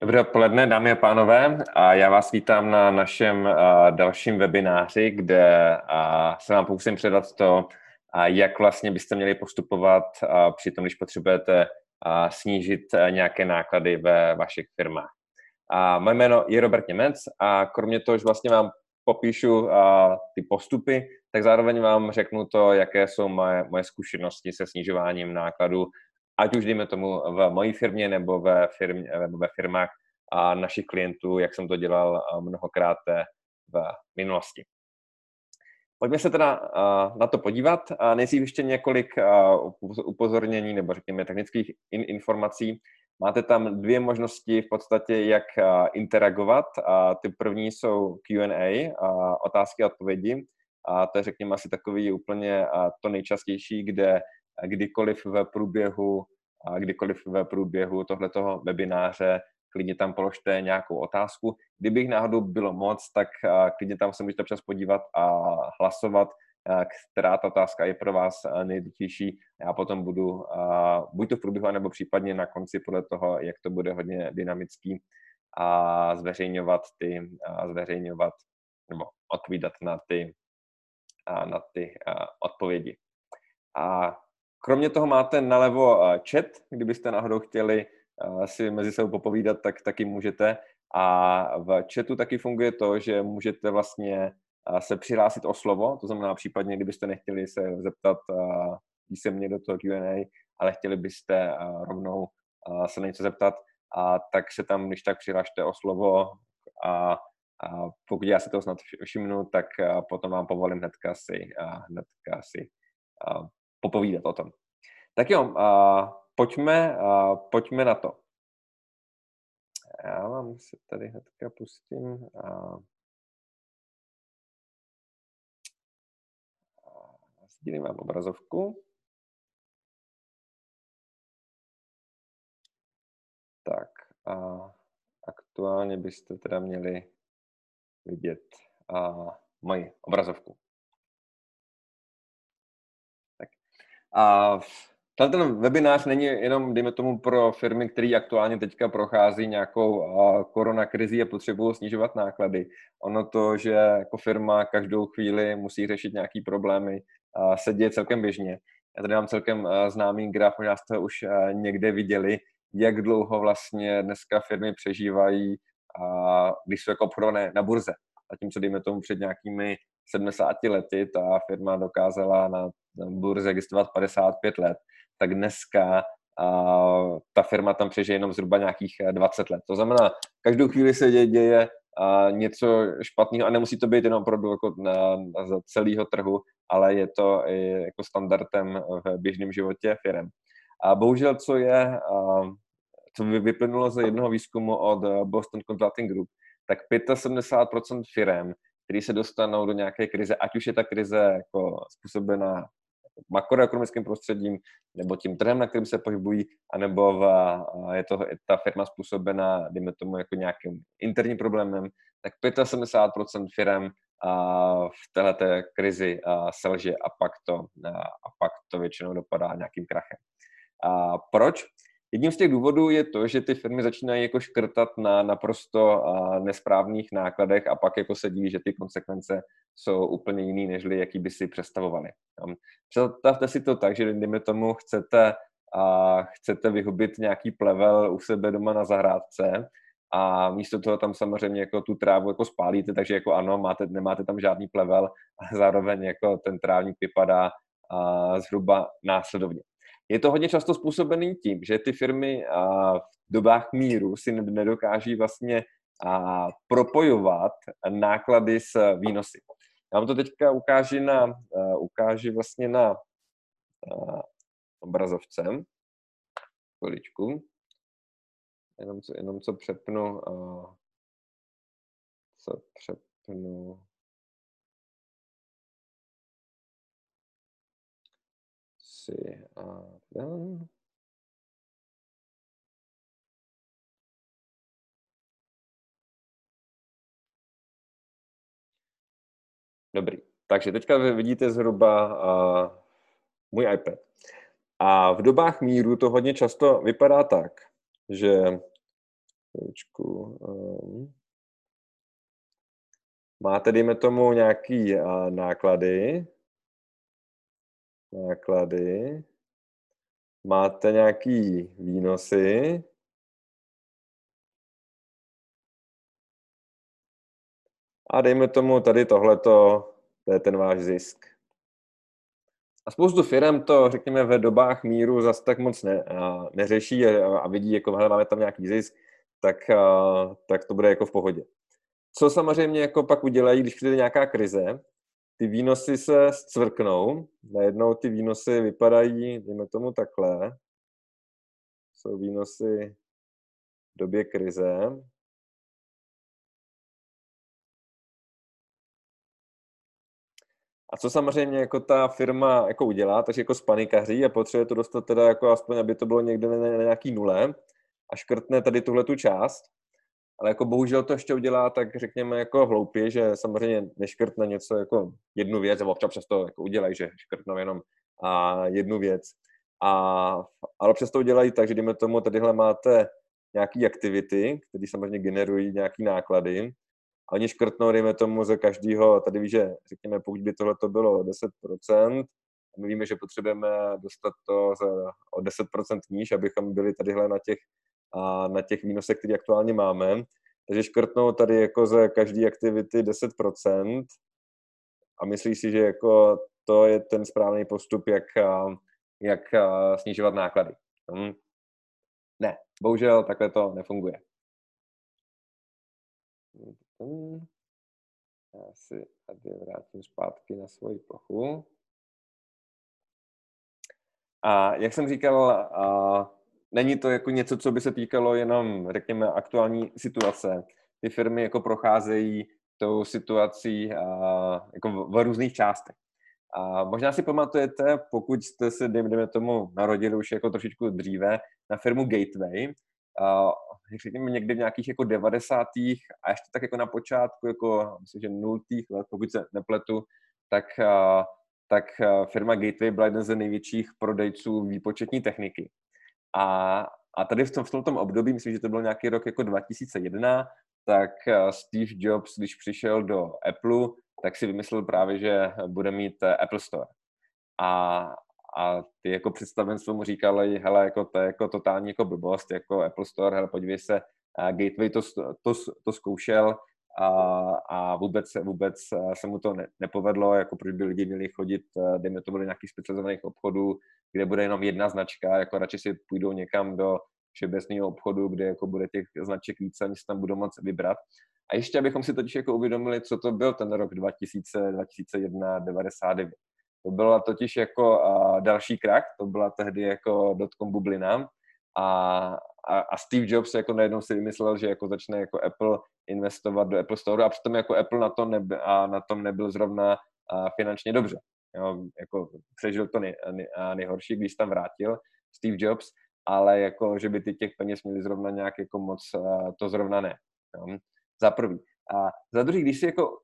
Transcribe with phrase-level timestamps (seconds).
[0.00, 1.58] Dobré odpoledne, dámy a pánové.
[1.74, 3.48] A já vás vítám na našem
[3.90, 5.76] dalším webináři, kde
[6.38, 7.68] se vám pokusím předat to,
[8.24, 10.02] jak vlastně byste měli postupovat
[10.56, 11.66] při tom, když potřebujete
[12.28, 12.80] snížit
[13.10, 15.10] nějaké náklady ve vašich firmách.
[15.70, 18.70] A moje jméno je Robert Němec a kromě toho, že vlastně vám
[19.04, 19.68] popíšu
[20.34, 25.86] ty postupy, tak zároveň vám řeknu to, jaké jsou moje, moje zkušenosti se snižováním nákladů
[26.38, 29.90] ať už dejme tomu v mojí firmě nebo ve, firmě, nebo ve firmách
[30.32, 32.96] a našich klientů, jak jsem to dělal mnohokrát
[33.72, 33.82] v
[34.16, 34.64] minulosti.
[35.98, 36.70] Pojďme se teda
[37.16, 37.80] na to podívat.
[38.14, 39.06] Nejdřív ještě několik
[40.04, 42.80] upozornění nebo řekněme technických informací.
[43.20, 45.44] Máte tam dvě možnosti v podstatě, jak
[45.94, 46.64] interagovat.
[47.22, 48.96] Ty první jsou Q&A,
[49.44, 50.46] otázky a odpovědi.
[50.88, 52.66] A to je řekněme asi takový úplně
[53.02, 54.20] to nejčastější, kde
[54.62, 56.26] kdykoliv v průběhu,
[56.78, 59.40] kdykoliv v průběhu tohletoho webináře
[59.72, 61.56] klidně tam položte nějakou otázku.
[61.78, 63.28] Kdybych náhodou bylo moc, tak
[63.78, 65.26] klidně tam se můžete občas podívat a
[65.80, 66.28] hlasovat,
[67.12, 69.38] která ta otázka je pro vás nejdůležitější.
[69.60, 70.44] Já potom budu,
[71.12, 75.02] buď to v průběhu, nebo případně na konci podle toho, jak to bude hodně dynamický,
[75.58, 78.34] a zveřejňovat ty, a zveřejňovat
[78.90, 80.34] nebo odpovídat na ty,
[81.44, 81.98] na ty
[82.40, 82.96] odpovědi.
[83.76, 84.16] A
[84.66, 89.82] Kromě toho máte nalevo eh, chat, kdybyste náhodou chtěli eh, si mezi sebou popovídat, tak
[89.82, 90.58] taky můžete.
[90.94, 94.32] A v chatu taky funguje to, že můžete vlastně
[94.76, 98.18] eh, se přihlásit o slovo, to znamená případně, kdybyste nechtěli se zeptat
[99.08, 101.54] písemně do toho Q&A, ale chtěli byste
[101.88, 102.26] rovnou
[102.86, 103.54] se na něco zeptat,
[103.96, 106.30] a tak se tam když tak přihlašte o slovo.
[106.84, 107.18] A, a
[108.08, 109.66] pokud já si to snad všimnu, tak
[110.08, 111.48] potom vám povolím hnedka si,
[111.88, 112.68] hnedka si
[113.80, 114.52] popovídat o tom.
[115.14, 118.20] Tak jo, uh, pojďme, uh, pojďme na to.
[120.04, 122.04] Já vám se tady hnedka pustím.
[122.04, 122.78] Uh,
[127.48, 128.82] sdílím vám obrazovku.
[133.62, 133.88] Tak
[134.26, 134.34] a
[135.28, 137.12] aktuálně byste teda měli
[138.04, 138.56] vidět
[138.94, 139.14] a,
[139.62, 140.56] moji obrazovku.
[144.14, 144.58] A
[145.16, 150.04] ten webinář není jenom, dejme tomu, pro firmy, které aktuálně teďka prochází nějakou
[150.52, 152.66] koronakrizí a potřebují snižovat náklady.
[153.02, 157.00] Ono to, že jako firma každou chvíli musí řešit nějaký problémy,
[157.64, 158.58] se děje celkem běžně.
[158.96, 161.12] Já tady mám celkem známý graf, možná jste už
[161.52, 162.38] někde viděli,
[162.74, 165.56] jak dlouho vlastně dneska firmy přežívají,
[166.66, 167.92] když jsou jako obchodované na burze.
[168.32, 169.76] Zatímco, dejme tomu, před nějakými
[170.10, 174.76] 70 lety ta firma dokázala na burze existovat 55 let,
[175.18, 176.02] tak dneska
[176.38, 176.44] a
[177.32, 179.62] ta firma tam přežije jenom zhruba nějakých 20 eh, let.
[179.66, 181.68] To znamená, každou chvíli se děje, děje
[181.98, 186.40] a něco špatného a nemusí to být jenom opravdu jako na, na celého trhu,
[186.70, 190.28] ale je to i jako standardem v běžném životě firm.
[190.84, 192.00] A bohužel, co je,
[193.16, 196.28] co vyplynulo z jednoho výzkumu od Boston Consulting Group,
[196.66, 198.52] tak 75% firm,
[198.86, 202.64] které se dostanou do nějaké krize, ať už je ta krize jako způsobená
[203.30, 204.58] makroekonomickým prostředím,
[204.94, 207.22] nebo tím trhem, na kterým se pohybují, anebo v,
[207.92, 211.84] je to je ta firma způsobená, dejme tomu, jako nějakým interním problémem,
[212.22, 213.90] tak 75% firm
[214.88, 215.44] v této
[215.76, 216.20] krizi
[216.60, 217.54] selže a pak, to,
[217.86, 220.18] a pak to většinou dopadá nějakým krachem.
[220.84, 221.64] A proč?
[222.16, 226.04] Jedním z těch důvodů je to, že ty firmy začínají jako škrtat na naprosto
[226.38, 229.42] nesprávných nákladech a pak jako se diví, že ty konsekvence
[229.74, 232.08] jsou úplně jiný, nežli jaký by si představovali.
[232.88, 235.34] Představte si to tak, že dejme tomu chcete,
[235.74, 239.68] a chcete vyhubit nějaký plevel u sebe doma na zahrádce
[240.12, 244.24] a místo toho tam samozřejmě jako tu trávu jako spálíte, takže jako ano, máte, nemáte
[244.24, 247.50] tam žádný plevel, ale zároveň jako ten trávník vypadá
[247.90, 249.60] a zhruba následovně.
[250.08, 252.44] Je to hodně často způsobený tím, že ty firmy
[253.28, 255.64] v dobách míru si nedokáží vlastně
[256.68, 257.52] propojovat
[257.88, 259.40] náklady s výnosy.
[259.92, 261.26] Já vám to teďka ukážu na,
[261.80, 262.96] ukážu vlastně na
[264.80, 265.44] obrazovce.
[266.78, 267.48] Chviličku.
[268.80, 270.20] Jenom co, jenom co přepnu,
[272.38, 273.80] co přepnu
[279.06, 279.62] si a
[280.14, 280.66] done.
[289.94, 290.18] Dobrý.
[290.46, 292.78] Takže teďka vy vidíte zhruba uh,
[293.52, 293.98] můj iPad.
[294.78, 297.52] A v dobách míru to hodně často vypadá tak,
[298.08, 298.60] že
[299.50, 300.02] chvíličku.
[300.40, 301.14] Um,
[303.40, 306.26] máte, dejme tomu, nějaký uh, náklady.
[308.12, 309.24] Náklady.
[310.44, 312.84] Máte nějaký výnosy.
[318.10, 319.84] A dejme tomu tady tohleto,
[320.24, 321.26] to je ten váš zisk.
[322.86, 327.48] A spoustu firm to, řekněme, ve dobách míru zase tak moc ne, a neřeší a,
[327.48, 328.94] vidí, jako máme tam nějaký zisk,
[329.40, 331.44] tak, a, tak to bude jako v pohodě.
[332.12, 334.80] Co samozřejmě jako pak udělají, když přijde nějaká krize,
[335.36, 340.58] ty výnosy se zcvrknou, najednou ty výnosy vypadají, dejme tomu takhle,
[341.94, 342.96] jsou výnosy
[343.94, 344.78] v době krize,
[350.92, 355.06] A co samozřejmě jako ta firma jako udělá, takže jako spanikaří a potřebuje to dostat
[355.06, 357.54] teda jako aspoň, aby to bylo někde na, nějaký nule
[358.12, 359.64] a škrtne tady tuhle tu část,
[360.40, 365.12] ale jako bohužel to ještě udělá tak řekněme jako hloupě, že samozřejmě neškrtne něco jako
[365.34, 367.80] jednu věc, nebo občas přesto jako udělají, že škrtnou jenom
[368.22, 369.22] a jednu věc.
[369.82, 369.90] A,
[370.78, 373.06] ale přesto udělají tak, že dejme tomu, tadyhle máte
[373.54, 376.72] nějaký aktivity, které samozřejmě generují nějaký náklady
[377.28, 380.88] a oni škrtnou, dejme tomu, ze každého, tady víš, že řekněme, pokud by tohle to
[380.88, 382.24] bylo 10%,
[382.78, 383.68] a my víme, že potřebujeme
[383.98, 384.86] dostat to za,
[385.36, 387.58] o 10% níž, abychom byli tadyhle na těch,
[388.12, 390.22] a na těch výnosech, které aktuálně máme.
[390.66, 394.06] Takže škrtnou tady jako ze každé aktivity 10%
[395.22, 398.24] a myslí si, že jako to je ten správný postup, jak,
[399.20, 399.40] jak
[399.96, 400.74] snižovat náklady.
[401.14, 401.32] Hm.
[402.38, 404.20] Ne, bohužel takhle to nefunguje.
[408.54, 411.66] Já si tady vrátím zpátky na svoji plochu.
[414.42, 416.36] A jak jsem říkal, a
[416.76, 420.64] není to jako něco, co by se týkalo jenom, řekněme, aktuální situace.
[421.00, 424.04] Ty firmy jako procházejí tou situací a,
[424.74, 425.96] jako v, v různých částech.
[426.56, 431.38] A možná si pamatujete, pokud jste se, dejme tomu, narodili už jako trošičku dříve,
[431.70, 432.74] na firmu Gateway,
[433.22, 433.52] a,
[434.02, 435.66] řekněme někdy v nějakých jako 90.
[436.24, 440.04] a ještě tak jako na počátku, jako myslím, že nultých let, pokud se nepletu,
[440.50, 441.24] tak, a,
[441.68, 441.84] tak
[442.32, 445.70] firma Gateway byla jeden z největších prodejců výpočetní techniky.
[446.34, 446.86] A,
[447.16, 450.48] a tady v tom, v tom období, myslím, že to byl nějaký rok jako 2001,
[450.84, 451.10] tak
[451.50, 453.88] Steve Jobs, když přišel do Apple,
[454.22, 456.86] tak si vymyslel právě, že bude mít eh, Apple Store.
[457.60, 458.00] A,
[458.58, 462.82] a ty jako představenstvo mu říkali, hele, jako to je jako totální jako blbost, jako
[462.82, 464.00] Apple Store, hele, podívej se,
[464.50, 465.00] Gateway to,
[465.42, 466.56] to, to zkoušel
[466.98, 467.08] a,
[467.68, 468.74] a vůbec, vůbec
[469.20, 471.62] se mu to ne, nepovedlo, jako proč by lidi měli chodit,
[471.98, 473.78] dejme to byly nějakých specializovaných obchodů,
[474.12, 476.98] kde bude jenom jedna značka, jako radši si půjdou někam do
[477.32, 480.96] všeobecného obchodu, kde jako bude těch značek více, ani tam budou moc vybrat.
[481.52, 486.34] A ještě, abychom si totiž jako uvědomili, co to byl ten rok 2000, 2001, 99.
[486.82, 491.28] To byla totiž jako uh, další krach, to byla tehdy jako dotcom bublina
[491.76, 491.86] a,
[492.68, 496.78] a, a Steve Jobs jako najednou si vymyslel, že jako začne jako Apple investovat do
[496.78, 499.96] Apple Store a přitom jako Apple na tom, neby, a na tom nebyl zrovna
[500.56, 501.20] finančně dobře.
[501.56, 504.98] Jo, jako přežil to nej, nej, nejhorší, když tam vrátil
[505.36, 505.86] Steve Jobs,
[506.26, 509.02] ale jako, že by ty těch peněz měli zrovna nějak jako moc,
[509.58, 510.14] to zrovna ne.
[510.56, 510.78] Jo.
[511.20, 511.58] Za prvý.
[511.94, 513.18] A za druhý, když si jako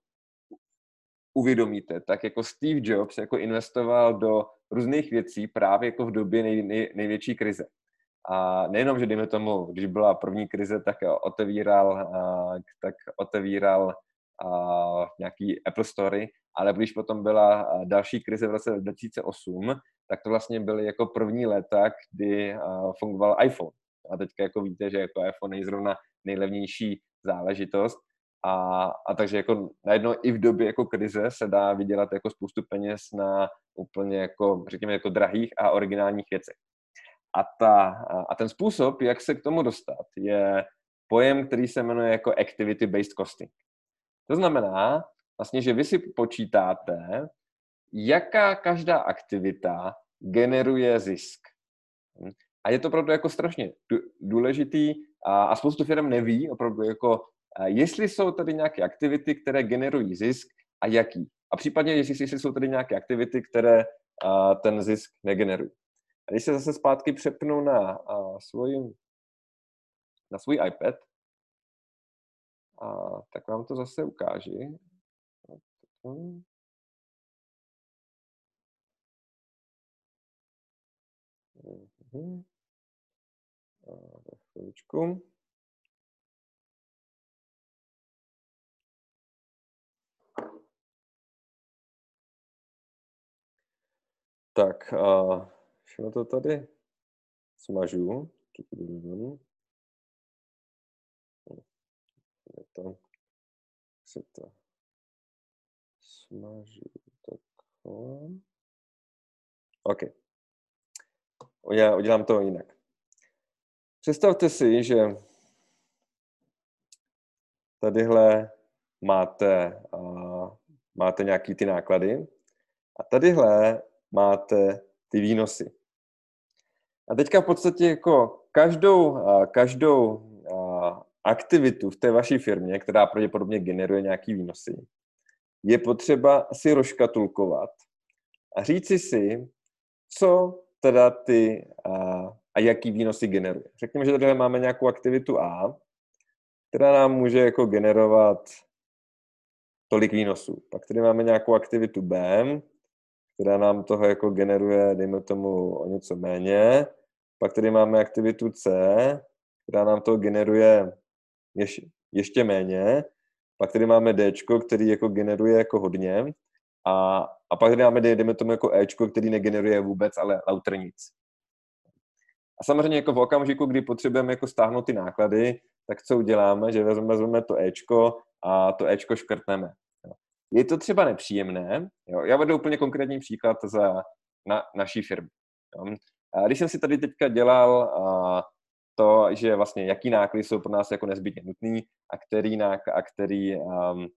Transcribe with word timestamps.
uvědomíte, 1.34 2.00
tak 2.00 2.24
jako 2.24 2.42
Steve 2.42 2.80
Jobs 2.82 3.18
jako 3.18 3.38
investoval 3.38 4.18
do 4.18 4.44
různých 4.70 5.10
věcí 5.10 5.46
právě 5.46 5.86
jako 5.86 6.06
v 6.06 6.10
době 6.10 6.42
nej, 6.42 6.62
nej, 6.62 6.92
největší 6.94 7.36
krize. 7.36 7.66
A 8.30 8.66
nejenom, 8.66 8.98
že 8.98 9.06
dejme 9.06 9.26
tomu, 9.26 9.64
když 9.64 9.86
byla 9.86 10.14
první 10.14 10.48
krize, 10.48 10.80
tak 10.80 10.96
otevíral, 11.22 12.10
tak 12.82 12.94
otevíral 13.16 13.94
nějaký 15.18 15.64
Apple 15.64 15.84
Story, 15.84 16.28
ale 16.56 16.72
když 16.72 16.92
potom 16.92 17.22
byla 17.22 17.68
další 17.84 18.22
krize 18.22 18.46
v 18.46 18.50
roce 18.50 18.70
2008, 18.80 19.74
tak 20.08 20.22
to 20.22 20.30
vlastně 20.30 20.60
byly 20.60 20.84
jako 20.84 21.06
první 21.06 21.46
léta, 21.46 21.90
kdy 22.12 22.56
fungoval 22.98 23.36
iPhone. 23.44 23.70
A 24.10 24.16
teďka 24.16 24.42
jako 24.42 24.62
víte, 24.62 24.90
že 24.90 24.98
jako 24.98 25.26
iPhone 25.26 25.58
je 25.58 25.64
zrovna 25.64 25.96
nejlevnější 26.24 27.00
záležitost, 27.24 27.98
a, 28.44 28.84
a 29.06 29.14
takže 29.14 29.36
jako 29.36 29.70
najednou 29.86 30.14
i 30.22 30.32
v 30.32 30.40
době 30.40 30.66
jako 30.66 30.84
krize 30.84 31.30
se 31.30 31.46
dá 31.48 31.72
vydělat 31.72 32.08
jako 32.12 32.30
spoustu 32.30 32.62
peněz 32.68 33.00
na 33.14 33.48
úplně 33.74 34.18
jako, 34.18 34.64
řekněme, 34.68 34.92
jako 34.92 35.08
drahých 35.08 35.50
a 35.58 35.70
originálních 35.70 36.26
věcech. 36.30 36.56
A, 37.36 37.44
ta, 37.58 38.04
a 38.28 38.34
ten 38.34 38.48
způsob, 38.48 39.02
jak 39.02 39.20
se 39.20 39.34
k 39.34 39.42
tomu 39.42 39.62
dostat, 39.62 40.06
je 40.16 40.64
pojem, 41.08 41.46
který 41.46 41.68
se 41.68 41.82
jmenuje 41.82 42.10
jako 42.10 42.30
activity-based 42.30 43.14
costing. 43.16 43.50
To 44.30 44.36
znamená 44.36 45.04
vlastně, 45.38 45.62
že 45.62 45.72
vy 45.72 45.84
si 45.84 45.98
počítáte, 45.98 47.28
jaká 47.92 48.54
každá 48.54 48.98
aktivita 48.98 49.94
generuje 50.18 51.00
zisk. 51.00 51.40
A 52.64 52.70
je 52.70 52.78
to 52.78 52.88
opravdu 52.88 53.12
jako 53.12 53.28
strašně 53.28 53.72
důležitý 54.20 54.94
a, 55.26 55.44
a 55.44 55.56
spoustu 55.56 55.84
firm 55.84 56.08
neví 56.08 56.50
opravdu 56.50 56.82
jako 56.82 57.20
jestli 57.64 58.08
jsou 58.08 58.30
tady 58.30 58.54
nějaké 58.54 58.82
aktivity, 58.82 59.34
které 59.34 59.62
generují 59.62 60.14
zisk 60.14 60.48
a 60.80 60.86
jaký. 60.86 61.30
A 61.52 61.56
případně, 61.56 61.94
jestli, 61.94 62.14
jestli 62.20 62.38
jsou 62.38 62.52
tady 62.52 62.68
nějaké 62.68 62.96
aktivity, 62.96 63.42
které 63.42 63.84
ten 64.62 64.82
zisk 64.82 65.10
negenerují. 65.22 65.70
A 66.28 66.32
když 66.32 66.44
se 66.44 66.52
zase 66.52 66.72
zpátky 66.72 67.12
přepnu 67.12 67.60
na 67.60 67.92
a, 67.92 68.40
svůj, 68.40 68.94
na 70.30 70.38
svůj 70.38 70.58
iPad, 70.66 70.94
a, 72.82 73.20
tak 73.32 73.48
vám 73.48 73.64
to 73.64 73.76
zase 73.76 74.04
ukáži. 74.04 74.78
Mm-hmm. 76.04 76.42
Tak, 94.54 94.92
uh, 94.92 95.61
všechno 95.92 96.10
to 96.10 96.24
tady 96.24 96.68
smažu. 97.56 98.30
Je 102.56 102.64
to, 102.72 102.98
se 104.04 104.22
to 104.32 104.52
smažu 106.00 106.80
takhle. 107.20 108.28
OK. 109.82 110.02
Já 111.72 111.96
udělám 111.96 112.24
to 112.24 112.40
jinak. 112.40 112.76
Představte 114.00 114.50
si, 114.50 114.84
že 114.84 114.96
tadyhle 117.78 118.50
máte, 119.00 119.82
uh, 119.92 120.56
máte 120.94 121.24
nějaký 121.24 121.54
ty 121.54 121.66
náklady 121.66 122.26
a 123.00 123.02
tadyhle 123.02 123.82
máte 124.12 124.86
ty 125.08 125.20
výnosy. 125.20 125.81
A 127.08 127.14
teďka 127.14 127.40
v 127.40 127.44
podstatě 127.44 127.86
jako 127.86 128.40
každou, 128.52 129.18
každou 129.50 130.22
aktivitu 131.24 131.90
v 131.90 131.96
té 131.96 132.10
vaší 132.10 132.38
firmě, 132.38 132.78
která 132.78 133.06
pravděpodobně 133.06 133.58
generuje 133.58 134.02
nějaký 134.02 134.34
výnosy, 134.34 134.86
je 135.62 135.78
potřeba 135.78 136.48
si 136.52 136.72
rozškatulkovat 136.72 137.70
a 138.56 138.62
říci 138.62 138.98
si, 138.98 139.48
co 140.08 140.60
teda 140.80 141.10
ty 141.10 141.68
a, 141.84 141.92
a 142.54 142.60
jaký 142.60 142.90
výnosy 142.90 143.26
generuje. 143.26 143.64
Řekněme, 143.80 144.04
že 144.04 144.12
tady 144.12 144.34
máme 144.34 144.58
nějakou 144.58 144.88
aktivitu 144.88 145.40
A, 145.40 145.76
která 146.68 146.92
nám 146.92 147.14
může 147.14 147.38
jako 147.38 147.66
generovat 147.66 148.50
tolik 149.88 150.12
výnosů. 150.12 150.62
Pak 150.70 150.86
tady 150.86 151.00
máme 151.00 151.22
nějakou 151.22 151.54
aktivitu 151.54 152.02
B, 152.02 152.44
která 153.34 153.58
nám 153.58 153.84
toho 153.84 154.04
jako 154.04 154.30
generuje, 154.30 154.94
dejme 154.94 155.20
tomu, 155.20 155.74
o 155.74 155.86
něco 155.86 156.16
méně. 156.16 156.86
Pak 157.38 157.52
tady 157.52 157.70
máme 157.70 158.00
aktivitu 158.00 158.50
C, 158.50 158.70
která 159.68 159.84
nám 159.84 160.00
toho 160.00 160.16
generuje 160.16 160.92
ještě, 161.54 161.82
ještě 162.12 162.44
méně. 162.44 163.04
Pak 163.58 163.72
tady 163.72 163.86
máme 163.86 164.12
D, 164.12 164.32
který 164.66 164.88
jako 164.88 165.08
generuje 165.08 165.58
jako 165.58 165.80
hodně. 165.80 166.34
A, 166.86 167.18
a 167.50 167.56
pak 167.56 167.72
tady 167.72 167.82
máme, 167.82 168.00
dejme 168.00 168.34
tomu, 168.34 168.50
jako 168.50 168.74
E, 168.74 168.86
který 168.86 169.30
negeneruje 169.30 169.80
vůbec, 169.80 170.16
ale 170.16 170.42
lauter 170.48 170.78
nic. 170.78 170.96
A 172.60 172.64
samozřejmě 172.64 172.96
jako 172.96 173.12
v 173.12 173.18
okamžiku, 173.18 173.66
kdy 173.66 173.82
potřebujeme 173.82 174.32
jako 174.32 174.46
stáhnout 174.46 174.82
ty 174.82 174.92
náklady, 174.92 175.60
tak 175.86 176.02
co 176.02 176.18
uděláme, 176.18 176.72
že 176.72 176.84
vezmeme, 176.84 177.08
vezmeme 177.08 177.42
to 177.42 177.56
Ečko 177.56 178.18
a 178.42 178.72
to 178.72 178.86
Ečko 178.86 179.16
škrtneme. 179.16 179.72
Je 180.52 180.64
to 180.64 180.76
třeba 180.76 181.04
nepříjemné. 181.04 181.88
Jo? 182.06 182.20
Já 182.20 182.36
vedu 182.36 182.56
úplně 182.56 182.76
konkrétní 182.76 183.18
příklad 183.18 183.56
za 183.64 184.02
na, 184.46 184.62
naší 184.76 185.02
firmy. 185.02 185.28
Jo? 185.76 185.94
A 186.34 186.46
když 186.46 186.58
jsem 186.58 186.68
si 186.68 186.78
tady 186.78 186.98
teďka 186.98 187.28
dělal 187.28 187.82
a, 187.82 188.42
to, 188.98 189.34
že 189.34 189.56
vlastně 189.56 189.86
jaký 189.86 190.10
náklady 190.10 190.44
jsou 190.44 190.60
pro 190.60 190.72
nás 190.72 190.90
jako 190.90 191.06
nezbytně 191.06 191.42
nutný 191.44 191.82
a 192.12 192.18
který, 192.26 192.56
nák, 192.56 192.88
a 192.88 193.02
který, 193.02 193.56
um, 193.56 194.08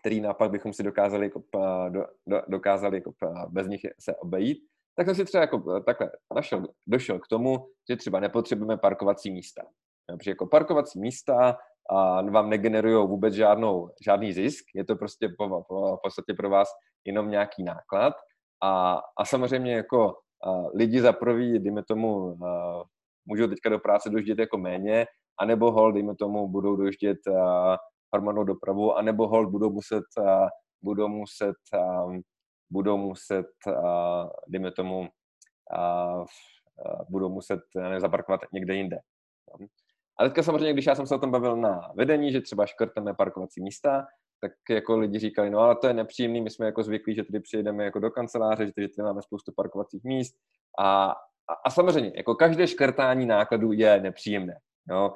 který 0.00 0.20
nápad 0.20 0.50
bychom 0.50 0.72
si 0.72 0.82
dokázali, 0.82 1.26
jako, 1.26 1.42
do, 1.88 2.04
do, 2.26 2.42
dokázali 2.48 2.96
jako, 2.96 3.12
bez 3.48 3.66
nich 3.66 3.80
se 4.00 4.16
obejít, 4.16 4.58
tak 4.96 5.06
jsem 5.06 5.14
si 5.14 5.24
třeba 5.24 5.40
jako 5.40 5.80
takhle 5.80 6.10
našel, 6.34 6.66
došel 6.86 7.18
k 7.18 7.28
tomu, 7.28 7.68
že 7.90 7.96
třeba 7.96 8.20
nepotřebujeme 8.20 8.76
parkovací 8.76 9.30
místa. 9.30 9.62
Protože 10.06 10.30
jako 10.30 10.46
parkovací 10.46 11.00
místa 11.00 11.58
a 11.90 12.22
vám 12.22 12.50
negenerují 12.50 13.08
vůbec 13.08 13.34
žádnou, 13.34 13.90
žádný 14.04 14.32
zisk, 14.32 14.64
je 14.74 14.84
to 14.84 14.96
prostě 14.96 15.28
po, 15.38 15.64
po, 15.68 15.96
v 15.96 16.00
podstatě 16.02 16.34
pro 16.34 16.50
vás 16.50 16.68
jenom 17.04 17.30
nějaký 17.30 17.62
náklad. 17.62 18.14
A, 18.62 19.00
a 19.18 19.24
samozřejmě 19.24 19.74
jako 19.74 20.14
a 20.46 20.62
lidi 20.74 21.00
za 21.00 21.12
prvý, 21.12 21.58
dejme 21.58 21.82
tomu, 21.88 22.36
a, 22.46 22.84
můžou 23.26 23.46
teďka 23.46 23.68
do 23.68 23.78
práce 23.78 24.10
dojíždět 24.10 24.38
jako 24.38 24.58
méně, 24.58 25.06
anebo 25.40 25.70
hol, 25.70 25.92
dejme 25.92 26.14
tomu, 26.16 26.48
budou 26.48 26.76
dojíždět 26.76 27.18
hromadnou 28.14 28.44
dopravu, 28.44 28.96
anebo 28.96 29.28
hol 29.28 29.50
budou 29.50 29.70
muset, 29.70 30.04
a, 30.26 30.46
budou 30.82 31.08
muset, 31.08 31.56
a, 31.74 32.06
budou 32.70 32.96
muset, 32.96 33.46
a, 33.86 34.24
dejme 34.48 34.72
tomu, 34.72 35.08
a, 35.76 35.80
a, 35.80 36.24
budou 37.10 37.28
muset 37.28 37.60
nezaparkovat 37.76 38.40
někde 38.52 38.74
jinde. 38.74 38.98
A 40.20 40.24
teďka 40.24 40.42
samozřejmě, 40.42 40.72
když 40.72 40.86
já 40.86 40.94
jsem 40.94 41.06
se 41.06 41.14
o 41.14 41.18
tom 41.18 41.30
bavil 41.30 41.56
na 41.56 41.92
vedení, 41.94 42.32
že 42.32 42.40
třeba 42.40 42.66
škrteme 42.66 43.14
parkovací 43.14 43.62
místa, 43.62 44.06
tak 44.40 44.52
jako 44.70 44.98
lidi 44.98 45.18
říkali, 45.18 45.50
no 45.50 45.58
ale 45.58 45.76
to 45.76 45.86
je 45.86 45.94
nepříjemný, 45.94 46.40
my 46.40 46.50
jsme 46.50 46.66
jako 46.66 46.82
zvyklí, 46.82 47.14
že 47.14 47.24
tady 47.24 47.40
přijedeme 47.40 47.84
jako 47.84 47.98
do 47.98 48.10
kanceláře, 48.10 48.66
že 48.66 48.72
tady, 48.72 48.88
tady 48.88 49.06
máme 49.06 49.22
spoustu 49.22 49.52
parkovacích 49.56 50.04
míst 50.04 50.34
a, 50.78 51.10
a, 51.10 51.14
a 51.66 51.70
samozřejmě, 51.70 52.12
jako 52.16 52.34
každé 52.34 52.66
škrtání 52.66 53.26
nákladů 53.26 53.72
je 53.72 54.00
nepříjemné. 54.00 54.58
No. 54.88 55.12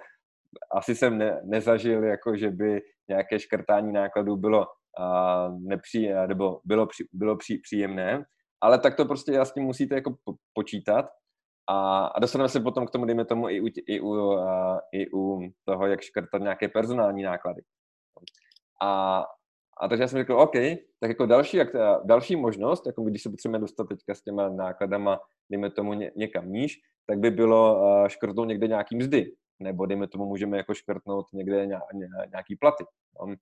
Asi 0.72 0.94
jsem 0.94 1.18
ne, 1.18 1.40
nezažil, 1.44 2.04
jako 2.04 2.36
že 2.36 2.50
by 2.50 2.82
nějaké 3.08 3.38
škrtání 3.38 3.92
nákladů 3.92 4.36
bylo 4.36 4.66
a, 4.98 5.48
nepří, 5.48 6.10
nebo 6.26 6.60
bylo, 6.64 6.86
při, 6.86 7.04
bylo 7.12 7.36
při, 7.36 7.58
příjemné, 7.58 8.24
ale 8.60 8.78
tak 8.78 8.96
to 8.96 9.04
prostě 9.04 9.32
jasně 9.32 9.62
musíte 9.62 9.94
jako 9.94 10.14
počítat 10.54 11.06
a, 11.70 12.06
a 12.06 12.20
dostaneme 12.20 12.48
se 12.48 12.60
potom 12.60 12.86
k 12.86 12.90
tomu, 12.90 13.04
dejme 13.04 13.24
tomu, 13.24 13.48
i 13.48 13.60
u, 13.60 13.66
i 13.86 14.00
u, 14.00 14.08
uh, 14.08 14.78
i 14.92 15.06
u 15.14 15.40
toho, 15.64 15.86
jak 15.86 16.00
škrtat 16.00 16.42
nějaké 16.42 16.68
personální 16.68 17.22
náklady. 17.22 17.62
A, 18.82 19.22
a 19.80 19.88
takže 19.88 20.02
já 20.02 20.08
jsem 20.08 20.18
řekl, 20.18 20.34
OK, 20.40 20.52
tak 21.00 21.08
jako 21.08 21.26
další, 21.26 21.56
jak, 21.56 21.68
další 22.04 22.36
možnost, 22.36 22.86
jako 22.86 23.02
když 23.02 23.22
se 23.22 23.30
potřebujeme 23.30 23.60
dostat 23.60 23.88
teďka 23.88 24.14
s 24.14 24.22
těma 24.22 24.48
nákladama, 24.48 25.20
dejme 25.50 25.70
tomu 25.70 25.92
ně, 25.92 26.12
někam 26.16 26.52
níž, 26.52 26.78
tak 27.06 27.18
by 27.18 27.30
bylo 27.30 27.80
uh, 27.80 28.08
škrtnout 28.08 28.48
někde 28.48 28.68
nějaký 28.68 28.96
mzdy, 28.96 29.32
nebo 29.60 29.86
dejme 29.86 30.08
tomu 30.08 30.26
můžeme 30.26 30.56
jako 30.56 30.74
škrtnout 30.74 31.26
někde 31.32 31.66
ně, 31.66 31.78
ně, 31.94 32.06
nějaký 32.30 32.56
platy. 32.56 32.84
No. 33.20 33.34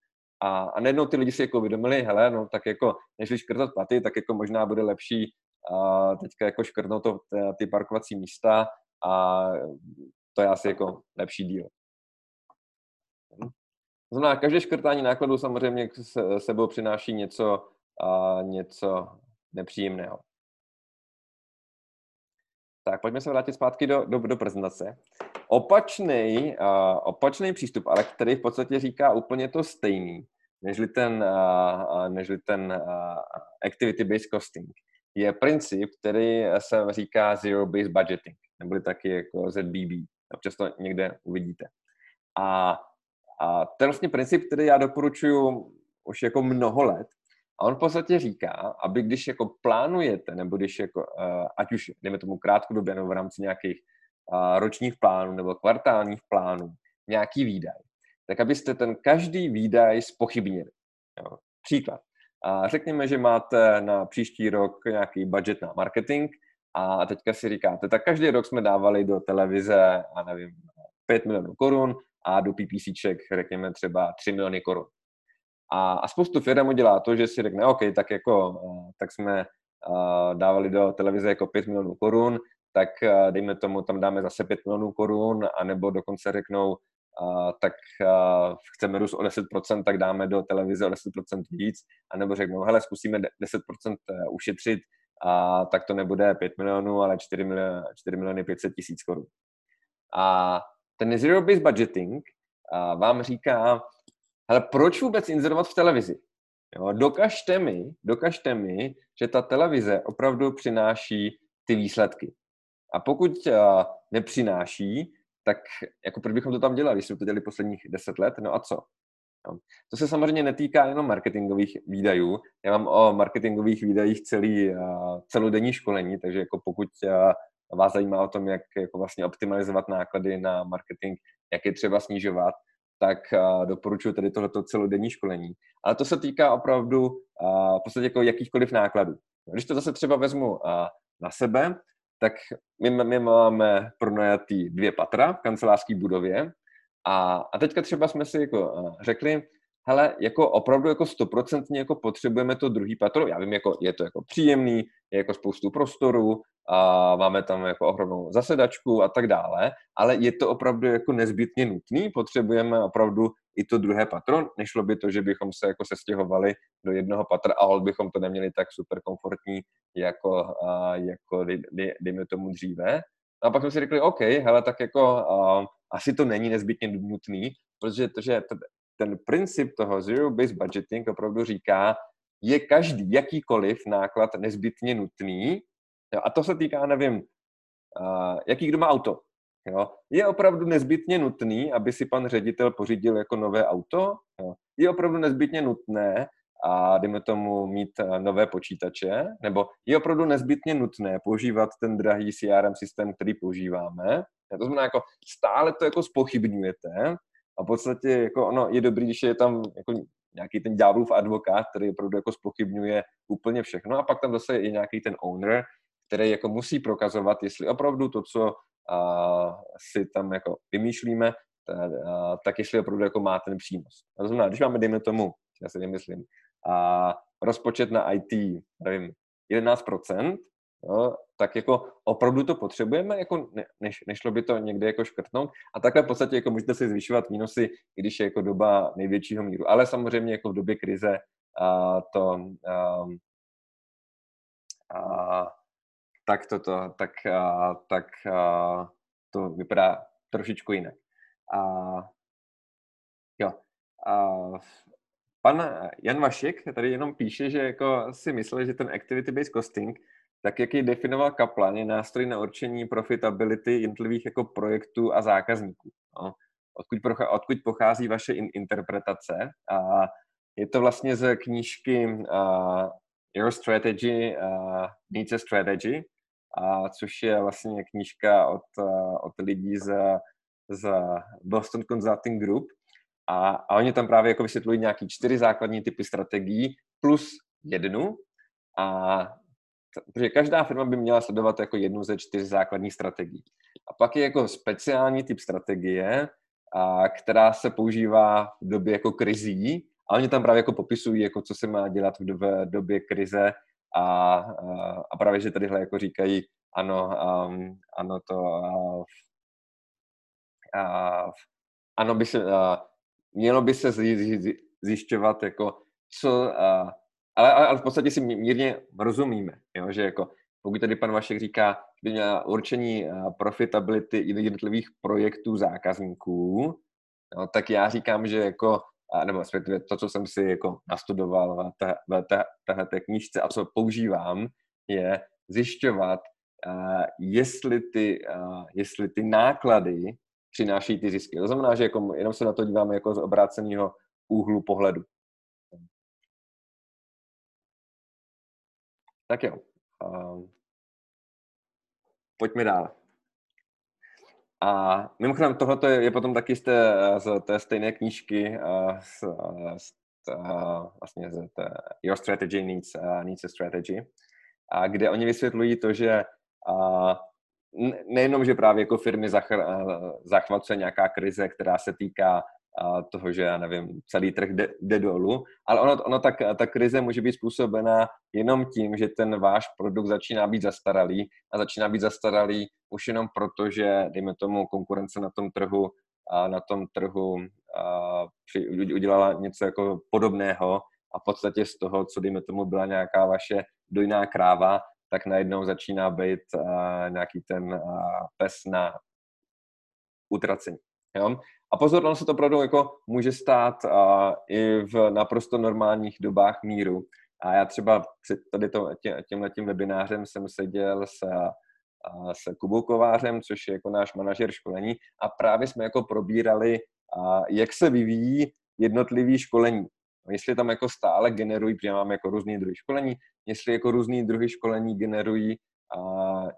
A, 0.42 0.62
a 0.62 0.80
najednou 0.80 1.06
ty 1.06 1.16
lidi 1.16 1.32
si 1.32 1.42
jako 1.42 1.58
uvědomili, 1.58 2.02
hele, 2.02 2.30
no 2.30 2.48
tak 2.52 2.66
jako, 2.66 2.96
než 3.18 3.40
škrtat 3.40 3.70
platy, 3.74 4.00
tak 4.00 4.16
jako 4.16 4.34
možná 4.34 4.66
bude 4.66 4.82
lepší 4.82 5.34
a 5.74 6.16
teďka 6.16 6.44
jako 6.44 6.64
škrtnout 6.64 7.02
to, 7.02 7.18
ty 7.58 7.66
parkovací 7.66 8.16
místa 8.16 8.68
a 9.06 9.44
to 10.34 10.42
je 10.42 10.48
asi 10.48 10.68
jako 10.68 11.02
lepší 11.18 11.44
díl. 11.44 11.68
To 14.10 14.18
znamená, 14.18 14.40
každé 14.40 14.60
škrtání 14.60 15.02
nákladů 15.02 15.38
samozřejmě 15.38 15.88
se 16.02 16.40
sebou 16.40 16.66
přináší 16.66 17.12
něco, 17.12 17.68
a 18.04 18.38
něco 18.42 19.08
nepříjemného. 19.52 20.18
Tak, 22.84 23.00
pojďme 23.00 23.20
se 23.20 23.30
vrátit 23.30 23.52
zpátky 23.52 23.86
do, 23.86 24.04
do, 24.04 24.18
do 24.18 24.36
prezentace. 24.36 24.98
Opačný, 25.48 26.56
uh, 26.60 26.98
opačný 27.02 27.52
přístup, 27.52 27.86
ale 27.86 28.04
který 28.04 28.34
v 28.34 28.42
podstatě 28.42 28.80
říká 28.80 29.12
úplně 29.12 29.48
to 29.48 29.64
stejný, 29.64 30.26
nežli 30.62 30.88
ten, 30.88 31.24
nežli 32.08 32.38
ten 32.38 32.82
activity-based 33.66 34.28
costing, 34.34 34.70
je 35.14 35.32
princip, 35.32 35.90
který 36.00 36.44
se 36.58 36.86
říká 36.90 37.34
Zero-Based 37.34 37.92
Budgeting, 37.92 38.36
neboli 38.60 38.82
taky 38.82 39.08
jako 39.08 39.50
ZBB. 39.50 40.06
Občas 40.34 40.56
to 40.56 40.74
někde 40.78 41.18
uvidíte. 41.24 41.64
A, 42.38 42.78
a 43.40 43.66
je 43.80 43.86
vlastně 43.86 44.08
princip, 44.08 44.46
který 44.46 44.66
já 44.66 44.78
doporučuji 44.78 45.72
už 46.04 46.22
jako 46.22 46.42
mnoho 46.42 46.84
let. 46.84 47.06
A 47.60 47.64
on 47.64 47.74
v 47.74 47.78
podstatě 47.78 48.18
říká, 48.18 48.50
aby 48.84 49.02
když 49.02 49.26
jako 49.26 49.54
plánujete, 49.62 50.34
nebo 50.34 50.56
když 50.56 50.78
jako, 50.78 51.00
uh, 51.00 51.46
ať 51.58 51.72
už, 51.72 51.90
dejme 52.02 52.18
tomu 52.18 52.38
krátkodobě, 52.38 52.94
nebo 52.94 53.08
v 53.08 53.12
rámci 53.12 53.42
nějakých 53.42 53.80
uh, 54.32 54.58
ročních 54.58 54.94
plánů 55.00 55.32
nebo 55.32 55.54
kvartálních 55.54 56.20
plánů, 56.28 56.74
nějaký 57.08 57.44
výdaj, 57.44 57.80
tak 58.26 58.40
abyste 58.40 58.74
ten 58.74 58.96
každý 58.96 59.48
výdaj 59.48 60.02
spochybnili. 60.02 60.70
Příklad. 61.62 62.00
A 62.44 62.68
řekněme, 62.68 63.08
že 63.08 63.18
máte 63.18 63.80
na 63.80 64.06
příští 64.06 64.50
rok 64.50 64.84
nějaký 64.86 65.24
budget 65.24 65.62
na 65.62 65.72
marketing 65.76 66.30
a 66.74 67.06
teďka 67.06 67.32
si 67.32 67.48
říkáte, 67.48 67.88
tak 67.88 68.04
každý 68.04 68.30
rok 68.30 68.46
jsme 68.46 68.62
dávali 68.62 69.04
do 69.04 69.20
televize, 69.20 70.04
a 70.16 70.22
nevím, 70.22 70.50
5 71.06 71.26
milionů 71.26 71.54
korun 71.54 71.96
a 72.24 72.40
do 72.40 72.52
PPCček 72.52 73.18
řekněme 73.34 73.72
třeba 73.72 74.12
3 74.18 74.32
miliony 74.32 74.60
korun. 74.60 74.86
A, 75.72 75.92
a 75.92 76.08
spoustu 76.08 76.40
firm 76.40 76.68
udělá 76.68 77.00
to, 77.00 77.16
že 77.16 77.26
si 77.26 77.42
řekne, 77.42 77.66
OK, 77.66 77.80
tak 77.96 78.10
jako, 78.10 78.60
tak 78.98 79.12
jsme 79.12 79.44
dávali 80.34 80.70
do 80.70 80.92
televize 80.92 81.28
jako 81.28 81.46
5 81.46 81.66
milionů 81.66 81.94
korun, 81.94 82.38
tak 82.72 82.88
dejme 83.30 83.56
tomu, 83.56 83.82
tam 83.82 84.00
dáme 84.00 84.22
zase 84.22 84.44
5 84.44 84.60
milionů 84.66 84.92
korun, 84.92 85.48
anebo 85.60 85.90
dokonce 85.90 86.32
řeknou, 86.32 86.76
a, 87.22 87.52
tak 87.60 87.72
a, 88.08 88.54
chceme 88.76 88.98
růst 88.98 89.14
o 89.14 89.22
10%, 89.22 89.84
tak 89.84 89.98
dáme 89.98 90.26
do 90.26 90.42
televize 90.42 90.86
o 90.86 90.90
10% 90.90 91.42
víc, 91.50 91.76
anebo 92.14 92.34
řeknou, 92.34 92.62
hele, 92.62 92.80
zkusíme 92.80 93.18
10% 93.18 93.28
eh, 93.86 94.28
ušetřit, 94.32 94.80
a 95.26 95.64
tak 95.64 95.86
to 95.86 95.94
nebude 95.94 96.34
5 96.34 96.52
milionů, 96.58 97.02
ale 97.02 97.18
4 97.18 97.44
miliony, 97.44 97.82
4 97.96 98.16
miliony 98.16 98.44
500 98.44 98.74
tisíc 98.74 99.02
korun. 99.02 99.24
A 100.16 100.60
ten 100.96 101.18
zero-based 101.18 101.62
budgeting 101.62 102.24
vám 102.96 103.22
říká, 103.22 103.80
hele, 104.50 104.60
proč 104.72 105.02
vůbec 105.02 105.28
inzerovat 105.28 105.68
v 105.68 105.74
televizi? 105.74 106.18
Jo, 106.76 106.92
dokažte 106.92 107.58
mi, 107.58 107.84
dokažte 108.04 108.54
mi, 108.54 108.94
že 109.20 109.28
ta 109.28 109.42
televize 109.42 110.02
opravdu 110.04 110.52
přináší 110.52 111.38
ty 111.64 111.74
výsledky. 111.76 112.34
A 112.94 113.00
pokud 113.00 113.30
uh, 113.46 113.54
nepřináší, 114.12 115.12
tak 115.50 115.58
jako 116.06 116.20
proč 116.20 116.34
bychom 116.34 116.52
to 116.52 116.58
tam 116.58 116.74
dělali, 116.74 116.96
když 116.96 117.06
jsme 117.06 117.16
to 117.16 117.24
dělali 117.24 117.40
posledních 117.40 117.82
deset 117.88 118.18
let, 118.18 118.34
no 118.40 118.54
a 118.54 118.60
co? 118.60 118.78
No. 119.46 119.58
To 119.90 119.96
se 119.96 120.08
samozřejmě 120.08 120.42
netýká 120.42 120.86
jenom 120.86 121.06
marketingových 121.06 121.76
výdajů. 121.86 122.38
Já 122.64 122.78
mám 122.78 122.88
o 122.88 123.12
marketingových 123.12 123.82
výdajích 123.82 124.22
celý, 124.22 124.70
uh, 124.70 125.20
celodenní 125.28 125.72
školení, 125.72 126.18
takže 126.18 126.38
jako 126.38 126.60
pokud 126.64 126.88
uh, 127.04 127.78
vás 127.78 127.92
zajímá 127.92 128.22
o 128.22 128.28
tom, 128.28 128.48
jak 128.48 128.60
jako 128.76 128.98
vlastně 128.98 129.24
optimalizovat 129.24 129.88
náklady 129.88 130.40
na 130.40 130.64
marketing, 130.64 131.18
jak 131.52 131.64
je 131.64 131.72
třeba 131.72 132.00
snižovat, 132.00 132.54
tak 132.98 133.18
uh, 133.32 133.66
doporučuji 133.66 134.12
tedy 134.12 134.30
tohleto 134.30 134.62
celodenní 134.62 135.10
školení. 135.10 135.52
Ale 135.84 135.94
to 135.94 136.04
se 136.04 136.20
týká 136.20 136.54
opravdu 136.54 137.08
v 137.78 137.80
podstatě 137.84 138.06
jako 138.06 138.22
jakýchkoliv 138.22 138.72
nákladů. 138.72 139.14
Když 139.52 139.64
to 139.64 139.74
zase 139.74 139.92
třeba 139.92 140.16
vezmu 140.16 140.58
na 141.22 141.30
sebe, 141.30 141.74
tak 142.20 142.32
my, 142.82 142.90
my 142.90 143.18
máme 143.18 143.90
pronajatý 143.98 144.70
dvě 144.70 144.92
patra 144.92 145.32
v 145.32 145.40
kancelářské 145.40 145.94
budově 145.94 146.52
a, 147.06 147.36
a 147.54 147.58
teďka 147.58 147.82
třeba 147.82 148.08
jsme 148.08 148.24
si 148.24 148.40
jako 148.40 148.92
řekli, 149.02 149.42
hele, 149.86 150.16
jako 150.20 150.50
opravdu 150.50 150.88
jako 150.88 151.06
stoprocentně 151.06 151.78
jako 151.78 151.94
potřebujeme 151.94 152.56
to 152.56 152.68
druhý 152.68 152.96
patro. 152.96 153.26
Já 153.26 153.38
vím, 153.38 153.52
jako 153.52 153.78
je 153.80 153.92
to 153.92 154.04
jako 154.04 154.22
příjemný, 154.22 154.84
je 155.12 155.18
jako 155.18 155.34
spoustu 155.34 155.70
prostoru, 155.70 156.42
a 156.68 157.16
máme 157.16 157.42
tam 157.42 157.64
jako 157.66 157.88
ohromnou 157.88 158.32
zasedačku 158.32 159.02
a 159.02 159.08
tak 159.08 159.26
dále, 159.26 159.72
ale 159.96 160.14
je 160.14 160.32
to 160.32 160.50
opravdu 160.50 160.86
jako 160.86 161.12
nezbytně 161.12 161.66
nutný, 161.66 162.10
potřebujeme 162.14 162.84
opravdu 162.84 163.28
i 163.56 163.64
to 163.64 163.78
druhé 163.78 164.06
patro, 164.06 164.46
nešlo 164.58 164.82
by 164.82 164.96
to, 164.96 165.10
že 165.10 165.22
bychom 165.22 165.52
se 165.52 165.66
jako 165.66 165.84
sestěhovali 165.84 166.54
do 166.86 166.92
jednoho 166.92 167.24
patra 167.24 167.54
a 167.54 167.80
bychom 167.80 168.10
to 168.10 168.20
neměli 168.20 168.50
tak 168.56 168.68
super 168.72 169.00
komfortní, 169.04 169.60
jako, 169.96 170.54
jako 170.94 171.44
dejme 172.00 172.26
tomu 172.26 172.50
dříve. 172.50 173.00
A 173.42 173.50
pak 173.50 173.62
jsme 173.62 173.70
si 173.70 173.80
řekli, 173.80 174.00
OK, 174.00 174.20
hele, 174.20 174.62
tak 174.62 174.80
jako 174.80 175.00
a, 175.06 175.66
asi 175.92 176.12
to 176.12 176.24
není 176.24 176.48
nezbytně 176.48 176.88
nutný, 176.88 177.50
protože 177.80 178.08
to, 178.08 178.20
že 178.20 178.42
ten 178.96 179.18
princip 179.26 179.72
toho 179.76 180.02
zero-based 180.02 180.56
budgeting 180.56 181.08
opravdu 181.08 181.44
říká, 181.44 181.96
je 182.42 182.60
každý 182.60 183.12
jakýkoliv 183.12 183.78
náklad 183.86 184.30
nezbytně 184.38 184.94
nutný, 184.94 185.60
jo, 186.14 186.20
a 186.24 186.30
to 186.30 186.44
se 186.44 186.54
týká, 186.54 186.86
nevím, 186.86 187.22
jaký 188.48 188.66
kdo 188.66 188.78
má 188.78 188.88
auto. 188.88 189.20
Jo. 189.68 189.88
Je 190.10 190.26
opravdu 190.26 190.66
nezbytně 190.66 191.18
nutný, 191.18 191.72
aby 191.72 191.92
si 191.92 192.06
pan 192.06 192.28
ředitel 192.28 192.70
pořídil 192.70 193.16
jako 193.16 193.36
nové 193.36 193.66
auto? 193.66 194.14
Jo. 194.40 194.54
Je 194.76 194.90
opravdu 194.90 195.18
nezbytně 195.18 195.62
nutné, 195.62 196.28
a 196.64 196.98
dejme 196.98 197.20
tomu 197.20 197.66
mít 197.66 197.90
nové 198.18 198.46
počítače, 198.46 199.24
nebo 199.42 199.66
je 199.86 199.96
opravdu 199.96 200.24
nezbytně 200.24 200.74
nutné 200.74 201.18
používat 201.24 201.68
ten 201.82 201.96
drahý 201.96 202.32
CRM 202.32 202.74
systém, 202.74 203.14
který 203.14 203.34
používáme. 203.34 204.22
To 204.58 204.64
znamená, 204.64 204.82
jako 204.82 205.00
stále 205.28 205.72
to 205.78 205.84
jako 205.84 206.02
spochybňujete 206.02 207.16
a 207.58 207.62
v 207.62 207.66
podstatě 207.66 208.08
jako 208.08 208.48
ono 208.48 208.68
je 208.70 208.80
dobrý, 208.80 209.04
když 209.04 209.22
je 209.22 209.34
tam 209.34 209.62
jako 209.76 209.92
nějaký 210.34 210.60
ten 210.60 210.76
ďáblův 210.76 211.10
advokát, 211.10 211.66
který 211.70 211.90
opravdu 211.90 212.18
jako 212.18 212.32
spochybňuje 212.32 213.02
úplně 213.28 213.62
všechno 213.62 213.98
a 213.98 214.02
pak 214.02 214.20
tam 214.20 214.32
zase 214.32 214.58
je 214.58 214.70
nějaký 214.70 215.00
ten 215.00 215.16
owner, 215.22 215.64
který 216.06 216.30
jako 216.30 216.48
musí 216.48 216.78
prokazovat, 216.78 217.42
jestli 217.42 217.68
opravdu 217.68 218.08
to, 218.08 218.22
co 218.22 218.54
a, 218.90 219.56
si 219.92 220.06
tam 220.14 220.32
jako 220.32 220.56
vymýšlíme, 220.72 221.32
tak, 221.66 221.90
a, 222.06 222.36
tak 222.44 222.58
jestli 222.58 222.78
opravdu 222.78 223.04
jako 223.04 223.20
má 223.20 223.38
ten 223.38 223.56
přínos. 223.56 223.94
To 224.18 224.28
znamená, 224.28 224.48
když 224.48 224.60
máme, 224.60 224.78
dejme 224.78 225.00
tomu, 225.00 225.32
já 225.62 225.68
si 225.68 225.78
nemyslím, 225.78 226.24
a 226.70 227.14
rozpočet 227.42 227.90
na 227.90 228.12
IT, 228.12 228.62
nevím, 228.84 229.12
11%, 229.52 230.36
jo, 230.82 231.16
tak 231.36 231.56
jako 231.56 231.92
opravdu 232.04 232.44
to 232.44 232.54
potřebujeme, 232.54 233.18
jako 233.18 233.50
ne, 233.52 233.66
neš, 233.80 234.04
nešlo 234.06 234.30
by 234.30 234.42
to 234.42 234.58
někde 234.58 234.86
jako 234.86 235.04
škrtnout 235.04 235.50
a 235.74 235.80
takhle 235.80 236.02
v 236.02 236.06
podstatě 236.06 236.36
jako 236.36 236.50
můžete 236.50 236.74
si 236.74 236.88
zvyšovat 236.88 237.28
výnosy, 237.30 237.70
když 237.94 238.20
je 238.20 238.24
jako 238.24 238.42
doba 238.42 238.92
největšího 238.96 239.42
míru. 239.42 239.70
Ale 239.70 239.86
samozřejmě 239.86 240.32
jako 240.32 240.50
v 240.50 240.54
době 240.54 240.76
krize 240.76 241.18
a 241.60 242.00
to 242.00 242.38
a, 242.68 243.04
a, 244.94 245.52
tak 246.24 246.46
toto, 246.46 246.94
tak, 246.98 247.26
a, 247.26 247.74
tak 247.88 248.06
a, 248.26 248.92
to 249.30 249.50
vypadá 249.50 250.06
trošičku 250.30 250.72
jinak. 250.72 250.94
A, 251.52 251.58
jo. 253.38 253.52
A, 254.06 254.38
pan 255.42 255.90
Jan 256.02 256.20
Vašek 256.20 256.74
tady 256.74 256.90
jenom 256.90 257.14
píše, 257.14 257.50
že 257.50 257.58
jako 257.58 258.06
si 258.12 258.32
myslel, 258.32 258.64
že 258.64 258.74
ten 258.74 258.86
activity-based 258.86 259.52
costing 259.52 259.98
tak 260.42 260.58
jak 260.58 260.74
ji 260.74 260.82
definoval 260.82 261.30
Kaplan, 261.30 261.76
je 261.76 261.84
nástroj 261.84 262.26
na 262.26 262.38
určení 262.38 262.84
profitability 262.84 263.80
jednotlivých 263.80 264.24
jako 264.24 264.44
projektů 264.44 265.14
a 265.14 265.22
zákazníků. 265.22 265.90
No. 266.22 266.32
Odkud, 266.78 267.02
procha, 267.02 267.28
odkud 267.28 267.58
pochází 267.64 268.08
vaše 268.08 268.32
in, 268.32 268.48
interpretace? 268.54 269.50
A 269.70 270.06
je 270.56 270.66
to 270.66 270.80
vlastně 270.80 271.16
z 271.16 271.36
knížky 271.36 272.06
uh, 272.06 272.88
Your 273.36 273.50
Strategy 273.50 274.36
uh, 274.36 274.86
Needs 275.10 275.32
a 275.32 275.38
Strategy, 275.38 276.02
a 276.58 276.88
což 276.88 277.22
je 277.22 277.40
vlastně 277.40 277.84
knížka 277.84 278.46
od, 278.46 278.62
od 279.22 279.32
lidí 279.38 279.76
z, 279.76 279.94
z 280.70 280.90
Boston 281.44 281.82
Consulting 281.82 282.42
Group. 282.42 282.66
A, 283.28 283.50
a 283.50 283.76
oni 283.76 283.92
tam 283.92 284.06
právě 284.06 284.28
jako 284.28 284.42
vysvětlují 284.42 284.78
nějaký 284.78 285.08
čtyři 285.08 285.38
základní 285.38 285.82
typy 285.82 286.04
strategií 286.04 286.74
plus 287.00 287.30
jednu. 287.64 288.16
A 288.78 289.18
protože 290.12 290.28
každá 290.28 290.64
firma 290.64 290.84
by 290.84 290.96
měla 290.96 291.20
sledovat 291.20 291.60
jako 291.60 291.76
jednu 291.76 292.04
ze 292.04 292.16
čtyř 292.16 292.42
základních 292.42 292.94
strategií. 292.94 293.44
A 293.88 293.92
pak 293.92 294.16
je 294.16 294.22
jako 294.22 294.48
speciální 294.48 295.22
typ 295.22 295.40
strategie, 295.40 296.28
a, 296.74 297.08
která 297.08 297.52
se 297.52 297.70
používá 297.70 298.44
v 298.60 298.68
době 298.68 298.92
jako 298.92 299.12
krizí 299.12 299.86
a 300.10 300.14
oni 300.14 300.28
tam 300.28 300.42
právě 300.42 300.58
jako 300.58 300.72
popisují, 300.72 301.22
jako 301.22 301.42
co 301.42 301.54
se 301.54 301.66
má 301.66 301.88
dělat 301.88 302.18
v 302.20 302.24
době, 302.24 302.50
době 302.64 303.00
krize 303.00 303.52
a, 303.96 304.34
a, 305.10 305.16
právě, 305.16 305.40
že 305.40 305.50
tadyhle 305.50 305.80
jako 305.80 305.98
říkají, 305.98 306.42
ano, 306.74 307.10
um, 307.48 307.78
ano 307.98 308.20
to 308.20 308.34
uh, 308.34 309.04
uh, 310.76 311.30
ano 311.96 312.14
by 312.14 312.26
se, 312.26 312.44
uh, 312.44 312.52
mělo 313.32 313.62
by 313.62 313.74
se 313.74 313.92
zjišťovat, 314.82 315.42
jako 315.42 315.82
co, 316.20 316.28
uh, 316.30 316.90
ale, 317.36 317.52
ale, 317.52 317.66
ale 317.66 317.78
v 317.78 317.82
podstatě 317.82 318.10
si 318.10 318.20
mírně 318.20 318.76
rozumíme, 318.98 319.52
jo? 319.76 319.92
že 319.92 320.02
jako 320.02 320.28
pokud 320.62 320.80
tady 320.80 320.96
pan 320.96 321.12
Vašek 321.12 321.40
říká, 321.40 321.72
že 321.72 322.00
by 322.02 322.10
měla 322.10 322.46
určení 322.46 323.06
eh, 323.06 323.12
profitability 323.38 324.22
jednotlivých 324.26 324.88
projektů 325.00 325.56
zákazníků, 325.56 326.74
jo, 327.36 327.46
tak 327.46 327.70
já 327.70 327.88
říkám, 327.88 328.26
že 328.26 328.38
jako, 328.38 328.80
nebo 329.24 329.38
respektive 329.38 329.80
to, 329.80 329.96
co 329.96 330.08
jsem 330.08 330.26
si 330.26 330.42
jako 330.42 330.78
nastudoval 330.88 331.72
v 331.72 331.94
téhle 332.64 332.86
té 332.86 333.00
knížce 333.00 333.40
a 333.40 333.48
co 333.48 333.66
používám, 333.74 334.46
je 334.88 335.20
zjišťovat, 335.48 336.20
uh, 336.66 337.02
jestli, 337.20 337.80
ty, 337.80 338.18
uh, 338.36 338.64
jestli 338.74 339.08
ty 339.08 339.22
náklady 339.22 340.16
přináší 340.50 341.00
ty 341.00 341.10
zisky. 341.10 341.38
To 341.38 341.46
znamená, 341.46 341.74
že 341.74 341.82
jako 341.82 342.14
jenom 342.14 342.32
se 342.32 342.44
na 342.44 342.52
to 342.52 342.64
díváme 342.64 342.94
jako 342.94 343.14
z 343.14 343.18
obráceného 343.18 343.92
úhlu 344.28 344.62
pohledu. 344.62 345.02
Tak 349.30 349.42
jo. 349.42 349.58
Uh, 350.04 350.48
pojďme 352.36 352.64
dál. 352.64 352.90
A 354.60 355.10
mimochodem, 355.18 355.54
tohle 355.54 355.78
je, 355.86 356.02
je 356.02 356.10
potom 356.10 356.34
taky 356.34 356.56
z 356.56 356.60
té, 356.60 356.94
z 357.18 357.40
té 357.40 357.58
stejné 357.58 357.92
knížky, 357.92 358.58
uh, 358.58 358.98
z, 358.98 359.20
z, 359.78 359.94
uh, 360.34 360.86
vlastně 361.00 361.30
z 361.30 361.48
té 361.48 361.74
Your 362.02 362.16
Strategy 362.16 362.62
Needs, 362.62 362.92
needs 363.22 363.44
a 363.44 363.48
Strategy, 363.48 364.06
a 364.72 364.88
kde 364.88 365.10
oni 365.10 365.24
vysvětlují 365.24 365.80
to, 365.80 365.92
že 365.92 366.24
uh, 366.68 367.12
nejenom, 368.14 368.44
že 368.44 368.54
právě 368.54 368.82
jako 368.82 368.98
firmy 368.98 369.28
zachvacuje 370.24 370.76
nějaká 370.76 371.08
krize, 371.08 371.48
která 371.48 371.78
se 371.78 371.92
týká 371.92 372.42
toho, 373.12 373.32
že 373.32 373.42
já 373.42 373.58
nevím, 373.58 374.00
celý 374.06 374.32
trh 374.32 374.50
jde, 374.50 374.68
jde 374.80 374.98
dolů, 374.98 375.44
ale 375.66 375.80
ono, 375.80 376.02
ono 376.02 376.18
tak, 376.18 376.34
ta 376.58 376.66
krize 376.66 377.00
může 377.00 377.22
být 377.22 377.32
způsobena 377.32 378.08
jenom 378.32 378.64
tím, 378.74 378.96
že 378.96 379.08
ten 379.08 379.40
váš 379.40 379.64
produkt 379.78 380.06
začíná 380.06 380.46
být 380.46 380.62
zastaralý 380.62 381.28
a 381.52 381.58
začíná 381.58 381.88
být 381.88 382.00
zastaralý 382.00 382.66
už 382.90 383.08
jenom 383.08 383.28
proto, 383.34 383.70
že, 383.70 384.04
dejme 384.14 384.34
tomu, 384.40 384.66
konkurence 384.66 385.20
na 385.20 385.30
tom 385.30 385.50
trhu 385.50 385.90
a 386.30 386.48
na 386.48 386.60
tom 386.60 386.86
trhu 386.92 387.36
a, 387.76 388.26
při, 388.46 388.68
udělala 388.94 389.32
něco 389.32 389.64
jako 389.64 390.00
podobného 390.10 390.80
a 391.14 391.18
v 391.18 391.22
podstatě 391.24 391.66
z 391.66 391.78
toho, 391.78 392.04
co 392.04 392.20
dejme 392.20 392.42
tomu 392.42 392.64
byla 392.64 392.86
nějaká 392.86 393.26
vaše 393.26 393.62
dojná 393.90 394.26
kráva, 394.26 394.80
tak 395.10 395.26
najednou 395.26 395.64
začíná 395.64 396.10
být 396.10 396.40
a, 396.66 397.08
nějaký 397.08 397.40
ten 397.40 397.74
a, 397.74 397.80
pes 398.36 398.54
na 398.66 398.92
utracení. 400.28 400.78
Jo? 401.16 401.40
A 401.72 401.76
pozor, 401.76 402.04
ono 402.04 402.16
se 402.16 402.24
to 402.24 402.32
opravdu 402.32 402.62
jako 402.62 402.90
může 403.06 403.32
stát 403.32 403.84
a, 403.84 404.34
i 404.48 404.80
v 404.80 405.10
naprosto 405.10 405.58
normálních 405.58 406.16
dobách 406.20 406.60
míru. 406.64 407.02
A 407.42 407.54
já 407.54 407.64
třeba 407.64 408.04
před 408.22 408.38
tady 408.52 408.68
to, 408.68 408.90
tě, 409.02 409.24
tímhle 409.28 409.50
tím 409.50 409.66
webinářem 409.66 410.26
jsem 410.26 410.48
seděl 410.48 411.06
s, 411.06 411.22
a, 411.22 412.34
s 412.34 412.54
Kubou 412.60 412.82
Kovářem, 412.82 413.40
což 413.42 413.68
je 413.68 413.74
jako 413.74 413.90
náš 413.90 414.14
manažer 414.14 414.52
školení 414.52 414.94
a 415.22 415.28
právě 415.28 415.66
jsme 415.66 415.84
jako 415.84 416.02
probírali, 416.02 416.78
a, 417.18 417.42
jak 417.50 417.72
se 417.72 417.90
vyvíjí 417.90 418.52
jednotlivý 418.78 419.38
školení. 419.38 419.86
Jestli 420.30 420.54
tam 420.54 420.68
jako 420.68 420.88
stále 420.88 421.30
generují, 421.30 421.74
protože 421.74 421.92
máme 421.92 422.14
jako 422.14 422.30
různý 422.30 422.58
druhy 422.58 422.76
školení, 422.76 423.14
jestli 423.46 423.72
jako 423.72 423.90
různý 423.90 424.26
druhy 424.26 424.48
školení 424.48 424.98
generují 424.98 425.56
a, 425.96 425.98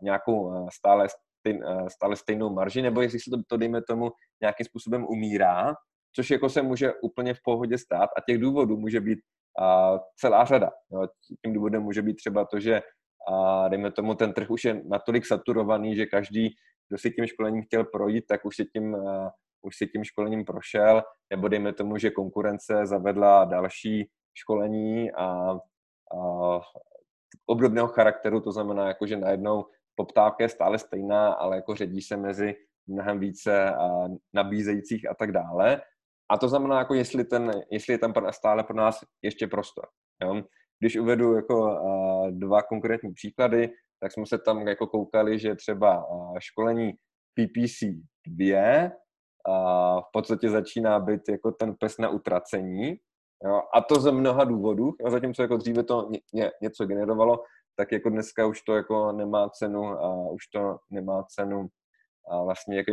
nějakou 0.02 0.68
stále 0.72 1.06
stejn, 1.42 1.64
eh, 1.64 1.90
stále 1.90 2.16
stejnou 2.16 2.50
marži, 2.54 2.82
nebo 2.82 3.02
jestli 3.02 3.20
se 3.20 3.30
to, 3.30 3.36
to, 3.46 3.56
dejme 3.56 3.82
tomu, 3.82 4.10
nějakým 4.42 4.66
způsobem 4.66 5.06
umírá, 5.08 5.74
což 6.14 6.30
jako 6.30 6.48
se 6.48 6.62
může 6.62 6.92
úplně 7.02 7.34
v 7.34 7.38
pohodě 7.44 7.78
stát 7.78 8.10
a 8.16 8.20
těch 8.28 8.38
důvodů 8.38 8.76
může 8.76 9.00
být 9.00 9.18
a, 9.60 9.98
celá 10.16 10.44
řada. 10.44 10.70
No, 10.92 11.06
tím 11.44 11.54
důvodem 11.54 11.82
může 11.82 12.02
být 12.02 12.14
třeba 12.14 12.44
to, 12.44 12.60
že 12.60 12.82
a, 13.28 13.68
dejme 13.68 13.92
tomu, 13.92 14.14
ten 14.14 14.32
trh 14.32 14.50
už 14.50 14.64
je 14.64 14.82
natolik 14.84 15.26
saturovaný, 15.26 15.96
že 15.96 16.06
každý, 16.06 16.48
kdo 16.88 16.98
si 16.98 17.10
tím 17.10 17.26
školením 17.26 17.62
chtěl 17.62 17.84
projít, 17.84 18.24
tak 18.28 18.44
už 18.44 18.56
si 18.56 18.64
tím, 18.64 18.94
a, 18.94 19.30
už 19.62 19.76
si 19.76 19.86
tím 19.86 20.04
školením 20.04 20.44
prošel, 20.44 21.02
nebo 21.30 21.48
dejme 21.48 21.72
tomu, 21.72 21.98
že 21.98 22.10
konkurence 22.10 22.86
zavedla 22.86 23.44
další 23.44 24.10
školení 24.34 25.12
a, 25.12 25.26
a 25.26 26.60
obdobného 27.46 27.88
charakteru, 27.88 28.40
to 28.40 28.52
znamená, 28.52 28.88
jako, 28.88 29.06
že 29.06 29.16
najednou 29.16 29.64
poptávka 29.94 30.44
je 30.44 30.48
stále 30.48 30.78
stejná, 30.78 31.32
ale 31.32 31.56
jako 31.56 31.74
ředí 31.74 32.02
se 32.02 32.16
mezi 32.16 32.54
mnohem 32.86 33.18
více 33.20 33.74
nabízejících 34.34 35.10
a 35.10 35.14
tak 35.14 35.32
dále. 35.32 35.82
A 36.30 36.38
to 36.38 36.48
znamená, 36.48 36.78
jako 36.78 36.94
jestli, 36.94 37.24
ten, 37.24 37.50
jestli 37.70 37.92
je 37.92 37.98
tam 37.98 38.14
stále 38.30 38.64
pro 38.64 38.76
nás 38.76 39.00
ještě 39.22 39.46
prostor. 39.46 39.84
Jo? 40.22 40.42
Když 40.78 40.96
uvedu 40.96 41.34
jako 41.34 41.78
dva 42.30 42.62
konkrétní 42.62 43.12
příklady, 43.12 43.72
tak 44.00 44.12
jsme 44.12 44.26
se 44.26 44.38
tam 44.38 44.68
jako 44.68 44.86
koukali, 44.86 45.38
že 45.38 45.54
třeba 45.54 46.06
školení 46.38 46.92
PPC 47.34 47.82
2 48.26 48.90
v 49.98 50.12
podstatě 50.12 50.50
začíná 50.50 51.00
být 51.00 51.28
jako 51.28 51.52
ten 51.52 51.74
pes 51.80 51.98
na 51.98 52.08
utracení. 52.08 52.96
Jo? 53.44 53.62
A 53.74 53.80
to 53.80 54.00
ze 54.00 54.12
mnoha 54.12 54.44
důvodů. 54.44 54.92
A 55.06 55.10
zatímco 55.10 55.42
jako 55.42 55.56
dříve 55.56 55.82
to 55.82 56.10
ně, 56.34 56.50
něco 56.62 56.86
generovalo, 56.86 57.44
tak 57.76 57.92
jako 57.92 58.10
dneska 58.10 58.46
už 58.46 58.62
to 58.62 58.76
jako 58.76 59.12
nemá 59.12 59.48
cenu 59.48 59.84
a 59.84 60.30
už 60.30 60.46
to 60.46 60.78
nemá 60.90 61.22
cenu 61.22 61.68
a 62.30 62.42
vlastně 62.42 62.76
jako 62.76 62.90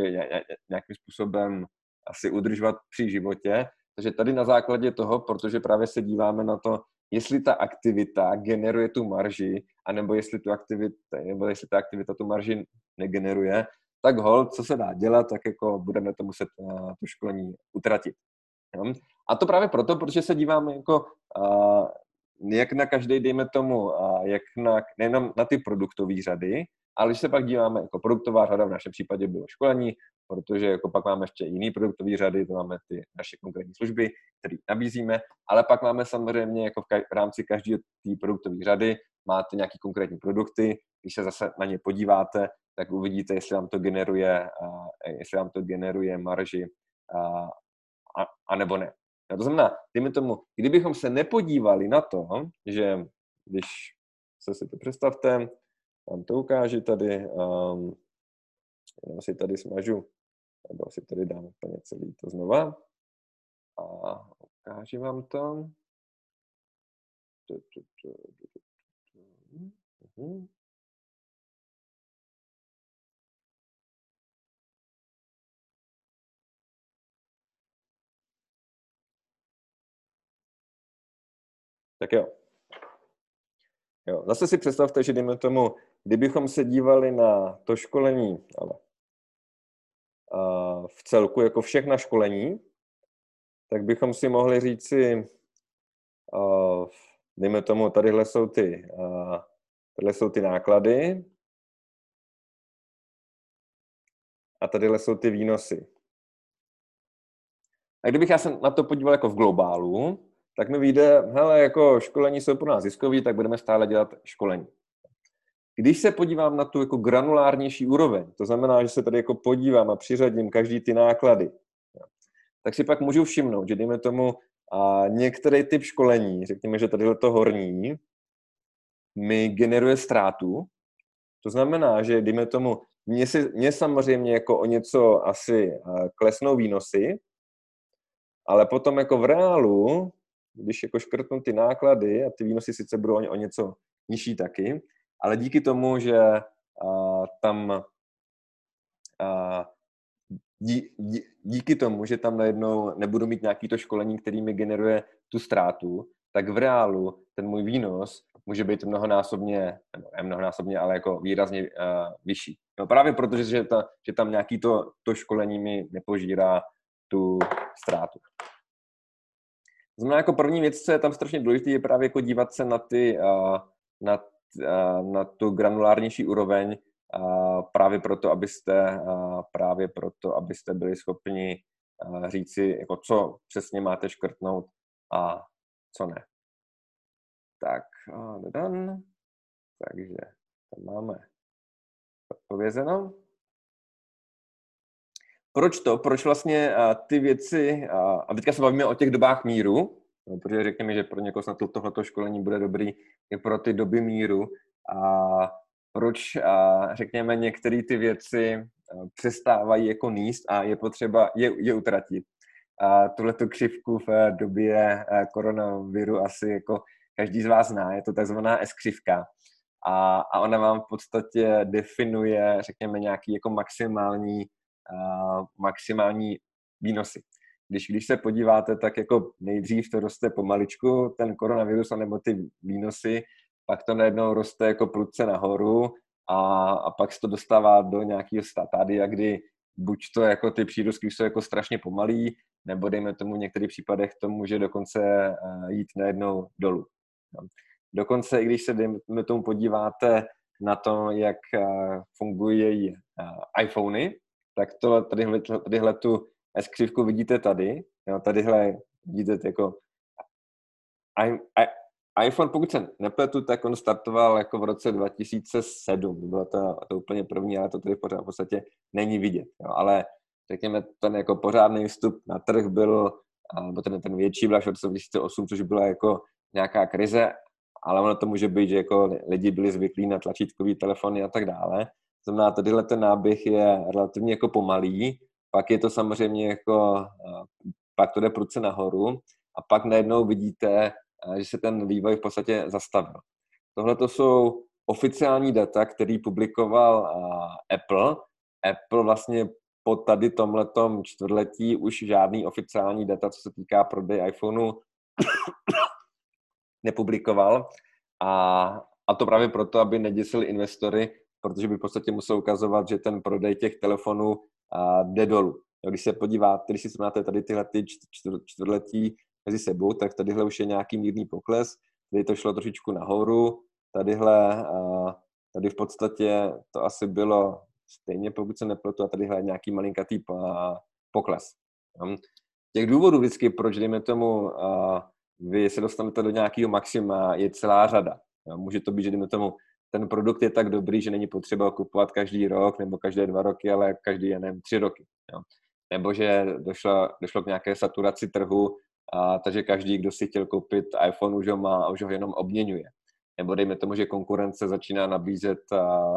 nějakým 0.70 0.96
způsobem 1.02 1.66
asi 2.06 2.30
udržovat 2.30 2.76
při 2.90 3.10
životě. 3.10 3.66
Takže 3.96 4.10
tady 4.10 4.32
na 4.32 4.44
základě 4.44 4.92
toho, 4.92 5.20
protože 5.20 5.60
právě 5.60 5.86
se 5.86 6.02
díváme 6.02 6.44
na 6.44 6.56
to, 6.56 6.82
jestli 7.10 7.42
ta 7.42 7.52
aktivita 7.52 8.36
generuje 8.36 8.88
tu 8.88 9.04
marži, 9.04 9.64
anebo 9.86 10.14
jestli 10.14 10.38
tu 10.38 10.52
aktivita, 10.52 10.96
nebo 11.24 11.46
jestli 11.46 11.68
ta 11.68 11.78
aktivita 11.78 12.14
tu 12.14 12.26
marži 12.26 12.66
negeneruje, 12.96 13.66
tak 14.02 14.18
hol, 14.18 14.46
co 14.46 14.64
se 14.64 14.76
dá 14.76 14.94
dělat, 14.94 15.26
tak 15.30 15.40
jako 15.46 15.78
budeme 15.78 16.14
to 16.14 16.24
muset 16.24 16.48
to 17.00 17.06
školení 17.06 17.54
utratit. 17.72 18.14
Jo? 18.76 18.92
A 19.28 19.36
to 19.36 19.46
právě 19.46 19.68
proto, 19.68 19.96
protože 19.96 20.22
se 20.22 20.34
díváme 20.34 20.76
jako 20.76 21.04
jak 22.48 22.72
na 22.72 22.86
každý, 22.86 23.20
dejme 23.20 23.48
tomu, 23.52 23.94
a 24.02 24.20
jak 24.24 24.42
na, 24.56 24.80
nejenom 24.98 25.32
na 25.36 25.44
ty 25.44 25.58
produktové 25.58 26.22
řady, 26.22 26.64
ale 26.98 27.08
když 27.08 27.20
se 27.20 27.28
pak 27.28 27.46
díváme, 27.46 27.80
jako 27.80 27.98
produktová 27.98 28.46
řada 28.46 28.64
v 28.64 28.70
našem 28.70 28.92
případě 28.92 29.28
bylo 29.28 29.44
školení, 29.48 29.92
protože 30.28 30.66
jako 30.66 30.90
pak 30.90 31.04
máme 31.04 31.24
ještě 31.24 31.44
jiný 31.44 31.70
produktové 31.70 32.16
řady, 32.16 32.46
to 32.46 32.52
máme 32.52 32.76
ty 32.88 33.02
naše 33.18 33.36
konkrétní 33.42 33.74
služby, 33.74 34.10
které 34.38 34.56
nabízíme, 34.70 35.20
ale 35.48 35.64
pak 35.64 35.82
máme 35.82 36.04
samozřejmě 36.04 36.64
jako 36.64 36.82
v, 36.82 36.84
ka- 36.92 37.04
v 37.12 37.14
rámci 37.14 37.44
každé 37.44 37.76
té 37.76 38.10
produktové 38.20 38.56
řady 38.64 38.96
máte 39.26 39.56
nějaké 39.56 39.78
konkrétní 39.80 40.18
produkty, 40.18 40.78
když 41.02 41.14
se 41.14 41.24
zase 41.24 41.50
na 41.60 41.66
ně 41.66 41.78
podíváte, 41.84 42.48
tak 42.76 42.92
uvidíte, 42.92 43.34
jestli 43.34 43.54
vám 43.56 43.68
to 43.68 43.78
generuje, 43.78 44.48
jestli 45.18 45.38
vám 45.38 45.50
to 45.50 45.62
generuje 45.62 46.18
marži 46.18 46.66
a, 47.16 47.48
a 48.50 48.56
nebo 48.56 48.76
ne. 48.76 48.92
No, 49.30 49.36
to 49.36 49.42
znamená, 49.42 49.70
dejme 49.94 50.10
tomu, 50.10 50.42
kdybychom 50.56 50.94
se 50.94 51.10
nepodívali 51.10 51.88
na 51.88 52.00
to, 52.00 52.28
že 52.66 53.06
když 53.44 53.66
se 54.42 54.54
si 54.54 54.68
to 54.68 54.76
představte, 54.76 55.48
vám 56.10 56.24
to 56.24 56.34
ukážu 56.34 56.80
tady, 56.80 57.28
um, 57.28 57.96
já 59.14 59.20
si 59.20 59.34
tady 59.34 59.58
smažu, 59.58 60.08
nebo 60.68 60.90
si 60.90 61.00
tady 61.00 61.26
dám 61.26 61.44
úplně 61.44 61.80
celý 61.82 62.14
to 62.14 62.30
znova. 62.30 62.76
A 63.78 64.30
ukážu 64.38 65.00
vám 65.00 65.22
to. 65.22 65.70
Tak 82.00 82.12
jo. 82.12 82.28
jo. 84.06 84.22
Zase 84.26 84.46
si 84.46 84.58
představte, 84.58 85.02
že 85.02 85.12
dejme 85.12 85.36
tomu, 85.36 85.74
kdybychom 86.04 86.48
se 86.48 86.64
dívali 86.64 87.12
na 87.12 87.52
to 87.64 87.76
školení, 87.76 88.46
ale 88.58 88.72
v 90.86 91.02
celku 91.02 91.40
jako 91.40 91.60
všechna 91.60 91.96
školení, 91.96 92.60
tak 93.68 93.84
bychom 93.84 94.14
si 94.14 94.28
mohli 94.28 94.60
říci, 94.60 95.26
dejme 97.36 97.62
tomu, 97.62 97.90
tadyhle 97.90 98.24
jsou 98.24 98.46
ty, 98.46 98.88
tadyhle 99.96 100.14
jsou 100.14 100.30
ty 100.30 100.40
náklady 100.40 101.24
a 104.60 104.68
tadyhle 104.68 104.98
jsou 104.98 105.14
ty 105.14 105.30
výnosy. 105.30 105.86
A 108.02 108.08
kdybych 108.08 108.30
já 108.30 108.38
se 108.38 108.50
na 108.50 108.70
to 108.70 108.84
podíval 108.84 109.14
jako 109.14 109.28
v 109.28 109.34
globálu, 109.34 110.29
tak 110.60 110.68
mi 110.68 110.78
vyjde, 110.78 111.20
hele, 111.20 111.60
jako 111.60 112.00
školení 112.00 112.40
jsou 112.40 112.56
pro 112.56 112.68
nás 112.68 112.82
ziskový, 112.82 113.22
tak 113.22 113.34
budeme 113.34 113.58
stále 113.58 113.86
dělat 113.86 114.14
školení. 114.24 114.66
Když 115.76 115.98
se 115.98 116.10
podívám 116.10 116.56
na 116.56 116.64
tu 116.64 116.80
jako 116.80 116.96
granulárnější 116.96 117.86
úroveň, 117.86 118.32
to 118.38 118.46
znamená, 118.46 118.82
že 118.82 118.88
se 118.88 119.02
tady 119.02 119.16
jako 119.16 119.34
podívám 119.34 119.90
a 119.90 119.96
přiřadím 119.96 120.50
každý 120.50 120.80
ty 120.80 120.94
náklady, 120.94 121.50
tak 122.62 122.74
si 122.74 122.84
pak 122.84 123.00
můžu 123.00 123.24
všimnout, 123.24 123.68
že 123.68 123.76
dejme 123.76 123.98
tomu 123.98 124.34
a 124.72 125.04
některý 125.08 125.64
typ 125.64 125.82
školení, 125.82 126.46
řekněme, 126.46 126.78
že 126.78 126.88
tady 126.88 127.04
to 127.20 127.32
horní, 127.32 127.94
mi 129.18 129.48
generuje 129.48 129.96
ztrátu. 129.96 130.64
To 131.42 131.50
znamená, 131.50 132.02
že 132.02 132.20
dejme 132.20 132.46
tomu, 132.46 132.82
mě, 133.06 133.26
si, 133.26 133.48
mě 133.54 133.72
samozřejmě 133.72 134.32
jako 134.32 134.58
o 134.58 134.64
něco 134.64 135.26
asi 135.26 135.72
klesnou 136.14 136.56
výnosy, 136.56 137.18
ale 138.46 138.66
potom 138.66 138.98
jako 138.98 139.18
v 139.18 139.24
reálu 139.24 140.12
když 140.54 140.82
jako 140.82 140.98
škrtnu 140.98 141.40
ty 141.40 141.52
náklady 141.52 142.24
a 142.24 142.30
ty 142.38 142.44
výnosy 142.44 142.72
sice 142.74 142.98
budou 142.98 143.14
o 143.14 143.34
něco 143.34 143.74
nižší 144.08 144.36
taky, 144.36 144.82
ale 145.22 145.36
díky 145.36 145.60
tomu, 145.60 145.98
že 145.98 146.18
a, 146.18 146.42
tam 147.42 147.82
a, 149.20 149.66
dí, 150.60 150.90
dí, 150.98 151.20
díky 151.42 151.76
tomu, 151.76 152.04
že 152.04 152.16
tam 152.16 152.36
najednou 152.36 152.98
nebudu 152.98 153.26
mít 153.26 153.42
nějaký 153.42 153.68
to 153.68 153.78
školení, 153.78 154.18
který 154.18 154.42
mi 154.42 154.52
generuje 154.52 155.02
tu 155.28 155.38
ztrátu, 155.38 156.08
tak 156.32 156.48
v 156.48 156.58
reálu 156.58 157.24
ten 157.34 157.46
můj 157.46 157.62
výnos 157.62 158.22
může 158.46 158.64
být 158.64 158.84
mnohonásobně, 158.84 159.78
nebo 159.96 160.10
ne 160.16 160.22
mnohonásobně, 160.22 160.78
ale 160.78 160.94
jako 160.94 161.20
výrazně 161.20 161.62
uh, 161.62 161.68
vyšší. 162.24 162.58
No 162.78 162.86
právě 162.86 163.12
protože, 163.12 163.44
že, 163.44 163.64
ta, 163.64 163.88
že 164.06 164.12
tam 164.12 164.30
nějaký 164.30 164.60
to, 164.60 164.92
to 165.02 165.14
školení 165.14 165.58
mi 165.58 165.88
nepožírá 165.92 166.60
tu 167.08 167.38
ztrátu 167.82 168.18
znamená, 170.00 170.16
jako 170.16 170.32
první 170.32 170.60
věc, 170.60 170.80
co 170.80 170.92
je 170.92 170.98
tam 170.98 171.12
strašně 171.12 171.40
důležité, 171.40 171.70
je 171.70 171.78
právě 171.78 172.06
jako 172.06 172.20
dívat 172.20 172.52
se 172.52 172.64
na 172.64 172.78
ty, 172.78 173.18
na, 174.00 174.24
na 175.02 175.24
tu 175.24 175.50
granulárnější 175.50 176.26
úroveň, 176.26 176.78
právě 177.72 177.98
proto, 177.98 178.30
abyste, 178.30 179.00
právě 179.52 179.88
proto, 179.88 180.36
abyste 180.36 180.74
byli 180.74 180.96
schopni 180.96 181.62
říci, 182.28 182.76
jako 182.80 182.96
co 182.96 183.38
přesně 183.48 183.80
máte 183.80 184.08
škrtnout 184.08 184.66
a 185.12 185.46
co 185.96 186.06
ne. 186.06 186.24
Tak, 187.60 187.82
dan. 188.54 189.02
Takže 189.86 190.16
tam 190.74 190.94
máme 190.94 191.18
odpovězeno. 192.28 193.12
Proč 195.52 195.80
to? 195.80 195.98
Proč 195.98 196.24
vlastně 196.24 196.74
ty 197.06 197.18
věci, 197.18 197.88
a 198.28 198.34
teďka 198.34 198.52
se 198.52 198.62
bavíme 198.62 198.84
o 198.84 198.94
těch 198.94 199.10
dobách 199.10 199.44
míru, 199.44 199.96
no, 200.26 200.38
protože 200.38 200.62
řekněme, 200.62 200.94
že 200.94 201.02
pro 201.02 201.20
někoho 201.20 201.42
snad 201.42 201.58
tohleto 201.72 202.04
školení 202.04 202.42
bude 202.42 202.58
dobrý 202.58 202.92
i 203.30 203.36
pro 203.42 203.58
ty 203.58 203.72
doby 203.72 204.00
míru, 204.00 204.48
a 204.96 205.50
proč, 205.92 206.38
řekněme, 206.92 207.36
některé 207.36 207.82
ty 207.82 207.96
věci 207.96 208.68
přestávají 209.14 209.86
jako 209.86 210.10
níst 210.10 210.44
a 210.48 210.62
je 210.62 210.76
potřeba 210.76 211.30
je, 211.36 211.52
je 211.64 211.74
utratit. 211.74 212.24
A 212.80 213.08
tuhle 213.08 213.34
křivku 213.48 213.98
v 213.98 214.30
době 214.30 215.04
koronaviru 215.34 216.20
asi 216.20 216.48
jako 216.48 216.82
každý 217.16 217.42
z 217.42 217.46
vás 217.46 217.68
zná, 217.68 217.94
je 217.94 218.02
to 218.02 218.12
takzvaná 218.12 218.58
S-křivka. 218.58 219.24
A, 219.86 220.20
a 220.20 220.40
ona 220.40 220.58
vám 220.58 220.80
v 220.80 220.88
podstatě 220.88 221.60
definuje, 221.64 222.58
řekněme, 222.60 222.98
nějaký 222.98 223.32
jako 223.32 223.50
maximální, 223.50 224.46
maximální 225.58 226.38
výnosy. 226.80 227.22
Když, 227.68 227.86
když 227.90 228.06
se 228.06 228.16
podíváte, 228.16 228.76
tak 228.76 228.96
jako 228.96 229.30
nejdřív 229.40 229.90
to 229.90 230.00
roste 230.00 230.30
pomaličku, 230.30 231.14
ten 231.18 231.36
koronavirus, 231.36 231.92
anebo 231.92 232.18
ty 232.18 232.50
výnosy, 232.62 233.22
pak 233.66 233.82
to 233.84 233.94
najednou 233.94 234.34
roste 234.34 234.66
jako 234.66 234.86
prudce 234.86 235.26
nahoru 235.26 235.88
a, 236.28 236.70
a 236.72 236.90
pak 236.90 237.12
se 237.12 237.18
to 237.20 237.26
dostává 237.26 237.82
do 237.82 238.02
nějakého 238.02 238.42
stádia, 238.42 239.06
kdy 239.06 239.38
buď 239.76 239.98
to 240.14 240.22
jako 240.22 240.50
ty 240.50 240.64
přírůstky 240.64 241.10
jsou 241.10 241.24
jako 241.24 241.42
strašně 241.42 241.78
pomalý, 241.78 242.36
nebo 242.64 242.88
dejme 242.88 243.14
tomu 243.14 243.34
v 243.34 243.38
některých 243.38 243.68
případech 243.68 244.10
to 244.20 244.28
může 244.28 244.58
dokonce 244.58 245.00
jít 245.68 245.88
najednou 245.96 246.46
dolů. 246.58 246.86
Dokonce, 247.92 248.42
i 248.42 248.44
když 248.44 248.62
se 248.62 248.74
dejme 248.74 249.24
tomu 249.26 249.42
podíváte 249.42 250.26
na 250.60 250.76
to, 250.76 251.10
jak 251.10 251.36
fungují 252.18 252.94
iPhony, 253.62 254.14
tak 254.60 254.74
to, 254.80 255.02
tadyhle, 255.02 255.40
tadyhle 255.40 255.94
tu 255.94 256.28
S-křivku 256.56 257.04
vidíte 257.04 257.38
tady. 257.38 257.84
Jo, 258.08 258.20
tadyhle 258.20 258.76
vidíte 259.06 259.38
jako 259.44 259.74
I, 261.18 261.30
I, 261.32 261.66
iPhone, 262.26 262.50
pokud 262.50 262.70
se 262.70 262.88
nepletu, 262.98 263.44
tak 263.44 263.64
on 263.64 263.76
startoval 263.76 264.38
jako 264.38 264.58
v 264.58 264.64
roce 264.64 264.92
2007. 264.92 266.20
To 266.20 266.26
bylo 266.26 266.44
to, 266.44 266.76
to 266.88 266.96
úplně 266.96 267.24
první, 267.24 267.58
ale 267.58 267.68
to 267.68 267.78
tady 267.78 267.96
pořád 267.96 268.20
v 268.20 268.24
podstatě 268.24 268.62
není 268.92 269.18
vidět. 269.18 269.48
Jo. 269.60 269.70
Ale 269.74 270.04
řekněme, 270.50 270.82
ten 270.98 271.16
jako 271.16 271.36
pořádný 271.36 271.88
vstup 271.88 272.22
na 272.26 272.38
trh 272.38 272.66
byl, 272.66 273.12
nebo 273.66 273.82
ten, 273.82 274.00
ten 274.00 274.16
větší 274.16 274.46
byl 274.46 274.56
až 274.56 274.64
v 274.64 274.68
roce 274.68 274.86
2008, 274.86 275.46
což 275.46 275.60
byla 275.60 275.86
jako 275.86 276.20
nějaká 276.54 276.86
krize, 276.86 277.32
ale 277.82 278.00
ono 278.00 278.16
to 278.16 278.26
může 278.26 278.48
být, 278.48 278.68
že 278.68 278.76
jako 278.76 279.18
lidi 279.30 279.50
byli 279.50 279.72
zvyklí 279.72 280.06
na 280.06 280.18
tlačítkový 280.18 280.74
telefony 280.74 281.22
a 281.22 281.28
tak 281.28 281.46
dále. 281.46 281.86
Znamená, 282.24 282.50
tadyhle 282.50 282.82
ten 282.82 283.00
náběh 283.00 283.46
je 283.46 283.84
relativně 283.94 284.32
jako 284.32 284.48
pomalý, 284.48 285.20
pak 285.50 285.70
je 285.70 285.78
to 285.78 285.90
samozřejmě 285.90 286.48
jako, 286.48 287.06
pak 287.94 288.12
to 288.14 288.20
jde 288.20 288.30
prudce 288.30 288.60
nahoru 288.60 289.18
a 289.56 289.62
pak 289.68 289.84
najednou 289.84 290.24
vidíte, 290.24 290.92
že 291.38 291.44
se 291.44 291.58
ten 291.58 291.88
vývoj 291.88 292.16
v 292.16 292.20
podstatě 292.20 292.64
zastavil. 292.66 293.20
Tohle 293.74 293.96
to 293.96 294.08
jsou 294.08 294.64
oficiální 294.86 295.52
data, 295.52 295.84
který 295.84 296.18
publikoval 296.18 297.06
Apple. 297.70 298.16
Apple 298.70 299.02
vlastně 299.02 299.48
po 299.82 299.96
tady 299.96 300.30
tomhletom 300.30 301.04
čtvrtletí 301.04 301.76
už 301.76 301.98
žádný 302.06 302.46
oficiální 302.46 303.06
data, 303.06 303.30
co 303.30 303.40
se 303.40 303.50
týká 303.54 303.84
prodeje 303.84 304.28
iPhoneu, 304.28 304.72
nepublikoval. 306.82 307.68
A, 308.20 308.82
a 309.06 309.14
to 309.14 309.26
právě 309.26 309.48
proto, 309.48 309.78
aby 309.78 309.98
neděsili 309.98 310.46
investory, 310.46 311.20
protože 311.40 311.68
by 311.68 311.76
v 311.76 311.80
podstatě 311.80 312.12
musel 312.12 312.38
ukazovat, 312.38 312.88
že 312.88 312.98
ten 312.98 313.22
prodej 313.22 313.56
těch 313.56 313.76
telefonů 313.76 314.36
jde 315.04 315.26
dolů. 315.26 315.60
Když 315.88 316.02
se 316.02 316.12
podíváte, 316.12 316.64
když 316.72 316.82
si 316.82 316.90
srovnáte 316.90 317.24
tady 317.24 317.42
tyhle 317.42 317.64
ty 317.64 317.84
čtvrtletí 318.46 319.16
mezi 319.46 319.58
sebou, 319.58 319.92
tak 319.92 320.14
tadyhle 320.14 320.44
už 320.44 320.60
je 320.60 320.66
nějaký 320.66 320.98
mírný 320.98 321.24
pokles, 321.24 321.74
tady 322.10 322.24
to 322.24 322.34
šlo 322.34 322.52
trošičku 322.52 322.92
nahoru, 322.92 323.62
tadyhle, 323.92 324.66
tady 325.54 325.70
v 325.70 325.74
podstatě 325.74 326.52
to 326.70 326.84
asi 326.84 327.06
bylo 327.06 327.62
stejně, 327.88 328.30
pokud 328.30 328.58
se 328.58 328.64
nepletu, 328.64 329.02
a 329.02 329.08
tadyhle 329.08 329.36
je 329.36 329.42
nějaký 329.42 329.70
malinkatý 329.70 330.18
pokles. 331.12 331.44
Těch 332.72 332.86
důvodů 332.86 333.18
vždycky, 333.18 333.50
proč 333.50 333.78
dejme 333.78 334.00
tomu, 334.00 334.50
vy 335.40 335.70
se 335.70 335.80
dostanete 335.80 336.22
do 336.22 336.30
nějakého 336.30 336.70
maxima, 336.70 337.34
je 337.34 337.50
celá 337.50 337.86
řada. 337.86 338.20
Může 338.56 338.80
to 338.80 338.92
být, 338.92 339.02
že 339.02 339.10
dejme 339.10 339.28
tomu, 339.28 339.56
ten 339.90 340.08
produkt 340.08 340.42
je 340.42 340.50
tak 340.50 340.70
dobrý, 340.70 341.02
že 341.02 341.10
není 341.10 341.26
potřeba 341.26 341.70
kupovat 341.70 342.12
každý 342.12 342.48
rok 342.48 342.78
nebo 342.78 342.98
každé 342.98 343.26
dva 343.26 343.42
roky, 343.42 343.70
ale 343.70 343.94
každý, 344.04 344.38
nevím, 344.38 344.60
tři 344.60 344.78
roky. 344.78 345.04
Jo. 345.32 345.40
Nebo 345.92 346.12
že 346.12 346.46
došlo, 346.58 347.08
došlo 347.22 347.42
k 347.42 347.46
nějaké 347.46 347.76
saturaci 347.76 348.28
trhu, 348.28 348.76
a, 349.12 349.38
takže 349.38 349.62
každý, 349.62 349.98
kdo 349.98 350.12
si 350.12 350.26
chtěl 350.26 350.46
koupit 350.46 350.84
iPhone, 351.08 351.36
už 351.36 351.48
ho 351.48 351.56
má 351.56 351.84
a 351.84 351.88
už 351.88 352.02
ho 352.02 352.10
jenom 352.10 352.32
obměňuje. 352.32 352.84
Nebo 353.38 353.54
dejme 353.54 353.76
tomu, 353.76 353.94
že 353.94 354.06
konkurence 354.06 354.68
začíná 354.68 355.06
nabízet 355.06 355.58
a, 355.72 356.08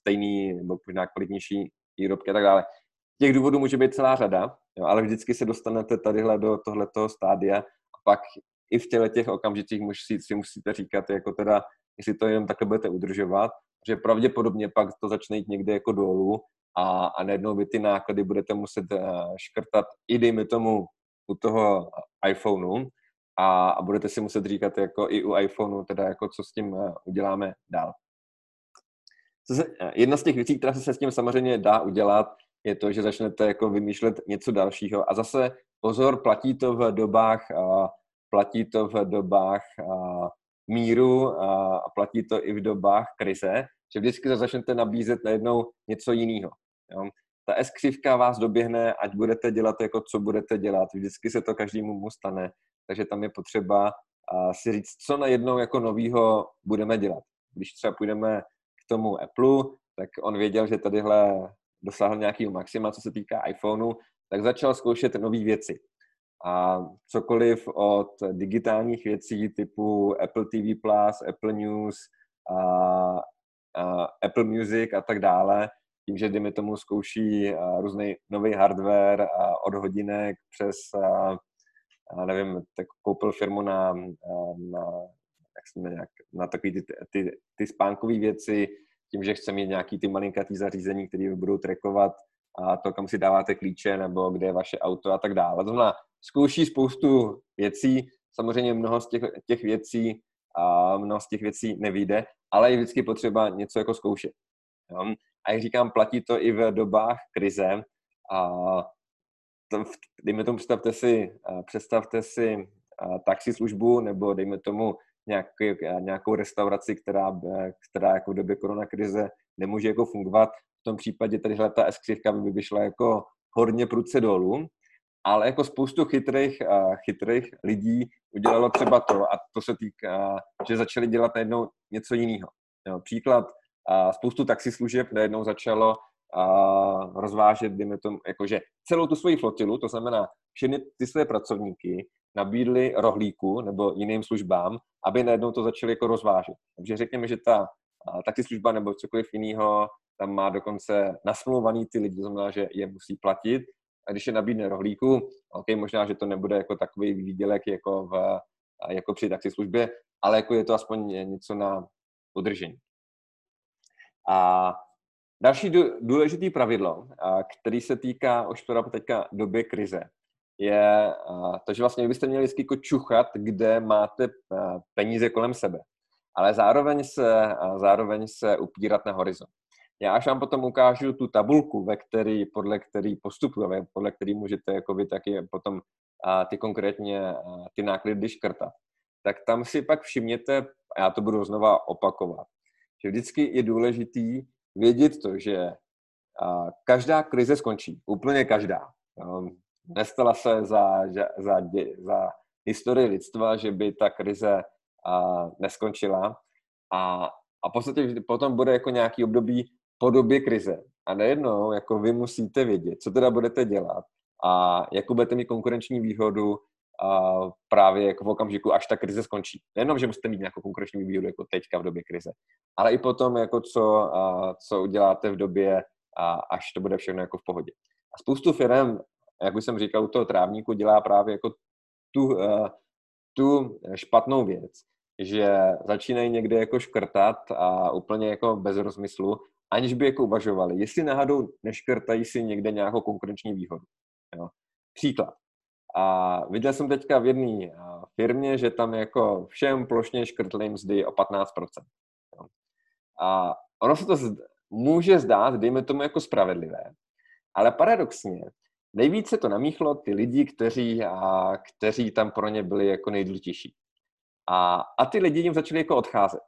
stejný 0.00 0.54
nebo 0.54 0.78
možná 0.86 1.06
kvalitnější 1.06 1.70
výrobky 1.98 2.30
a 2.30 2.32
tak 2.32 2.42
dále. 2.42 2.64
Těch 3.20 3.32
důvodů 3.32 3.58
může 3.58 3.76
být 3.76 3.94
celá 3.94 4.16
řada, 4.16 4.56
jo, 4.78 4.84
ale 4.84 5.02
vždycky 5.02 5.34
se 5.34 5.44
dostanete 5.44 5.98
tadyhle 5.98 6.38
do 6.38 6.58
tohletoho 6.64 7.08
stádia 7.08 7.58
a 7.58 7.98
pak 8.04 8.20
i 8.70 8.78
v 8.78 8.86
těle 8.86 9.08
těch 9.08 9.28
okamžitých 9.28 9.80
musí, 9.80 10.20
si 10.20 10.34
musíte 10.34 10.72
říkat, 10.72 11.10
jako 11.10 11.32
teda, 11.32 11.62
jestli 11.98 12.14
to 12.14 12.26
jenom 12.26 12.46
takhle 12.46 12.66
budete 12.66 12.88
udržovat, 12.88 13.50
že 13.88 13.96
pravděpodobně 13.96 14.68
pak 14.68 14.88
to 15.00 15.08
začne 15.08 15.36
jít 15.36 15.48
někde 15.48 15.72
jako 15.72 15.92
dolů 15.92 16.40
a, 16.76 17.06
a 17.06 17.22
najednou 17.22 17.56
vy 17.56 17.66
ty 17.66 17.78
náklady 17.78 18.24
budete 18.24 18.54
muset 18.54 18.92
uh, 18.92 19.00
škrtat 19.36 19.84
i 20.08 20.18
dejme 20.18 20.44
tomu 20.44 20.86
u 21.26 21.34
toho 21.34 21.90
iPhoneu 22.28 22.86
a, 23.38 23.70
a 23.70 23.82
budete 23.82 24.08
si 24.08 24.20
muset 24.20 24.46
říkat 24.46 24.78
jako 24.78 25.06
i 25.10 25.24
u 25.24 25.36
iPhoneu, 25.36 25.84
teda 25.84 26.04
jako 26.04 26.28
co 26.28 26.44
s 26.44 26.52
tím 26.52 26.72
uh, 26.72 26.94
uděláme 27.04 27.54
dál. 27.70 27.92
Co 29.46 29.54
se, 29.54 29.66
uh, 29.66 29.90
jedna 29.94 30.16
z 30.16 30.22
těch 30.22 30.34
věcí, 30.34 30.58
která 30.58 30.72
se 30.72 30.94
s 30.94 30.98
tím 30.98 31.10
samozřejmě 31.10 31.58
dá 31.58 31.80
udělat, 31.80 32.36
je 32.64 32.74
to, 32.74 32.92
že 32.92 33.02
začnete 33.02 33.46
jako 33.46 33.70
vymýšlet 33.70 34.20
něco 34.28 34.52
dalšího. 34.52 35.10
A 35.10 35.14
zase 35.14 35.50
pozor, 35.80 36.22
platí 36.22 36.58
to 36.58 36.74
v 36.74 36.92
dobách, 36.92 37.46
platí 38.30 38.64
to 38.64 38.88
v 38.88 39.04
dobách 39.04 39.62
míru 40.70 41.42
a 41.42 41.82
platí 41.94 42.26
to 42.28 42.46
i 42.46 42.52
v 42.52 42.60
dobách 42.60 43.06
krize, 43.18 43.64
že 43.94 44.00
vždycky 44.00 44.36
začnete 44.36 44.74
nabízet 44.74 45.18
najednou 45.24 45.70
něco 45.88 46.12
jiného. 46.12 46.50
Ta 47.46 47.54
S 47.56 47.70
křivka 47.70 48.16
vás 48.16 48.38
doběhne, 48.38 48.94
ať 48.94 49.14
budete 49.14 49.50
dělat 49.50 49.76
jako 49.80 50.00
co 50.00 50.20
budete 50.20 50.58
dělat. 50.58 50.88
Vždycky 50.94 51.30
se 51.30 51.42
to 51.42 51.54
každému 51.54 51.94
mu 51.94 52.10
stane. 52.10 52.50
Takže 52.86 53.04
tam 53.04 53.22
je 53.22 53.30
potřeba 53.34 53.92
si 54.52 54.72
říct, 54.72 54.96
co 55.06 55.16
najednou 55.16 55.58
jako 55.58 55.80
novýho 55.80 56.46
budeme 56.64 56.98
dělat. 56.98 57.22
Když 57.54 57.72
třeba 57.72 57.94
půjdeme 57.98 58.40
k 58.84 58.88
tomu 58.88 59.22
Apple, 59.22 59.64
tak 59.96 60.08
on 60.22 60.38
věděl, 60.38 60.66
že 60.66 60.78
tadyhle 60.78 61.52
dosáhl 61.82 62.16
nějakého 62.16 62.52
maxima, 62.52 62.92
co 62.92 63.00
se 63.00 63.10
týká 63.10 63.40
iPhoneu, 63.40 63.92
tak 64.30 64.42
začal 64.42 64.74
zkoušet 64.74 65.14
nové 65.14 65.38
věci. 65.38 65.80
A 66.44 66.84
cokoliv 67.06 67.68
od 67.68 68.10
digitálních 68.32 69.04
věcí 69.04 69.48
typu 69.48 70.16
Apple 70.22 70.44
TV+, 70.44 70.88
Apple 71.28 71.52
News, 71.52 71.96
a, 72.50 72.60
a 73.76 74.04
Apple 74.22 74.44
Music 74.44 74.92
a 74.92 75.00
tak 75.00 75.18
dále, 75.18 75.68
tím, 76.06 76.16
že 76.16 76.28
dejme 76.28 76.52
tomu 76.52 76.76
zkouší 76.76 77.54
různý 77.80 78.16
nový 78.30 78.52
hardware 78.52 79.20
a 79.20 79.64
od 79.66 79.74
hodinek 79.74 80.36
přes, 80.58 80.76
a, 81.04 81.38
a 82.10 82.24
nevím, 82.24 82.62
tak 82.76 82.86
koupil 83.02 83.32
firmu 83.32 83.62
na, 83.62 83.94
na, 84.72 84.84
jak 85.56 85.68
jsme 85.72 85.90
nějak, 85.90 86.08
na 86.32 86.46
takové 86.46 86.72
ty, 86.72 86.82
ty, 87.10 87.38
ty 87.54 87.66
spánkové 87.66 88.18
věci, 88.18 88.68
tím, 89.10 89.24
že 89.24 89.34
chce 89.34 89.52
mít 89.52 89.66
nějaký 89.66 89.98
ty 89.98 90.08
malinkatý 90.08 90.56
zařízení, 90.56 91.08
které 91.08 91.34
budou 91.36 91.58
trackovat 91.58 92.12
a 92.58 92.76
to, 92.76 92.92
kam 92.92 93.08
si 93.08 93.18
dáváte 93.18 93.54
klíče, 93.54 93.96
nebo 93.96 94.30
kde 94.30 94.46
je 94.46 94.52
vaše 94.52 94.78
auto 94.78 95.12
a 95.12 95.18
tak 95.18 95.34
dále. 95.34 95.64
To 95.64 95.70
znamená, 95.70 95.92
zkouší 96.20 96.66
spoustu 96.66 97.40
věcí, 97.56 98.08
samozřejmě 98.32 98.74
mnoho 98.74 99.00
z 99.00 99.08
těch, 99.08 99.22
těch 99.46 99.62
věcí 99.62 100.22
a 100.56 100.96
mnoho 100.98 101.20
z 101.20 101.28
těch 101.28 101.42
věcí 101.42 101.76
nevíde, 101.80 102.24
ale 102.50 102.70
je 102.70 102.76
vždycky 102.76 103.02
potřeba 103.02 103.48
něco 103.48 103.78
jako 103.78 103.94
zkoušet. 103.94 104.32
Jo? 104.90 105.14
A 105.46 105.52
jak 105.52 105.62
říkám, 105.62 105.90
platí 105.90 106.20
to 106.20 106.42
i 106.42 106.52
v 106.52 106.72
dobách 106.72 107.18
krize. 107.38 107.82
A 108.32 108.50
to, 109.68 109.84
dejme 110.24 110.44
tomu, 110.44 110.56
představte 110.56 110.92
si, 110.92 111.40
představte 111.66 112.22
si 112.22 112.68
taxislužbu 113.26 114.00
nebo 114.00 114.34
dejme 114.34 114.58
tomu 114.58 114.96
nějaký, 115.26 115.76
nějakou 116.00 116.34
restauraci, 116.34 116.96
která, 116.96 117.40
která 117.90 118.14
jako 118.14 118.30
v 118.30 118.34
době 118.34 118.56
koronakrize 118.56 119.28
nemůže 119.58 119.88
jako 119.88 120.04
fungovat. 120.04 120.50
V 120.80 120.84
tom 120.84 120.96
případě 120.96 121.38
tadyhle 121.38 121.70
ta 121.70 121.86
s 121.86 121.96
by 122.32 122.50
vyšla 122.50 122.82
jako 122.82 123.22
hodně 123.56 123.86
prudce 123.86 124.20
dolů, 124.20 124.66
ale 125.24 125.46
jako 125.46 125.64
spoustu 125.64 126.04
chytrých, 126.04 126.58
chytrých 127.04 127.50
lidí 127.64 128.10
udělalo 128.34 128.70
třeba 128.70 129.00
to, 129.00 129.22
a 129.22 129.38
to 129.54 129.62
se 129.62 129.76
týká, 129.76 130.36
že 130.68 130.76
začali 130.76 131.06
dělat 131.06 131.32
najednou 131.34 131.68
něco 131.92 132.14
jiného. 132.14 132.48
Jo, 132.88 133.00
příklad, 133.00 133.46
spoustu 134.10 134.44
taxislužeb 134.44 135.12
najednou 135.12 135.44
začalo 135.44 135.96
rozvážet, 137.16 137.72
dejme 137.72 137.98
tomu, 137.98 138.18
jakože 138.26 138.60
celou 138.84 139.06
tu 139.06 139.16
svoji 139.16 139.36
flotilu, 139.36 139.78
to 139.78 139.88
znamená 139.88 140.26
všechny 140.52 140.78
ty 140.98 141.06
své 141.06 141.24
pracovníky, 141.24 142.08
nabídli 142.36 142.94
rohlíku 142.96 143.60
nebo 143.60 143.92
jiným 143.96 144.22
službám, 144.22 144.78
aby 145.06 145.24
najednou 145.24 145.52
to 145.52 145.62
začali 145.62 145.92
jako 145.92 146.06
rozvážet. 146.06 146.54
Takže 146.76 146.96
řekněme, 146.96 147.28
že 147.28 147.36
ta 147.36 147.66
taxislužba 148.26 148.72
nebo 148.72 148.94
cokoliv 148.94 149.26
jiného, 149.32 149.88
tam 150.20 150.34
má 150.34 150.50
dokonce 150.50 151.18
nasmluvaný 151.24 151.86
ty 151.86 151.98
lidi, 151.98 152.16
to 152.16 152.22
znamená, 152.22 152.50
že 152.50 152.68
je 152.72 152.86
musí 152.86 153.16
platit. 153.16 153.62
A 154.08 154.12
když 154.12 154.26
je 154.26 154.32
nabídne 154.32 154.68
rohlíku, 154.68 155.28
OK, 155.50 155.66
možná, 155.76 156.06
že 156.06 156.14
to 156.14 156.26
nebude 156.26 156.56
jako 156.56 156.76
takový 156.76 157.14
výdělek 157.14 157.62
jako, 157.66 158.06
v, 158.06 158.40
jako 158.88 159.14
při 159.14 159.28
taxislužbě, 159.28 159.88
ale 160.22 160.36
jako 160.36 160.54
je 160.54 160.64
to 160.64 160.74
aspoň 160.74 161.06
něco 161.06 161.54
na 161.54 161.86
udržení. 162.34 162.76
A 164.30 164.74
další 165.42 165.70
důležitý 166.00 166.50
pravidlo, 166.50 167.08
který 167.60 167.80
se 167.80 167.96
týká 167.96 168.48
už 168.48 168.62
teda 168.62 168.82
teďka 168.82 169.28
doby 169.32 169.64
krize, 169.64 170.00
je 170.58 171.14
to, 171.66 171.74
že 171.74 171.82
vlastně 171.82 172.08
byste 172.08 172.26
měli 172.26 172.44
vždycky 172.44 172.62
jako 172.62 172.76
čuchat, 172.76 173.26
kde 173.34 173.80
máte 173.80 174.28
peníze 174.94 175.30
kolem 175.30 175.54
sebe, 175.54 175.78
ale 176.36 176.54
zároveň 176.54 177.04
se, 177.04 177.56
zároveň 177.76 178.26
se 178.28 178.58
upírat 178.58 179.06
na 179.06 179.12
horizont. 179.12 179.50
Já 180.02 180.14
až 180.14 180.26
vám 180.26 180.40
potom 180.40 180.64
ukážu 180.64 181.12
tu 181.12 181.28
tabulku, 181.28 181.84
ve 181.84 181.96
který, 181.96 182.46
podle 182.46 182.78
který 182.78 183.16
postupujeme, 183.16 183.86
podle 183.92 184.10
který 184.10 184.34
můžete 184.34 184.74
jako 184.74 184.94
vy 184.94 185.06
taky 185.06 185.42
potom 185.50 185.80
a, 186.24 186.44
ty 186.44 186.58
konkrétně 186.58 187.28
a, 187.28 187.42
ty 187.74 187.82
náklady 187.82 188.28
škrtat, 188.28 188.72
tak 189.22 189.36
tam 189.46 189.64
si 189.64 189.82
pak 189.82 190.02
všimněte, 190.02 190.66
a 190.96 191.00
já 191.00 191.10
to 191.10 191.20
budu 191.20 191.44
znova 191.44 191.88
opakovat, 191.88 192.46
že 193.04 193.10
vždycky 193.10 193.56
je 193.56 193.62
důležitý 193.62 194.42
vědět 194.76 195.12
to, 195.22 195.38
že 195.38 195.72
každá 196.84 197.22
krize 197.22 197.56
skončí. 197.56 198.00
Úplně 198.06 198.44
každá. 198.44 198.88
Nestala 199.96 200.34
se 200.34 200.64
za, 200.64 201.12
za, 201.38 201.60
za, 201.98 202.30
historii 202.66 203.08
lidstva, 203.08 203.56
že 203.56 203.72
by 203.72 203.92
ta 203.92 204.10
krize 204.10 204.62
neskončila. 205.58 206.36
A, 206.92 207.24
a 207.64 207.68
v 207.68 207.72
podstatě 207.72 208.14
potom 208.28 208.56
bude 208.56 208.72
jako 208.72 208.90
nějaký 208.90 209.24
období 209.24 209.72
po 210.00 210.10
době 210.10 210.40
krize. 210.40 210.84
A 211.06 211.14
nejednou 211.14 211.72
jako 211.72 211.98
vy 211.98 212.12
musíte 212.12 212.64
vědět, 212.64 213.02
co 213.02 213.10
teda 213.10 213.30
budete 213.30 213.64
dělat 213.64 214.04
a 214.44 214.82
jakou 214.92 215.14
budete 215.14 215.34
mít 215.34 215.44
konkurenční 215.44 216.00
výhodu 216.00 216.58
a 217.02 217.40
právě 217.68 218.06
jako 218.06 218.24
v 218.24 218.28
okamžiku, 218.28 218.74
až 218.74 218.86
ta 218.86 218.96
krize 218.96 219.22
skončí. 219.22 219.62
Nejenom, 219.76 219.98
že 219.98 220.06
musíte 220.06 220.28
mít 220.28 220.38
nějakou 220.38 220.60
konkurenční 220.60 221.04
výhodu 221.04 221.26
jako 221.26 221.44
teďka 221.50 221.78
v 221.78 221.82
době 221.82 222.02
krize, 222.02 222.32
ale 222.76 222.92
i 222.92 222.98
potom, 222.98 223.36
jako 223.36 223.60
co, 223.60 223.96
a, 223.98 224.54
co 224.68 224.82
uděláte 224.82 225.30
v 225.30 225.36
době, 225.36 225.82
a, 226.16 226.34
až 226.34 226.72
to 226.74 226.80
bude 226.80 226.96
všechno 226.96 227.20
jako 227.20 227.38
v 227.38 227.44
pohodě. 227.46 227.72
A 228.14 228.18
spoustu 228.20 228.52
firm, 228.52 228.98
jak 229.42 229.54
už 229.54 229.64
jsem 229.64 229.78
říkal, 229.78 230.04
u 230.04 230.08
toho 230.08 230.24
trávníku 230.24 230.72
dělá 230.72 231.00
právě 231.00 231.32
jako 231.32 231.54
tu, 232.10 232.42
a, 232.42 232.74
tu 233.36 233.78
špatnou 233.94 234.44
věc, 234.44 234.72
že 235.20 235.48
začínají 235.86 236.30
někde 236.30 236.58
jako 236.58 236.78
škrtat 236.78 237.36
a 237.50 237.90
úplně 237.90 238.28
jako 238.28 238.56
bez 238.56 238.76
rozmyslu 238.76 239.36
aniž 239.70 239.94
by 239.94 240.06
jako 240.06 240.24
uvažovali, 240.24 240.78
jestli 240.78 241.02
náhodou 241.02 241.48
neškrtají 241.62 242.24
si 242.24 242.42
někde 242.42 242.72
nějakou 242.72 243.00
konkurenční 243.00 243.52
výhodu. 243.52 243.84
Jo. 244.36 244.48
Příklad. 244.92 245.34
A 245.94 246.44
viděl 246.50 246.72
jsem 246.72 246.88
teďka 246.88 247.18
v 247.18 247.26
jedné 247.26 247.70
firmě, 248.14 248.58
že 248.58 248.70
tam 248.70 248.94
jako 248.94 249.46
všem 249.46 249.86
plošně 249.86 250.26
škrtli 250.26 250.68
mzdy 250.68 251.06
o 251.06 251.10
15%. 251.10 251.44
Jo. 252.36 252.46
A 253.20 253.54
ono 253.82 253.96
se 253.96 254.06
to 254.06 254.14
zd- 254.14 254.46
může 254.70 255.18
zdát, 255.18 255.54
dejme 255.54 255.82
tomu 255.82 256.02
jako 256.02 256.20
spravedlivé, 256.20 256.92
ale 257.54 257.72
paradoxně 257.72 258.44
nejvíce 258.92 259.38
to 259.38 259.48
namíchlo 259.48 259.94
ty 259.94 260.14
lidi, 260.14 260.44
kteří, 260.44 261.04
a, 261.04 261.56
kteří 261.56 262.10
tam 262.10 262.30
pro 262.30 262.48
ně 262.48 262.62
byli 262.62 262.86
jako 262.86 263.10
nejdůležitější. 263.10 263.74
A, 264.50 264.84
a 264.98 265.06
ty 265.06 265.18
lidi 265.18 265.40
jim 265.40 265.54
začali 265.54 265.80
jako 265.80 265.96
odcházet. 265.96 266.40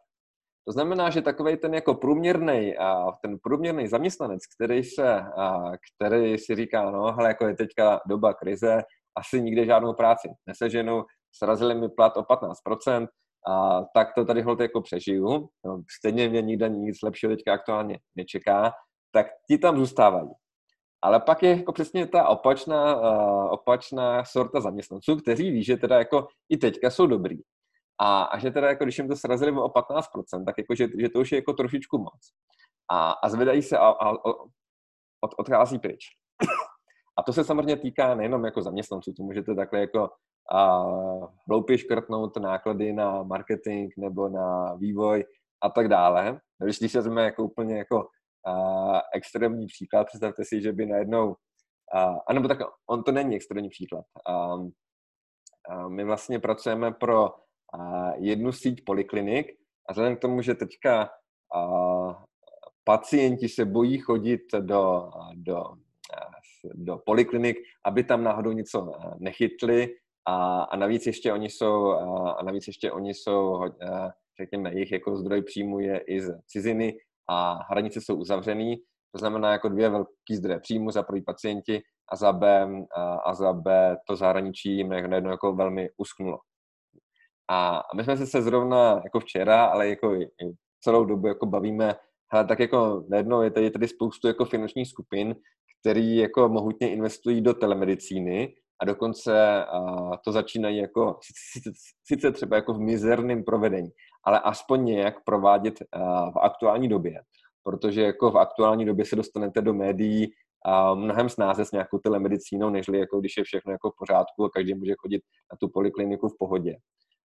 To 0.65 0.73
znamená, 0.73 1.11
že 1.11 1.23
takový 1.23 1.57
ten 1.57 1.75
jako 1.75 1.95
průměrný, 1.95 2.75
ten 3.23 3.38
průměrný 3.43 3.88
zaměstnanec, 3.88 4.41
který 4.57 4.85
se, 4.85 5.23
který 5.97 6.38
si 6.38 6.55
říká, 6.55 6.91
no, 6.91 7.12
hele, 7.12 7.29
jako 7.29 7.47
je 7.47 7.57
teďka 7.57 8.01
doba 8.09 8.35
krize, 8.35 8.83
asi 9.19 9.43
nikde 9.43 9.67
žádnou 9.67 9.93
práci 9.95 10.29
neseženu, 10.47 11.05
srazili 11.33 11.75
mi 11.75 11.88
plat 11.88 12.17
o 12.17 12.23
15%, 12.23 13.09
a 13.49 13.85
tak 13.95 14.15
to 14.15 14.25
tady 14.25 14.43
hold 14.43 14.61
jako 14.61 14.81
přežiju, 14.81 15.49
no, 15.65 15.83
stejně 15.99 16.29
mě 16.29 16.43
nikde 16.43 16.69
nic 16.69 17.03
lepšího 17.03 17.33
teďka 17.33 17.53
aktuálně 17.53 17.99
nečeká, 18.17 18.73
tak 19.12 19.27
ti 19.51 19.59
tam 19.59 19.77
zůstávají. 19.77 20.31
Ale 21.03 21.21
pak 21.21 21.43
je 21.43 21.57
jako 21.57 21.73
přesně 21.73 22.07
ta 22.07 22.29
opačná, 22.29 22.97
opačná 23.51 24.25
sorta 24.25 24.61
zaměstnanců, 24.61 25.17
kteří 25.17 25.51
ví, 25.51 25.65
že 25.65 25.77
teda 25.77 25.99
jako 25.99 26.27
i 26.49 26.57
teďka 26.57 26.91
jsou 26.91 27.07
dobrý. 27.07 27.38
A, 28.01 28.23
a 28.23 28.39
že 28.39 28.51
teda, 28.51 28.69
jako, 28.69 28.85
když 28.85 28.99
jim 28.99 29.09
to 29.09 29.17
srazili 29.17 29.53
o 29.53 29.69
15%, 29.69 30.45
tak 30.47 30.59
jako, 30.59 30.75
že, 30.75 30.89
že 30.99 31.09
to 31.09 31.21
už 31.21 31.33
je 31.33 31.39
jako 31.39 31.53
trošičku 31.53 31.99
moc. 31.99 32.33
A, 32.91 33.11
a 33.11 33.29
zvedají 33.29 33.63
se 33.63 33.79
a, 33.79 33.89
a, 33.89 34.11
a 34.11 34.15
od, 35.25 35.35
odchází 35.39 35.79
pryč. 35.79 36.05
A 37.19 37.23
to 37.23 37.33
se 37.33 37.45
samozřejmě 37.45 37.77
týká 37.77 38.15
nejenom 38.15 38.45
jako 38.45 38.63
zaměstnanců, 38.63 39.13
to 39.13 39.23
můžete 39.23 39.55
takhle 39.55 39.81
jako 39.81 40.11
a, 40.53 40.85
hloupě 41.49 41.79
škrtnout 41.79 42.37
náklady 42.37 42.93
na 42.93 43.23
marketing 43.23 43.93
nebo 43.99 44.29
na 44.29 44.75
vývoj 44.75 45.25
a 45.63 45.71
tak 45.71 45.89
dále. 45.89 46.41
Když, 46.65 46.79
když 46.79 46.93
se 46.93 46.99
vezmeme 46.99 47.23
jako 47.23 47.45
úplně 47.45 47.79
jako 47.79 48.09
a, 48.47 49.01
extrémní 49.15 49.67
příklad, 49.67 50.07
představte 50.07 50.45
si, 50.45 50.63
že 50.63 50.73
by 50.73 50.87
najednou, 50.87 51.37
a, 51.95 52.15
anebo 52.29 52.49
tak 52.49 52.59
on 52.91 53.03
to 53.03 53.13
není 53.13 53.37
extrémní 53.37 53.69
příklad. 53.69 54.05
A, 54.29 54.55
a 55.71 55.89
my 55.89 56.05
vlastně 56.05 56.41
pracujeme 56.41 56.93
pro 56.93 57.31
jednu 58.19 58.53
síť 58.53 58.85
poliklinik 58.85 59.53
a 59.89 59.93
vzhledem 59.93 60.17
k 60.17 60.21
tomu, 60.21 60.43
že 60.43 60.55
teďka 60.55 61.11
pacienti 62.85 63.49
se 63.49 63.65
bojí 63.65 63.99
chodit 63.99 64.43
do, 64.61 65.11
do, 65.35 65.65
do 66.65 66.99
poliklinik, 67.07 67.57
aby 67.85 68.05
tam 68.05 68.25
náhodou 68.25 68.53
něco 68.53 68.93
nechytli 69.19 69.95
a, 70.29 70.63
a 70.63 70.77
navíc 70.77 71.07
ještě 71.07 71.33
oni 71.33 71.51
jsou, 71.51 71.91
a 72.39 72.43
navíc 72.43 72.67
ještě 72.67 72.93
oni 72.93 73.15
jsou, 73.15 73.61
řekněme, 74.41 74.73
jejich 74.75 74.93
jako 74.93 75.17
zdroj 75.17 75.43
příjmu 75.43 75.81
je 75.81 75.99
i 75.99 76.21
z 76.21 76.41
ciziny 76.47 76.97
a 77.31 77.59
hranice 77.71 78.01
jsou 78.01 78.17
uzavřený, 78.17 78.77
to 79.13 79.19
znamená 79.19 79.53
jako 79.53 79.69
dvě 79.69 79.89
velký 79.89 80.37
zdroje 80.37 80.61
příjmu, 80.61 80.91
za 80.91 81.03
první 81.03 81.23
pacienti 81.23 81.83
a 82.13 82.17
za 82.17 82.33
B, 82.33 82.69
a, 83.25 83.35
za 83.35 83.53
B 83.53 83.97
to 84.07 84.17
zahraničí 84.17 84.77
jim 84.77 84.89
najednou 84.89 85.31
jako 85.31 85.53
velmi 85.53 85.89
usknulo. 85.97 86.39
A 87.53 87.83
my 87.97 88.05
jsme 88.05 88.17
se 88.17 88.43
zrovna 88.43 89.01
jako 89.05 89.21
včera, 89.21 89.65
ale 89.65 89.88
jako 89.88 90.15
i 90.15 90.29
celou 90.81 91.05
dobu 91.05 91.27
jako 91.27 91.47
bavíme, 91.47 91.95
hele, 92.33 92.45
tak 92.45 92.61
jako 92.61 93.05
najednou 93.09 93.43
je 93.43 93.51
tady, 93.51 93.71
tady 93.71 93.88
spoustu 93.88 94.29
jako 94.29 94.45
finančních 94.45 94.88
skupin, 94.88 95.35
který 95.81 96.17
jako 96.17 96.49
mohutně 96.49 96.93
investují 96.93 97.41
do 97.41 97.55
telemedicíny 97.55 98.55
a 98.83 98.85
dokonce 98.85 99.65
a 99.65 100.17
to 100.25 100.33
začínají 100.33 100.79
jako, 100.79 101.19
sice, 101.53 101.71
sice 102.05 102.33
třeba 102.33 102.57
jako 102.57 102.75
v 102.75 102.81
mizerném 102.81 103.45
provedení, 103.45 103.91
ale 104.25 104.41
aspoň 104.41 104.85
nějak 104.85 105.25
provádět 105.25 105.75
v 106.35 106.38
aktuální 106.43 106.88
době, 106.88 107.21
protože 107.62 108.03
jako 108.03 108.31
v 108.31 108.38
aktuální 108.38 108.85
době 108.85 109.05
se 109.05 109.17
dostanete 109.17 109.62
do 109.62 109.75
médií 109.75 110.31
a 110.65 110.95
mnohem 110.95 111.29
snáze 111.29 111.65
s 111.65 111.73
nějakou 111.73 111.99
telemedicínou, 111.99 112.71
nežli 112.71 112.99
jako 112.99 113.21
když 113.21 113.37
je 113.37 113.45
všechno 113.45 113.73
jako 113.73 113.91
v 113.91 113.95
pořádku 113.99 114.45
a 114.45 114.51
každý 114.51 114.75
může 114.75 114.95
chodit 114.99 115.23
na 115.53 115.57
tu 115.61 115.69
polikliniku 115.69 116.29
v 116.29 116.37
pohodě. 116.38 116.77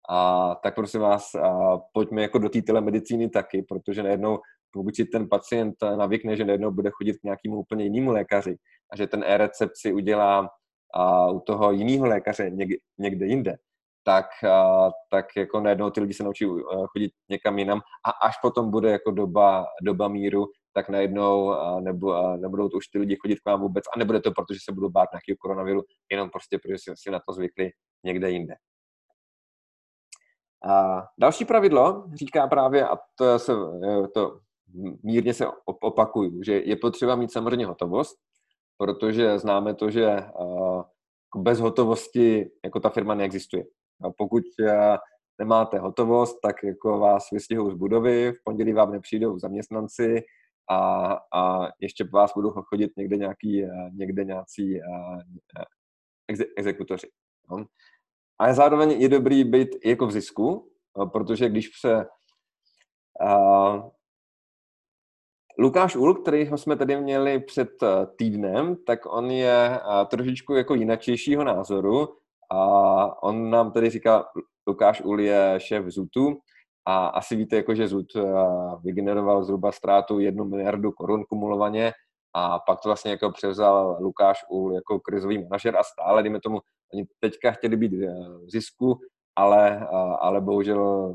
A 0.08 0.54
tak 0.62 0.74
prosím 0.74 1.00
vás, 1.00 1.34
a 1.34 1.78
pojďme 1.92 2.22
jako 2.22 2.38
do 2.38 2.48
té 2.48 2.62
telemedicíny 2.62 3.28
taky, 3.28 3.62
protože 3.62 4.02
najednou, 4.02 4.38
pokud 4.70 4.96
si 4.96 5.04
ten 5.04 5.28
pacient 5.28 5.74
navykne, 5.96 6.36
že 6.36 6.44
najednou 6.44 6.70
bude 6.70 6.90
chodit 6.90 7.14
k 7.14 7.22
nějakému 7.22 7.56
úplně 7.56 7.84
jinému 7.84 8.10
lékaři 8.10 8.56
a 8.92 8.96
že 8.96 9.06
ten 9.06 9.24
e-recept 9.26 9.76
si 9.76 9.92
udělá 9.92 10.48
a 10.94 11.30
u 11.30 11.40
toho 11.40 11.72
jiného 11.72 12.06
lékaře 12.06 12.50
někde, 12.50 12.76
někde 12.98 13.26
jinde, 13.26 13.56
tak, 14.04 14.26
a, 14.44 14.90
tak 15.10 15.26
jako 15.36 15.60
najednou 15.60 15.90
ty 15.90 16.00
lidi 16.00 16.14
se 16.14 16.24
naučí 16.24 16.44
chodit 16.86 17.12
někam 17.30 17.58
jinam 17.58 17.80
a 18.06 18.10
až 18.10 18.34
potom 18.42 18.70
bude 18.70 18.90
jako 18.90 19.10
doba, 19.10 19.66
doba 19.82 20.08
míru, 20.08 20.46
tak 20.72 20.88
najednou 20.88 21.50
a 21.50 21.80
nebo, 21.80 22.12
a 22.14 22.36
nebudou 22.36 22.68
to 22.68 22.76
už 22.76 22.86
ty 22.86 22.98
lidi 22.98 23.16
chodit 23.20 23.40
k 23.40 23.46
vám 23.46 23.60
vůbec 23.60 23.84
a 23.94 23.98
nebude 23.98 24.20
to, 24.20 24.32
protože 24.32 24.58
se 24.64 24.72
budou 24.72 24.88
bát 24.88 25.08
nějakého 25.12 25.36
koronaviru, 25.38 25.82
jenom 26.10 26.30
prostě, 26.30 26.58
protože 26.58 26.78
si, 26.78 26.92
si 26.94 27.10
na 27.10 27.20
to 27.26 27.32
zvykli 27.32 27.70
někde 28.04 28.30
jinde. 28.30 28.54
A 30.68 31.02
další 31.18 31.44
pravidlo 31.44 32.04
říká 32.14 32.46
právě, 32.46 32.88
a 32.88 32.98
to, 33.14 33.38
se, 33.38 33.52
to 34.14 34.40
mírně 35.02 35.34
se 35.34 35.46
opakuju, 35.64 36.42
že 36.42 36.52
je 36.52 36.76
potřeba 36.76 37.16
mít 37.16 37.32
samozřejmě 37.32 37.66
hotovost, 37.66 38.16
protože 38.78 39.38
známe 39.38 39.74
to, 39.74 39.90
že 39.90 40.16
bez 41.36 41.60
hotovosti 41.60 42.50
jako 42.64 42.80
ta 42.80 42.88
firma 42.88 43.14
neexistuje. 43.14 43.64
A 44.04 44.10
pokud 44.16 44.42
nemáte 45.38 45.78
hotovost, 45.78 46.40
tak 46.42 46.56
jako 46.64 46.98
vás 46.98 47.30
vystěhují 47.32 47.72
z 47.72 47.78
budovy, 47.78 48.32
v 48.32 48.44
pondělí 48.44 48.72
vám 48.72 48.92
nepřijdou 48.92 49.38
zaměstnanci 49.38 50.24
a, 50.70 51.12
a 51.34 51.68
ještě 51.80 52.04
vás 52.12 52.32
budou 52.34 52.50
chodit 52.50 52.90
někde, 52.96 53.16
nějaký, 53.16 53.66
někde 53.92 54.24
nějací 54.24 54.80
exe, 56.28 56.44
exekutoři. 56.56 57.08
No. 57.50 57.64
Ale 58.44 58.54
zároveň 58.54 58.90
je 58.90 59.08
dobrý 59.08 59.44
být 59.44 59.68
jako 59.84 60.06
v 60.06 60.12
zisku, 60.12 60.68
protože 61.12 61.48
když 61.48 61.70
se 61.80 62.06
Lukáš 65.58 65.96
Ul, 65.96 66.14
kterýho 66.14 66.58
jsme 66.58 66.76
tady 66.76 67.00
měli 67.00 67.40
před 67.40 67.82
eh, 67.82 68.06
týdnem, 68.16 68.76
tak 68.86 69.06
on 69.06 69.30
je 69.30 69.80
eh, 69.80 70.06
trošičku 70.06 70.54
jako 70.54 70.74
jinačejšího 70.74 71.44
názoru 71.44 72.08
a 72.50 73.22
on 73.22 73.50
nám 73.50 73.72
tady 73.72 73.90
říká, 73.90 74.24
Lukáš 74.66 75.00
Ul 75.00 75.20
je 75.20 75.54
šéf 75.58 75.84
ZUTu 75.86 76.40
a 76.84 77.06
asi 77.06 77.36
víte, 77.36 77.56
jako, 77.56 77.74
že 77.74 77.88
ZUT 77.88 78.12
vygeneroval 78.84 79.44
zhruba 79.44 79.72
ztrátu 79.72 80.18
jednu 80.18 80.44
miliardu 80.44 80.92
korun 80.92 81.24
kumulovaně 81.24 81.92
a 82.34 82.58
pak 82.58 82.80
to 82.80 82.88
vlastně 82.88 83.10
jako 83.10 83.30
převzal 83.30 83.96
Lukáš 84.00 84.44
Ul 84.50 84.74
jako 84.74 85.00
krizový 85.00 85.42
manažer 85.42 85.76
a 85.76 85.82
stále, 85.82 86.22
dejme 86.22 86.40
tomu, 86.40 86.60
oni 86.94 87.04
teďka 87.20 87.50
chtěli 87.50 87.76
být 87.76 87.92
v 87.92 88.50
zisku, 88.50 88.98
ale, 89.36 89.86
ale 90.20 90.40
bohužel 90.40 91.14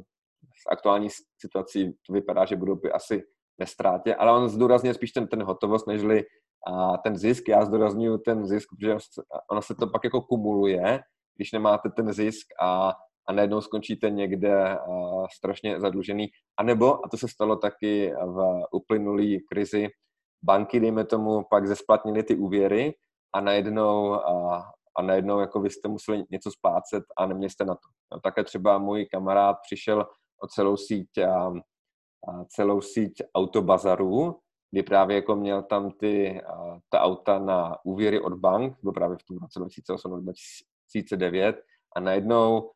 v 0.68 0.72
aktuální 0.72 1.10
situaci 1.42 1.94
to 2.08 2.14
vypadá, 2.14 2.46
že 2.46 2.56
budou 2.56 2.80
asi 2.94 3.24
ve 3.60 3.66
ztrátě, 3.66 4.16
ale 4.16 4.32
on 4.32 4.50
zdůrazně 4.50 4.94
spíš 4.94 5.12
ten, 5.12 5.28
ten 5.28 5.44
hotovost, 5.44 5.88
nežli 5.88 6.24
a 6.68 6.98
ten 6.98 7.18
zisk. 7.18 7.48
Já 7.48 7.66
zdůraznuju 7.66 8.18
ten 8.18 8.46
zisk, 8.46 8.70
protože 8.70 8.98
ono 9.52 9.62
se 9.62 9.76
to 9.76 9.88
pak 9.88 10.04
jako 10.04 10.22
kumuluje, 10.22 11.00
když 11.36 11.52
nemáte 11.52 11.90
ten 11.90 12.14
zisk 12.14 12.48
a, 12.62 12.94
a 13.28 13.34
najednou 13.34 13.62
skončíte 13.62 14.10
někde 14.10 14.78
a, 14.78 14.78
strašně 15.36 15.80
zadlužený. 15.80 16.28
A 16.60 16.64
nebo, 16.64 17.06
a 17.06 17.10
to 17.10 17.18
se 17.18 17.28
stalo 17.28 17.56
taky 17.56 18.14
v 18.26 18.64
uplynulý 18.72 19.40
krizi, 19.52 19.88
banky, 20.44 20.80
dejme 20.80 21.06
tomu, 21.06 21.44
pak 21.50 21.68
zesplatnili 21.68 22.24
ty 22.24 22.36
úvěry 22.36 22.94
a 23.36 23.42
najednou, 23.42 24.14
a, 24.14 24.64
a 24.98 25.02
najednou 25.02 25.40
jako 25.40 25.62
vy 25.62 25.70
jste 25.70 25.88
museli 25.88 26.24
něco 26.30 26.52
splácet 26.52 27.04
a 27.18 27.26
neměli 27.26 27.50
jste 27.50 27.66
na 27.66 27.74
to. 27.74 27.88
No, 28.14 28.20
také 28.20 28.44
třeba 28.44 28.78
můj 28.78 29.06
kamarád 29.06 29.58
přišel 29.64 30.08
o 30.44 30.48
celou 30.48 30.78
síť 30.78 31.18
a, 31.18 31.54
celou 32.48 32.82
síť 32.82 33.22
autobazarů, 33.36 34.40
kdy 34.72 34.84
právě 34.84 35.16
jako 35.16 35.36
měl 35.36 35.64
tam 35.64 35.92
ty, 35.92 36.42
ta 36.90 37.02
auta 37.02 37.40
na 37.40 37.78
úvěry 37.86 38.22
od 38.22 38.34
bank, 38.34 38.78
byl 38.84 38.92
právě 38.92 39.18
v 39.18 39.24
tom 39.24 39.38
roce 39.38 39.60
2008-2009 39.60 41.54
a 41.96 42.00
najednou 42.00 42.72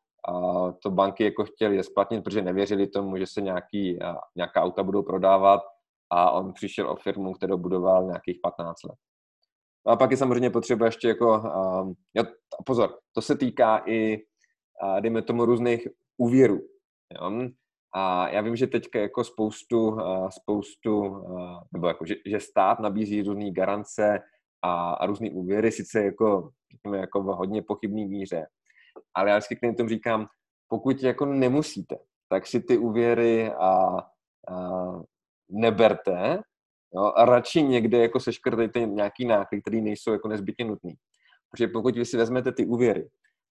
to 0.82 0.90
banky 0.90 1.24
jako 1.24 1.44
chtěli 1.44 1.76
je 1.76 1.82
splatnit, 1.82 2.24
protože 2.24 2.42
nevěřili 2.42 2.86
tomu, 2.86 3.16
že 3.16 3.26
se 3.26 3.40
nějaký, 3.40 3.98
nějaká 4.36 4.62
auta 4.62 4.82
budou 4.82 5.02
prodávat 5.02 5.60
a 6.10 6.30
on 6.30 6.52
přišel 6.52 6.90
o 6.90 6.96
firmu, 6.96 7.32
kterou 7.32 7.58
budoval 7.58 8.04
nějakých 8.04 8.38
15 8.42 8.82
let. 8.82 8.98
No 9.86 9.92
a 9.92 9.96
pak 9.96 10.10
je 10.10 10.16
samozřejmě 10.16 10.50
potřeba 10.50 10.86
ještě 10.86 11.08
jako, 11.08 11.42
jo, 12.14 12.24
pozor, 12.66 12.98
to 13.12 13.22
se 13.22 13.36
týká 13.36 13.82
i, 13.86 14.22
dejme 15.00 15.22
tomu, 15.22 15.44
různých 15.44 15.88
úvěrů. 16.16 16.60
Jo? 17.20 17.48
A 17.96 18.28
já 18.28 18.40
vím, 18.40 18.56
že 18.56 18.66
teďka 18.66 18.98
jako 18.98 19.24
spoustu, 19.24 19.98
spoustu 20.30 21.24
nebo 21.72 21.88
jako, 21.88 22.06
že, 22.06 22.14
že 22.26 22.40
stát 22.40 22.80
nabízí 22.80 23.22
různé 23.22 23.50
garance 23.50 24.18
a, 24.62 24.92
a 24.92 25.06
různé 25.06 25.30
úvěry, 25.30 25.72
sice 25.72 26.04
jako, 26.04 26.50
řekněme, 26.72 26.98
jako 26.98 27.22
v 27.22 27.26
hodně 27.26 27.62
pochybný 27.62 28.06
míře. 28.06 28.46
Ale 29.14 29.30
já 29.30 29.36
vždycky 29.36 29.56
klientům 29.56 29.88
říkám, 29.88 30.26
pokud 30.68 31.02
jako 31.02 31.26
nemusíte, 31.26 31.96
tak 32.28 32.46
si 32.46 32.60
ty 32.60 32.78
úvěry 32.78 33.52
a, 33.52 33.98
a 34.48 34.92
neberte 35.50 36.42
jo, 36.94 37.12
a 37.16 37.24
radši 37.24 37.62
někde 37.62 37.98
jako 37.98 38.20
seškrtejte 38.20 38.80
nějaký 38.80 39.24
náklady, 39.24 39.62
které 39.62 39.80
nejsou 39.80 40.12
jako 40.12 40.28
nezbytně 40.28 40.64
nutný. 40.64 40.94
Protože 41.50 41.68
pokud 41.68 41.96
vy 41.96 42.04
si 42.04 42.16
vezmete 42.16 42.52
ty 42.52 42.66
úvěry, 42.66 43.10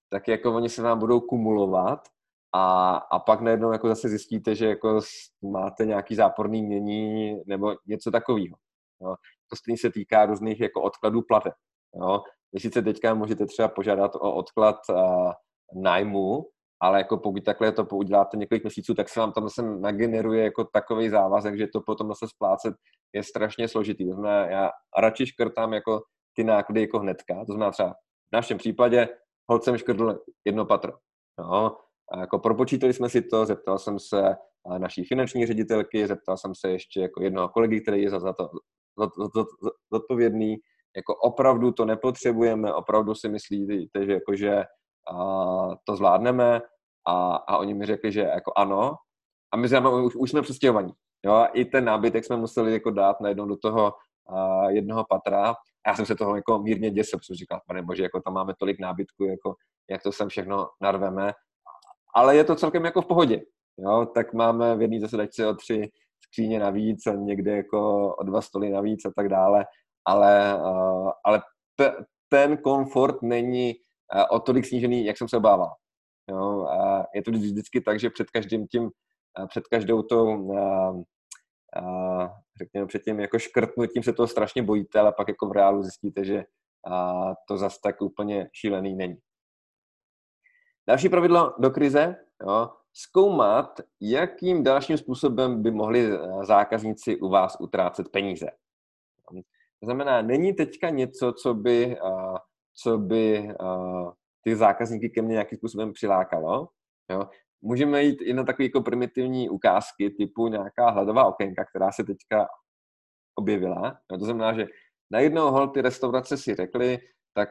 tak 0.09 0.27
jako 0.27 0.55
oni 0.55 0.69
se 0.69 0.81
vám 0.81 0.99
budou 0.99 1.19
kumulovat 1.19 1.99
a, 2.55 2.95
a 2.95 3.19
pak 3.19 3.41
najednou 3.41 3.71
jako 3.71 3.87
zase 3.87 4.09
zjistíte, 4.09 4.55
že 4.55 4.67
jako 4.67 4.99
máte 5.41 5.85
nějaký 5.85 6.15
záporný 6.15 6.63
mění 6.63 7.37
nebo 7.45 7.75
něco 7.87 8.11
takového. 8.11 8.57
Jo. 9.01 9.15
To 9.49 9.55
stejně 9.55 9.77
se 9.77 9.91
týká 9.91 10.25
různých 10.25 10.59
jako 10.59 10.81
odkladů 10.81 11.21
plate. 11.21 11.51
Jo. 11.95 12.21
Vy 12.53 12.59
sice 12.59 12.81
teďka 12.81 13.13
můžete 13.13 13.45
třeba 13.45 13.67
požádat 13.67 14.15
o 14.15 14.35
odklad 14.35 14.75
uh, 14.89 15.31
nájmu, 15.81 16.45
ale 16.83 16.97
jako 16.97 17.17
pokud 17.17 17.43
takhle 17.43 17.71
to 17.71 17.85
uděláte 17.91 18.37
několik 18.37 18.63
měsíců, 18.63 18.93
tak 18.93 19.09
se 19.09 19.19
vám 19.19 19.31
tam 19.31 19.43
zase 19.43 19.61
nageneruje 19.61 20.43
jako 20.43 20.63
takový 20.63 21.09
závazek, 21.09 21.57
že 21.57 21.67
to 21.67 21.81
potom 21.81 22.07
zase 22.07 22.27
splácet 22.27 22.75
je 23.13 23.23
strašně 23.23 23.67
složitý. 23.67 24.09
To 24.09 24.13
znamená, 24.13 24.45
já 24.45 24.69
radši 24.97 25.25
škrtám 25.25 25.73
jako 25.73 26.01
ty 26.35 26.43
náklady 26.43 26.81
jako 26.81 26.99
hnedka. 26.99 27.35
To 27.47 27.53
znamená 27.53 27.71
třeba 27.71 27.89
v 27.89 28.33
našem 28.33 28.57
případě 28.57 29.09
hod 29.49 29.63
jsem 29.63 29.77
škrtl 29.77 30.19
jedno 30.45 30.65
patro. 30.65 30.93
No, 31.39 31.77
a 32.11 32.19
jako 32.19 32.39
propočítali 32.39 32.93
jsme 32.93 33.09
si 33.09 33.21
to, 33.21 33.45
zeptal 33.45 33.79
jsem 33.79 33.99
se 33.99 34.35
naší 34.77 35.03
finanční 35.03 35.45
ředitelky, 35.45 36.07
zeptal 36.07 36.37
jsem 36.37 36.51
se 36.55 36.69
ještě 36.71 37.01
jako 37.01 37.23
jednoho 37.23 37.49
kolegy, 37.49 37.81
který 37.81 38.01
je 38.01 38.09
za, 38.09 38.19
za 38.19 38.33
to 38.33 38.49
zodpovědný. 39.93 40.55
Jako 40.95 41.15
opravdu 41.15 41.71
to 41.71 41.85
nepotřebujeme, 41.85 42.73
opravdu 42.73 43.15
si 43.15 43.29
myslíte, 43.29 44.05
že, 44.05 44.11
jako, 44.11 44.35
že 44.35 44.63
a, 45.11 45.75
to 45.85 45.95
zvládneme 45.95 46.61
a, 47.07 47.35
a 47.35 47.57
oni 47.57 47.73
mi 47.73 47.85
řekli, 47.85 48.11
že 48.11 48.21
jako 48.21 48.53
ano. 48.55 48.95
A 49.53 49.57
my 49.57 49.69
jsme, 49.69 49.89
už, 49.89 50.15
už 50.15 50.29
jsme 50.31 50.41
přestěhovaní. 50.41 50.93
Jo? 51.25 51.47
I 51.53 51.65
ten 51.65 51.85
nábytek 51.85 52.25
jsme 52.25 52.37
museli 52.37 52.73
jako 52.73 52.91
dát 52.91 53.21
najednou 53.21 53.45
do 53.45 53.57
toho 53.57 53.93
a, 54.29 54.69
jednoho 54.69 55.05
patra. 55.09 55.49
A 55.49 55.55
já 55.87 55.95
jsem 55.95 56.05
se 56.05 56.15
toho 56.15 56.35
jako 56.35 56.59
mírně 56.59 56.91
děsil, 56.91 57.19
protože 57.19 57.35
říkal, 57.35 57.61
pane 57.67 57.81
bože, 57.81 58.03
jako 58.03 58.21
tam 58.21 58.33
máme 58.33 58.53
tolik 58.59 58.79
nábytku, 58.79 59.23
jako 59.23 59.55
jak 59.89 60.03
to 60.03 60.11
sem 60.11 60.29
všechno 60.29 60.69
narveme 60.81 61.33
ale 62.13 62.35
je 62.35 62.43
to 62.43 62.55
celkem 62.55 62.85
jako 62.85 63.01
v 63.01 63.05
pohodě. 63.05 63.41
Jo? 63.77 64.05
Tak 64.05 64.33
máme 64.33 64.75
v 64.75 64.81
jedné 64.81 64.99
zasedačce 64.99 65.47
o 65.47 65.53
tři 65.53 65.89
skříně 66.27 66.59
navíc 66.59 67.07
a 67.07 67.13
někde 67.13 67.57
jako 67.57 68.07
o 68.15 68.23
dva 68.23 68.41
stoly 68.41 68.69
navíc 68.69 69.05
a 69.05 69.11
tak 69.15 69.29
dále, 69.29 69.65
ale, 70.05 70.59
uh, 70.61 71.11
ale 71.25 71.41
t- 71.75 71.95
ten 72.29 72.57
komfort 72.57 73.21
není 73.21 73.73
uh, 74.15 74.37
o 74.37 74.39
tolik 74.39 74.65
snížený, 74.65 75.05
jak 75.05 75.17
jsem 75.17 75.29
se 75.29 75.37
obával. 75.37 75.71
Jo? 76.29 76.65
A 76.65 77.05
je 77.15 77.21
to 77.23 77.31
vždycky 77.31 77.81
tak, 77.81 77.99
že 77.99 78.09
před 78.09 78.29
každým 78.29 78.67
tím, 78.67 78.89
před 79.47 79.67
každou 79.67 80.03
tou 80.03 80.25
uh, 80.25 81.01
uh, 81.81 82.27
řekněme 82.57 82.87
před 82.87 83.03
tím 83.03 83.19
jako 83.19 83.39
škrtnutím 83.39 84.03
se 84.03 84.13
toho 84.13 84.27
strašně 84.27 84.63
bojíte, 84.63 84.99
ale 84.99 85.13
pak 85.17 85.27
jako 85.27 85.47
v 85.47 85.51
reálu 85.51 85.83
zjistíte, 85.83 86.25
že 86.25 86.43
uh, 86.87 87.33
to 87.47 87.57
zase 87.57 87.79
tak 87.83 88.01
úplně 88.01 88.49
šílený 88.53 88.95
není. 88.95 89.17
Další 90.87 91.09
pravidlo 91.09 91.53
do 91.59 91.71
krize, 91.71 92.15
jo, 92.47 92.69
zkoumat, 92.93 93.79
jakým 94.01 94.63
dalším 94.63 94.97
způsobem 94.97 95.63
by 95.63 95.71
mohli 95.71 96.13
eh, 96.13 96.45
zákazníci 96.45 97.19
u 97.19 97.29
vás 97.29 97.57
utrácet 97.59 98.09
peníze. 98.09 98.47
To 99.79 99.85
znamená, 99.85 100.21
není 100.21 100.53
teďka 100.53 100.89
něco, 100.89 101.33
co 101.33 101.53
by, 101.53 101.97
co 102.83 102.97
by 102.97 103.49
ty 104.43 104.55
zákazníky 104.55 105.09
ke 105.09 105.21
mně 105.21 105.31
nějakým 105.31 105.57
způsobem 105.57 105.93
přilákalo. 105.93 106.69
Jo. 107.11 107.29
Můžeme 107.61 108.03
jít 108.03 108.21
i 108.21 108.33
na 108.33 108.43
takové 108.43 108.63
jako 108.63 108.81
primitivní 108.81 109.49
ukázky, 109.49 110.09
typu 110.09 110.47
nějaká 110.47 110.89
hledová 110.89 111.25
okénka, 111.25 111.65
která 111.65 111.91
se 111.91 112.03
teďka 112.03 112.47
objevila. 113.35 113.97
Jo. 114.11 114.17
To 114.17 114.25
znamená, 114.25 114.53
že 114.53 114.65
najednou 115.11 115.51
hol 115.51 115.67
ty 115.67 115.81
restaurace 115.81 116.37
si 116.37 116.55
řekli, 116.55 116.99
tak 117.35 117.49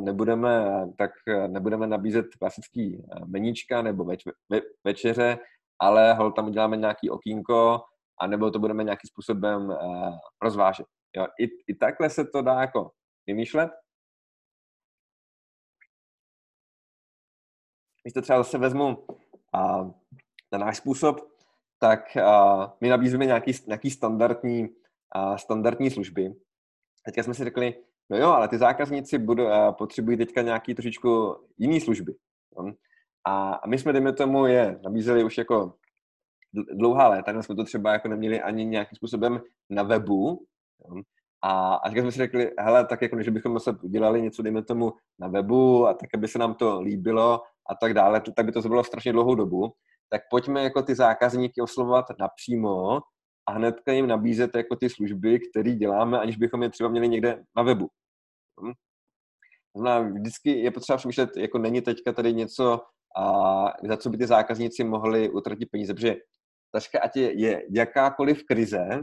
nebudeme, 0.00 0.86
tak 0.98 1.10
nebudeme 1.46 1.86
nabízet 1.86 2.26
klasický 2.38 3.02
meníčka 3.26 3.82
nebo 3.82 4.04
več, 4.04 4.24
ve, 4.48 4.60
večeře, 4.84 5.38
ale 5.78 6.14
hol 6.14 6.32
tam 6.32 6.46
uděláme 6.46 6.76
nějaký 6.76 7.10
okýnko, 7.10 7.80
anebo 8.20 8.50
to 8.50 8.58
budeme 8.58 8.84
nějakým 8.84 9.08
způsobem 9.08 9.76
rozvážet. 10.42 10.86
Jo, 11.16 11.26
i, 11.40 11.44
I 11.68 11.74
takhle 11.74 12.10
se 12.10 12.24
to 12.24 12.42
dá 12.42 12.60
jako 12.60 12.90
vymýšlet. 13.26 13.70
Když 18.02 18.12
to 18.12 18.22
třeba 18.22 18.38
zase 18.38 18.58
vezmu 18.58 18.96
uh, 18.96 19.90
na 20.52 20.58
náš 20.58 20.76
způsob, 20.76 21.20
tak 21.78 22.00
uh, 22.16 22.66
my 22.80 22.88
nabízíme 22.88 23.26
nějaký, 23.26 23.52
nějaký 23.66 23.90
standardní, 23.90 24.68
uh, 25.16 25.36
standardní 25.36 25.90
služby. 25.90 26.34
Teďka 27.04 27.22
jsme 27.22 27.34
si 27.34 27.44
řekli, 27.44 27.74
No 28.10 28.16
jo, 28.16 28.28
ale 28.28 28.48
ty 28.48 28.58
zákazníci 28.58 29.18
budou, 29.18 29.44
uh, 29.44 29.72
potřebují 29.72 30.16
teďka 30.16 30.42
nějaký 30.42 30.74
trošičku 30.74 31.36
jiný 31.58 31.80
služby. 31.80 32.14
No? 32.58 32.72
A, 33.24 33.52
a 33.52 33.66
my 33.66 33.78
jsme, 33.78 33.92
dejme 33.92 34.12
tomu, 34.12 34.46
je 34.46 34.80
nabízeli 34.82 35.24
už 35.24 35.38
jako 35.38 35.74
dlouhá 36.52 37.08
léta, 37.08 37.42
jsme 37.42 37.56
to 37.56 37.64
třeba 37.64 37.92
jako 37.92 38.08
neměli 38.08 38.40
ani 38.40 38.64
nějakým 38.64 38.96
způsobem 38.96 39.40
na 39.70 39.82
webu. 39.82 40.46
No? 40.88 41.02
A, 41.42 41.74
a 41.74 41.90
jsme 41.90 42.12
si 42.12 42.18
řekli, 42.18 42.50
hele, 42.58 42.86
tak 42.86 43.02
jako, 43.02 43.22
že 43.22 43.30
bychom 43.30 43.60
se 43.60 43.70
udělali 43.82 44.22
něco, 44.22 44.42
dejme 44.42 44.62
tomu, 44.62 44.92
na 45.18 45.28
webu 45.28 45.86
a 45.86 45.94
tak, 45.94 46.14
aby 46.14 46.28
se 46.28 46.38
nám 46.38 46.54
to 46.54 46.80
líbilo 46.80 47.42
a 47.68 47.74
tak 47.74 47.94
dále, 47.94 48.22
tak 48.36 48.46
by 48.46 48.52
to 48.52 48.60
bylo 48.60 48.84
strašně 48.84 49.12
dlouhou 49.12 49.34
dobu, 49.34 49.72
tak 50.10 50.22
pojďme 50.30 50.62
jako 50.62 50.82
ty 50.82 50.94
zákazníky 50.94 51.60
oslovovat 51.60 52.06
napřímo 52.18 53.00
a 53.46 53.52
hnedka 53.52 53.92
jim 53.92 54.06
nabízet 54.06 54.54
jako 54.54 54.76
ty 54.76 54.90
služby, 54.90 55.40
které 55.40 55.72
děláme, 55.72 56.20
aniž 56.20 56.36
bychom 56.36 56.62
je 56.62 56.70
třeba 56.70 56.90
měli 56.90 57.08
někde 57.08 57.42
na 57.56 57.62
webu. 57.62 57.88
Hm? 58.64 58.72
Znamená, 59.76 60.10
vždycky 60.18 60.50
je 60.50 60.70
potřeba 60.70 60.96
přemýšlet, 60.96 61.36
jako 61.36 61.58
není 61.58 61.80
teďka 61.80 62.12
tady 62.12 62.32
něco, 62.32 62.80
a 63.16 63.64
za 63.88 63.96
co 63.96 64.10
by 64.10 64.18
ty 64.18 64.26
zákazníci 64.26 64.84
mohli 64.84 65.30
utratit 65.30 65.66
peníze, 65.70 65.94
protože 65.94 66.16
taška, 66.72 67.00
ať 67.00 67.16
je, 67.16 67.40
je 67.40 67.62
jakákoliv 67.70 68.44
krize, 68.44 69.02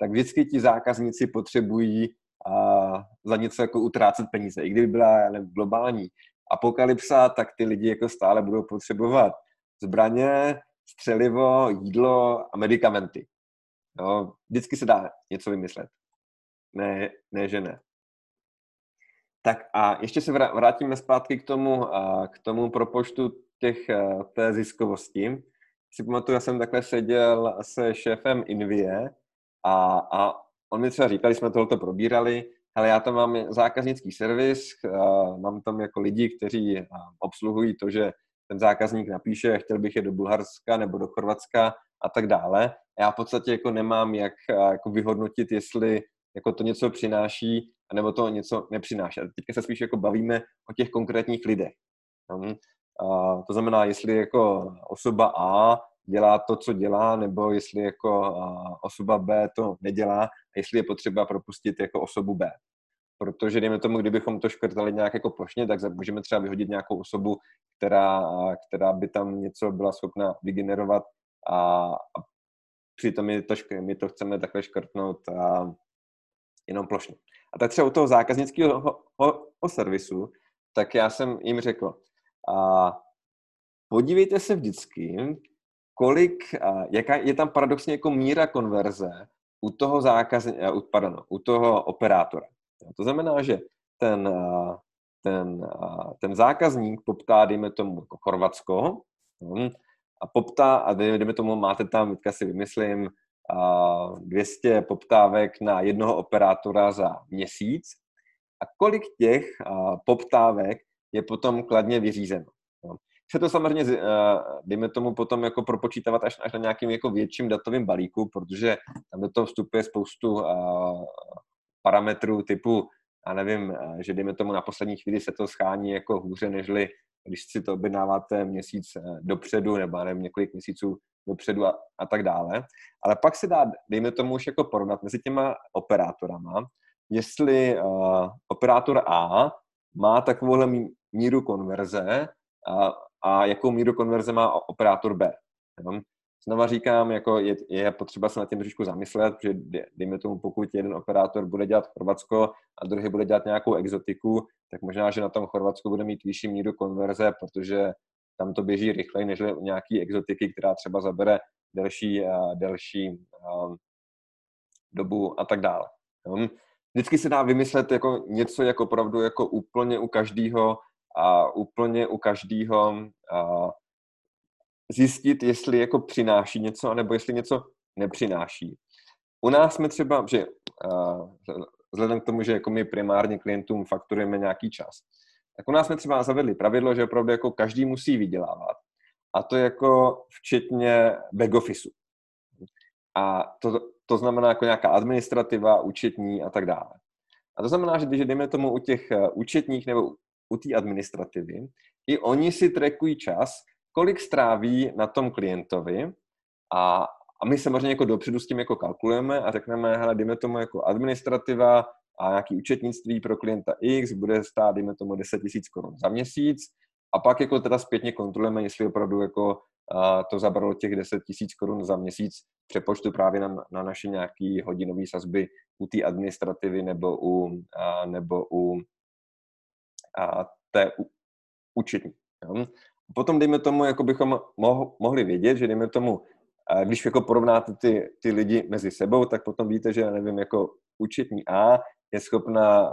tak 0.00 0.10
vždycky 0.10 0.44
ti 0.44 0.60
zákazníci 0.60 1.26
potřebují 1.26 2.08
a, 2.46 3.04
za 3.24 3.36
něco 3.36 3.62
jako 3.62 3.80
utrácet 3.80 4.26
peníze. 4.32 4.62
I 4.62 4.70
kdyby 4.70 4.86
byla 4.86 5.30
globální 5.30 6.08
apokalypsa, 6.52 7.28
tak 7.28 7.48
ty 7.56 7.64
lidi 7.64 7.88
jako 7.88 8.08
stále 8.08 8.42
budou 8.42 8.62
potřebovat 8.62 9.32
zbraně, 9.82 10.60
střelivo, 10.90 11.68
jídlo 11.68 12.46
a 12.54 12.56
medicamenty. 12.56 13.26
No, 14.00 14.34
vždycky 14.50 14.76
se 14.76 14.86
dá 14.86 15.10
něco 15.30 15.50
vymyslet. 15.50 15.88
Ne, 16.72 17.10
ne, 17.32 17.48
že 17.48 17.60
ne. 17.60 17.80
Tak 19.42 19.70
a 19.74 19.98
ještě 20.02 20.20
se 20.20 20.32
vrátíme 20.32 20.96
zpátky 20.96 21.38
k 21.38 21.46
tomu, 21.46 21.86
k 22.28 22.38
tomu 22.38 22.70
propočtu 22.70 23.32
těch, 23.58 23.78
té 24.32 24.52
ziskovosti. 24.52 25.42
Si 25.90 26.04
pamatuju, 26.04 26.34
já 26.34 26.40
jsem 26.40 26.58
takhle 26.58 26.82
seděl 26.82 27.58
se 27.62 27.94
šéfem 27.94 28.44
Invie 28.46 29.10
a, 29.64 29.98
a 30.12 30.34
on 30.70 30.80
mi 30.80 30.90
třeba 30.90 31.08
říkal, 31.08 31.30
když 31.30 31.38
jsme 31.38 31.50
tohoto 31.50 31.76
probírali, 31.76 32.50
ale 32.78 32.88
já 32.88 33.00
tam 33.00 33.14
mám 33.14 33.52
zákaznický 33.52 34.12
servis, 34.12 34.68
mám 35.40 35.60
tam 35.62 35.80
jako 35.80 36.00
lidi, 36.00 36.36
kteří 36.36 36.86
obsluhují 37.20 37.76
to, 37.76 37.90
že 37.90 38.12
ten 38.48 38.58
zákazník 38.58 39.08
napíše, 39.08 39.58
chtěl 39.58 39.78
bych 39.78 39.96
je 39.96 40.02
do 40.02 40.12
Bulharska 40.12 40.76
nebo 40.76 40.98
do 40.98 41.06
Chorvatska 41.06 41.74
a 42.04 42.08
tak 42.14 42.26
dále. 42.26 42.74
Já 43.00 43.10
v 43.10 43.16
podstatě 43.16 43.50
jako 43.50 43.70
nemám 43.70 44.14
jak 44.14 44.32
jako 44.48 44.90
vyhodnotit, 44.90 45.52
jestli 45.52 46.02
jako 46.36 46.52
to 46.52 46.62
něco 46.62 46.90
přináší, 46.90 47.72
nebo 47.94 48.12
to 48.12 48.28
něco 48.28 48.68
nepřináší. 48.70 49.20
Teďka 49.20 49.52
se 49.52 49.62
spíš 49.62 49.80
jako 49.80 49.96
bavíme 49.96 50.40
o 50.70 50.72
těch 50.76 50.90
konkrétních 50.90 51.40
lidech. 51.46 51.72
Hm? 52.32 52.54
To 53.48 53.52
znamená, 53.52 53.84
jestli 53.84 54.16
jako 54.16 54.72
osoba 54.90 55.32
A 55.36 55.78
dělá 56.10 56.38
to, 56.38 56.56
co 56.56 56.72
dělá, 56.72 57.16
nebo 57.16 57.52
jestli 57.52 57.82
jako 57.82 58.34
osoba 58.82 59.18
B 59.18 59.48
to 59.56 59.76
nedělá 59.80 60.24
a 60.24 60.28
jestli 60.56 60.78
je 60.78 60.82
potřeba 60.82 61.26
propustit 61.26 61.80
jako 61.80 62.00
osobu 62.00 62.34
B. 62.34 62.50
Protože 63.18 63.60
dejme 63.60 63.78
tomu, 63.78 63.98
kdybychom 63.98 64.40
to 64.40 64.48
škrtali 64.48 64.92
nějak 64.92 65.14
jako 65.14 65.30
plošně, 65.30 65.66
tak 65.66 65.94
můžeme 65.94 66.22
třeba 66.22 66.40
vyhodit 66.40 66.68
nějakou 66.68 67.00
osobu, 67.00 67.36
která, 67.76 68.22
která 68.68 68.92
by 68.92 69.08
tam 69.08 69.40
něco 69.40 69.70
byla 69.70 69.92
schopna 69.92 70.34
vygenerovat 70.42 71.02
a, 71.50 71.84
a 71.94 72.22
přitom 72.96 73.26
my 73.26 73.42
to, 73.42 73.54
my 73.80 73.94
to 73.94 74.08
chceme 74.08 74.38
takhle 74.38 74.62
škrtnout 74.62 75.28
a, 75.28 75.74
jenom 76.66 76.86
plošně. 76.86 77.14
A 77.54 77.58
tak 77.58 77.70
třeba 77.70 77.86
u 77.86 77.90
toho 77.90 78.08
zákaznického 78.08 78.80
ho, 78.80 79.04
ho, 79.18 79.46
ho 79.62 79.68
servisu, 79.68 80.32
tak 80.72 80.94
já 80.94 81.10
jsem 81.10 81.38
jim 81.42 81.60
řekl, 81.60 82.00
a 82.54 82.92
podívejte 83.88 84.40
se 84.40 84.56
vždycky, 84.56 85.16
kolik, 85.98 86.54
jaká 86.90 87.16
je 87.16 87.34
tam 87.34 87.48
paradoxně 87.48 87.92
jako 87.92 88.10
míra 88.10 88.46
konverze 88.46 89.10
u 89.60 89.70
toho 89.70 90.00
zákazníka, 90.00 90.72
pardon, 90.92 91.22
u 91.28 91.38
toho 91.38 91.82
operátora. 91.82 92.46
To 92.96 93.02
znamená, 93.02 93.42
že 93.42 93.60
ten, 93.98 94.28
ten, 95.22 95.66
ten 96.20 96.34
zákazník 96.34 97.00
poptá, 97.04 97.44
dejme 97.44 97.70
tomu, 97.70 98.00
jako 98.00 98.16
Chorvatsko, 98.16 99.00
hm, 99.44 99.70
a 100.20 100.26
poptá, 100.26 100.76
a 100.76 100.92
dejme 100.92 101.34
tomu, 101.34 101.56
máte 101.56 101.84
tam, 101.84 102.16
teďka 102.16 102.32
si 102.32 102.44
vymyslím, 102.44 103.10
200 104.18 104.82
poptávek 104.82 105.60
na 105.60 105.80
jednoho 105.80 106.16
operátora 106.16 106.92
za 106.92 107.16
měsíc 107.30 107.88
a 108.62 108.66
kolik 108.76 109.02
těch 109.18 109.44
poptávek 110.06 110.78
je 111.12 111.22
potom 111.22 111.62
kladně 111.62 112.00
vyřízeno. 112.00 112.57
Se 113.30 113.38
to 113.38 113.48
samozřejmě, 113.48 113.84
dejme 114.64 114.88
tomu, 114.88 115.14
potom 115.14 115.44
jako 115.44 115.62
propočítávat 115.62 116.24
až, 116.24 116.36
až 116.42 116.52
na 116.52 116.58
nějakým 116.58 116.90
jako 116.90 117.10
větším 117.10 117.48
datovým 117.48 117.86
balíku, 117.86 118.28
protože 118.32 118.76
tam 119.12 119.20
do 119.20 119.28
toho 119.28 119.46
vstupuje 119.46 119.82
spoustu 119.82 120.44
parametrů 121.82 122.42
typu, 122.42 122.88
já 123.26 123.34
nevím, 123.34 123.74
že 124.00 124.14
dejme 124.14 124.34
tomu 124.34 124.52
na 124.52 124.62
poslední 124.62 124.96
chvíli 124.96 125.20
se 125.20 125.32
to 125.32 125.48
schání 125.48 125.90
jako 125.90 126.20
hůře, 126.20 126.50
nežli 126.50 126.88
když 127.28 127.44
si 127.50 127.62
to 127.62 127.72
objednáváte 127.72 128.44
měsíc 128.44 128.86
dopředu 129.20 129.76
nebo 129.76 130.04
nevím, 130.04 130.22
několik 130.22 130.52
měsíců 130.52 130.96
dopředu 131.28 131.66
a, 131.66 131.78
a 131.98 132.06
tak 132.06 132.22
dále. 132.22 132.64
Ale 133.04 133.16
pak 133.22 133.36
se 133.36 133.46
dá, 133.46 133.64
dejme 133.90 134.12
tomu, 134.12 134.34
už 134.34 134.46
jako 134.46 134.64
porovnat 134.64 135.02
mezi 135.02 135.18
těma 135.18 135.54
operátorama, 135.72 136.66
jestli 137.10 137.80
uh, 137.80 138.28
operátor 138.48 139.02
A 139.06 139.50
má 139.96 140.20
takovouhle 140.20 140.68
míru 141.12 141.42
konverze 141.42 142.28
a, 142.68 142.92
a 143.22 143.46
jakou 143.46 143.70
míru 143.70 143.94
konverze 143.94 144.32
má 144.32 144.68
operátor 144.68 145.16
B. 145.16 145.32
Jo? 145.84 146.00
Znova 146.44 146.66
říkám, 146.66 147.10
jako 147.10 147.38
je, 147.38 147.56
je 147.68 147.92
potřeba 147.92 148.28
se 148.28 148.40
nad 148.40 148.48
tím 148.48 148.58
trošičku 148.58 148.84
zamyslet, 148.84 149.34
že 149.42 149.54
dejme 149.96 150.18
tomu, 150.18 150.38
pokud 150.38 150.68
jeden 150.74 150.94
operátor 150.94 151.46
bude 151.46 151.66
dělat 151.66 151.86
Chorvatsko 151.86 152.52
a 152.82 152.86
druhý 152.86 153.08
bude 153.08 153.24
dělat 153.24 153.44
nějakou 153.44 153.74
exotiku, 153.74 154.46
tak 154.70 154.82
možná, 154.82 155.10
že 155.10 155.20
na 155.20 155.28
tom 155.28 155.46
Chorvatsku 155.46 155.88
bude 155.88 156.04
mít 156.04 156.24
vyšší 156.24 156.48
míru 156.48 156.72
konverze, 156.72 157.32
protože 157.40 157.92
tam 158.38 158.54
to 158.54 158.62
běží 158.62 158.92
rychleji 158.92 159.26
než 159.26 159.40
u 159.40 159.60
nějaký 159.60 160.00
exotiky, 160.00 160.52
která 160.52 160.74
třeba 160.74 161.00
zabere 161.00 161.38
delší, 161.74 162.24
delší 162.54 163.26
dobu 164.92 165.40
a 165.40 165.44
tak 165.44 165.60
dále. 165.60 165.84
Vždycky 166.94 167.18
se 167.18 167.28
dá 167.28 167.42
vymyslet 167.42 167.92
jako 167.92 168.24
něco 168.28 168.62
jako 168.62 168.84
opravdu 168.84 169.20
jako 169.20 169.46
úplně 169.46 169.98
u 169.98 170.08
každého 170.08 170.78
a 171.16 171.52
úplně 171.52 172.06
u 172.06 172.18
každého 172.18 173.10
zjistit, 174.92 175.42
jestli 175.42 175.78
jako 175.78 175.98
přináší 175.98 176.60
něco, 176.60 176.94
nebo 176.94 177.14
jestli 177.14 177.34
něco 177.34 177.64
nepřináší. 177.96 178.76
U 179.40 179.50
nás 179.50 179.74
jsme 179.74 179.88
třeba, 179.88 180.24
že 180.28 180.46
vzhledem 181.92 182.20
k 182.20 182.24
tomu, 182.24 182.42
že 182.42 182.52
jako 182.52 182.70
my 182.70 182.84
primárně 182.84 183.38
klientům 183.38 183.84
fakturujeme 183.84 184.38
nějaký 184.38 184.70
čas, 184.70 185.00
tak 185.56 185.68
u 185.68 185.72
nás 185.72 185.86
jsme 185.86 185.96
třeba 185.96 186.22
zavedli 186.22 186.54
pravidlo, 186.54 186.94
že 186.94 187.04
opravdu 187.04 187.32
jako 187.32 187.50
každý 187.50 187.84
musí 187.84 188.16
vydělávat. 188.16 188.76
A 189.34 189.42
to 189.42 189.56
jako 189.56 190.22
včetně 190.28 191.16
back 191.32 191.54
officeu. 191.54 191.90
A 193.14 193.44
to, 193.58 193.80
to 194.06 194.18
znamená 194.18 194.48
jako 194.48 194.64
nějaká 194.64 194.88
administrativa, 194.88 195.80
účetní 195.80 196.42
a 196.42 196.50
tak 196.50 196.66
dále. 196.66 196.90
A 197.56 197.62
to 197.62 197.68
znamená, 197.68 197.98
že 197.98 198.06
když 198.06 198.20
jdeme 198.20 198.48
tomu 198.48 198.72
u 198.72 198.78
těch 198.78 199.10
eh, 199.10 199.28
účetních 199.28 199.86
nebo 199.86 200.10
u 200.48 200.56
té 200.56 200.74
administrativy, 200.74 201.68
i 202.06 202.18
oni 202.18 202.52
si 202.52 202.70
trekují 202.70 203.16
čas, 203.16 203.50
kolik 203.92 204.20
stráví 204.20 204.92
na 204.96 205.06
tom 205.06 205.30
klientovi. 205.30 206.12
A, 206.74 207.06
a 207.42 207.46
my 207.48 207.58
samozřejmě 207.58 207.88
jako 207.88 208.04
dopředu 208.04 208.38
s 208.40 208.46
tím 208.46 208.58
jako 208.58 208.76
kalkulujeme 208.76 209.40
a 209.40 209.50
řekneme, 209.50 209.96
hele, 209.96 210.14
dejme 210.14 210.36
tomu 210.36 210.58
jako 210.58 210.84
administrativa 210.84 211.84
a 212.20 212.28
nějaký 212.28 212.56
účetnictví 212.56 213.20
pro 213.20 213.36
klienta 213.36 213.74
X 213.80 214.12
bude 214.12 214.44
stát, 214.44 214.74
dejme 214.74 214.94
tomu, 214.94 215.14
10 215.14 215.36
000 215.36 215.48
korun 215.72 215.98
za 216.02 216.08
měsíc. 216.08 216.58
A 217.14 217.18
pak 217.18 217.40
jako 217.40 217.60
teda 217.60 217.78
zpětně 217.78 218.12
kontrolujeme, 218.12 218.62
jestli 218.62 218.86
opravdu 218.86 219.20
jako 219.20 219.58
a 219.94 220.24
to 220.24 220.38
zabralo 220.38 220.74
těch 220.74 220.96
10 220.96 221.12
000 221.12 221.22
korun 221.58 221.84
za 221.84 221.96
měsíc 221.96 222.34
přepočtu 222.66 223.12
právě 223.12 223.40
na, 223.40 223.64
na 223.72 223.82
naše 223.82 224.08
nějaké 224.08 224.62
hodinové 224.64 225.02
sazby 225.10 225.46
u 225.78 225.86
té 225.86 226.02
administrativy 226.02 226.82
nebo 226.82 227.18
u, 227.22 227.62
a, 227.76 228.06
nebo 228.06 228.44
u 228.52 228.80
a, 230.18 230.46
té 230.70 230.92
účetní. 231.74 232.12
Potom, 233.14 233.38
dejme 233.38 233.58
tomu, 233.58 233.84
jako 233.84 234.02
bychom 234.02 234.40
mohli 235.00 235.24
vědět, 235.24 235.56
že 235.56 235.66
dejme 235.66 235.88
tomu, 235.88 236.22
když 236.84 237.04
jako 237.04 237.20
porovnáte 237.20 237.74
ty, 237.74 238.10
ty 238.22 238.32
lidi 238.32 238.66
mezi 238.68 238.90
sebou, 238.90 239.24
tak 239.24 239.44
potom 239.44 239.68
víte, 239.68 239.92
že, 239.92 240.10
nevím, 240.10 240.38
jako 240.38 240.74
účetní 240.98 241.48
A 241.48 241.78
je 242.12 242.20
schopna 242.20 242.92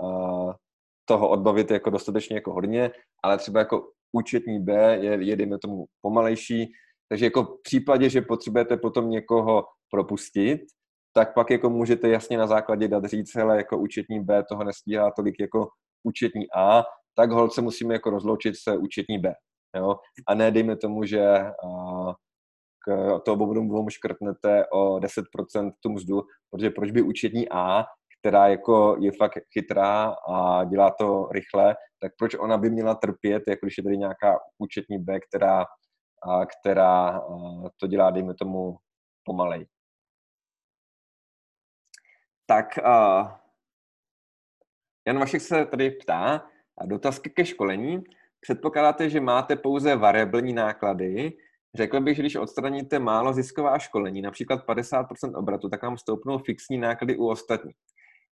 toho 1.06 1.30
odbavit 1.30 1.72
jako 1.72 1.90
dostatečně 1.90 2.36
jako 2.36 2.54
hodně, 2.54 2.92
ale 3.24 3.38
třeba 3.38 3.60
jako 3.60 3.92
účetní 4.12 4.60
B 4.60 4.98
je, 5.02 5.24
je 5.24 5.36
dejme 5.36 5.58
tomu, 5.60 5.86
pomalejší, 6.02 6.72
takže 7.10 7.26
jako 7.26 7.44
v 7.44 7.62
případě, 7.64 8.10
že 8.10 8.22
potřebujete 8.22 8.78
potom 8.78 9.10
někoho 9.10 9.66
propustit, 9.92 10.62
tak 11.14 11.34
pak 11.34 11.50
jako 11.50 11.70
můžete 11.70 12.10
jasně 12.10 12.38
na 12.38 12.48
základě 12.48 12.88
dat 12.88 13.06
říct, 13.06 13.36
hele, 13.36 13.58
jako 13.58 13.78
účetní 13.78 14.20
B 14.24 14.44
toho 14.44 14.64
nestíhá 14.64 15.12
tolik 15.12 15.36
jako 15.40 15.68
účetní 16.04 16.46
A, 16.56 16.84
tak 17.16 17.32
holce 17.32 17.62
musíme 17.62 17.94
jako 17.94 18.10
rozloučit 18.10 18.56
se 18.58 18.78
účetní 18.78 19.20
B. 19.20 19.34
Jo? 19.76 19.96
A 20.28 20.36
ne 20.36 20.52
dejme 20.52 20.78
tomu, 20.78 21.06
že 21.06 21.22
uh, 21.64 22.14
k 22.86 23.20
toho 23.26 23.38
bobu 23.38 23.90
škrtnete 23.90 24.66
o 24.74 25.00
10% 25.00 25.72
tu 25.80 25.90
mzdu, 25.90 26.22
protože 26.50 26.70
proč 26.70 26.92
by 26.92 27.02
účetní 27.02 27.50
A, 27.52 27.86
která 28.20 28.48
jako 28.48 28.98
je 29.00 29.12
fakt 29.12 29.38
chytrá 29.54 30.16
a 30.30 30.64
dělá 30.64 30.92
to 30.92 31.30
rychle, 31.32 31.76
tak 32.00 32.12
proč 32.18 32.36
ona 32.36 32.58
by 32.58 32.70
měla 32.70 32.96
trpět, 32.96 33.44
jako 33.48 33.66
když 33.66 33.78
je 33.78 33.84
tady 33.84 33.98
nějaká 33.98 34.40
účetní 34.58 34.98
B, 34.98 35.20
která, 35.20 35.66
která 36.60 37.22
to 37.80 37.88
dělá, 37.88 38.12
dejme 38.12 38.34
tomu, 38.34 38.78
pomalej. 39.24 39.68
Tak 42.46 42.78
a, 42.78 43.42
Jan 45.08 45.20
Vašek 45.20 45.42
se 45.42 45.66
tady 45.66 45.92
ptá, 45.92 46.50
a 46.78 46.86
dotazky 46.86 47.30
ke 47.30 47.46
školení. 47.46 48.04
Předpokládáte, 48.40 49.10
že 49.10 49.22
máte 49.22 49.56
pouze 49.56 49.96
variabilní 49.96 50.54
náklady, 50.54 51.34
Řekl 51.76 52.02
bych, 52.02 52.16
že 52.16 52.22
když 52.22 52.36
odstraníte 52.36 53.00
málo 53.00 53.34
zisková 53.34 53.80
školení, 53.80 54.22
například 54.22 54.68
50% 54.68 55.40
obratu, 55.40 55.70
tak 55.70 55.84
vám 55.84 55.98
stoupnou 55.98 56.38
fixní 56.38 56.78
náklady 56.78 57.18
u 57.18 57.28
ostatních. 57.28 57.76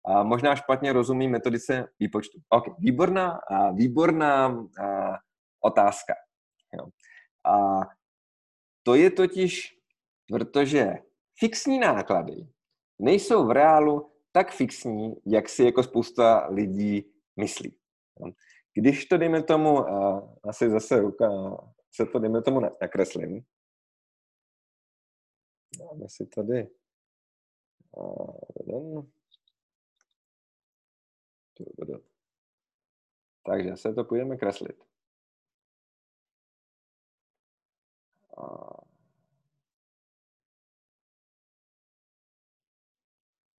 A 0.07 0.23
možná 0.23 0.57
špatně 0.57 0.93
rozumí 0.93 1.29
metodice 1.29 1.89
výpočtu. 2.01 2.39
Ok, 2.49 2.65
výborná, 2.79 3.31
a 3.51 3.71
výborná 3.71 4.47
a, 4.47 5.17
otázka. 5.65 6.15
Jo. 6.79 6.87
A 7.55 7.81
to 8.83 8.95
je 8.95 9.11
totiž, 9.11 9.75
protože 10.33 10.93
fixní 11.39 11.79
náklady 11.79 12.47
nejsou 12.99 13.47
v 13.47 13.51
reálu 13.51 14.13
tak 14.33 14.53
fixní, 14.53 15.15
jak 15.27 15.49
si 15.49 15.65
jako 15.65 15.83
spousta 15.83 16.47
lidí 16.51 17.05
myslí. 17.41 17.77
Když 18.75 19.07
to, 19.07 19.19
dejme 19.19 19.43
tomu, 19.43 19.79
a 19.79 20.29
asi 20.45 20.71
zase 20.71 21.01
ruka, 21.01 21.29
se 21.93 22.07
to, 22.07 22.19
dejme 22.19 22.43
tomu, 22.43 22.61
nakreslím. 22.61 23.45
Dáme 25.79 26.09
si 26.09 26.27
tady 26.27 26.69
jeden. 28.67 29.13
Takže 33.47 33.77
se 33.77 33.95
to 33.95 34.05
půjdeme 34.05 34.37
kreslit. 34.37 34.85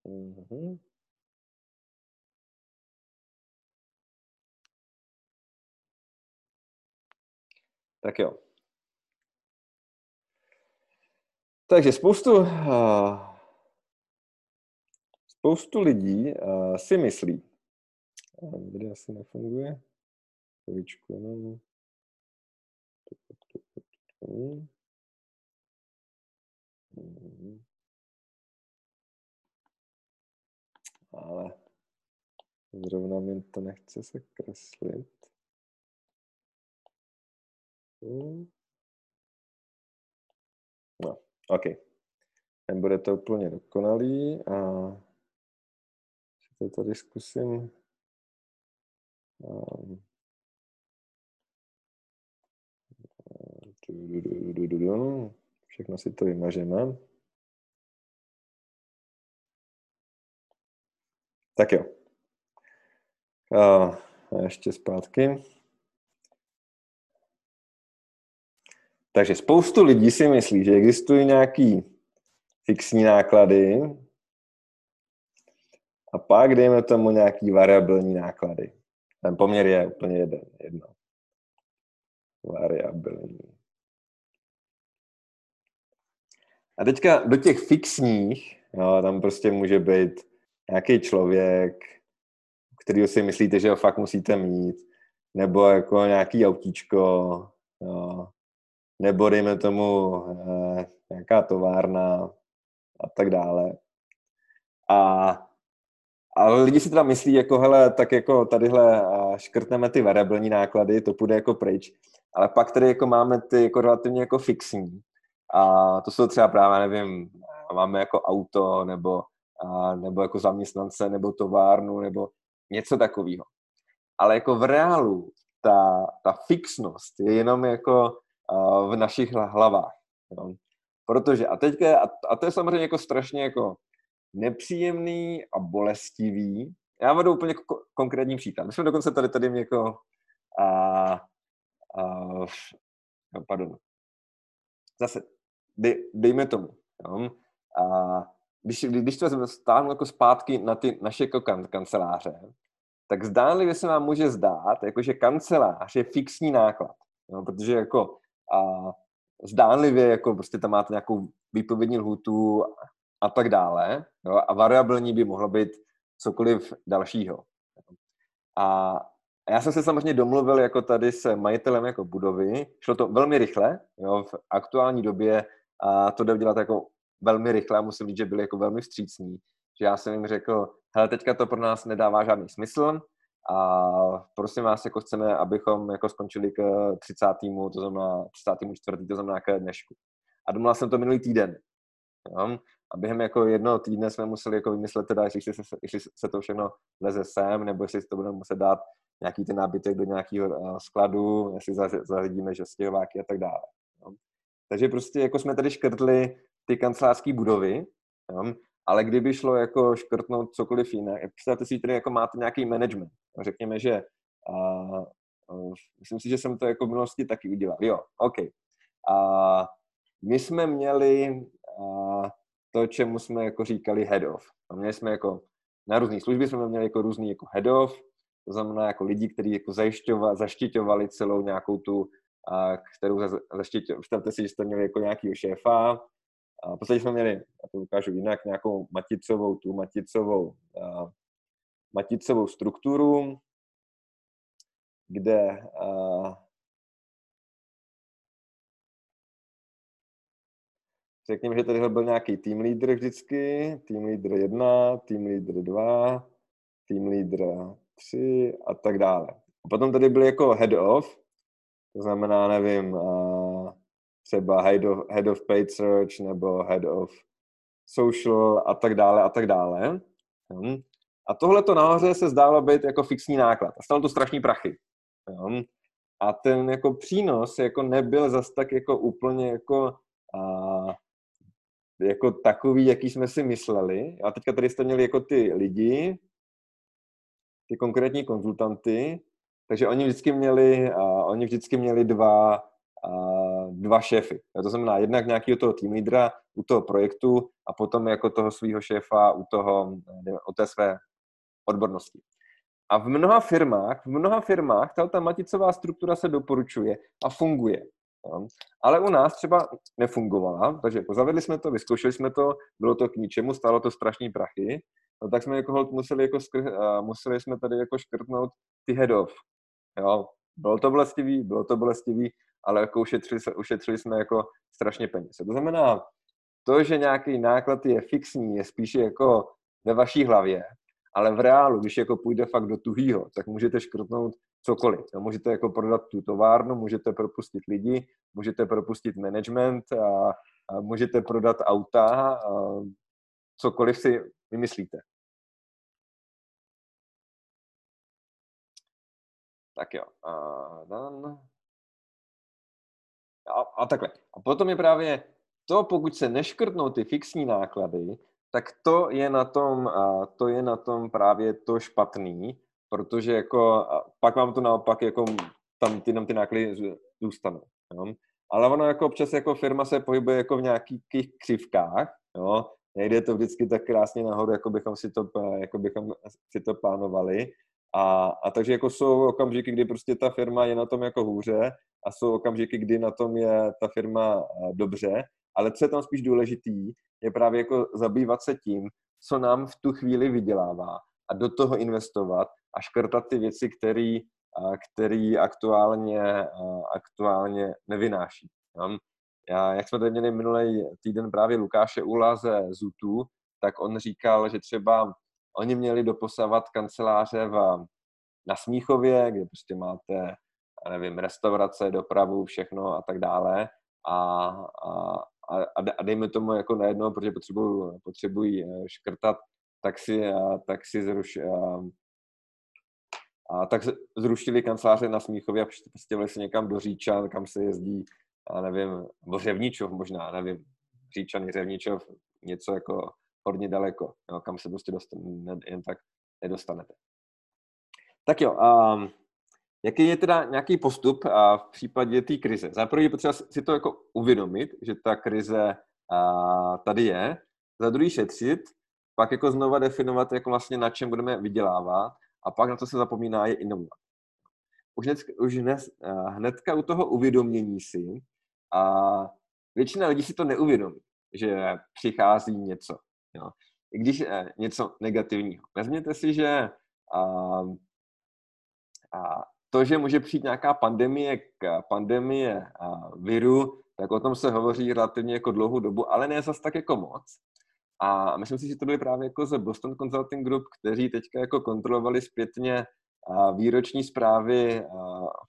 Mm-hmm. 0.04 0.89
Tak 8.00 8.18
jo. 8.18 8.38
Takže 11.66 11.92
spoustu, 11.92 12.32
uh, 12.32 12.46
spoustu 15.26 15.80
lidí 15.80 16.34
uh, 16.34 16.76
si 16.76 16.96
myslí, 16.98 17.42
uh, 18.42 18.72
tady 18.72 18.90
asi 18.90 19.12
nefunguje, 19.12 19.80
chvíličku 20.64 21.12
jenom. 21.12 21.60
Ale 31.12 31.58
zrovna 32.72 33.20
mi 33.20 33.42
to 33.42 33.60
nechce 33.60 34.02
se 34.02 34.20
kreslit. 34.20 35.19
No, 41.02 41.18
OK. 41.48 41.62
Nebude 42.72 42.98
to 42.98 43.14
úplně 43.14 43.50
dokonalý 43.50 44.46
a 44.46 44.52
to 46.58 46.70
tady 46.70 46.94
zkusím. 46.94 47.70
Um, 49.38 50.02
všechno 55.66 55.98
si 55.98 56.12
to 56.12 56.24
vymažeme. 56.24 56.76
Tak 61.54 61.72
jo. 61.72 61.84
A 63.60 63.90
ještě 64.42 64.72
zpátky. 64.72 65.59
Takže 69.12 69.34
spoustu 69.34 69.84
lidí 69.84 70.10
si 70.10 70.28
myslí, 70.28 70.64
že 70.64 70.74
existují 70.74 71.26
nějaký 71.26 71.84
fixní 72.64 73.02
náklady 73.02 73.80
a 76.12 76.18
pak 76.18 76.54
dejme 76.54 76.82
tomu 76.82 77.10
nějaký 77.10 77.50
variabilní 77.50 78.14
náklady. 78.14 78.72
Ten 79.22 79.36
poměr 79.36 79.66
je 79.66 79.86
úplně 79.86 80.18
jeden, 80.18 80.40
jedno. 80.60 80.86
Variabilní. 82.44 83.38
A 86.78 86.84
teďka 86.84 87.18
do 87.18 87.36
těch 87.36 87.58
fixních, 87.58 88.62
jo, 88.72 88.98
tam 89.02 89.20
prostě 89.20 89.50
může 89.50 89.78
být 89.78 90.20
nějaký 90.70 91.00
člověk, 91.00 91.84
který 92.84 93.08
si 93.08 93.22
myslíte, 93.22 93.60
že 93.60 93.70
ho 93.70 93.76
fakt 93.76 93.98
musíte 93.98 94.36
mít, 94.36 94.76
nebo 95.34 95.68
jako 95.68 96.06
nějaký 96.06 96.46
autíčko, 96.46 96.98
jo, 97.80 98.28
nebo 99.00 99.28
dejme 99.28 99.58
tomu 99.58 100.14
eh, 100.30 100.86
nějaká 101.10 101.42
továrna 101.42 102.30
a 103.00 103.08
tak 103.16 103.30
dále. 103.30 103.72
A, 104.90 105.46
ale 106.36 106.62
lidi 106.62 106.80
si 106.80 106.90
teda 106.90 107.02
myslí, 107.02 107.32
jako 107.32 107.58
hele, 107.58 107.92
tak 107.92 108.12
jako 108.12 108.44
tadyhle 108.44 109.04
škrtneme 109.36 109.90
ty 109.90 110.02
variabilní 110.02 110.50
náklady, 110.50 111.00
to 111.00 111.14
půjde 111.14 111.34
jako 111.34 111.54
pryč. 111.54 111.92
Ale 112.34 112.48
pak 112.48 112.72
tady 112.72 112.88
jako 112.88 113.06
máme 113.06 113.40
ty 113.40 113.62
jako 113.62 113.80
relativně 113.80 114.20
jako 114.20 114.38
fixní. 114.38 115.00
A 115.54 116.00
to 116.00 116.10
jsou 116.10 116.26
třeba 116.26 116.48
právě, 116.48 116.88
nevím, 116.88 117.30
máme 117.74 117.98
jako 117.98 118.20
auto, 118.20 118.84
nebo, 118.84 119.22
a, 119.64 119.96
nebo 119.96 120.22
jako 120.22 120.38
zaměstnance, 120.38 121.10
nebo 121.10 121.32
továrnu, 121.32 122.00
nebo 122.00 122.28
něco 122.70 122.96
takového. 122.96 123.44
Ale 124.18 124.34
jako 124.34 124.54
v 124.54 124.62
reálu 124.62 125.30
ta, 125.60 126.06
ta 126.24 126.32
fixnost 126.46 127.20
je 127.20 127.32
jenom 127.32 127.64
jako 127.64 128.12
v 128.88 128.96
našich 128.96 129.32
hlavách. 129.32 129.92
Jo. 130.30 130.54
Protože, 131.06 131.46
a 131.46 131.56
teďka, 131.56 132.00
a 132.30 132.36
to 132.36 132.46
je 132.46 132.52
samozřejmě 132.52 132.82
jako 132.82 132.98
strašně 132.98 133.42
jako 133.42 133.76
nepříjemný 134.34 135.44
a 135.44 135.58
bolestivý. 135.58 136.74
Já 137.02 137.12
vedu 137.12 137.32
úplně 137.32 137.54
ko- 137.54 137.82
konkrétní 137.94 138.36
příklad. 138.36 138.64
My 138.64 138.72
jsme 138.72 138.84
dokonce 138.84 139.10
tady 139.10 139.28
tady 139.28 139.58
jako 139.58 139.96
a, 140.58 140.64
a, 140.64 142.04
no, 143.34 143.44
pardon. 143.48 143.76
Zase, 145.00 145.22
dej, 145.76 146.10
dejme 146.14 146.46
tomu. 146.46 146.68
Jo. 147.08 147.30
A 147.82 147.84
když, 148.62 148.84
když 148.84 149.16
to 149.16 149.46
stáhnu 149.46 149.90
jako 149.90 150.06
zpátky 150.06 150.58
na 150.58 150.74
ty 150.74 150.98
naše 151.02 151.24
jako 151.24 151.40
kan, 151.40 151.66
kanceláře, 151.66 152.40
tak 153.08 153.24
zdánlivě 153.24 153.74
se 153.74 153.86
nám 153.86 154.04
může 154.04 154.30
zdát, 154.30 154.82
jako 154.82 155.02
že 155.02 155.14
kancelář 155.14 155.96
je 155.96 156.04
fixní 156.04 156.50
náklad. 156.50 156.96
Jo, 157.28 157.42
protože 157.42 157.72
jako 157.76 158.18
a 158.52 158.90
zdánlivě 159.44 160.06
jako 160.06 160.34
prostě 160.34 160.58
tam 160.58 160.70
máte 160.70 160.92
nějakou 160.92 161.28
výpovědní 161.52 161.98
lhutu 161.98 162.64
a 163.20 163.30
tak 163.30 163.48
dále. 163.48 164.04
Jo? 164.26 164.40
A 164.48 164.54
variabilní 164.54 165.12
by 165.12 165.24
mohlo 165.24 165.48
být 165.48 165.68
cokoliv 166.18 166.72
dalšího. 166.86 167.44
A 168.58 168.96
já 169.50 169.60
jsem 169.60 169.72
se 169.72 169.82
samozřejmě 169.82 170.14
domluvil 170.14 170.58
jako 170.58 170.82
tady 170.82 171.12
se 171.12 171.36
majitelem 171.36 171.84
jako 171.84 172.04
budovy. 172.04 172.66
Šlo 172.80 172.94
to 172.94 173.08
velmi 173.08 173.38
rychle. 173.38 173.80
Jo? 173.98 174.24
V 174.24 174.34
aktuální 174.50 175.02
době 175.02 175.44
a 175.82 176.10
to 176.10 176.24
jde 176.24 176.34
udělat 176.34 176.56
jako 176.56 176.86
velmi 177.20 177.52
rychle 177.52 177.78
a 177.78 177.82
musím 177.82 178.06
říct, 178.06 178.16
že 178.16 178.26
byli 178.26 178.42
jako 178.42 178.58
velmi 178.58 178.80
vstřícní. 178.80 179.36
Že 179.80 179.86
já 179.86 179.96
jsem 179.96 180.12
jim 180.12 180.26
řekl, 180.26 180.74
hele, 180.96 181.08
teďka 181.08 181.34
to 181.34 181.46
pro 181.46 181.60
nás 181.60 181.84
nedává 181.84 182.24
žádný 182.24 182.48
smysl, 182.48 183.00
a 183.50 184.28
prosím 184.34 184.64
vás, 184.64 184.84
jako 184.84 185.00
chceme, 185.00 185.36
abychom 185.36 185.90
jako 185.90 186.08
skončili 186.08 186.50
k 186.50 186.62
30. 186.98 187.26
to 187.72 187.80
znamená 187.80 188.24
34. 188.32 189.06
to 189.06 189.14
znamená 189.14 189.40
k 189.40 189.58
dnešku. 189.58 189.94
A 190.48 190.52
domluvil 190.52 190.74
jsem 190.74 190.90
to 190.90 190.98
minulý 190.98 191.20
týden. 191.20 191.56
Jo? 192.38 192.58
A 192.94 192.96
během 192.96 193.20
jako 193.20 193.46
jednoho 193.46 193.78
týdne 193.78 194.10
jsme 194.10 194.26
museli 194.26 194.56
jako 194.56 194.70
vymyslet 194.70 195.06
teda, 195.06 195.24
jestli 195.24 195.42
se, 195.42 195.62
jestli 195.82 196.00
se 196.16 196.28
to 196.28 196.40
všechno 196.40 196.70
leze 197.02 197.24
sem, 197.24 197.64
nebo 197.64 197.84
jestli 197.84 198.02
to 198.02 198.16
budeme 198.16 198.36
muset 198.36 198.58
dát 198.58 198.78
nějaký 199.22 199.44
ten 199.44 199.56
nábytek 199.56 199.96
do 199.96 200.04
nějakého 200.04 200.80
skladu, 200.80 201.54
jestli 201.54 201.74
zahlídíme 202.08 202.54
že 202.54 202.66
stěhováky 202.66 203.20
a 203.20 203.24
tak 203.28 203.38
dále. 203.38 203.62
Jo? 204.04 204.12
Takže 204.68 204.88
prostě 204.88 205.20
jako 205.20 205.38
jsme 205.38 205.54
tady 205.54 205.70
škrtli 205.70 206.36
ty 206.64 206.76
kancelářské 206.76 207.32
budovy, 207.32 207.86
jo? 208.32 208.54
Ale 208.90 209.04
kdyby 209.04 209.34
šlo 209.34 209.56
jako 209.56 209.96
škrtnout 209.96 210.54
cokoliv 210.54 210.94
jiné, 210.94 211.20
představte 211.34 211.66
si, 211.66 211.80
že 211.86 211.92
jako 211.92 212.10
máte 212.10 212.38
nějaký 212.38 212.66
management. 212.66 213.10
Řekněme, 213.40 213.78
že 213.78 214.02
a, 214.50 214.54
a, 214.54 215.54
myslím 216.00 216.20
si, 216.20 216.28
že 216.28 216.38
jsem 216.38 216.58
to 216.58 216.66
jako 216.66 216.86
v 216.86 216.88
minulosti 216.88 217.24
taky 217.24 217.48
udělal. 217.48 217.76
Jo, 217.80 217.98
OK. 218.18 218.34
A 219.10 219.66
my 220.22 220.38
jsme 220.38 220.66
měli 220.66 221.46
a, 221.82 222.30
to, 222.70 222.86
čemu 222.86 223.18
jsme 223.18 223.44
jako 223.44 223.64
říkali 223.64 224.04
head 224.04 224.22
of. 224.22 224.42
A 224.70 224.74
měli 224.74 224.92
jsme 224.92 225.10
jako 225.10 225.40
na 225.88 225.98
různé 225.98 226.20
služby 226.20 226.48
jsme 226.48 226.68
měli 226.68 226.84
jako 226.84 227.02
různý 227.02 227.28
jako 227.28 227.46
head 227.52 227.66
of, 227.66 227.96
to 228.48 228.52
znamená 228.52 228.86
jako 228.86 229.04
lidi, 229.04 229.28
kteří 229.28 229.52
jako 229.52 229.72
zaštiťovali 230.34 231.08
celou 231.08 231.42
nějakou 231.42 231.78
tu, 231.78 232.08
a, 232.52 232.76
kterou 232.98 233.20
zaštiťovali. 233.56 234.00
Představte 234.00 234.32
si, 234.32 234.42
že 234.42 234.48
jste 234.48 234.64
měli 234.64 234.82
jako 234.82 234.98
nějakého 234.98 235.34
šéfa, 235.34 236.00
a 236.62 236.76
v 236.76 236.78
podstatě 236.78 237.00
jsme 237.00 237.12
měli, 237.12 237.30
já 237.32 237.68
to 237.72 237.78
ukážu 237.78 238.10
jinak, 238.12 238.44
nějakou 238.44 238.86
maticovou, 238.90 239.56
tu 239.56 239.72
maticovou, 239.72 240.56
uh, 240.76 241.10
maticovou 241.92 242.46
strukturu, 242.46 243.38
kde 245.08 245.66
uh, 245.82 246.34
řekněme, 251.30 251.56
že 251.56 251.64
tady 251.64 251.88
byl 251.88 252.04
nějaký 252.04 252.36
team 252.36 252.60
leader 252.60 252.94
vždycky, 252.94 253.80
team 253.88 254.04
leader 254.04 254.32
1, 254.32 254.96
team 254.96 255.26
leader 255.26 255.54
2, 255.54 256.28
team 256.88 257.06
leader 257.06 257.76
3 257.94 258.58
a 258.66 258.74
tak 258.74 258.98
dále. 258.98 259.28
A 259.64 259.68
potom 259.70 259.92
tady 259.92 260.08
byly 260.08 260.26
jako 260.26 260.54
head 260.54 260.72
of, 260.72 261.20
to 261.92 262.02
znamená, 262.02 262.48
nevím, 262.48 262.96
třeba 264.30 264.62
head 264.62 264.84
of, 264.84 264.98
head 265.10 265.26
of 265.26 265.46
paid 265.46 265.70
search 265.70 266.20
nebo 266.20 266.62
head 266.62 266.84
of 266.84 267.10
social 267.86 268.62
a 268.66 268.74
tak 268.74 268.94
dále 268.94 269.22
a 269.22 269.28
tak 269.28 269.46
dále. 269.46 270.00
Hm. 270.52 270.76
A 271.28 271.34
tohle 271.34 271.62
to 271.62 271.74
nahoře 271.74 272.14
se 272.14 272.28
zdálo 272.28 272.62
být 272.62 272.84
jako 272.84 273.02
fixní 273.02 273.36
náklad. 273.36 273.74
A 273.78 273.82
stalo 273.82 274.00
to 274.00 274.08
strašný 274.08 274.40
prachy. 274.40 274.76
Hm. 275.30 275.62
A 276.20 276.32
ten 276.32 276.70
jako 276.70 276.94
přínos 276.94 277.58
jako 277.58 277.82
nebyl 277.82 278.30
zas 278.30 278.50
tak 278.50 278.72
jako 278.72 278.98
úplně 278.98 279.50
jako, 279.50 279.94
a, 280.34 280.94
jako 282.00 282.30
takový, 282.30 282.86
jaký 282.86 283.10
jsme 283.10 283.28
si 283.28 283.42
mysleli. 283.42 284.18
A 284.24 284.30
teďka 284.30 284.52
tady 284.52 284.70
jste 284.70 284.84
měli 284.84 285.02
jako 285.02 285.20
ty 285.20 285.52
lidi, 285.54 286.18
ty 287.68 287.76
konkrétní 287.76 288.24
konzultanty, 288.24 289.20
takže 289.68 289.88
oni 289.88 290.04
vždycky 290.04 290.32
měli, 290.32 290.90
a, 290.92 291.24
oni 291.24 291.44
vždycky 291.44 291.76
měli 291.76 292.04
dva, 292.04 292.54
a, 292.54 293.39
dva 293.72 294.00
šéfy. 294.00 294.40
To 294.62 294.70
znamená 294.70 294.98
jednak 294.98 295.26
nějakého 295.26 295.56
toho 295.56 295.72
team 295.72 295.92
leadera 295.92 296.30
u 296.54 296.62
toho 296.62 296.82
projektu 296.82 297.50
a 297.68 297.72
potom 297.72 298.08
jako 298.08 298.30
toho 298.30 298.50
svého 298.50 298.80
šéfa 298.80 299.32
u 299.32 299.44
toho, 299.50 299.96
o 300.48 300.52
té 300.52 300.66
své 300.66 300.96
odbornosti. 301.68 302.20
A 302.90 302.98
v 302.98 303.08
mnoha 303.08 303.40
firmách, 303.40 304.06
v 304.06 304.10
mnoha 304.10 304.40
firmách 304.40 304.94
ta 305.12 305.20
maticová 305.20 305.72
struktura 305.72 306.16
se 306.16 306.28
doporučuje 306.28 306.96
a 307.24 307.28
funguje. 307.30 307.82
Jo. 308.26 308.46
Ale 308.84 309.00
u 309.00 309.10
nás 309.10 309.36
třeba 309.36 309.68
nefungovala, 309.98 310.80
takže 310.82 310.98
jako 310.98 311.14
zavedli 311.14 311.42
jsme 311.42 311.58
to, 311.58 311.70
vyzkoušeli 311.70 312.12
jsme 312.12 312.30
to, 312.30 312.54
bylo 312.80 312.94
to 312.94 313.08
k 313.08 313.16
ničemu, 313.16 313.54
stálo 313.54 313.80
to 313.80 313.90
strašný 313.90 314.30
prachy, 314.30 314.82
no 315.22 315.30
tak 315.30 315.42
jsme 315.42 315.56
jako 315.56 315.88
museli, 315.92 316.22
jako 316.22 316.40
skr, 316.40 316.62
museli 317.00 317.40
jsme 317.40 317.58
tady 317.58 317.76
jako 317.76 317.98
škrtnout 317.98 318.50
ty 318.86 318.94
head 318.94 319.10
off. 319.10 319.32
Jo. 319.98 320.26
Bylo 320.56 320.78
to 320.78 320.90
bolestivý, 320.90 321.42
bylo 321.42 321.64
to 321.64 321.76
bolestivý, 321.76 322.30
ale 322.64 322.80
jako 322.80 323.00
ušetřili, 323.00 323.40
ušetřili 323.56 323.98
jsme 323.98 324.18
jako 324.18 324.42
strašně 324.74 325.08
peněz. 325.08 325.36
To 325.36 325.44
znamená, 325.44 326.02
to, 326.66 326.84
že 326.84 326.98
nějaký 326.98 327.38
náklad 327.38 327.86
je 327.86 328.00
fixní, 328.00 328.56
je 328.56 328.64
spíše 328.64 329.00
jako 329.00 329.48
ve 329.84 329.94
vaší 329.94 330.24
hlavě, 330.24 330.62
ale 331.14 331.34
v 331.34 331.40
reálu, 331.40 331.80
když 331.80 331.96
jako 331.96 332.16
půjde 332.16 332.46
fakt 332.46 332.66
do 332.66 332.76
tuhýho, 332.76 333.30
tak 333.34 333.46
můžete 333.46 333.80
škrtnout 333.80 334.32
cokoliv. 334.62 335.00
No, 335.14 335.20
můžete 335.20 335.50
jako 335.50 335.68
prodat 335.68 336.02
tu 336.10 336.22
továrnu, 336.22 336.74
můžete 336.74 337.12
propustit 337.12 337.62
lidi, 337.68 338.06
můžete 338.34 338.66
propustit 338.66 339.16
management 339.16 339.92
a, 339.92 340.30
a 340.68 340.80
můžete 340.80 341.22
prodat 341.22 341.56
auta, 341.60 342.34
a 342.34 342.80
cokoliv 343.56 343.98
si 343.98 344.20
vymyslíte. 344.50 344.98
Tak 349.74 349.94
jo. 349.94 350.04
A, 350.24 350.30
a, 353.50 353.60
a 353.60 353.86
takhle. 353.86 354.08
A 354.36 354.40
potom 354.40 354.68
je 354.68 354.76
právě 354.76 355.22
to, 355.68 355.84
pokud 355.84 356.16
se 356.16 356.28
neškrtnou 356.28 356.90
ty 356.90 357.04
fixní 357.04 357.44
náklady, 357.44 358.16
tak 358.52 358.64
to 358.82 359.10
je 359.10 359.30
na 359.30 359.44
tom, 359.44 359.90
to 360.36 360.48
je 360.48 360.62
na 360.62 360.76
tom 360.76 361.10
právě 361.10 361.54
to 361.54 361.80
špatný, 361.80 362.58
protože 362.88 363.32
jako, 363.32 363.86
pak 364.20 364.36
vám 364.36 364.52
to 364.52 364.60
naopak 364.60 365.02
jako 365.02 365.24
tam 365.78 366.00
ty, 366.00 366.12
tam 366.12 366.26
ty 366.26 366.34
náklady 366.34 366.76
zůstanou. 367.22 367.62
Jo? 367.94 368.14
Ale 368.50 368.68
ono 368.68 368.84
jako 368.84 369.06
občas 369.06 369.32
jako 369.32 369.54
firma 369.54 369.84
se 369.84 370.00
pohybuje 370.00 370.36
jako 370.36 370.56
v 370.56 370.62
nějakých 370.62 371.02
křivkách, 371.38 372.16
jo? 372.36 372.66
nejde 372.94 373.22
to 373.22 373.34
vždycky 373.34 373.66
tak 373.66 373.84
krásně 373.84 374.22
nahoru, 374.22 374.52
jako 374.52 374.70
bychom 374.70 374.96
si 374.96 375.10
to, 375.10 375.30
jako 375.60 375.78
bychom 375.78 376.12
si 376.50 376.60
to 376.60 376.74
plánovali. 376.74 377.52
A, 377.94 378.26
a 378.44 378.50
takže 378.50 378.72
jako 378.72 378.90
jsou 378.90 379.28
okamžiky, 379.28 379.72
kdy 379.72 379.84
prostě 379.84 380.16
ta 380.16 380.30
firma 380.30 380.64
je 380.64 380.74
na 380.74 380.86
tom 380.86 381.02
jako 381.02 381.24
hůře 381.24 381.70
a 382.06 382.10
jsou 382.12 382.34
okamžiky, 382.34 382.78
kdy 382.78 382.98
na 382.98 383.10
tom 383.10 383.36
je 383.36 383.72
ta 383.80 383.88
firma 383.94 384.44
dobře, 384.72 385.22
ale 385.56 385.72
co 385.72 385.84
je 385.84 385.88
tam 385.88 386.02
spíš 386.02 386.22
důležitý, 386.22 386.92
je 387.22 387.30
právě 387.30 387.58
jako 387.58 387.86
zabývat 387.94 388.42
se 388.42 388.54
tím, 388.54 388.88
co 389.28 389.38
nám 389.38 389.66
v 389.66 389.76
tu 389.80 389.92
chvíli 389.92 390.28
vydělává 390.28 390.98
a 391.30 391.34
do 391.34 391.48
toho 391.48 391.76
investovat 391.76 392.48
a 392.76 392.80
škrtat 392.80 393.24
ty 393.30 393.38
věci, 393.38 393.68
které 393.78 394.18
který 394.92 395.38
aktuálně, 395.38 396.46
aktuálně 396.94 397.74
nevynáší. 397.88 398.48
Já, 399.50 399.74
jak 399.74 399.88
jsme 399.88 399.98
tady 399.98 400.10
měli 400.10 400.30
minulý 400.30 400.84
týden 401.02 401.30
právě 401.30 401.56
Lukáše 401.56 402.02
Ula 402.02 402.36
ze 402.36 402.66
Zutu, 402.70 403.24
tak 403.60 403.80
on 403.80 403.98
říkal, 403.98 404.48
že 404.48 404.58
třeba 404.60 405.12
oni 405.58 405.74
měli 405.74 406.02
doposavat 406.02 406.68
kanceláře 406.68 407.46
v, 407.46 407.84
na 408.46 408.56
Smíchově, 408.56 409.30
kde 409.30 409.44
prostě 409.44 409.74
máte, 409.74 410.34
nevím, 410.90 411.18
restaurace, 411.18 411.90
dopravu, 411.90 412.44
všechno 412.44 412.96
a 412.96 413.02
tak 413.02 413.18
dále. 413.18 413.68
A, 414.08 414.48
a, 414.88 415.14
a, 415.50 415.90
a 415.98 416.02
dejme 416.02 416.28
tomu 416.28 416.52
jako 416.52 416.74
najednou, 416.74 417.10
protože 417.10 417.30
potřebují, 417.32 418.00
potřebují 418.04 418.64
eh, 418.64 418.84
škrtat, 418.88 419.36
tak 419.82 419.98
si, 419.98 420.22
tak 420.66 420.80
si 420.86 421.02
zruš, 421.02 421.36
a, 421.36 421.80
a 423.50 423.66
tak 423.66 423.82
zrušili 424.18 424.62
kanceláře 424.62 425.08
na 425.08 425.20
Smíchově 425.20 425.62
a 425.62 425.66
přestěhovali 425.66 426.28
se 426.28 426.40
někam 426.40 426.68
do 426.68 426.78
Říčan, 426.78 427.28
kam 427.28 427.46
se 427.46 427.64
jezdí, 427.64 428.04
já 428.54 428.60
nevím, 428.60 428.88
nebo 429.26 429.38
Řevničov 429.38 429.90
možná, 429.90 430.30
nevím, 430.30 430.64
Říčany, 431.18 431.52
Řevničov, 431.52 432.02
něco 432.44 432.74
jako 432.74 433.10
hodně 433.46 433.68
daleko, 433.68 434.14
jo, 434.32 434.40
kam 434.40 434.58
se 434.58 434.68
prostě 434.68 434.92
dostan, 434.92 435.20
jen 435.66 435.82
tak 435.82 435.98
nedostanete. 436.42 436.94
Tak 438.24 438.40
jo, 438.40 438.52
um, 438.52 439.10
Jaký 439.84 440.06
je 440.06 440.16
teda 440.16 440.44
nějaký 440.44 440.76
postup 440.76 441.24
a 441.24 441.56
v 441.56 441.70
případě 441.70 442.22
té 442.22 442.36
krize? 442.36 442.70
Za 442.72 442.86
první 442.86 443.08
potřeba 443.08 443.32
si 443.32 443.62
to 443.62 443.72
jako 443.72 444.02
uvědomit, 444.12 444.70
že 444.82 444.94
ta 445.04 445.16
krize 445.16 445.74
a, 446.12 446.78
tady 446.78 447.02
je, 447.02 447.38
za 447.80 447.90
druhý 447.90 448.10
šetřit, 448.10 448.60
pak 449.14 449.32
jako 449.32 449.52
znova 449.52 449.78
definovat, 449.78 450.32
jako 450.32 450.50
vlastně 450.50 450.78
na 450.78 450.90
čem 450.90 451.08
budeme 451.08 451.40
vydělávat 451.40 452.12
a 452.46 452.50
pak 452.50 452.70
na 452.70 452.76
to 452.76 452.86
se 452.86 452.98
zapomíná 452.98 453.46
je 453.46 453.54
inovovat. 453.54 453.98
Už, 454.94 455.06
hned, 455.06 455.18
už 455.38 455.56
hned, 455.56 455.80
hnedka 456.28 456.74
u 456.74 456.82
toho 456.82 457.06
uvědomění 457.06 457.80
si 457.80 458.22
a 458.74 458.94
většina 459.74 460.08
lidí 460.08 460.22
si 460.22 460.34
to 460.34 460.44
neuvědomí, 460.44 461.00
že 461.34 461.76
přichází 461.94 462.56
něco. 462.56 462.98
Jo. 463.34 463.50
I 463.92 463.98
když 463.98 464.18
je 464.18 464.52
něco 464.58 464.96
negativního. 465.00 465.62
Vezměte 465.76 466.14
si, 466.14 466.34
že 466.34 466.70
a, 467.14 467.20
a 469.14 469.44
to, 469.70 469.84
že 469.84 469.98
může 469.98 470.20
přijít 470.20 470.44
nějaká 470.44 470.74
pandemie, 470.74 471.36
k 471.36 471.82
pandemie 471.88 472.66
viru, 473.16 473.80
tak 473.96 474.10
o 474.12 474.20
tom 474.20 474.34
se 474.34 474.50
hovoří 474.50 474.92
relativně 474.92 475.34
jako 475.34 475.52
dlouhou 475.52 475.80
dobu, 475.80 476.12
ale 476.12 476.28
ne 476.28 476.42
zas 476.42 476.60
tak 476.60 476.74
jako 476.74 476.96
moc. 476.96 477.22
A 478.00 478.36
myslím 478.36 478.58
si, 478.58 478.68
že 478.68 478.76
to 478.76 478.86
byly 478.86 478.98
právě 478.98 479.26
jako 479.26 479.46
ze 479.46 479.58
Boston 479.58 479.96
Consulting 479.96 480.46
Group, 480.46 480.62
kteří 480.80 481.08
teďka 481.08 481.40
jako 481.40 481.60
kontrolovali 481.60 482.22
zpětně 482.22 482.84
výroční 483.56 484.04
zprávy 484.04 484.84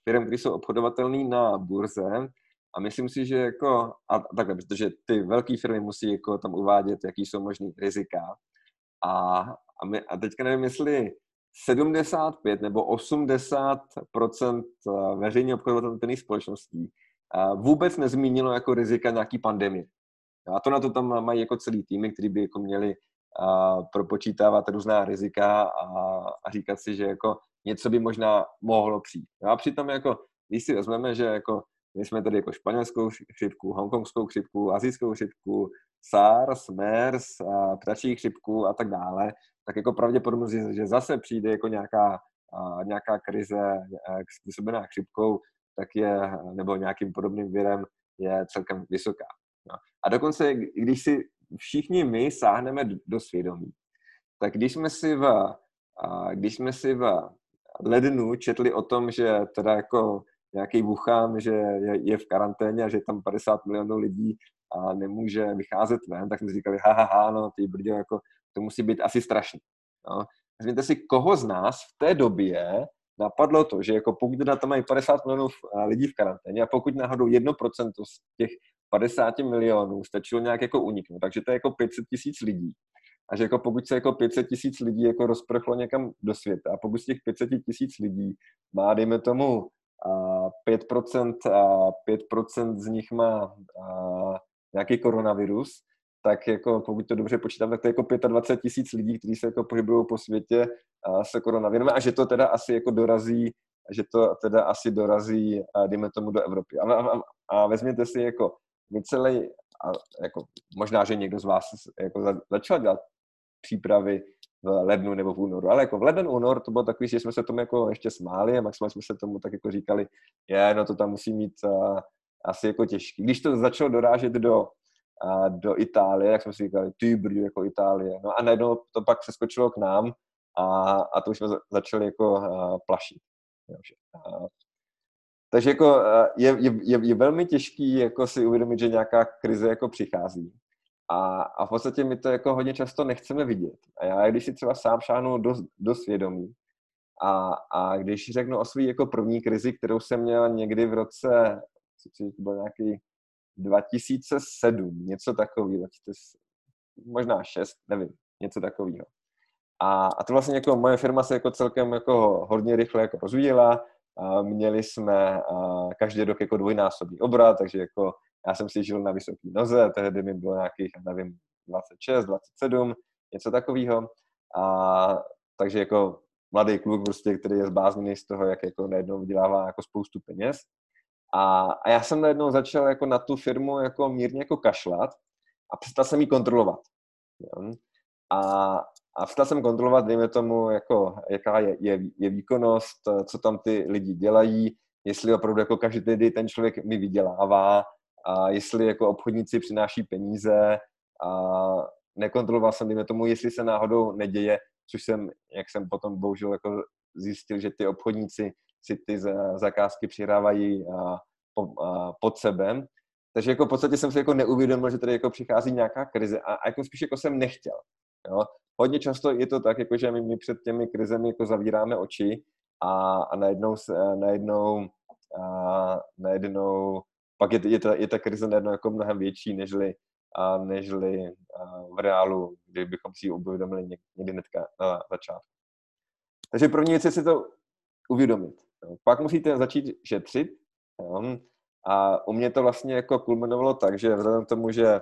firm, 0.04 0.22
které 0.22 0.38
jsou 0.38 0.52
obchodovatelné 0.52 1.24
na 1.24 1.58
burze. 1.58 2.28
A 2.76 2.80
myslím 2.80 3.08
si, 3.08 3.26
že 3.26 3.36
jako, 3.36 3.92
a 4.10 4.18
takhle, 4.36 4.54
protože 4.54 4.90
ty 5.04 5.22
velké 5.22 5.56
firmy 5.56 5.80
musí 5.80 6.12
jako 6.12 6.38
tam 6.38 6.54
uvádět, 6.54 6.98
jaký 7.04 7.26
jsou 7.26 7.40
možný 7.40 7.72
rizika. 7.82 8.20
A, 9.04 9.40
a, 9.82 9.86
my, 9.86 10.00
a 10.00 10.16
teďka 10.16 10.44
nevím, 10.44 10.64
jestli 10.64 11.10
75 11.64 12.62
nebo 12.62 12.86
80 12.86 13.78
eh, 13.78 15.16
veřejně 15.16 15.54
obchodovatelných 15.54 16.20
společností 16.20 16.90
eh, 17.36 17.56
vůbec 17.56 17.96
nezmínilo 17.96 18.52
jako 18.52 18.74
rizika 18.74 19.10
nějaký 19.10 19.38
pandemie. 19.38 19.84
A 20.56 20.60
to 20.60 20.70
na 20.70 20.80
to 20.80 20.90
tam 20.90 21.24
mají 21.24 21.40
jako 21.40 21.56
celý 21.56 21.82
týmy, 21.82 22.12
který 22.12 22.28
by 22.28 22.40
jako 22.40 22.58
měli 22.58 22.94
uh, 23.40 23.84
propočítávat 23.92 24.68
různá 24.68 25.04
rizika 25.04 25.62
a, 25.62 25.86
a 26.46 26.50
říkat 26.50 26.80
si, 26.80 26.96
že 26.96 27.04
jako 27.04 27.36
něco 27.66 27.90
by 27.90 27.98
možná 27.98 28.44
mohlo 28.62 29.00
přijít. 29.00 29.28
A 29.48 29.56
přitom 29.56 29.88
jako, 29.88 30.16
když 30.48 30.64
si 30.64 30.74
vezmeme, 30.74 31.14
že 31.14 31.24
jako 31.24 31.62
my 31.98 32.04
jsme 32.04 32.22
tady 32.22 32.36
jako 32.36 32.52
španělskou 32.52 33.10
chřipku, 33.34 33.72
hongkongskou 33.72 34.26
chřipku, 34.26 34.72
azijskou 34.72 35.12
chřipku, 35.12 35.70
SARS, 36.02 36.68
MERS, 36.68 37.40
a 37.40 37.76
ptačí 37.76 38.16
chřipku 38.16 38.66
a 38.66 38.72
tak 38.72 38.90
dále, 38.90 39.32
tak 39.66 39.76
jako 39.76 39.92
pravděpodobnost, 39.92 40.52
že 40.52 40.86
zase 40.86 41.18
přijde 41.18 41.50
jako 41.50 41.68
nějaká, 41.68 42.18
nějaká 42.84 43.18
krize 43.18 43.80
způsobená 44.40 44.82
chřipkou, 44.82 45.40
tak 45.76 45.88
je, 45.94 46.20
nebo 46.54 46.76
nějakým 46.76 47.12
podobným 47.12 47.52
virem, 47.52 47.84
je 48.18 48.46
celkem 48.48 48.84
vysoká. 48.90 49.26
No. 49.70 49.76
A 50.06 50.08
dokonce, 50.08 50.54
když 50.54 51.02
si 51.02 51.18
všichni 51.58 52.04
my 52.04 52.30
sáhneme 52.30 52.84
do 53.06 53.20
svědomí, 53.20 53.70
tak 54.38 54.52
když 54.52 54.72
jsme 54.72 54.90
si 54.90 55.16
v, 55.16 55.54
když 56.34 56.54
jsme 56.54 56.72
si 56.72 56.94
v 56.94 57.30
lednu 57.80 58.36
četli 58.36 58.72
o 58.72 58.82
tom, 58.82 59.10
že 59.10 59.40
teda 59.54 59.74
jako 59.74 60.24
nějaký 60.54 60.82
Wuhan, 60.82 61.40
že 61.40 61.50
je, 61.50 62.10
je 62.10 62.18
v 62.18 62.26
karanténě 62.26 62.84
a 62.84 62.88
že 62.88 63.00
tam 63.06 63.22
50 63.22 63.66
milionů 63.66 63.98
lidí 63.98 64.36
a 64.76 64.94
nemůže 64.94 65.54
vycházet 65.54 66.00
ven, 66.08 66.28
tak 66.28 66.38
jsme 66.38 66.48
si 66.48 66.54
říkali, 66.54 66.78
ha, 66.84 66.92
ha, 66.92 67.04
ha 67.04 67.30
no, 67.30 67.50
ty 67.56 67.66
brďo, 67.66 67.94
jako, 67.94 68.20
to 68.52 68.60
musí 68.62 68.82
být 68.82 69.00
asi 69.00 69.22
strašný. 69.22 69.60
No. 70.10 70.24
Vezměte 70.60 70.82
si, 70.82 70.96
koho 70.96 71.36
z 71.36 71.44
nás 71.44 71.76
v 71.76 71.98
té 71.98 72.14
době 72.14 72.86
napadlo 73.18 73.64
to, 73.64 73.82
že 73.82 73.94
jako 73.94 74.16
pokud 74.20 74.38
na 74.46 74.56
to 74.56 74.66
mají 74.66 74.82
50 74.88 75.26
milionů 75.26 75.48
lidí 75.86 76.06
v 76.06 76.14
karanténě 76.14 76.62
a 76.62 76.66
pokud 76.66 76.94
náhodou 76.94 77.26
1% 77.26 77.90
z 78.04 78.36
těch 78.36 78.50
50 78.90 79.38
milionů 79.38 80.04
stačilo 80.04 80.40
nějak 80.40 80.62
jako 80.62 80.82
uniknout, 80.82 81.20
takže 81.20 81.40
to 81.40 81.50
je 81.50 81.54
jako 81.54 81.70
500 81.70 82.04
tisíc 82.10 82.40
lidí. 82.40 82.72
A 83.32 83.36
že 83.36 83.42
jako 83.42 83.58
pokud 83.58 83.86
se 83.86 83.94
jako 83.94 84.12
500 84.12 84.48
tisíc 84.48 84.80
lidí 84.80 85.02
jako 85.02 85.26
rozprchlo 85.26 85.74
někam 85.74 86.10
do 86.22 86.34
světa 86.34 86.70
a 86.74 86.76
pokud 86.82 86.98
z 86.98 87.04
těch 87.04 87.18
500 87.24 87.48
tisíc 87.66 87.98
lidí 87.98 88.34
má, 88.72 88.94
dejme 88.94 89.20
tomu, 89.20 89.68
5%, 90.68 91.34
a 91.52 91.90
5% 92.08 92.78
z 92.78 92.86
nich 92.86 93.12
má 93.12 93.56
nějaký 94.74 94.98
koronavirus, 94.98 95.70
tak 96.24 96.48
jako 96.48 96.80
pokud 96.80 97.06
to 97.08 97.14
dobře 97.14 97.38
počítám, 97.38 97.70
tak 97.70 97.80
to 97.80 97.88
je 97.88 97.94
jako 97.98 98.28
25 98.28 98.60
tisíc 98.62 98.92
lidí, 98.92 99.18
kteří 99.18 99.36
se 99.36 99.46
jako 99.46 99.64
pohybují 99.64 100.06
po 100.08 100.18
světě 100.18 100.66
se 101.22 101.40
koronavirem 101.40 101.88
a 101.88 102.00
že 102.00 102.12
to 102.12 102.26
teda 102.26 102.46
asi 102.46 102.74
jako 102.74 102.90
dorazí, 102.90 103.50
že 103.90 104.02
to 104.12 104.34
teda 104.42 104.62
asi 104.62 104.90
dorazí, 104.90 105.62
dejme 105.86 106.10
tomu, 106.14 106.30
do 106.30 106.42
Evropy. 106.42 106.78
A, 106.78 106.94
a, 106.94 107.20
a 107.50 107.66
vezměte 107.66 108.06
si 108.06 108.22
jako 108.22 108.56
my 108.92 109.02
celý, 109.02 109.48
a 109.84 109.88
jako 110.22 110.44
možná, 110.76 111.04
že 111.04 111.16
někdo 111.16 111.38
z 111.38 111.44
vás 111.44 111.64
jako 112.00 112.22
za, 112.22 112.40
začal 112.50 112.78
dělat 112.78 113.00
přípravy 113.60 114.22
v 114.62 114.68
lednu 114.68 115.14
nebo 115.14 115.34
v 115.34 115.38
únoru, 115.38 115.70
ale 115.70 115.82
jako 115.82 115.98
v 115.98 116.02
leden, 116.02 116.28
únor 116.28 116.60
to 116.60 116.70
bylo 116.70 116.84
takový, 116.84 117.08
že 117.08 117.20
jsme 117.20 117.32
se 117.32 117.42
tomu 117.42 117.60
jako 117.60 117.88
ještě 117.88 118.10
smáli 118.10 118.58
a 118.58 118.60
maximálně 118.60 118.90
jsme 118.90 119.02
se 119.02 119.14
tomu 119.14 119.38
tak 119.38 119.52
jako 119.52 119.70
říkali, 119.70 120.06
je, 120.48 120.74
no 120.74 120.84
to 120.84 120.94
tam 120.94 121.10
musí 121.10 121.32
mít 121.32 121.52
uh, 121.64 122.00
asi 122.44 122.66
jako 122.66 122.86
těžký. 122.86 123.22
Když 123.22 123.40
to 123.40 123.56
začalo 123.56 123.90
dorážet 123.90 124.32
do, 124.32 124.62
uh, 125.24 125.48
do 125.48 125.80
Itálie, 125.80 126.32
jak 126.32 126.42
jsme 126.42 126.52
si 126.52 126.64
říkali, 126.64 126.92
ty 127.00 127.16
brdy, 127.16 127.40
jako 127.40 127.64
Itálie. 127.64 128.20
No 128.24 128.38
a 128.38 128.42
najednou 128.42 128.80
to 128.90 129.02
pak 129.02 129.24
se 129.24 129.32
skočilo 129.32 129.70
k 129.70 129.76
nám 129.76 130.12
a, 130.58 130.92
a 130.92 131.20
to 131.20 131.30
už 131.30 131.38
jsme 131.38 131.48
začali 131.72 132.04
jako 132.04 132.32
uh, 132.32 132.78
plašit. 132.86 133.18
Uh, 133.68 134.46
takže 135.50 135.70
jako 135.70 136.02
je, 136.36 136.56
je, 136.60 136.72
je, 136.82 136.98
je 137.02 137.14
velmi 137.14 137.46
těžký 137.46 137.94
jako 137.94 138.26
si 138.26 138.46
uvědomit, 138.46 138.78
že 138.78 138.88
nějaká 138.88 139.24
krize 139.24 139.68
jako 139.68 139.88
přichází. 139.88 140.52
A, 141.12 141.42
a 141.42 141.66
v 141.66 141.68
podstatě 141.68 142.04
my 142.04 142.16
to 142.16 142.28
jako 142.28 142.54
hodně 142.54 142.74
často 142.74 143.04
nechceme 143.04 143.44
vidět. 143.44 143.78
A 144.00 144.04
já, 144.04 144.30
když 144.30 144.44
si 144.44 144.52
třeba 144.52 144.74
sám 144.74 145.00
šáhnu 145.00 145.38
do, 145.38 145.54
do 145.78 145.94
svědomí 145.94 146.52
a, 147.22 147.52
a 147.72 147.96
když 147.96 148.30
řeknu 148.32 148.58
o 148.58 148.64
své 148.64 148.82
jako 148.82 149.06
první 149.06 149.40
krizi, 149.40 149.72
kterou 149.72 150.00
jsem 150.00 150.20
měl 150.20 150.48
někdy 150.48 150.86
v 150.86 150.94
roce, 150.94 151.62
to 152.18 152.24
byl 152.38 152.54
nějaký 152.54 153.02
2007, 153.56 155.06
něco 155.06 155.34
takového, 155.34 155.86
možná 157.06 157.42
6, 157.44 157.74
nevím, 157.88 158.08
něco 158.42 158.60
takového. 158.60 159.06
A, 159.82 160.06
a 160.06 160.24
to 160.24 160.32
vlastně 160.32 160.54
jako 160.54 160.76
moje 160.76 160.96
firma 160.96 161.22
se 161.22 161.34
jako 161.34 161.50
celkem 161.50 161.92
jako 161.92 162.46
hodně 162.50 162.76
rychle 162.76 163.02
jako 163.02 163.18
rozvíjela, 163.22 163.84
a 164.16 164.42
měli 164.42 164.82
jsme 164.82 165.42
a 165.42 165.88
každý 165.98 166.24
rok 166.24 166.40
jako 166.40 166.56
dvojnásobný 166.56 167.20
obrat, 167.20 167.58
takže 167.58 167.78
jako 167.78 168.12
já 168.46 168.54
jsem 168.54 168.68
si 168.68 168.84
žil 168.84 169.02
na 169.02 169.12
vysoké 169.12 169.48
noze, 169.54 169.90
tehdy 169.94 170.22
mi 170.22 170.34
bylo 170.34 170.54
nějakých, 170.54 170.92
nevím, 171.06 171.36
26, 171.68 172.24
27, 172.24 172.94
něco 173.34 173.50
takového. 173.50 174.08
A 174.56 175.22
takže 175.56 175.78
jako 175.78 176.20
mladý 176.52 176.78
kluk, 176.78 177.04
prostě, 177.04 177.38
který 177.38 177.58
je 177.58 177.66
zbázněný 177.66 178.16
z 178.16 178.26
toho, 178.26 178.44
jak 178.44 178.62
jako 178.62 178.86
najednou 178.86 179.20
vydělává 179.20 179.66
jako 179.66 179.82
spoustu 179.82 180.20
peněz. 180.26 180.56
A, 181.34 181.62
a 181.62 181.90
já 181.90 182.02
jsem 182.02 182.20
najednou 182.20 182.50
začal 182.50 182.88
jako 182.88 183.06
na 183.06 183.18
tu 183.18 183.36
firmu 183.36 183.80
jako 183.80 184.08
mírně 184.08 184.40
jako 184.40 184.56
kašlat 184.56 185.10
a 185.72 185.76
přestal 185.76 186.04
jsem 186.04 186.20
ji 186.20 186.26
kontrolovat. 186.26 186.80
Jo? 187.40 187.72
A, 188.30 188.72
a 189.16 189.24
přestal 189.24 189.46
jsem 189.46 189.62
kontrolovat, 189.62 190.06
dejme 190.06 190.28
tomu, 190.28 190.70
jako, 190.70 191.16
jaká 191.30 191.58
je, 191.58 191.76
je, 191.80 192.00
je 192.18 192.30
výkonnost, 192.30 192.96
co 193.26 193.38
tam 193.38 193.58
ty 193.58 193.86
lidi 193.88 194.14
dělají, 194.14 194.76
jestli 195.04 195.34
opravdu 195.34 195.60
jako 195.60 195.76
každý 195.76 196.30
ten 196.30 196.48
člověk 196.48 196.84
mi 196.84 196.96
vydělává, 196.96 197.84
a 198.26 198.50
jestli 198.50 198.86
jako 198.86 199.08
obchodníci 199.08 199.60
přináší 199.60 200.02
peníze 200.02 200.78
a 201.24 201.28
nekontroloval 202.16 202.72
jsem, 202.72 202.88
dejme 202.88 203.04
tomu, 203.04 203.26
jestli 203.26 203.50
se 203.50 203.64
náhodou 203.64 204.12
neděje, 204.12 204.58
což 204.90 205.02
jsem, 205.02 205.30
jak 205.56 205.70
jsem 205.70 205.88
potom 205.88 206.20
bohužel 206.20 206.52
jako 206.52 206.82
zjistil, 207.16 207.58
že 207.58 207.70
ty 207.78 207.86
obchodníci 207.86 208.52
si 208.84 208.96
ty 209.06 209.18
zakázky 209.56 210.06
přihrávají 210.06 210.86
a, 210.88 211.14
a, 211.14 212.12
pod 212.20 212.38
sebe. 212.38 212.86
Takže 213.34 213.50
jako 213.50 213.66
v 213.66 213.68
podstatě 213.68 213.96
jsem 213.96 214.12
si 214.12 214.18
jako 214.18 214.34
neuvědomil, 214.34 214.90
že 214.90 214.98
tady 214.98 215.12
jako 215.12 215.30
přichází 215.30 215.72
nějaká 215.72 216.04
krize 216.04 216.40
a, 216.40 216.54
a 216.54 216.68
jako 216.68 216.84
spíš 216.84 217.02
jako 217.02 217.16
jsem 217.16 217.38
nechtěl. 217.38 217.76
Jo? 218.28 218.44
Hodně 218.80 218.98
často 218.98 219.30
je 219.30 219.46
to 219.46 219.60
tak, 219.60 219.78
jako 219.78 219.96
že 219.96 220.10
my, 220.10 220.20
my 220.20 220.36
před 220.36 220.58
těmi 220.64 220.86
krizemi 220.86 221.28
jako 221.28 221.46
zavíráme 221.46 221.96
oči 221.96 222.42
a, 222.82 223.22
a 223.22 223.36
najednou, 223.36 223.76
se, 223.76 223.92
najednou, 224.16 224.88
a, 225.42 226.00
najednou 226.18 227.02
pak 227.42 227.52
je, 227.52 227.60
je, 227.64 227.78
ta, 227.80 227.94
je 227.94 228.08
ta 228.08 228.18
krize 228.18 228.48
najednou 228.48 228.70
jako 228.70 228.90
mnohem 228.90 229.18
větší, 229.18 229.54
nežli, 229.54 229.94
a, 230.36 230.58
nežli 230.58 231.26
a 231.26 231.82
v 231.96 231.98
reálu, 231.98 232.56
kdybychom 232.66 233.12
si 233.14 233.26
ji 233.26 233.30
uvědomili 233.30 233.82
někdy 233.82 234.32
hnedka 234.32 234.68
na 234.80 235.00
začátku. 235.10 235.48
Takže 236.50 236.68
první 236.68 236.92
věc 236.92 237.04
je 237.04 237.10
si 237.10 237.24
to 237.24 237.44
uvědomit. 238.08 238.54
Pak 239.04 239.20
musíte 239.20 239.56
začít 239.56 239.84
šetřit. 240.06 240.48
Jo. 241.00 241.38
A 241.86 242.28
u 242.28 242.32
mě 242.32 242.50
to 242.50 242.62
vlastně 242.62 242.94
jako 242.94 243.18
kulminovalo 243.18 243.74
tak, 243.74 243.98
že 243.98 244.16
vzhledem 244.16 244.44
k 244.44 244.48
tomu, 244.48 244.70
že 244.70 245.00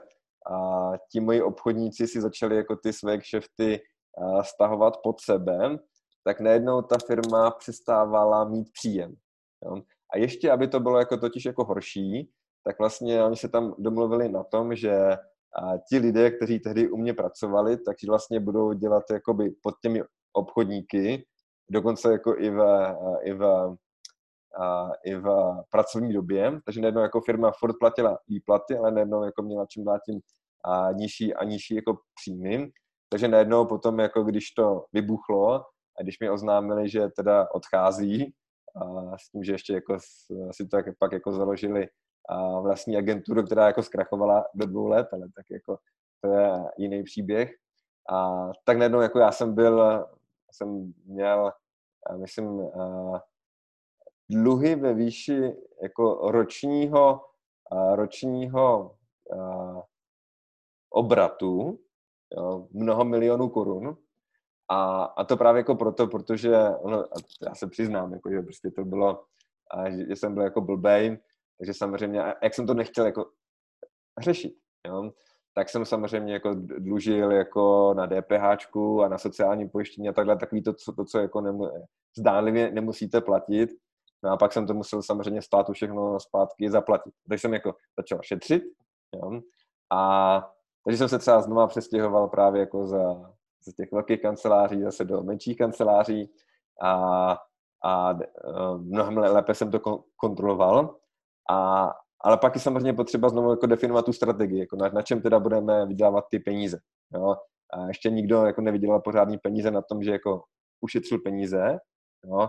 a 0.53 0.93
ti 1.13 1.21
moji 1.21 1.43
obchodníci 1.43 2.07
si 2.07 2.21
začali 2.21 2.57
jako 2.57 2.77
ty 2.77 2.93
své 2.93 3.19
kšefty 3.19 3.81
stahovat 4.43 4.97
pod 5.03 5.21
sebe, 5.21 5.79
tak 6.25 6.41
najednou 6.41 6.83
ta 6.83 6.97
firma 7.07 7.51
přestávala 7.51 8.45
mít 8.45 8.69
příjem. 8.73 9.15
Jo. 9.65 9.83
A 10.13 10.19
ještě, 10.19 10.51
aby 10.51 10.69
to 10.69 10.81
bylo 10.81 10.99
jako 10.99 11.17
totiž 11.17 11.45
jako 11.45 11.65
horší, 11.65 12.31
tak 12.65 12.79
vlastně 12.79 13.25
oni 13.25 13.37
se 13.37 13.49
tam 13.49 13.75
domluvili 13.79 14.29
na 14.29 14.45
tom, 14.45 14.75
že 14.77 15.17
a 15.63 15.79
ti 15.89 15.99
lidé, 15.99 16.31
kteří 16.31 16.59
tehdy 16.59 16.91
u 16.91 16.97
mě 16.97 17.15
pracovali, 17.15 17.77
takže 17.77 18.07
vlastně 18.09 18.41
budou 18.41 18.73
dělat 18.73 19.03
jakoby 19.13 19.51
pod 19.63 19.75
těmi 19.83 20.03
obchodníky, 20.33 21.27
dokonce 21.71 22.13
jako 22.13 22.37
i 22.39 22.51
v, 22.51 22.61
i 23.23 23.33
v, 23.33 23.77
i 25.05 25.15
v 25.15 25.55
pracovní 25.71 26.13
době, 26.13 26.61
takže 26.65 26.81
najednou 26.81 27.03
jako 27.03 27.21
firma 27.21 27.53
furt 27.59 27.75
platila 27.81 28.19
výplaty, 28.29 28.77
ale 28.77 28.91
najednou 28.91 29.25
jako 29.25 29.43
měla 29.43 29.67
čím 29.67 29.85
dát 29.85 30.01
tím 30.05 30.21
a 30.65 30.93
nižší 30.93 31.35
a 31.35 31.45
nižší 31.45 31.75
jako 31.75 31.99
příjmy. 32.15 32.71
Takže 33.09 33.29
najednou 33.29 33.67
potom, 33.67 33.99
jako 33.99 34.23
když 34.25 34.51
to 34.51 34.85
vybuchlo 34.93 35.55
a 35.99 36.03
když 36.03 36.21
mi 36.21 36.31
oznámili, 36.31 36.89
že 36.89 37.09
teda 37.17 37.49
odchází, 37.55 38.35
a 38.77 39.19
s 39.19 39.31
tím, 39.31 39.45
že 39.45 39.53
ještě 39.53 39.73
jako 39.73 39.99
si 40.51 40.67
to 40.67 40.77
tak 40.77 40.87
pak 40.99 41.13
jako 41.13 41.33
založili 41.33 41.89
a 42.29 42.61
vlastní 42.61 42.97
agenturu, 42.97 43.43
která 43.43 43.67
jako 43.67 43.83
zkrachovala 43.83 44.45
do 44.55 44.67
dvou 44.67 44.87
let, 44.87 45.09
ale 45.13 45.29
tak 45.37 45.47
jako 45.51 45.79
to 46.21 46.33
je 46.33 46.51
jiný 46.79 47.03
příběh. 47.03 47.51
A 48.11 48.49
tak 48.65 48.79
najednou 48.79 49.01
jako 49.01 49.19
já 49.19 49.33
jsem 49.33 49.55
byl, 49.55 50.07
jsem 50.53 50.95
měl, 51.05 51.53
myslím, 52.17 52.71
dluhy 54.31 54.75
ve 54.75 54.95
výši 54.95 55.57
jako 55.83 56.31
ročního, 56.31 57.27
ročního 57.95 58.97
obratu, 60.91 61.81
jo, 62.37 62.69
mnoho 62.71 63.05
milionů 63.05 63.49
korun. 63.49 63.97
A, 64.71 65.05
a 65.05 65.25
to 65.25 65.37
právě 65.37 65.61
jako 65.61 65.75
proto, 65.75 66.07
protože 66.07 66.57
ono, 66.81 67.05
já 67.49 67.55
se 67.55 67.67
přiznám, 67.67 68.13
jako, 68.13 68.31
že 68.31 68.43
prostě 68.43 68.71
to 68.71 68.85
bylo, 68.85 69.25
a 69.71 69.91
že, 69.91 70.17
jsem 70.17 70.35
byl 70.35 70.43
jako 70.43 70.61
blbej, 70.61 71.19
takže 71.59 71.75
samozřejmě, 71.75 72.23
jak 72.43 72.55
jsem 72.55 72.67
to 72.67 72.75
nechtěl 72.75 73.07
jako 73.07 73.31
řešit, 74.21 74.55
jo, 74.87 75.13
tak 75.55 75.69
jsem 75.69 75.85
samozřejmě 75.85 76.33
jako 76.33 76.55
dlužil 76.55 77.33
jako 77.33 77.95
na 77.95 78.07
DPH 78.07 78.77
a 79.05 79.09
na 79.09 79.19
sociální 79.19 79.69
pojištění 79.69 80.09
a 80.09 80.13
takhle, 80.13 80.37
takový 80.37 80.63
to, 80.63 80.73
co, 80.75 80.93
to, 80.93 81.05
co 81.05 81.19
jako 81.19 81.41
nemu, 81.41 81.69
zdánlivě 82.19 82.71
nemusíte 82.71 83.21
platit. 83.21 83.71
No 84.25 84.31
a 84.31 84.37
pak 84.37 84.53
jsem 84.53 84.67
to 84.67 84.75
musel 84.75 85.03
samozřejmě 85.03 85.43
státu 85.43 85.73
všechno 85.73 86.21
zpátky 86.21 86.71
zaplatit. 86.71 87.15
Takže 87.29 87.41
jsem 87.41 87.55
jako 87.55 87.75
začal 87.99 88.19
šetřit, 88.23 88.63
jo, 89.15 89.41
a 89.93 90.51
takže 90.85 90.99
jsem 90.99 91.09
se 91.09 91.19
třeba 91.19 91.43
znova 91.43 91.67
přestěhoval 91.67 92.29
právě 92.29 92.61
jako 92.61 92.87
za, 92.87 93.33
z 93.63 93.75
těch 93.75 93.93
velkých 93.93 94.23
kanceláří 94.23 94.83
zase 94.83 95.05
do 95.05 95.23
menších 95.23 95.59
kanceláří 95.59 96.33
a, 96.83 97.33
a 97.85 98.11
e, 98.11 98.17
mnohem 98.79 99.17
lépe 99.17 99.55
jsem 99.55 99.71
to 99.71 100.05
kontroloval. 100.17 100.97
A, 101.51 101.91
ale 102.21 102.37
pak 102.37 102.55
je 102.55 102.61
samozřejmě 102.61 102.93
potřeba 102.93 103.29
znovu 103.29 103.51
jako 103.51 103.67
definovat 103.67 104.05
tu 104.05 104.13
strategii, 104.13 104.59
jako 104.59 104.77
na, 104.77 104.89
na 104.89 105.03
čem 105.03 105.23
teda 105.23 105.41
budeme 105.41 105.87
vydělávat 105.87 106.25
ty 106.31 106.39
peníze. 106.39 106.79
Jo? 107.15 107.37
A 107.73 107.87
ještě 107.89 108.11
nikdo 108.11 108.45
jako 108.45 108.61
nevydělal 108.61 109.01
pořádný 109.01 109.39
peníze 109.39 109.71
na 109.71 109.83
tom, 109.83 110.03
že 110.03 110.11
jako 110.11 110.43
ušetřil 110.81 111.19
peníze. 111.19 111.79
Jo? 112.25 112.49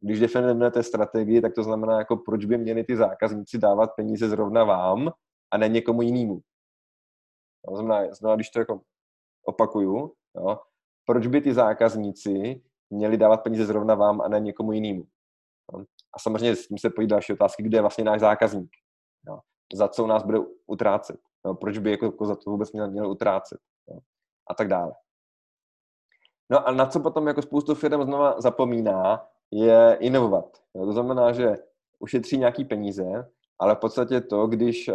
Když 0.00 0.20
definujete 0.20 0.82
strategii, 0.82 1.40
tak 1.40 1.54
to 1.54 1.62
znamená, 1.62 1.98
jako 1.98 2.16
proč 2.16 2.44
by 2.44 2.58
měli 2.58 2.84
ty 2.84 2.96
zákazníci 2.96 3.58
dávat 3.58 3.90
peníze 3.96 4.28
zrovna 4.28 4.64
vám 4.64 5.12
a 5.50 5.58
ne 5.58 5.68
někomu 5.68 6.02
jinému. 6.02 6.40
To 7.68 7.76
znamená, 7.76 8.14
znamená, 8.14 8.36
když 8.36 8.50
to 8.50 8.58
jako 8.58 8.80
opakuju, 9.46 10.12
jo, 10.38 10.58
proč 11.04 11.26
by 11.26 11.40
ty 11.40 11.54
zákazníci 11.54 12.62
měli 12.90 13.16
dávat 13.16 13.42
peníze 13.42 13.66
zrovna 13.66 13.94
vám 13.94 14.20
a 14.20 14.28
ne 14.28 14.40
někomu 14.40 14.72
jinému? 14.72 15.04
Jo. 15.72 15.84
A 16.12 16.18
samozřejmě 16.18 16.56
s 16.56 16.66
tím 16.66 16.78
se 16.78 16.90
pojí 16.90 17.06
další 17.06 17.32
otázky, 17.32 17.62
kde 17.62 17.76
je 17.76 17.80
vlastně 17.80 18.04
náš 18.04 18.20
zákazník. 18.20 18.70
Jo. 19.28 19.38
Za 19.74 19.88
co 19.88 20.06
nás 20.06 20.22
bude 20.22 20.38
utrácet. 20.66 21.20
Jo. 21.46 21.54
Proč 21.54 21.78
by 21.78 21.90
jako, 21.90 22.04
jako 22.04 22.26
za 22.26 22.36
to 22.36 22.50
vůbec 22.50 22.72
měl, 22.72 22.90
měl 22.90 23.10
utrácet. 23.10 23.58
Jo. 23.90 23.98
A 24.50 24.54
tak 24.54 24.68
dále. 24.68 24.92
No 26.50 26.68
a 26.68 26.72
na 26.72 26.86
co 26.86 27.00
potom 27.00 27.26
jako 27.26 27.42
spoustu 27.42 27.74
firm 27.74 28.02
znova 28.02 28.40
zapomíná, 28.40 29.26
je 29.50 29.96
inovovat. 30.00 30.62
Jo. 30.74 30.86
To 30.86 30.92
znamená, 30.92 31.32
že 31.32 31.56
ušetří 31.98 32.38
nějaký 32.38 32.64
peníze, 32.64 33.04
ale 33.58 33.74
v 33.74 33.78
podstatě 33.78 34.20
to, 34.20 34.46
když, 34.46 34.90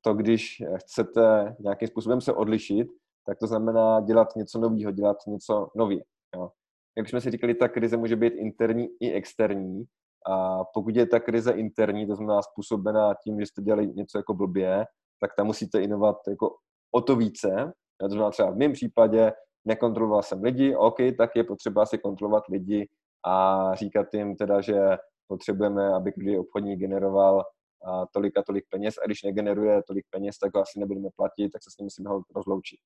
to, 0.00 0.14
když 0.14 0.62
chcete 0.76 1.56
nějakým 1.58 1.88
způsobem 1.88 2.20
se 2.20 2.32
odlišit, 2.32 2.88
tak 3.28 3.38
to 3.38 3.46
znamená 3.46 4.00
dělat 4.00 4.36
něco 4.36 4.58
nového, 4.58 4.92
dělat 4.92 5.16
něco 5.26 5.68
nově. 5.76 6.04
Jo. 6.36 6.50
Jak 6.98 7.08
jsme 7.08 7.20
si 7.20 7.30
říkali, 7.30 7.54
ta 7.54 7.68
krize 7.68 7.96
může 7.96 8.16
být 8.16 8.32
interní 8.36 8.88
i 9.00 9.12
externí. 9.12 9.84
A 10.26 10.64
pokud 10.64 10.96
je 10.96 11.06
ta 11.06 11.20
krize 11.20 11.52
interní, 11.52 12.06
to 12.06 12.16
znamená 12.16 12.42
způsobená 12.42 13.14
tím, 13.24 13.40
že 13.40 13.46
jste 13.46 13.62
dělali 13.62 13.86
něco 13.86 14.18
jako 14.18 14.34
blbě, 14.34 14.84
tak 15.20 15.30
tam 15.36 15.46
musíte 15.46 15.82
inovat 15.82 16.16
jako 16.28 16.56
o 16.94 17.00
to 17.00 17.16
více. 17.16 17.72
To 18.00 18.08
znamená 18.08 18.30
třeba 18.30 18.50
v 18.50 18.56
mém 18.56 18.72
případě 18.72 19.32
nekontroloval 19.64 20.22
jsem 20.22 20.42
lidi, 20.42 20.76
OK, 20.76 20.96
tak 21.18 21.30
je 21.36 21.44
potřeba 21.44 21.86
si 21.86 21.98
kontrolovat 21.98 22.42
lidi 22.48 22.88
a 23.26 23.74
říkat 23.74 24.14
jim 24.14 24.36
teda, 24.36 24.60
že 24.60 24.96
potřebujeme, 25.26 25.94
aby 25.94 26.12
každý 26.12 26.38
obchodník 26.38 26.78
generoval 26.78 27.44
a 27.84 28.06
tolik 28.06 28.36
a 28.36 28.42
tolik 28.42 28.64
peněz 28.70 28.94
a 29.02 29.06
když 29.06 29.22
negeneruje 29.22 29.82
tolik 29.86 30.04
peněz, 30.10 30.38
tak 30.38 30.54
ho 30.54 30.60
asi 30.60 30.80
nebudeme 30.80 31.08
platit, 31.16 31.50
tak 31.50 31.62
se 31.62 31.70
s 31.70 31.78
ním 31.78 31.84
musíme 31.84 32.10
rozloučit. 32.36 32.78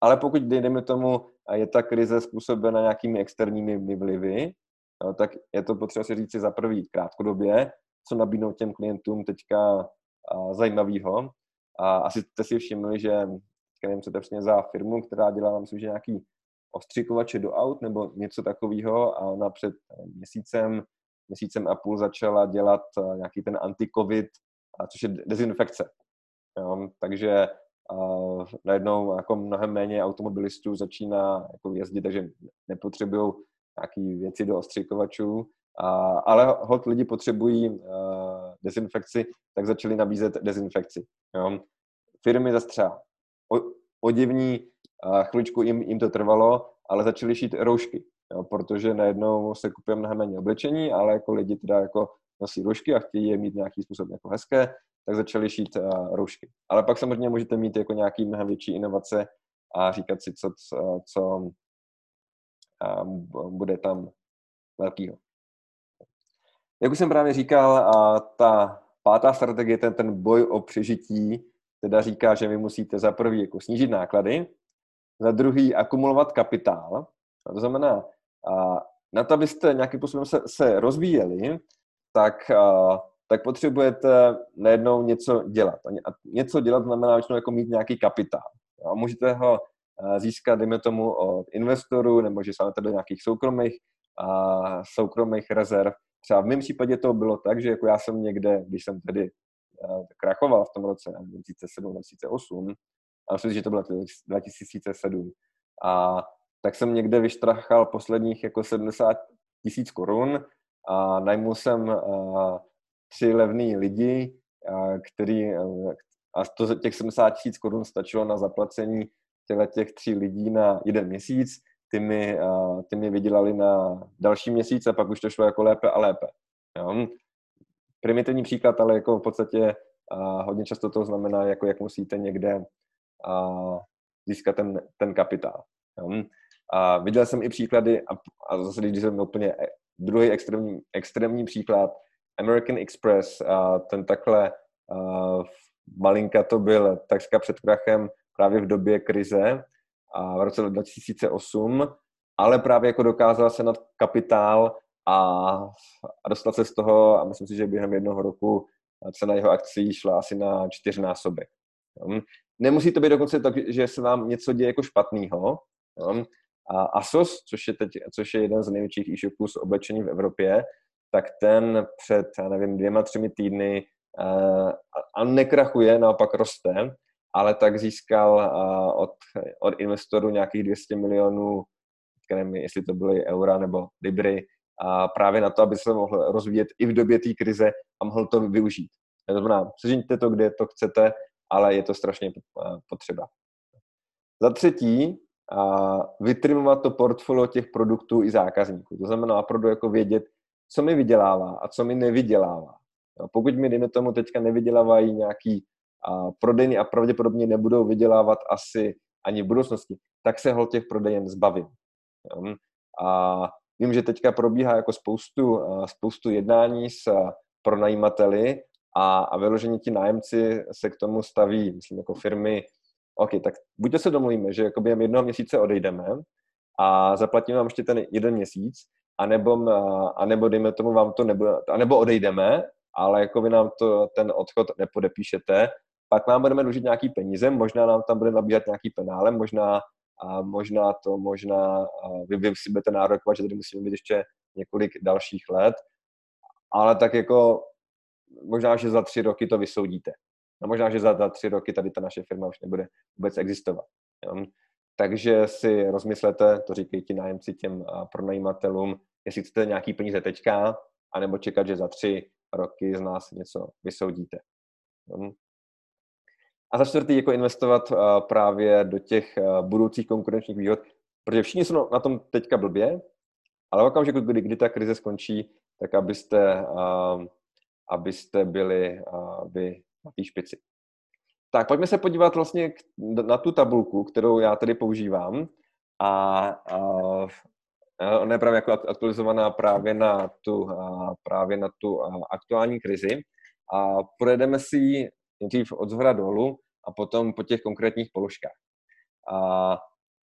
Ale 0.00 0.16
pokud, 0.16 0.42
dejme 0.42 0.82
tomu, 0.82 1.30
je 1.52 1.66
ta 1.66 1.82
krize 1.82 2.20
způsobena 2.20 2.80
nějakými 2.80 3.20
externími 3.20 3.96
vlivy, 3.96 4.52
tak 5.18 5.30
je 5.54 5.62
to 5.62 5.74
potřeba 5.74 6.04
si 6.04 6.14
říct 6.14 6.34
za 6.34 6.50
prvý 6.50 6.88
krátkodobě, 6.88 7.72
co 8.08 8.14
nabídnout 8.14 8.58
těm 8.58 8.72
klientům 8.72 9.24
teďka 9.24 9.88
zajímavého. 10.52 11.30
A 11.78 11.96
asi 11.96 12.22
jste 12.22 12.44
si 12.44 12.58
všimli, 12.58 13.00
že 13.00 13.26
nevím, 13.84 14.02
co 14.02 14.10
to 14.10 14.20
přesně 14.20 14.42
za 14.42 14.62
firmu, 14.62 15.02
která 15.02 15.30
dělá, 15.30 15.60
myslím, 15.60 15.78
že 15.78 15.86
nějaký 15.86 16.24
ostřikovače 16.72 17.38
do 17.38 17.52
aut 17.52 17.82
nebo 17.82 18.12
něco 18.14 18.42
takového 18.42 19.18
a 19.18 19.20
ona 19.20 19.50
před 19.50 19.74
měsícem, 20.14 20.82
měsícem 21.28 21.68
a 21.68 21.74
půl 21.74 21.98
začala 21.98 22.46
dělat 22.46 22.80
nějaký 23.16 23.42
ten 23.42 23.56
anti-covid, 23.56 24.26
což 24.92 25.02
je 25.02 25.08
dezinfekce. 25.26 25.90
Jo, 26.58 26.88
takže 27.00 27.48
uh, 27.92 28.44
najednou 28.64 29.16
jako 29.16 29.36
mnohem 29.36 29.72
méně 29.72 30.04
automobilistů 30.04 30.74
začíná 30.74 31.48
jako 31.52 31.74
jezdit, 31.74 32.02
takže 32.02 32.28
nepotřebují 32.68 33.32
nějaké 33.78 34.20
věci 34.20 34.44
do 34.44 34.58
ostříkovačů, 34.58 35.34
uh, 35.34 35.46
ale 36.26 36.56
hod 36.60 36.86
lidi 36.86 37.04
potřebují 37.04 37.70
uh, 37.70 37.78
dezinfekci, 38.62 39.24
tak 39.54 39.66
začali 39.66 39.96
nabízet 39.96 40.34
dezinfekci. 40.42 41.06
Jo. 41.36 41.58
Firmy 42.22 42.52
zase 42.52 42.66
třeba 42.66 43.00
odivní, 44.00 44.60
uh, 45.06 45.22
chviličku 45.22 45.62
jim, 45.62 45.82
jim 45.82 45.98
to 45.98 46.10
trvalo, 46.10 46.70
ale 46.90 47.04
začali 47.04 47.34
šít 47.34 47.54
roušky, 47.54 48.04
jo, 48.32 48.44
protože 48.44 48.94
najednou 48.94 49.54
se 49.54 49.70
kupuje 49.70 49.96
mnohem 49.96 50.18
méně 50.18 50.38
oblečení, 50.38 50.92
ale 50.92 51.12
jako 51.12 51.34
lidi 51.34 51.56
teda 51.56 51.80
jako 51.80 52.08
nosí 52.40 52.62
roušky 52.62 52.94
a 52.94 52.98
chtějí 52.98 53.28
je 53.28 53.36
mít 53.36 53.54
nějaký 53.54 53.82
způsob 53.82 54.10
jako 54.10 54.28
hezké, 54.28 54.74
tak 55.06 55.16
začali 55.16 55.50
šít 55.50 55.76
uh, 55.76 56.16
roušky. 56.16 56.50
Ale 56.68 56.82
pak 56.82 56.98
samozřejmě 56.98 57.28
můžete 57.28 57.56
mít 57.56 57.76
jako 57.76 57.92
nějaký 57.92 58.26
mnohem 58.26 58.46
větší 58.46 58.74
inovace 58.74 59.26
a 59.74 59.92
říkat 59.92 60.22
si, 60.22 60.32
co, 60.32 60.50
co, 60.68 61.00
co 61.06 61.50
um, 63.02 63.28
bude 63.58 63.78
tam 63.78 64.10
velkýho. 64.78 65.16
Jak 66.82 66.92
už 66.92 66.98
jsem 66.98 67.08
právě 67.08 67.32
říkal, 67.32 67.76
a 67.76 68.20
ta 68.20 68.82
pátá 69.02 69.32
strategie, 69.32 69.78
ten, 69.78 69.94
ten 69.94 70.22
boj 70.22 70.42
o 70.42 70.60
přežití, 70.60 71.44
teda 71.80 72.00
říká, 72.00 72.34
že 72.34 72.48
vy 72.48 72.56
musíte 72.56 72.98
za 72.98 73.12
prvý 73.12 73.40
jako 73.40 73.60
snížit 73.60 73.90
náklady, 73.90 74.46
za 75.20 75.30
druhý 75.30 75.74
akumulovat 75.74 76.32
kapitál. 76.32 77.06
To 77.54 77.60
znamená, 77.60 78.04
na 79.12 79.24
to, 79.24 79.34
abyste 79.34 79.74
nějakým 79.74 80.00
způsobem 80.00 80.26
se, 80.26 80.40
se 80.46 80.80
rozvíjeli, 80.80 81.58
tak 82.12 82.50
tak 83.28 83.42
potřebujete 83.42 84.36
najednou 84.56 85.02
něco 85.02 85.42
dělat. 85.42 85.80
A 85.86 86.10
něco 86.24 86.60
dělat 86.60 86.84
znamená 86.84 87.14
většinou 87.14 87.36
jako 87.36 87.50
mít 87.50 87.68
nějaký 87.68 87.98
kapitál. 87.98 88.50
A 88.90 88.94
můžete 88.94 89.32
ho 89.32 89.58
eh, 89.58 90.20
získat, 90.20 90.54
dejme 90.58 90.78
tomu, 90.78 91.12
od 91.12 91.46
investorů, 91.52 92.20
nebo 92.20 92.42
že 92.42 92.52
sáhnete 92.54 92.80
do 92.80 92.90
nějakých 92.90 93.22
soukromých, 93.22 93.74
a 94.18 94.82
soukromých 94.94 95.50
rezerv. 95.50 95.92
Třeba 96.20 96.40
v 96.40 96.46
mém 96.46 96.60
případě 96.60 96.96
to 96.96 97.14
bylo 97.14 97.36
tak, 97.36 97.62
že 97.62 97.70
jako 97.70 97.86
já 97.86 97.98
jsem 97.98 98.22
někde, 98.22 98.64
když 98.68 98.84
jsem 98.84 99.00
tedy 99.00 99.30
uh, 99.88 100.04
krachoval 100.16 100.64
v 100.64 100.72
tom 100.74 100.84
roce 100.84 101.10
2007-2008, 101.10 102.74
a 103.30 103.32
myslím 103.32 103.52
že 103.52 103.62
to 103.62 103.70
bylo 103.70 103.82
2007, 104.28 105.32
a 105.84 106.22
tak 106.62 106.74
jsem 106.74 106.94
někde 106.94 107.20
vyštrachal 107.20 107.86
posledních 107.86 108.44
jako 108.44 108.64
70 108.64 109.16
tisíc 109.62 109.90
korun 109.90 110.44
a 110.88 111.20
najmul 111.20 111.54
jsem 111.54 111.88
uh, 111.88 112.58
tři 113.14 113.32
levný 113.32 113.76
lidi, 113.76 114.34
který, 115.12 115.54
a 116.34 116.44
to 116.56 116.74
těch 116.74 116.94
70 116.94 117.30
tisíc 117.30 117.58
korun 117.58 117.84
stačilo 117.84 118.24
na 118.24 118.36
zaplacení 118.36 119.04
těle 119.46 119.66
těch 119.66 119.92
tří 119.92 120.14
lidí 120.14 120.50
na 120.50 120.80
jeden 120.84 121.06
měsíc, 121.06 121.50
ty 121.90 122.00
mi, 122.00 122.38
ty 122.90 122.96
mi 122.96 123.10
vydělali 123.10 123.52
na 123.52 124.02
další 124.20 124.50
měsíc 124.50 124.86
a 124.86 124.92
pak 124.92 125.10
už 125.10 125.20
to 125.20 125.30
šlo 125.30 125.44
jako 125.44 125.62
lépe 125.62 125.90
a 125.90 125.98
lépe. 125.98 126.26
Jo? 126.78 127.06
Primitivní 128.00 128.42
příklad, 128.42 128.80
ale 128.80 128.94
jako 128.94 129.18
v 129.18 129.22
podstatě 129.22 129.74
a 130.10 130.42
hodně 130.42 130.64
často 130.64 130.90
to 130.90 131.04
znamená, 131.04 131.44
jako 131.44 131.66
jak 131.66 131.80
musíte 131.80 132.18
někde 132.18 132.64
a 133.24 133.50
získat 134.26 134.56
ten, 134.56 134.80
ten 134.96 135.14
kapitál. 135.14 135.62
Jo? 135.98 136.22
A 136.72 136.98
viděl 136.98 137.26
jsem 137.26 137.42
i 137.42 137.48
příklady, 137.48 138.02
a, 138.02 138.14
a 138.50 138.62
zase 138.62 138.80
když 138.80 139.02
jsem 139.02 139.20
úplně 139.20 139.52
e, 139.52 139.66
druhý 139.98 140.30
extrémní, 140.30 140.80
extrémní 140.92 141.44
příklad, 141.44 141.90
American 142.38 142.78
Express, 142.78 143.40
a 143.40 143.78
ten 143.78 144.04
takhle 144.04 144.52
uh, 144.90 145.42
malinka 145.98 146.42
to 146.42 146.58
byl 146.58 146.98
takřka 147.08 147.38
před 147.38 147.60
krachem 147.60 148.08
právě 148.36 148.60
v 148.60 148.66
době 148.66 149.00
krize 149.00 149.64
a 150.14 150.38
v 150.38 150.42
roce 150.42 150.62
2008, 150.62 151.88
ale 152.38 152.58
právě 152.58 152.88
jako 152.88 153.02
dokázal 153.02 153.50
se 153.50 153.62
nad 153.62 153.76
kapitál 153.96 154.76
a, 155.08 155.18
a 156.24 156.28
dostat 156.28 156.54
se 156.54 156.64
z 156.64 156.74
toho 156.74 157.20
a 157.20 157.24
myslím 157.24 157.46
si, 157.46 157.56
že 157.56 157.66
během 157.66 157.92
jednoho 157.92 158.22
roku 158.22 158.66
cena 159.12 159.34
jeho 159.34 159.50
akcí 159.50 159.92
šla 159.92 160.18
asi 160.18 160.34
na 160.34 160.68
čtyřnásobek. 160.70 161.48
Nemusí 162.58 162.92
to 162.92 163.00
být 163.00 163.08
dokonce 163.08 163.40
tak, 163.40 163.54
že 163.68 163.88
se 163.88 164.02
vám 164.02 164.28
něco 164.28 164.52
děje 164.52 164.66
jako 164.66 164.82
špatného. 164.82 165.58
A 166.70 166.82
ASOS, 166.84 167.44
což 167.48 167.68
je, 167.68 167.74
teď, 167.74 167.90
což 168.14 168.34
je 168.34 168.42
jeden 168.42 168.62
z 168.62 168.70
největších 168.70 169.08
e-shopů 169.08 169.46
s 169.46 169.56
oblečením 169.56 170.04
v 170.04 170.08
Evropě, 170.08 170.64
tak 171.14 171.24
ten 171.40 171.86
před, 171.96 172.26
já 172.38 172.48
nevím, 172.48 172.76
dvěma, 172.76 173.02
třemi 173.02 173.30
týdny 173.30 173.86
uh, 174.18 174.72
a 175.16 175.24
nekrachuje, 175.24 175.98
naopak 175.98 176.34
roste, 176.34 176.96
ale 177.34 177.54
tak 177.54 177.78
získal 177.78 178.34
uh, 178.34 179.02
od, 179.02 179.10
od 179.62 179.80
investorů 179.80 180.30
nějakých 180.30 180.62
200 180.62 180.96
milionů, 180.96 181.62
nevím, 182.30 182.56
jestli 182.56 182.82
to 182.82 182.94
byly 182.94 183.26
eura 183.26 183.58
nebo 183.58 183.86
libry, 184.02 184.46
a 184.80 185.08
právě 185.08 185.40
na 185.40 185.50
to, 185.50 185.62
aby 185.62 185.76
se 185.76 185.92
mohl 185.92 186.32
rozvíjet 186.32 186.68
i 186.78 186.86
v 186.86 186.92
době 186.92 187.18
té 187.18 187.34
krize 187.34 187.70
a 188.02 188.04
mohl 188.04 188.26
to 188.26 188.40
využít. 188.40 188.90
To 189.28 189.34
znamená, 189.34 189.70
sežeňte 189.80 190.18
to, 190.18 190.30
kde 190.30 190.50
to 190.50 190.66
chcete, 190.66 191.12
ale 191.50 191.74
je 191.74 191.82
to 191.82 191.94
strašně 191.94 192.32
potřeba. 192.88 193.26
Za 194.42 194.50
třetí, 194.50 195.18
vytrimovat 196.20 196.82
to 196.82 196.90
portfolio 196.90 197.46
těch 197.46 197.66
produktů 197.72 198.22
i 198.22 198.30
zákazníků. 198.30 198.96
To 198.96 199.06
znamená 199.06 199.38
opravdu 199.38 199.68
jako 199.68 199.90
vědět, 199.90 200.24
co 200.74 200.82
mi 200.82 200.94
vydělává 200.94 201.58
a 201.62 201.68
co 201.68 201.84
mi 201.84 201.94
nevydělává. 201.94 202.74
Jo, 203.20 203.28
pokud 203.32 203.54
mi, 203.54 203.68
dejme 203.68 203.88
tomu, 203.88 204.12
teďka 204.12 204.40
nevydělávají 204.40 205.12
nějaký 205.12 205.64
a, 206.08 206.30
prodejny 206.38 206.78
a 206.78 206.84
pravděpodobně 206.84 207.46
nebudou 207.46 207.84
vydělávat 207.84 208.38
asi 208.50 208.94
ani 209.26 209.42
v 209.42 209.46
budoucnosti, 209.46 209.96
tak 210.22 210.38
se 210.38 210.52
hol 210.52 210.66
těch 210.66 210.84
prodejen 210.88 211.28
zbavím. 211.28 211.66
Jo. 212.34 212.54
A 213.04 213.48
vím, 213.78 213.92
že 213.92 214.02
teďka 214.02 214.32
probíhá 214.32 214.76
jako 214.76 214.92
spoustu, 214.92 215.62
a, 215.62 215.86
spoustu 215.86 216.30
jednání 216.30 216.90
s 216.90 217.02
pronajímateli 217.62 218.62
a, 218.96 219.18
a 219.18 219.36
vyložení 219.38 219.78
ti 219.78 219.90
nájemci 219.90 220.64
se 220.72 220.90
k 220.90 220.96
tomu 220.96 221.22
staví, 221.22 221.72
myslím, 221.72 221.98
jako 221.98 222.14
firmy, 222.14 222.62
OK, 223.16 223.30
tak 223.44 223.54
buď 223.78 224.00
se 224.00 224.10
domluvíme, 224.10 224.52
že 224.52 224.64
jako 224.64 224.80
během 224.80 225.00
jednoho 225.00 225.22
měsíce 225.24 225.60
odejdeme 225.60 226.04
a 226.80 227.16
zaplatíme 227.16 227.58
vám 227.58 227.66
ještě 227.66 227.82
ten 227.82 228.04
jeden 228.12 228.34
měsíc, 228.34 228.74
anebo, 229.18 229.70
anebo 230.16 230.48
dejme 230.48 230.72
tomu 230.72 230.92
vám 230.92 231.12
to 231.12 231.24
nebude, 231.24 231.50
anebo 231.68 231.98
odejdeme, 231.98 232.62
ale 232.94 233.20
jako 233.20 233.42
vy 233.42 233.50
nám 233.50 233.70
to, 233.78 234.06
ten 234.16 234.32
odchod 234.36 234.66
nepodepíšete 234.78 235.70
pak 236.14 236.26
nám 236.26 236.42
budeme 236.42 236.62
dlužit 236.62 236.84
nějaký 236.84 237.08
peníze, 237.08 237.50
možná 237.50 237.86
nám 237.86 238.02
tam 238.08 238.18
bude 238.18 238.30
nabíhat 238.30 238.66
nějaký 238.66 238.90
penále, 238.90 239.30
možná 239.30 239.80
a 240.20 240.42
možná 240.42 240.92
to, 240.92 241.18
možná 241.18 241.86
vy, 242.28 242.36
vy 242.36 242.52
si 242.56 242.70
budete 242.70 242.90
nárokovat, 242.90 243.36
že 243.36 243.42
tady 243.42 243.54
musíme 243.54 243.82
mít 243.82 243.90
ještě 243.90 244.24
několik 244.56 244.92
dalších 245.02 245.44
let, 245.50 245.74
ale 246.72 246.96
tak 246.96 247.14
jako 247.14 247.64
možná, 248.44 248.76
že 248.76 248.90
za 248.90 249.02
tři 249.02 249.22
roky 249.22 249.46
to 249.46 249.58
vysoudíte. 249.58 250.12
A 250.62 250.66
možná, 250.66 250.90
že 250.90 251.00
za, 251.00 251.14
za 251.14 251.28
tři 251.28 251.48
roky 251.48 251.72
tady 251.72 251.90
ta 251.90 252.00
naše 252.00 252.22
firma 252.28 252.46
už 252.46 252.60
nebude 252.60 252.86
vůbec 253.18 253.38
existovat. 253.38 253.84
Jo? 254.26 254.44
Takže 254.96 255.48
si 255.48 255.90
rozmyslete, 255.90 256.60
to 256.60 256.74
říkají 256.74 257.02
ti 257.02 257.14
nájemci 257.14 257.54
těm 257.54 257.84
pronajímatelům, 258.12 259.00
jestli 259.26 259.42
chcete 259.42 259.66
nějaký 259.66 259.92
peníze 259.92 260.20
teďka, 260.20 260.76
anebo 261.14 261.38
čekat, 261.38 261.66
že 261.66 261.76
za 261.76 261.88
tři 261.88 262.30
roky 262.52 262.96
z 262.96 263.00
nás 263.00 263.30
něco 263.30 263.68
vysoudíte. 263.84 264.38
Jo? 265.08 265.32
A 266.72 266.78
za 266.78 266.84
čtvrtý, 266.84 267.16
jako 267.16 267.32
investovat 267.32 267.92
právě 268.28 268.84
do 268.84 268.98
těch 268.98 269.38
budoucích 269.62 270.06
konkurenčních 270.06 270.56
výhod, 270.56 270.78
protože 271.24 271.42
všichni 271.42 271.64
jsou 271.64 271.88
na 271.92 272.00
tom 272.00 272.20
teďka 272.30 272.56
blbě, 272.56 273.00
ale 273.70 273.82
v 273.82 273.86
okamžiku, 273.86 274.20
kdy, 274.20 274.40
kdy 274.40 274.56
ta 274.56 274.68
krize 274.68 274.94
skončí, 274.94 275.54
tak 275.80 275.94
abyste, 275.94 276.66
abyste 277.90 278.44
byli 278.44 279.02
vy 279.52 279.82
na 280.04 280.10
té 280.16 280.24
špici. 280.24 280.60
Tak 281.54 281.68
pojďme 281.68 281.86
se 281.86 281.98
podívat 281.98 282.34
vlastně 282.34 282.72
na 283.26 283.38
tu 283.38 283.52
tabulku, 283.52 284.04
kterou 284.04 284.38
já 284.38 284.56
tady 284.56 284.74
používám. 284.74 285.48
A, 286.02 286.48
a 286.48 286.78
ona 288.20 288.34
je 288.34 288.38
právě 288.38 288.56
jako 288.56 288.72
aktualizovaná 288.72 289.50
právě 289.50 289.94
na 289.94 290.30
tu, 290.44 290.68
právě 291.22 291.56
na 291.56 291.68
tu 291.80 292.00
aktuální 292.30 292.80
krizi. 292.80 293.22
A 293.74 293.96
projedeme 294.18 294.58
si 294.58 294.76
ji 294.76 295.08
od 295.78 295.90
zhora 295.90 296.12
dolů 296.12 296.58
a 296.84 296.92
potom 296.92 297.32
po 297.32 297.42
těch 297.42 297.60
konkrétních 297.60 298.08
položkách. 298.12 298.56
A 299.32 299.78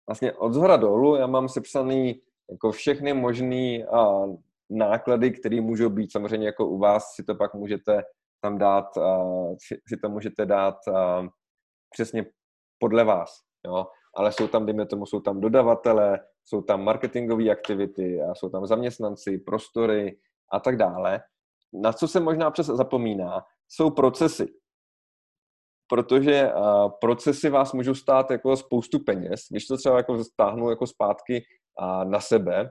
vlastně 0.08 0.32
od 0.32 0.52
zhora 0.52 0.76
dolů 0.76 1.16
já 1.16 1.26
mám 1.26 1.48
sepsaný 1.48 2.20
jako 2.50 2.72
všechny 2.72 3.12
možné 3.12 3.86
náklady, 4.70 5.30
které 5.30 5.60
můžou 5.60 5.88
být. 5.88 6.12
Samozřejmě 6.12 6.46
jako 6.46 6.66
u 6.66 6.78
vás 6.78 7.14
si 7.14 7.24
to 7.24 7.34
pak 7.34 7.54
můžete 7.54 8.02
tam 8.40 8.58
dát, 8.58 8.96
uh, 8.96 9.56
si, 9.66 9.80
si 9.88 9.96
to 10.02 10.08
můžete 10.08 10.46
dát 10.46 10.76
uh, 10.88 11.26
přesně 11.90 12.26
podle 12.78 13.04
vás, 13.04 13.30
jo. 13.66 13.86
Ale 14.16 14.32
jsou 14.32 14.48
tam, 14.48 14.66
dejme 14.66 14.86
tomu, 14.86 15.06
jsou 15.06 15.20
tam 15.20 15.40
dodavatele, 15.40 16.20
jsou 16.44 16.62
tam 16.62 16.84
marketingové 16.84 17.50
aktivity, 17.50 18.22
a 18.22 18.34
jsou 18.34 18.48
tam 18.48 18.66
zaměstnanci, 18.66 19.38
prostory 19.38 20.18
a 20.52 20.60
tak 20.60 20.76
dále. 20.76 21.20
Na 21.72 21.92
co 21.92 22.08
se 22.08 22.20
možná 22.20 22.50
přes 22.50 22.66
zapomíná, 22.66 23.44
jsou 23.68 23.90
procesy. 23.90 24.46
Protože 25.88 26.52
uh, 26.52 26.90
procesy 27.00 27.50
vás 27.50 27.72
můžou 27.72 27.94
stát 27.94 28.30
jako 28.30 28.56
spoustu 28.56 28.98
peněz. 29.04 29.40
Když 29.50 29.66
to 29.66 29.76
třeba 29.76 29.96
jako 29.96 30.24
stáhnu 30.24 30.70
jako 30.70 30.86
zpátky 30.86 31.44
uh, 31.82 32.04
na 32.10 32.20
sebe, 32.20 32.70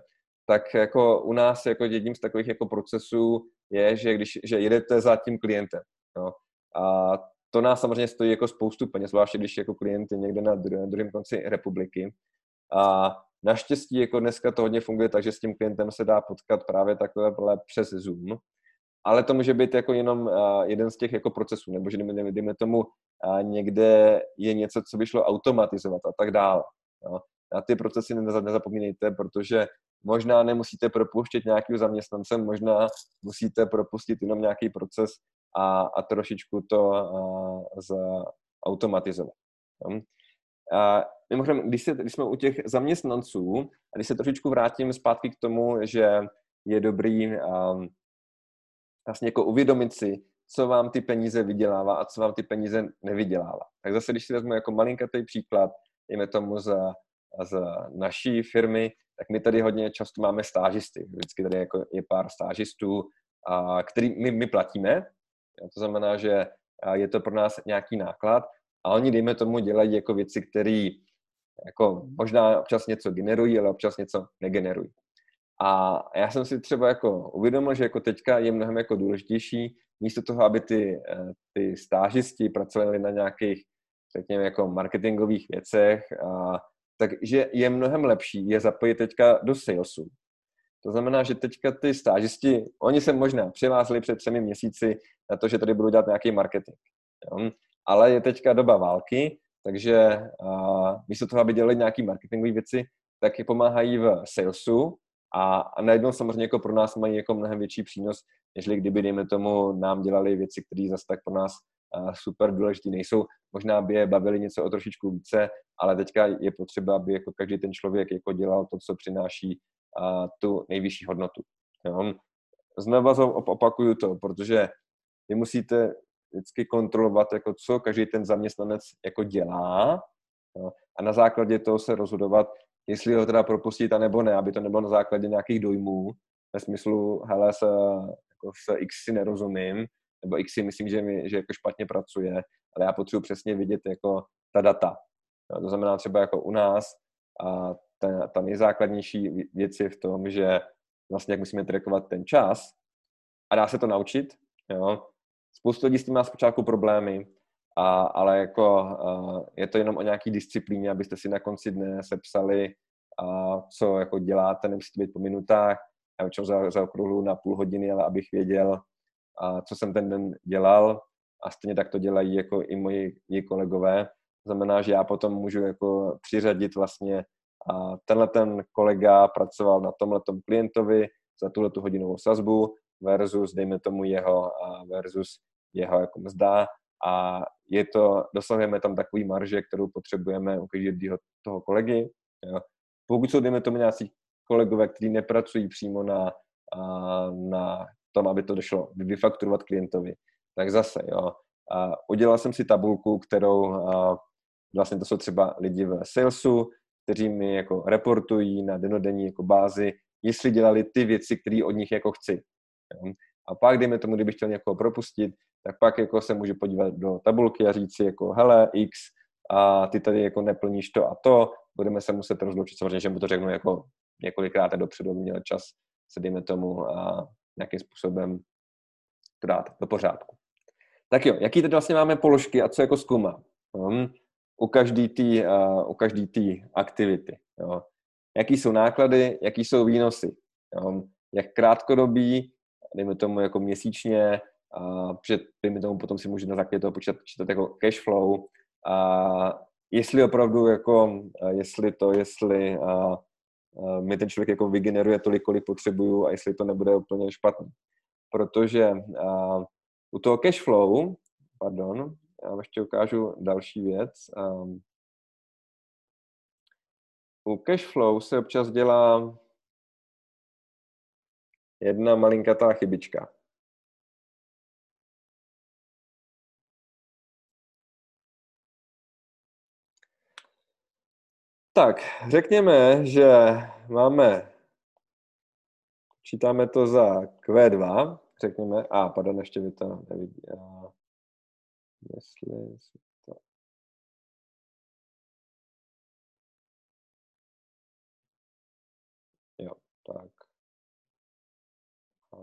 tak 0.49 0.73
jako 0.73 1.21
u 1.21 1.33
nás 1.33 1.65
jako 1.65 1.85
jedním 1.85 2.15
z 2.15 2.19
takových 2.19 2.47
jako 2.47 2.65
procesů 2.65 3.47
je, 3.69 3.95
že 3.95 4.13
když 4.13 4.39
že 4.43 4.59
jedete 4.59 5.01
za 5.01 5.15
tím 5.15 5.39
klientem. 5.39 5.81
No. 6.17 6.33
A 6.83 7.17
to 7.49 7.61
nás 7.61 7.81
samozřejmě 7.81 8.07
stojí 8.07 8.31
jako 8.31 8.47
spoustu 8.47 8.87
peněz, 8.87 9.09
zvláště 9.09 9.37
když 9.37 9.57
jako 9.57 9.75
klient 9.75 10.11
je 10.11 10.17
někde 10.17 10.41
na 10.41 10.55
druhém 10.55 11.11
konci 11.11 11.37
republiky. 11.45 12.13
A 12.73 13.15
naštěstí 13.43 13.99
jako 13.99 14.19
dneska 14.19 14.51
to 14.51 14.61
hodně 14.61 14.81
funguje 14.81 15.09
tak, 15.09 15.23
že 15.23 15.31
s 15.31 15.39
tím 15.39 15.55
klientem 15.55 15.91
se 15.91 16.05
dá 16.05 16.21
potkat 16.21 16.65
právě 16.67 16.95
takhle 16.95 17.31
přes 17.65 17.89
Zoom. 17.89 18.37
Ale 19.05 19.23
to 19.23 19.33
může 19.33 19.53
být 19.53 19.73
jako 19.73 19.93
jenom 19.93 20.29
jeden 20.65 20.91
z 20.91 20.97
těch 20.97 21.13
jako 21.13 21.29
procesů, 21.29 21.71
nebo 21.71 21.89
že 21.89 21.97
dejme 22.31 22.55
tomu 22.55 22.83
někde 23.41 24.21
je 24.37 24.53
něco, 24.53 24.81
co 24.89 24.97
by 24.97 25.05
šlo 25.05 25.23
automatizovat 25.23 26.01
a 26.05 26.11
tak 26.19 26.31
dále. 26.31 26.63
No. 27.11 27.19
Na 27.53 27.61
ty 27.61 27.75
procesy 27.75 28.15
nezapomínejte, 28.15 29.11
protože 29.11 29.67
možná 30.03 30.43
nemusíte 30.43 30.89
propouštět 30.89 31.45
nějakého 31.45 31.77
zaměstnance, 31.77 32.37
možná 32.37 32.87
musíte 33.21 33.65
propustit 33.65 34.21
jenom 34.21 34.41
nějaký 34.41 34.69
proces 34.69 35.11
a, 35.57 35.81
a 35.81 36.01
trošičku 36.01 36.61
to 36.69 36.91
zautomatizovat. 38.67 39.33
A 40.73 41.03
mimochodem, 41.29 41.69
když, 41.69 41.83
se, 41.83 41.91
když 41.93 42.13
jsme 42.13 42.23
u 42.23 42.35
těch 42.35 42.55
zaměstnanců, 42.65 43.59
a 43.95 43.97
když 43.97 44.07
se 44.07 44.15
trošičku 44.15 44.49
vrátím 44.49 44.93
zpátky 44.93 45.29
k 45.29 45.39
tomu, 45.41 45.77
že 45.85 46.19
je 46.65 46.79
dobrý 46.79 47.27
um, 47.27 47.89
vlastně 49.07 49.27
jako 49.27 49.45
uvědomit 49.45 49.93
si, 49.93 50.23
co 50.49 50.67
vám 50.67 50.89
ty 50.89 51.01
peníze 51.01 51.43
vydělává 51.43 51.95
a 51.95 52.05
co 52.05 52.21
vám 52.21 52.33
ty 52.33 52.43
peníze 52.43 52.87
nevydělává. 53.03 53.65
Tak 53.83 53.93
zase, 53.93 54.11
když 54.11 54.25
si 54.25 54.33
vezmu 54.33 54.53
jako 54.53 54.71
malinkatý 54.71 55.23
příklad, 55.23 55.71
dejme 56.09 56.27
tomu 56.27 56.59
za, 56.59 56.93
z 57.43 57.59
naší 57.95 58.43
firmy, 58.43 58.91
tak 59.20 59.30
my 59.32 59.39
tady 59.39 59.61
hodně 59.61 59.91
často 59.91 60.22
máme 60.22 60.43
stážisty. 60.43 61.07
Vždycky 61.13 61.43
tady 61.43 61.57
jako 61.57 61.86
je 61.93 62.01
pár 62.09 62.30
stážistů, 62.30 63.03
a 63.47 63.84
který 63.84 64.22
my, 64.22 64.32
my 64.32 64.47
platíme. 64.47 65.05
To 65.74 65.80
znamená, 65.80 66.18
že 66.18 66.45
je 66.93 67.07
to 67.07 67.20
pro 67.20 67.36
nás 67.36 67.59
nějaký 67.65 67.97
náklad 67.97 68.43
a 68.84 68.93
oni, 68.93 69.11
dejme 69.11 69.36
tomu, 69.36 69.59
dělají 69.59 69.93
jako 69.93 70.13
věci, 70.13 70.41
které 70.41 70.89
jako 71.65 72.07
možná 72.18 72.59
občas 72.59 72.88
něco 72.88 73.11
generují, 73.11 73.59
ale 73.59 73.70
občas 73.70 73.97
něco 73.97 74.28
negenerují. 74.41 74.91
A 75.61 75.99
já 76.15 76.30
jsem 76.30 76.45
si 76.45 76.59
třeba 76.59 76.88
jako 76.88 77.30
uvědomil, 77.30 77.74
že 77.74 77.84
jako 77.84 77.99
teďka 77.99 78.39
je 78.39 78.51
mnohem 78.51 78.78
jako 78.78 78.95
důležitější, 78.95 79.78
místo 79.99 80.22
toho, 80.22 80.43
aby 80.43 80.59
ty, 80.59 81.01
eh, 81.09 81.32
ty 81.53 81.78
stážisti 81.78 82.49
pracovali 82.49 82.99
na 82.99 83.09
nějakých, 83.09 83.63
řekněme, 84.18 84.43
jako 84.43 84.68
marketingových 84.68 85.45
věcech 85.49 86.11
a 86.11 86.59
takže 86.97 87.49
je 87.53 87.69
mnohem 87.69 88.05
lepší 88.05 88.47
je 88.47 88.59
zapojit 88.59 88.95
teďka 88.95 89.39
do 89.43 89.55
salesu. 89.55 90.07
To 90.83 90.91
znamená, 90.91 91.23
že 91.23 91.35
teďka 91.35 91.71
ty 91.71 91.93
stážisti, 91.93 92.65
oni 92.81 93.01
se 93.01 93.13
možná 93.13 93.49
přihlásili 93.51 94.01
před 94.01 94.15
třemi 94.15 94.41
měsíci 94.41 94.99
na 95.31 95.37
to, 95.37 95.47
že 95.47 95.59
tady 95.59 95.73
budou 95.73 95.89
dělat 95.89 96.07
nějaký 96.07 96.31
marketing. 96.31 96.77
Jo? 97.31 97.51
Ale 97.87 98.11
je 98.11 98.21
teďka 98.21 98.53
doba 98.53 98.77
války, 98.77 99.39
takže 99.63 100.21
a, 100.47 100.95
místo 101.07 101.27
toho, 101.27 101.41
aby 101.41 101.53
dělali 101.53 101.75
nějaké 101.75 102.03
marketingové 102.03 102.51
věci, 102.51 102.83
tak 103.19 103.39
je 103.39 103.45
pomáhají 103.45 103.97
v 103.97 104.21
salesu 104.25 104.97
a, 105.35 105.59
a 105.59 105.81
najednou 105.81 106.11
samozřejmě 106.11 106.43
jako 106.43 106.59
pro 106.59 106.73
nás 106.73 106.95
mají 106.95 107.15
jako 107.15 107.33
mnohem 107.33 107.59
větší 107.59 107.83
přínos, 107.83 108.19
než 108.55 108.67
kdyby, 108.67 109.01
dejme 109.01 109.27
tomu, 109.27 109.71
nám 109.73 110.01
dělali 110.01 110.35
věci, 110.35 110.63
které 110.65 110.89
zase 110.89 111.03
tak 111.07 111.19
pro 111.23 111.34
nás 111.34 111.53
super 112.14 112.56
důležitý 112.56 112.91
nejsou. 112.91 113.26
Možná 113.53 113.82
by 113.82 113.94
je 113.94 114.07
bavili 114.07 114.40
něco 114.40 114.64
o 114.64 114.69
trošičku 114.69 115.11
více, 115.11 115.49
ale 115.80 115.95
teďka 115.95 116.26
je 116.26 116.52
potřeba, 116.57 116.95
aby 116.95 117.14
jako 117.14 117.32
každý 117.38 117.57
ten 117.57 117.74
člověk 117.74 118.11
jako 118.11 118.34
dělal 118.34 118.65
to, 118.65 118.78
co 118.86 118.95
přináší 118.95 119.60
tu 120.41 120.65
nejvyšší 120.69 121.06
hodnotu. 121.06 121.41
Jo? 121.86 122.14
Znova 122.80 123.26
opakuju 123.36 123.95
to, 123.95 124.15
protože 124.15 124.69
vy 125.30 125.36
musíte 125.36 125.94
vždycky 126.34 126.65
kontrolovat, 126.65 127.34
jako 127.34 127.53
co 127.65 127.80
každý 127.80 128.06
ten 128.06 128.26
zaměstnanec 128.26 128.82
jako 129.06 129.24
dělá 129.24 130.03
jo? 130.57 130.72
a 130.99 131.03
na 131.03 131.14
základě 131.14 131.60
toho 131.60 131.80
se 131.80 131.95
rozhodovat, 131.95 132.48
jestli 132.88 133.14
ho 133.14 133.26
teda 133.26 133.44
propustit 133.44 133.94
a 133.94 133.98
nebo 133.98 134.24
ne, 134.24 134.36
aby 134.36 134.52
to 134.52 134.60
nebylo 134.60 134.82
na 134.82 134.90
základě 134.90 135.28
nějakých 135.28 135.60
dojmů, 135.60 136.11
ve 136.53 136.60
smyslu, 136.60 137.24
hele, 137.26 137.53
se, 137.53 137.65
jako 137.65 138.52
se 138.65 138.80
X 138.80 138.95
si 139.03 139.11
nerozumím, 139.11 139.86
nebo 140.26 140.39
X 140.39 140.53
si 140.53 140.64
myslím, 140.64 140.88
že, 140.88 141.02
mi, 141.02 141.30
že 141.30 141.38
jako 141.38 141.53
špatně 141.53 141.85
pracuje, 141.85 142.34
ale 142.76 142.85
já 142.85 142.94
potřebuji 142.94 143.22
přesně 143.22 143.56
vidět 143.56 143.81
jako 143.88 144.23
ta 144.53 144.61
data. 144.61 144.95
No, 145.52 145.61
to 145.61 145.69
znamená 145.69 145.98
třeba 145.98 146.19
jako 146.19 146.41
u 146.41 146.52
nás 146.52 146.85
a 147.45 147.73
ta, 147.99 148.27
ta 148.27 148.41
nejzákladnější 148.41 149.30
věc 149.53 149.80
je 149.80 149.89
v 149.89 149.98
tom, 149.98 150.30
že 150.30 150.60
vlastně 151.11 151.34
jak 151.34 151.39
musíme 151.39 151.65
trackovat 151.65 152.10
ten 152.10 152.26
čas 152.26 152.69
a 153.49 153.56
dá 153.56 153.68
se 153.68 153.77
to 153.77 153.88
naučit, 153.88 154.34
jo. 154.72 155.07
Spoustu 155.53 155.85
lidí 155.85 155.98
s 155.98 156.06
tím 156.06 156.14
má 156.14 156.23
zpočátku 156.23 156.64
problémy, 156.64 157.27
a, 157.77 158.02
ale 158.02 158.38
jako 158.38 158.80
a, 158.80 159.45
je 159.57 159.68
to 159.68 159.77
jenom 159.77 159.98
o 159.98 160.02
nějaký 160.02 160.31
disciplíně, 160.31 160.89
abyste 160.89 161.18
si 161.18 161.30
na 161.30 161.39
konci 161.39 161.72
dne 161.72 162.03
sepsali, 162.03 162.73
a, 163.23 163.61
co 163.61 163.99
jako 163.99 164.19
děláte, 164.19 164.68
nemusíte 164.68 165.03
být 165.03 165.14
po 165.14 165.19
minutách, 165.19 165.77
já 166.22 166.45
za, 166.45 166.72
za 166.72 166.84
okruhu 166.84 167.22
na 167.22 167.35
půl 167.35 167.56
hodiny, 167.56 167.91
ale 167.91 168.06
abych 168.06 168.27
věděl, 168.31 168.81
a 169.41 169.61
co 169.61 169.76
jsem 169.76 169.93
ten 169.93 170.09
den 170.09 170.31
dělal 170.43 171.01
a 171.43 171.51
stejně 171.51 171.76
tak 171.76 171.89
to 171.89 171.97
dělají 171.97 172.35
jako 172.35 172.61
i 172.61 172.76
moji, 172.76 173.18
moji 173.30 173.43
kolegové. 173.43 174.09
Znamená, 174.47 174.81
že 174.81 174.91
já 174.91 175.03
potom 175.03 175.34
můžu 175.34 175.61
jako 175.61 176.18
přiřadit 176.22 176.76
vlastně 176.76 177.26
a 177.73 177.97
tenhle 178.05 178.27
ten 178.27 178.64
kolega 178.72 179.27
pracoval 179.27 179.81
na 179.81 179.91
tomhle 179.99 180.22
klientovi 180.45 181.07
za 181.43 181.49
tuhle 181.49 181.69
tu 181.69 181.81
hodinovou 181.81 182.18
sazbu 182.18 182.76
versus, 183.01 183.53
dejme 183.53 183.80
tomu, 183.80 184.03
jeho 184.03 184.64
a 184.64 184.84
versus 184.84 185.39
jeho 185.73 185.99
jako 185.99 186.19
mzda 186.19 186.68
a 187.05 187.41
je 187.69 187.85
to, 187.85 188.23
dosahujeme 188.35 188.80
tam 188.80 188.95
takový 188.95 189.26
marže, 189.26 189.61
kterou 189.61 189.88
potřebujeme 189.88 190.59
u 190.59 190.68
každého 190.68 191.18
toho 191.41 191.61
kolegy. 191.61 192.09
Jo. 192.45 192.59
Pokud 193.07 193.31
jsou, 193.31 193.39
dejme 193.39 193.61
tomu, 193.61 193.77
nějací 193.77 194.11
kolegové, 194.47 194.88
kteří 194.88 195.09
nepracují 195.09 195.68
přímo 195.68 196.03
na, 196.03 196.31
na 197.49 197.88
tom, 198.18 198.27
aby 198.27 198.44
to 198.44 198.56
došlo 198.56 198.91
vyfakturovat 198.95 199.64
klientovi, 199.64 200.14
tak 200.56 200.72
zase, 200.72 200.99
jo, 201.11 201.31
a 201.72 201.91
udělal 202.10 202.38
jsem 202.38 202.53
si 202.53 202.65
tabulku, 202.65 203.19
kterou 203.19 203.73
a, 203.73 204.18
vlastně 204.76 204.99
to 204.99 205.06
jsou 205.06 205.18
třeba 205.18 205.56
lidi 205.60 205.85
v 205.85 205.99
salesu, 206.03 206.69
kteří 207.03 207.30
mi 207.30 207.56
jako 207.56 207.84
reportují 207.88 208.64
na 208.64 208.77
denodenní 208.77 209.26
jako 209.26 209.44
bázi, 209.44 209.94
jestli 210.23 210.52
dělali 210.52 210.84
ty 210.84 211.06
věci, 211.06 211.38
které 211.38 211.64
od 211.64 211.72
nich 211.72 211.91
jako 211.91 212.11
chci. 212.11 212.41
Jo. 212.94 213.14
A 213.48 213.56
pak, 213.56 213.77
dejme 213.77 213.99
tomu, 213.99 214.15
kdybych 214.15 214.35
chtěl 214.35 214.49
někoho 214.49 214.76
propustit, 214.76 215.35
tak 215.64 215.76
pak 215.80 215.98
jako 215.98 216.22
se 216.22 216.34
můžu 216.34 216.53
podívat 216.60 216.94
do 216.94 217.19
tabulky 217.26 217.68
a 217.68 217.72
říct 217.72 217.95
si 217.95 218.03
jako 218.03 218.34
hele, 218.34 218.69
x, 218.73 218.98
a 219.52 219.88
ty 219.88 219.99
tady 219.99 220.23
jako 220.23 220.41
neplníš 220.41 220.89
to 220.89 221.07
a 221.07 221.15
to, 221.23 221.52
budeme 221.76 222.02
se 222.02 222.14
muset 222.14 222.41
rozloučit, 222.41 222.77
samozřejmě, 222.77 222.99
že 222.99 223.10
mu 223.10 223.19
to 223.19 223.27
řeknu 223.27 223.49
jako 223.49 223.84
několikrát 224.23 224.72
dopředu, 224.72 225.14
měl 225.14 225.39
čas 225.44 225.61
se, 226.11 226.19
dejme 226.19 226.41
tomu, 226.41 226.89
a 226.89 227.27
nějakým 227.57 227.79
způsobem 227.79 228.39
to 229.39 229.47
dát 229.47 229.69
do 229.81 229.88
pořádku. 229.88 230.35
Tak 231.09 231.25
jo, 231.25 231.35
jaký 231.39 231.61
teď 231.61 231.71
vlastně 231.71 231.95
máme 231.95 232.15
položky 232.15 232.61
a 232.61 232.69
co 232.69 232.81
jako 232.81 232.97
zkoumá? 232.97 233.43
Um, 233.71 234.13
u 234.57 234.67
každý 234.67 235.09
té 235.09 235.49
uh, 235.49 235.89
u 235.89 235.93
každý 235.93 236.27
tý 236.27 236.63
aktivity. 236.73 237.39
Jo. 237.59 237.84
Jaký 238.38 238.57
jsou 238.57 238.71
náklady, 238.71 239.39
jaký 239.41 239.65
jsou 239.65 239.85
výnosy. 239.85 240.35
Jo. 240.75 241.03
Jak 241.34 241.53
krátkodobí, 241.53 242.51
dejme 242.95 243.15
tomu 243.15 243.39
jako 243.39 243.59
měsíčně, 243.59 244.41
uh, 244.79 245.13
protože 245.13 245.39
dejme 245.63 245.81
tomu 245.81 245.97
potom 245.97 246.17
si 246.17 246.27
můžu 246.27 246.47
na 246.47 246.55
základě 246.55 246.79
toho 246.79 246.91
počítat, 246.91 247.17
počítat 247.17 247.49
jako 247.49 247.67
cash 247.67 248.03
flow, 248.03 248.45
a 248.88 249.59
jestli 249.91 250.23
opravdu 250.23 250.67
jako, 250.67 251.23
jestli 251.49 251.91
to, 251.91 252.13
jestli 252.13 252.77
uh, 252.77 253.15
mi 254.01 254.17
ten 254.17 254.29
člověk 254.29 254.49
jako 254.49 254.69
vygeneruje 254.69 255.19
tolik, 255.19 255.43
kolik 255.43 255.65
potřebuju 255.65 256.25
a 256.25 256.31
jestli 256.31 256.53
to 256.53 256.63
nebude 256.63 256.95
úplně 256.95 257.31
špatný. 257.31 257.69
Protože 258.29 258.91
uh, 258.91 259.65
u 260.11 260.19
toho 260.19 260.37
cash 260.37 260.63
flow, 260.63 261.15
pardon, 261.59 262.15
já 262.43 262.49
vám 262.49 262.59
ještě 262.59 262.81
ukážu 262.81 263.35
další 263.37 263.85
věc. 263.85 264.29
Um, 264.37 264.81
u 267.45 267.57
cash 267.57 267.85
flow 267.85 268.21
se 268.21 268.37
občas 268.37 268.71
dělá 268.71 269.37
jedna 271.79 272.15
malinkatá 272.15 272.73
chybička. 272.73 273.36
Tak, 281.77 281.97
řekněme, 282.29 283.05
že 283.05 283.27
máme, 283.89 284.51
čítáme 286.23 286.69
to 286.69 286.87
za 286.87 287.21
Q2, 287.21 288.19
řekněme, 288.41 288.83
a 288.89 289.09
pardon, 289.09 289.39
ještě 289.39 289.59
vy 289.59 289.71
to 289.71 290.03
nevidí. 290.09 290.41
A, 290.49 290.91
jestli 292.15 292.77
to... 293.25 293.35
Jo, 299.57 299.73
tak. 300.05 300.31
A 302.33 302.37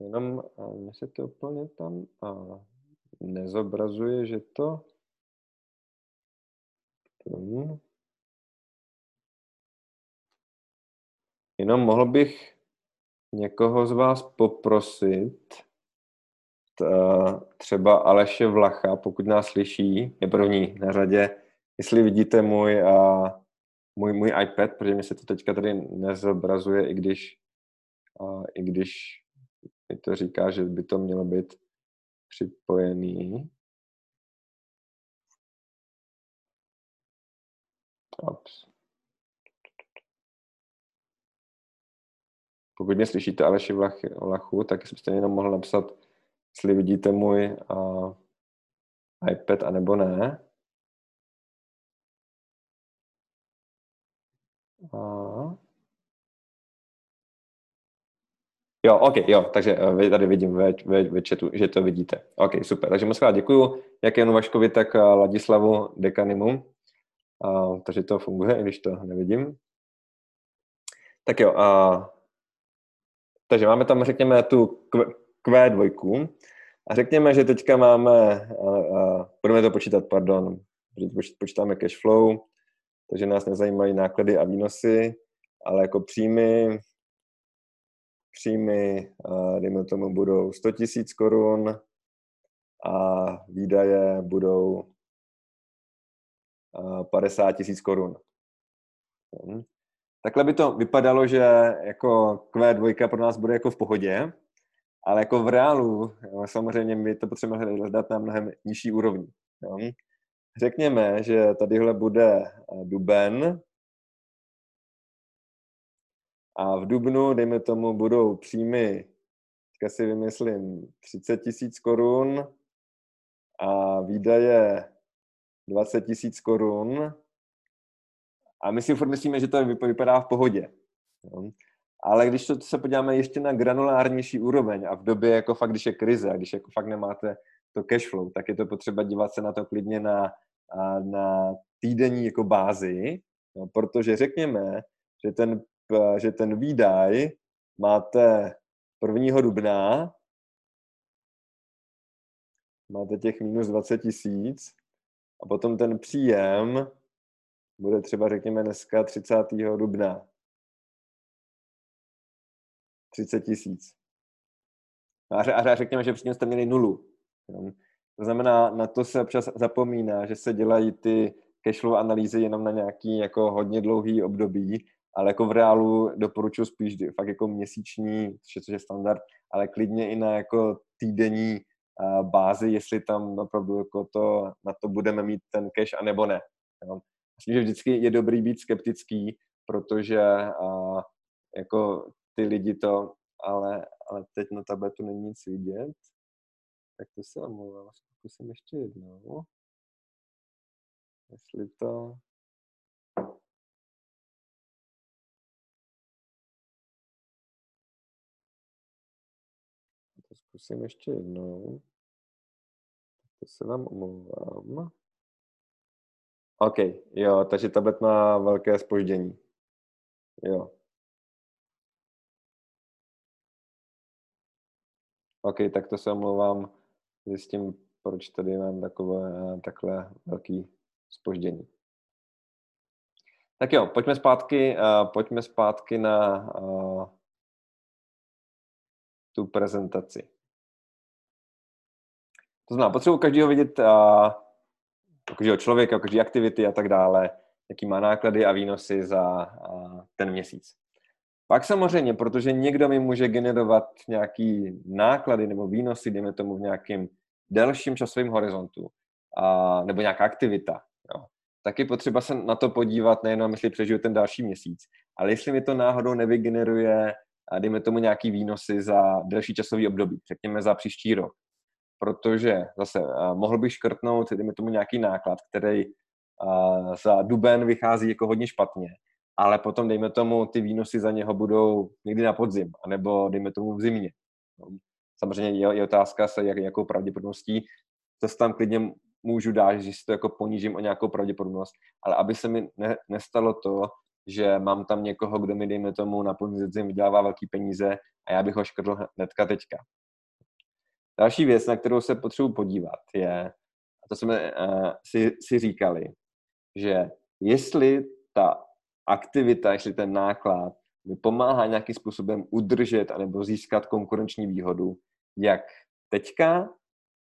jenom 0.00 0.38
a 0.38 0.92
se 0.92 1.06
to 1.06 1.24
úplně 1.24 1.68
tam 1.68 2.06
a 2.22 2.34
nezobrazuje, 3.20 4.26
že 4.26 4.40
to 4.40 4.84
Hmm. 7.26 7.78
Jenom 11.58 11.80
mohl 11.80 12.06
bych 12.06 12.56
někoho 13.32 13.86
z 13.86 13.92
vás 13.92 14.22
poprosit, 14.22 15.54
třeba 17.56 17.96
Aleše 17.96 18.46
Vlacha, 18.46 18.96
pokud 18.96 19.26
nás 19.26 19.46
slyší, 19.46 20.16
je 20.20 20.28
první 20.28 20.74
na 20.74 20.92
řadě, 20.92 21.42
jestli 21.78 22.02
vidíte 22.02 22.42
můj, 22.42 22.82
a, 22.82 23.22
můj, 23.96 24.12
můj 24.12 24.32
iPad, 24.42 24.70
protože 24.78 24.94
mi 24.94 25.02
se 25.02 25.14
to 25.14 25.24
teďka 25.24 25.54
tady 25.54 25.74
nezobrazuje, 25.74 26.90
i 26.90 26.94
když, 26.94 27.38
a, 28.20 28.42
i 28.54 28.62
když 28.62 29.22
mi 29.92 29.98
to 29.98 30.16
říká, 30.16 30.50
že 30.50 30.64
by 30.64 30.82
to 30.82 30.98
mělo 30.98 31.24
být 31.24 31.54
připojený. 32.28 33.50
Ups. 38.22 38.70
Pokud 42.80 42.96
mě 42.96 43.06
slyšíte 43.06 43.44
Aleši 43.44 43.72
Vlachu, 44.20 44.64
tak 44.64 44.80
byste 44.90 45.14
jenom 45.14 45.32
mohl 45.32 45.50
napsat, 45.50 45.84
jestli 46.56 46.74
vidíte 46.74 47.12
můj 47.12 47.56
uh, 47.70 48.14
iPad, 49.32 49.62
anebo 49.62 49.96
ne. 49.96 50.44
A... 54.92 54.96
Jo, 58.86 58.98
OK, 58.98 59.16
jo, 59.16 59.50
takže 59.52 59.78
uh, 59.78 60.10
tady 60.10 60.26
vidím 60.26 60.54
ve, 60.54 60.72
ve, 60.86 61.02
ve 61.02 61.20
chatu, 61.28 61.50
že 61.52 61.68
to 61.68 61.82
vidíte. 61.82 62.24
OK, 62.34 62.52
super. 62.64 62.90
Takže 62.90 63.06
moc 63.06 63.18
krát 63.18 63.32
děkuju, 63.32 63.82
jak 64.02 64.16
jen 64.16 64.32
Vaškovi, 64.32 64.68
tak 64.68 64.94
uh, 64.94 65.00
Ladislavu 65.00 65.88
Dekanimu. 65.96 66.64
A, 67.44 67.76
takže 67.86 68.02
to 68.02 68.18
funguje, 68.18 68.58
i 68.58 68.62
když 68.62 68.78
to 68.78 68.90
nevidím. 68.90 69.56
Tak 71.24 71.40
jo, 71.40 71.56
a, 71.56 72.10
takže 73.46 73.66
máme 73.66 73.84
tam, 73.84 74.04
řekněme, 74.04 74.42
tu 74.42 74.88
Q2 75.48 76.28
a 76.90 76.94
řekněme, 76.94 77.34
že 77.34 77.44
teďka 77.44 77.76
máme, 77.76 78.40
a, 78.40 78.98
a, 78.98 79.30
budeme 79.42 79.62
to 79.62 79.70
počítat, 79.70 80.04
pardon, 80.10 80.60
počítáme 81.40 81.76
cash 81.76 82.00
flow, 82.00 82.38
takže 83.10 83.26
nás 83.26 83.46
nezajímají 83.46 83.94
náklady 83.94 84.38
a 84.38 84.44
výnosy, 84.44 85.14
ale 85.66 85.82
jako 85.82 86.00
příjmy, 86.00 86.78
příjmy, 88.32 89.12
dejme 89.60 89.84
tomu, 89.84 90.14
budou 90.14 90.52
100 90.52 90.68
000 90.68 90.78
korun 91.18 91.80
a 92.86 93.26
výdaje 93.48 94.22
budou 94.22 94.84
50 97.10 97.52
tisíc 97.52 97.80
korun. 97.80 98.16
Hm. 99.46 99.62
Takhle 100.22 100.44
by 100.44 100.54
to 100.54 100.72
vypadalo, 100.72 101.26
že 101.26 101.38
jako 101.82 102.34
Q2 102.54 103.08
pro 103.08 103.20
nás 103.20 103.36
bude 103.36 103.52
jako 103.52 103.70
v 103.70 103.76
pohodě, 103.76 104.32
ale 105.06 105.20
jako 105.20 105.42
v 105.42 105.48
reálu 105.48 106.14
samozřejmě 106.44 106.96
my 106.96 107.14
to 107.14 107.26
potřebujeme 107.26 107.72
hledat 107.72 108.10
na 108.10 108.18
mnohem 108.18 108.50
nižší 108.64 108.92
úrovni. 108.92 109.26
Jo. 109.62 109.90
Řekněme, 110.58 111.22
že 111.22 111.54
tadyhle 111.54 111.94
bude 111.94 112.42
eh, 112.44 112.84
duben 112.84 113.60
a 116.56 116.76
v 116.76 116.86
dubnu, 116.86 117.34
dejme 117.34 117.60
tomu, 117.60 117.94
budou 117.94 118.36
příjmy, 118.36 119.04
teďka 119.72 119.88
si 119.88 120.06
vymyslím, 120.06 120.92
30 121.00 121.36
tisíc 121.36 121.78
korun 121.78 122.48
a 123.60 124.00
výdaje 124.00 124.84
20 125.70 126.00
tisíc 126.00 126.40
korun 126.40 127.14
a 128.62 128.70
my 128.70 128.82
si 128.82 128.94
furt 128.94 129.08
myslíme, 129.08 129.40
že 129.40 129.48
to 129.48 129.64
vypadá 129.64 130.20
v 130.20 130.28
pohodě. 130.28 130.72
Jo. 131.24 131.50
Ale 132.02 132.26
když 132.26 132.46
to 132.46 132.60
se 132.60 132.78
podíváme 132.78 133.16
ještě 133.16 133.40
na 133.40 133.52
granulárnější 133.52 134.40
úroveň 134.40 134.86
a 134.88 134.94
v 134.94 135.04
době, 135.04 135.30
jako 135.30 135.54
fakt, 135.54 135.70
když 135.70 135.86
je 135.86 135.92
krize 135.92 136.30
a 136.30 136.36
když 136.36 136.52
jako 136.52 136.70
fakt 136.70 136.86
nemáte 136.86 137.36
to 137.72 137.84
cash 137.84 138.10
flow, 138.10 138.30
tak 138.30 138.48
je 138.48 138.54
to 138.54 138.66
potřeba 138.66 139.02
dívat 139.02 139.32
se 139.32 139.42
na 139.42 139.52
to 139.52 139.64
klidně 139.64 140.00
na, 140.00 140.32
na 141.02 141.54
týdenní 141.80 142.24
jako 142.24 142.44
bázi, 142.44 143.22
jo, 143.56 143.66
protože 143.66 144.16
řekněme, 144.16 144.82
že 145.24 145.32
ten, 145.32 145.62
že 146.18 146.32
ten 146.32 146.60
výdaj 146.60 147.28
máte 147.78 148.54
1. 149.06 149.40
dubna, 149.40 150.12
máte 152.92 153.16
těch 153.16 153.40
minus 153.40 153.68
20 153.68 153.98
tisíc 153.98 154.79
a 155.42 155.46
potom 155.46 155.76
ten 155.76 155.98
příjem 155.98 156.90
bude 157.78 158.00
třeba, 158.00 158.28
řekněme, 158.28 158.62
dneska 158.62 159.04
30. 159.04 159.34
dubna. 159.76 160.26
30 163.10 163.40
tisíc. 163.40 163.94
A 165.30 165.74
řekněme, 165.74 166.04
že 166.04 166.12
předtím 166.12 166.34
jste 166.34 166.46
měli 166.46 166.66
nulu. 166.66 167.04
To 168.16 168.24
znamená, 168.24 168.70
na 168.70 168.86
to 168.86 169.04
se 169.04 169.20
občas 169.20 169.48
zapomíná, 169.54 170.26
že 170.26 170.36
se 170.36 170.52
dělají 170.52 170.92
ty 170.92 171.34
cashflow 171.62 171.94
analýzy 171.94 172.40
jenom 172.40 172.64
na 172.64 172.70
nějaký 172.70 173.18
jako 173.18 173.50
hodně 173.50 173.80
dlouhý 173.80 174.22
období, 174.22 174.86
ale 175.14 175.30
jako 175.30 175.46
v 175.46 175.52
reálu 175.52 176.10
doporučuji 176.16 176.64
spíš 176.64 176.96
fakt 177.16 177.28
jako 177.28 177.48
měsíční, 177.48 178.36
což 178.54 178.68
je 178.68 178.78
standard, 178.78 179.20
ale 179.50 179.68
klidně 179.68 180.10
i 180.10 180.16
na 180.16 180.36
jako 180.36 180.80
týdenní 180.98 181.60
bázi, 182.22 182.70
jestli 182.70 183.00
tam 183.00 183.38
opravdu 183.38 183.78
jako 183.78 184.08
to, 184.12 184.52
na 184.64 184.74
to 184.82 184.88
budeme 184.88 185.22
mít 185.22 185.40
ten 185.50 185.70
cash, 185.70 185.94
anebo 186.00 186.26
ne. 186.26 186.40
Jo. 186.86 187.00
Myslím, 187.38 187.54
že 187.54 187.60
vždycky 187.60 187.90
je 187.90 188.10
dobrý 188.10 188.42
být 188.42 188.60
skeptický, 188.60 189.38
protože 189.66 190.20
a, 190.20 191.02
jako 191.56 192.10
ty 192.34 192.42
lidi 192.42 192.74
to, 192.74 193.14
ale, 193.44 193.86
ale 194.10 194.24
teď 194.34 194.48
na 194.52 194.62
tabletu 194.64 195.06
není 195.06 195.20
nic 195.20 195.46
vidět. 195.46 195.92
Tak 196.98 197.08
to 197.14 197.22
se 197.22 197.40
omlouvám, 197.40 197.88
zkusím 198.18 198.48
ještě 198.48 198.76
jednou. 198.76 199.42
Jestli 201.30 201.68
to... 201.68 202.14
zkusím 210.60 210.82
ještě 210.82 211.10
jednou. 211.10 211.80
To 213.40 213.46
se 213.46 213.64
vám 213.64 213.86
omlouvám. 213.86 214.90
OK, 216.58 216.78
jo, 217.12 217.44
takže 217.44 217.68
tablet 217.68 218.00
má 218.00 218.38
velké 218.38 218.78
spoždění. 218.78 219.38
Jo. 220.42 220.70
OK, 225.42 225.56
tak 225.74 225.88
to 225.88 225.98
se 225.98 226.12
omlouvám. 226.12 226.72
Zjistím, 227.26 227.88
proč 228.02 228.28
tady 228.28 228.58
mám 228.58 228.80
takové, 228.80 229.60
takhle 229.64 230.14
velký 230.26 230.68
spoždění. 231.08 231.68
Tak 233.58 233.72
jo, 233.72 233.86
pojďme 233.86 234.14
zpátky, 234.14 234.76
uh, 234.76 235.12
pojďme 235.12 235.42
zpátky 235.42 235.98
na 235.98 236.48
uh, 236.60 237.08
tu 239.32 239.46
prezentaci. 239.46 240.39
To 242.70 242.74
znamená, 242.74 242.90
potřebuji 242.90 243.18
každého 243.18 243.48
vidět, 243.48 243.78
uh, 243.78 244.30
každého 245.36 245.56
člověka, 245.56 245.98
každé 245.98 246.20
aktivity 246.20 246.66
a 246.66 246.72
tak 246.72 246.88
dále, 246.88 247.30
jaký 247.70 247.86
má 247.86 248.00
náklady 248.00 248.46
a 248.46 248.52
výnosy 248.52 249.06
za 249.06 249.52
uh, 249.70 250.00
ten 250.16 250.30
měsíc. 250.30 250.74
Pak 251.48 251.64
samozřejmě, 251.64 252.14
protože 252.14 252.52
někdo 252.52 252.88
mi 252.88 252.98
může 252.98 253.28
generovat 253.28 253.84
nějaký 254.08 254.80
náklady 254.86 255.46
nebo 255.46 255.66
výnosy, 255.68 256.10
dejme 256.10 256.32
tomu 256.32 256.56
v 256.56 256.60
nějakém 256.60 257.08
delším 257.50 257.96
časovém 257.96 258.28
horizontu, 258.28 258.88
a, 259.36 259.82
nebo 259.84 260.00
nějaká 260.00 260.24
aktivita, 260.24 260.80
jo, 261.14 261.24
tak 261.64 261.78
je 261.78 261.84
potřeba 261.84 262.20
se 262.20 262.34
na 262.34 262.56
to 262.56 262.70
podívat 262.70 263.22
nejenom, 263.22 263.50
jestli 263.50 263.70
přežiju 263.70 263.98
ten 263.98 264.14
další 264.14 264.42
měsíc, 264.42 264.78
ale 265.16 265.30
jestli 265.30 265.52
mi 265.52 265.62
to 265.62 265.74
náhodou 265.74 266.14
nevygeneruje, 266.14 267.14
a 267.52 267.58
dejme 267.58 267.80
tomu 267.80 267.98
nějaký 267.98 268.30
výnosy 268.30 268.82
za 268.82 269.20
delší 269.24 269.54
časový 269.54 269.86
období, 269.86 270.20
řekněme 270.32 270.62
za 270.62 270.74
příští 270.74 271.14
rok. 271.14 271.32
Protože 272.00 272.66
zase 272.78 273.02
mohl 273.34 273.58
bych 273.58 273.72
škrtnout, 273.72 274.32
dejme 274.32 274.52
tomu 274.52 274.68
nějaký 274.68 274.98
náklad, 274.98 275.38
který 275.48 275.84
za 277.04 277.22
duben 277.22 277.66
vychází 277.66 278.08
jako 278.08 278.26
hodně 278.26 278.46
špatně, 278.46 278.88
ale 279.36 279.58
potom, 279.58 279.88
dejme 279.88 280.10
tomu, 280.10 280.46
ty 280.46 280.60
výnosy 280.60 281.00
za 281.00 281.10
něho 281.10 281.34
budou 281.34 281.90
někdy 282.04 282.22
na 282.22 282.32
podzim, 282.32 282.72
anebo 282.84 283.28
dejme 283.28 283.52
tomu 283.52 283.74
v 283.74 283.80
zimě. 283.80 284.10
No, 284.58 284.66
samozřejmě 285.16 285.66
je, 285.66 285.76
je 285.76 285.82
otázka 285.82 286.28
se, 286.28 286.44
jak, 286.44 286.56
jakou 286.56 286.84
pravděpodobností 286.84 287.64
to 288.20 288.28
tam 288.38 288.52
klidně 288.52 288.92
můžu 289.22 289.52
dát, 289.52 289.76
že 289.76 289.92
si 289.92 290.04
to 290.06 290.12
jako 290.12 290.28
ponížím 290.28 290.76
o 290.76 290.80
nějakou 290.80 291.08
pravděpodobnost, 291.08 291.72
ale 292.02 292.16
aby 292.16 292.34
se 292.34 292.48
mi 292.48 292.68
ne, 292.76 292.96
nestalo 293.08 293.54
to, 293.54 293.82
že 294.26 294.58
mám 294.58 294.84
tam 294.84 295.04
někoho, 295.04 295.38
kdo 295.38 295.54
mi, 295.54 295.66
dejme 295.66 295.92
tomu, 295.92 296.22
na 296.22 296.34
podzim 296.34 296.86
vydělává 296.86 297.22
velký 297.22 297.46
peníze 297.46 297.96
a 298.28 298.32
já 298.32 298.42
bych 298.42 298.56
ho 298.56 298.64
škrtl 298.64 298.96
hnedka 299.16 299.46
teďka. 299.46 299.76
Další 301.18 301.44
věc, 301.44 301.66
na 301.66 301.76
kterou 301.76 302.00
se 302.00 302.14
potřebuji 302.14 302.52
podívat, 302.52 303.00
je, 303.14 303.52
a 304.04 304.08
to 304.08 304.16
jsme 304.16 304.52
uh, 304.52 304.92
si, 305.06 305.36
si 305.48 305.58
říkali, 305.58 306.12
že 306.76 307.10
jestli 307.40 308.04
ta 308.32 308.64
aktivita, 309.06 309.72
jestli 309.72 309.94
ten 309.94 310.12
náklad 310.12 310.72
mi 311.04 311.16
pomáhá 311.16 311.66
nějakým 311.66 311.94
způsobem 311.94 312.44
udržet 312.50 313.10
anebo 313.10 313.44
získat 313.44 313.86
konkurenční 313.86 314.46
výhodu, 314.46 314.96
jak 315.38 315.60
teďka, 316.08 316.68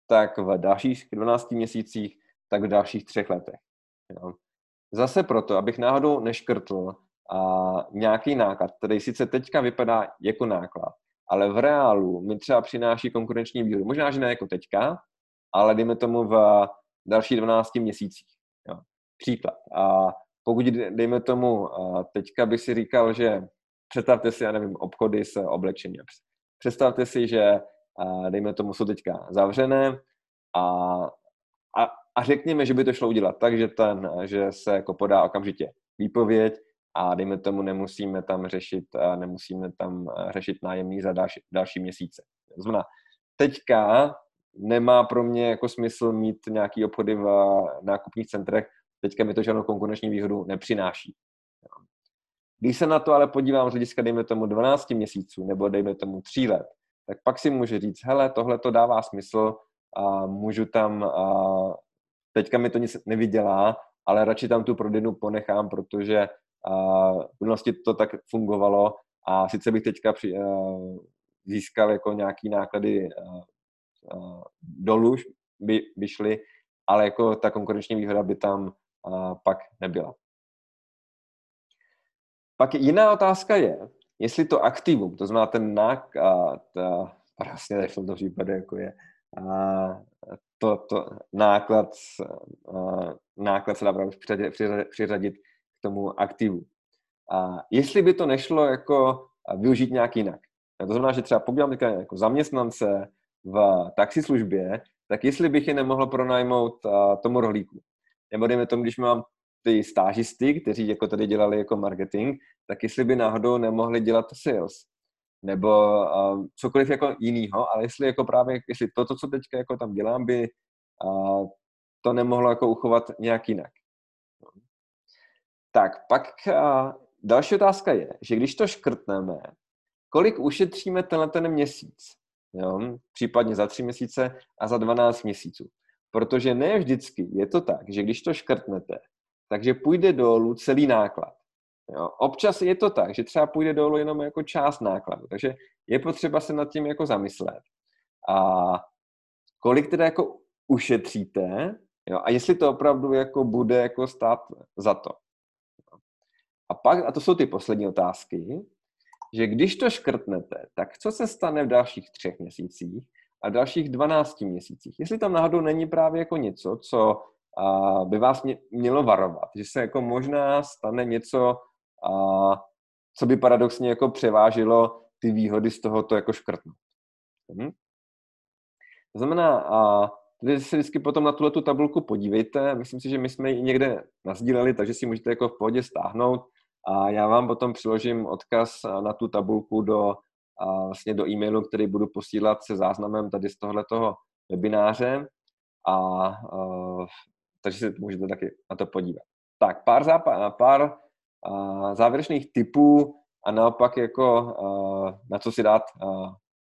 tak 0.07 0.39
v 0.39 0.59
dalších 0.59 1.09
12 1.13 1.53
měsících, 1.53 2.19
tak 2.49 2.63
v 2.63 2.69
dalších 2.69 3.05
třech 3.05 3.31
letech. 3.31 3.61
Jo. 4.11 4.33
Zase 4.93 5.23
proto, 5.23 5.57
abych 5.57 5.79
náhodou 5.79 6.21
neškrtl 6.21 6.95
a 7.31 7.41
nějaký 7.93 8.35
náklad, 8.35 8.71
který 8.79 9.01
sice 9.01 9.27
teďka 9.27 9.61
vypadá 9.61 10.09
jako 10.21 10.47
náklad, 10.47 10.95
ale 11.31 11.53
v 11.53 11.59
reálu 11.59 12.21
mi 12.21 12.39
třeba 12.39 12.61
přináší 12.61 13.11
konkurenční 13.11 13.63
výhodu. 13.63 13.85
Možná, 13.85 14.11
že 14.11 14.21
ne 14.21 14.29
jako 14.29 14.47
teďka, 14.47 14.99
ale 15.55 15.75
dejme 15.75 15.97
tomu 15.97 16.25
v 16.25 16.67
dalších 17.07 17.37
12 17.37 17.75
měsících. 17.75 18.29
Jo. 18.69 18.79
Příklad. 19.19 19.55
A 19.77 20.13
pokud, 20.45 20.65
dejme 20.91 21.21
tomu, 21.21 21.69
teďka 22.13 22.47
bych 22.47 22.61
si 22.61 22.75
říkal, 22.75 23.13
že 23.13 23.49
představte 23.89 24.33
si, 24.33 24.45
já 24.45 24.53
nevím, 24.53 24.77
obchody 24.77 25.25
s 25.25 25.37
oblečením. 25.37 26.03
Představte 26.59 27.07
si, 27.07 27.29
že 27.29 27.61
dejme 28.31 28.55
tomu, 28.55 28.75
jsou 28.75 28.85
teďka 28.85 29.27
zavřené 29.31 30.01
a, 30.57 30.63
a, 31.79 31.89
a 32.17 32.23
řekněme, 32.23 32.67
že 32.67 32.75
by 32.75 32.85
to 32.85 32.93
šlo 32.93 33.09
udělat 33.09 33.39
tak, 33.39 33.59
že, 33.59 33.69
ten, 33.69 34.11
že 34.25 34.53
se 34.53 34.73
jako 34.73 34.95
podá 34.95 35.23
okamžitě 35.23 35.73
výpověď 35.99 36.55
a 36.95 37.15
dejme 37.15 37.39
tomu 37.39 37.63
nemusíme 37.63 38.23
tam 38.23 38.47
řešit, 38.47 38.85
nemusíme 39.17 39.73
tam 39.73 40.09
řešit 40.31 40.59
nájemný 40.63 41.01
za 41.01 41.13
další, 41.13 41.43
další 41.53 41.81
měsíce. 41.81 42.23
Znamená, 42.57 42.85
teďka 43.37 44.15
nemá 44.57 45.05
pro 45.05 45.23
mě 45.23 45.51
jako 45.51 45.69
smysl 45.69 46.13
mít 46.13 46.37
nějaký 46.49 46.85
obchody 46.85 47.15
v 47.15 47.27
nákupních 47.83 48.27
centrech, 48.27 48.69
teďka 49.01 49.25
mi 49.25 49.35
to 49.35 49.43
žádnou 49.43 49.63
konkurenční 49.63 50.11
výhodu 50.11 50.45
nepřináší. 50.45 51.15
Když 52.61 52.79
se 52.79 52.87
na 52.87 52.99
to 52.99 53.13
ale 53.13 53.27
podívám 53.27 53.71
z 53.71 53.73
hlediska, 53.73 54.03
dejme 54.03 54.25
tomu 54.25 54.47
12 54.47 54.91
měsíců 54.91 55.47
nebo 55.47 55.69
dejme 55.69 55.95
tomu 55.95 56.23
3 56.23 56.49
let, 56.49 56.67
tak 57.07 57.19
pak 57.25 57.39
si 57.39 57.51
může 57.51 57.81
říct, 57.81 58.05
hele, 58.05 58.31
tohle 58.31 58.59
to 58.59 58.71
dává 58.71 59.03
smysl 59.03 59.57
a 59.97 60.27
můžu 60.27 60.65
tam, 60.65 61.05
a 61.05 61.75
teďka 62.33 62.59
mi 62.59 62.71
to 62.71 62.79
nic 62.79 62.97
nevydělá, 63.07 63.77
ale 64.07 64.25
radši 64.25 64.49
tam 64.49 64.65
tu 64.65 64.75
prodejnu 64.75 65.15
ponechám, 65.15 65.69
protože 65.69 66.29
v 67.37 67.41
minulosti 67.41 67.73
to 67.73 67.95
tak 67.95 68.11
fungovalo 68.31 68.95
a 69.27 69.49
sice 69.49 69.73
bych 69.73 69.83
teďka 69.83 70.13
při, 70.13 70.37
a, 70.37 70.43
získal 71.45 71.91
jako 71.91 72.13
nějaký 72.13 72.49
náklady 72.49 73.09
a, 73.09 73.39
a, 74.17 74.43
dolů, 74.63 75.17
by, 75.61 75.81
by 75.97 76.09
šly, 76.09 76.39
ale 76.87 77.05
jako 77.05 77.37
ta 77.37 77.51
konkurenční 77.51 77.97
výhoda 77.97 78.23
by 78.23 78.37
tam 78.37 78.73
a, 79.05 79.35
pak 79.35 79.59
nebyla. 79.81 80.15
Pak 82.57 82.75
jiná 82.75 83.13
otázka 83.13 83.57
je, 83.57 83.89
jestli 84.19 84.45
to 84.45 84.61
aktivum, 84.61 85.17
to 85.17 85.27
znamená 85.27 85.47
ten 85.47 85.75
náklad, 85.75 86.63
vlastně 87.45 87.89
v 87.89 87.95
tomto 87.95 88.15
případě 88.15 88.53
jako 88.53 88.77
je, 88.77 88.93
a 89.37 90.03
to, 90.59 90.77
to 90.77 91.07
náklad, 91.33 91.89
a 92.75 93.15
náklad 93.37 93.79
se 93.79 93.85
dá 93.85 93.93
právě 93.93 94.11
přiřadit 94.91 95.35
tomu 95.81 96.21
aktivu. 96.21 96.63
A 97.33 97.57
jestli 97.71 98.03
by 98.03 98.15
to 98.15 98.27
nešlo 98.27 98.65
jako 98.65 99.27
využít 99.59 99.91
nějak 99.91 100.17
jinak. 100.17 100.41
To 100.81 100.87
znamená, 100.87 101.13
že 101.13 101.23
třeba 101.23 101.41
pokud 101.41 101.59
mám 101.59 101.73
jako 101.73 102.17
zaměstnance 102.17 103.09
v 103.45 103.87
taxislužbě, 103.97 104.81
tak 105.09 105.25
jestli 105.25 105.49
bych 105.49 105.69
je 105.69 105.75
nemohl 105.75 106.07
pronajmout 106.07 106.75
tomu 107.23 107.41
rohlíku. 107.41 107.81
Nebo 108.33 108.47
dejme 108.47 108.67
tomu, 108.67 108.83
když 108.83 108.99
mám 108.99 109.23
ty 109.63 109.85
stážisty, 109.85 110.61
kteří 110.61 110.89
jako 110.89 111.07
tady 111.07 111.27
dělali 111.27 111.59
jako 111.59 111.77
marketing, 111.77 112.37
tak 112.67 112.83
jestli 112.83 113.05
by 113.05 113.17
náhodou 113.17 113.59
nemohli 113.59 114.01
dělat 114.01 114.27
sales 114.43 114.73
nebo 115.43 116.01
uh, 116.01 116.47
cokoliv 116.57 116.91
jako 116.91 117.17
jinýho, 117.21 117.75
ale 117.75 117.85
jestli 117.85 118.07
jako 118.07 118.25
právě, 118.25 118.61
jestli 118.69 118.89
to, 118.95 119.05
to, 119.05 119.17
co 119.17 119.27
teďka 119.27 119.59
jako 119.59 119.77
tam 119.77 119.95
dělám, 119.95 120.27
by 120.27 120.49
uh, 121.05 121.49
to 122.01 122.13
nemohlo 122.13 122.51
jako 122.51 122.69
uchovat 122.69 123.11
nějak 123.19 123.49
jinak. 123.49 123.71
Tak, 125.73 125.93
pak 126.09 126.23
uh, 126.47 126.93
další 127.23 127.55
otázka 127.55 127.93
je, 127.93 128.09
že 128.23 128.37
když 128.37 128.55
to 128.55 128.67
škrtneme, 128.67 129.39
kolik 130.09 130.39
ušetříme 130.39 131.03
tenhle 131.03 131.29
ten 131.29 131.49
měsíc? 131.49 132.19
Jo? 132.53 132.99
Případně 133.13 133.55
za 133.55 133.67
tři 133.67 133.83
měsíce 133.83 134.37
a 134.61 134.69
za 134.69 134.79
12 134.79 135.23
měsíců. 135.23 135.69
Protože 136.11 136.55
ne 136.55 136.79
vždycky 136.79 137.29
je 137.33 137.47
to 137.47 137.61
tak, 137.61 137.89
že 137.89 138.03
když 138.03 138.23
to 138.23 138.35
škrtnete, 138.35 138.99
takže 139.49 139.75
půjde 139.75 140.13
dolů 140.13 140.55
celý 140.55 140.87
náklad. 140.87 141.35
Jo. 141.91 142.09
Občas 142.19 142.63
je 142.63 142.75
to 142.75 142.91
tak, 142.91 143.15
že 143.15 143.25
třeba 143.25 143.47
půjde 143.47 143.75
dolů 143.75 143.97
jenom 143.97 144.21
jako 144.21 144.43
část 144.43 144.81
nákladu, 144.81 145.27
takže 145.27 145.55
je 145.87 145.99
potřeba 145.99 146.41
se 146.41 146.53
nad 146.53 146.71
tím 146.71 146.87
jako 146.87 147.07
zamyslet. 147.07 147.63
A 148.29 148.65
kolik 149.59 149.91
teda 149.91 150.05
jako 150.05 150.39
ušetříte 150.67 151.75
jo, 152.09 152.21
a 152.25 152.31
jestli 152.31 152.55
to 152.55 152.71
opravdu 152.71 153.13
jako 153.13 153.45
bude 153.45 153.77
jako 153.77 154.07
stát 154.07 154.41
za 154.77 154.95
to. 154.95 155.11
A 156.71 156.75
pak, 156.75 157.05
a 157.07 157.13
to 157.13 157.21
jsou 157.21 157.35
ty 157.35 157.47
poslední 157.47 157.87
otázky, 157.87 158.67
že 159.35 159.47
když 159.47 159.77
to 159.77 159.91
škrtnete, 159.91 160.67
tak 160.75 160.99
co 160.99 161.13
se 161.13 161.27
stane 161.27 161.65
v 161.65 161.69
dalších 161.69 162.11
třech 162.11 162.39
měsících 162.39 163.05
a 163.45 163.49
v 163.49 163.53
dalších 163.53 163.89
12 163.89 164.41
měsících? 164.41 164.97
Jestli 165.01 165.19
tam 165.19 165.33
náhodou 165.33 165.61
není 165.61 165.87
právě 165.87 166.19
jako 166.19 166.37
něco, 166.37 166.77
co 166.77 167.23
by 168.05 168.19
vás 168.19 168.43
mě, 168.43 168.59
mělo 168.71 169.03
varovat, 169.03 169.49
že 169.57 169.65
se 169.65 169.81
jako 169.81 170.01
možná 170.01 170.63
stane 170.63 171.05
něco, 171.05 171.57
co 173.15 173.27
by 173.27 173.37
paradoxně 173.37 173.89
jako 173.89 174.09
převážilo 174.09 175.03
ty 175.19 175.33
výhody 175.33 175.71
z 175.71 175.81
tohoto 175.81 176.15
jako 176.15 176.33
škrtnout. 176.33 176.77
Hm? 177.53 177.71
To 179.13 179.19
znamená, 179.19 179.59
a 179.59 180.09
tady 180.41 180.61
se 180.61 180.77
vždycky 180.77 180.99
potom 180.99 181.25
na 181.25 181.33
tuhle 181.33 181.51
tu 181.51 181.61
tabulku 181.61 182.01
podívejte. 182.01 182.75
Myslím 182.75 183.01
si, 183.01 183.09
že 183.09 183.19
my 183.19 183.29
jsme 183.29 183.51
ji 183.51 183.63
někde 183.63 184.05
nazdíleli, 184.25 184.75
takže 184.75 184.95
si 184.95 185.07
můžete 185.07 185.31
jako 185.31 185.49
v 185.49 185.59
pohodě 185.59 185.83
stáhnout 185.83 186.47
a 186.89 187.11
já 187.11 187.27
vám 187.27 187.47
potom 187.47 187.73
přiložím 187.73 188.27
odkaz 188.27 188.83
na 189.01 189.13
tu 189.13 189.29
tabulku 189.29 189.83
do, 189.83 190.15
vlastně 190.87 191.15
do 191.15 191.29
e-mailu, 191.29 191.63
který 191.63 191.87
budu 191.87 192.07
posílat 192.15 192.59
se 192.65 192.77
záznamem 192.77 193.31
tady 193.31 193.49
z 193.49 193.59
tohoto 193.59 194.15
webináře. 194.51 195.29
A, 195.89 195.95
a 195.95 196.37
takže 197.63 197.79
se 197.79 197.95
můžete 197.99 198.27
taky 198.29 198.57
na 198.71 198.77
to 198.77 198.87
podívat. 198.87 199.23
Tak, 199.59 199.85
pár, 199.85 200.03
zápa- 200.03 200.51
pár 200.51 200.97
a, 201.45 201.95
závěrečných 201.95 202.53
typů 202.53 203.15
a 203.47 203.51
naopak 203.51 203.97
jako 203.97 204.55
na 205.31 205.39
co 205.39 205.53
si 205.53 205.63
dát 205.63 205.83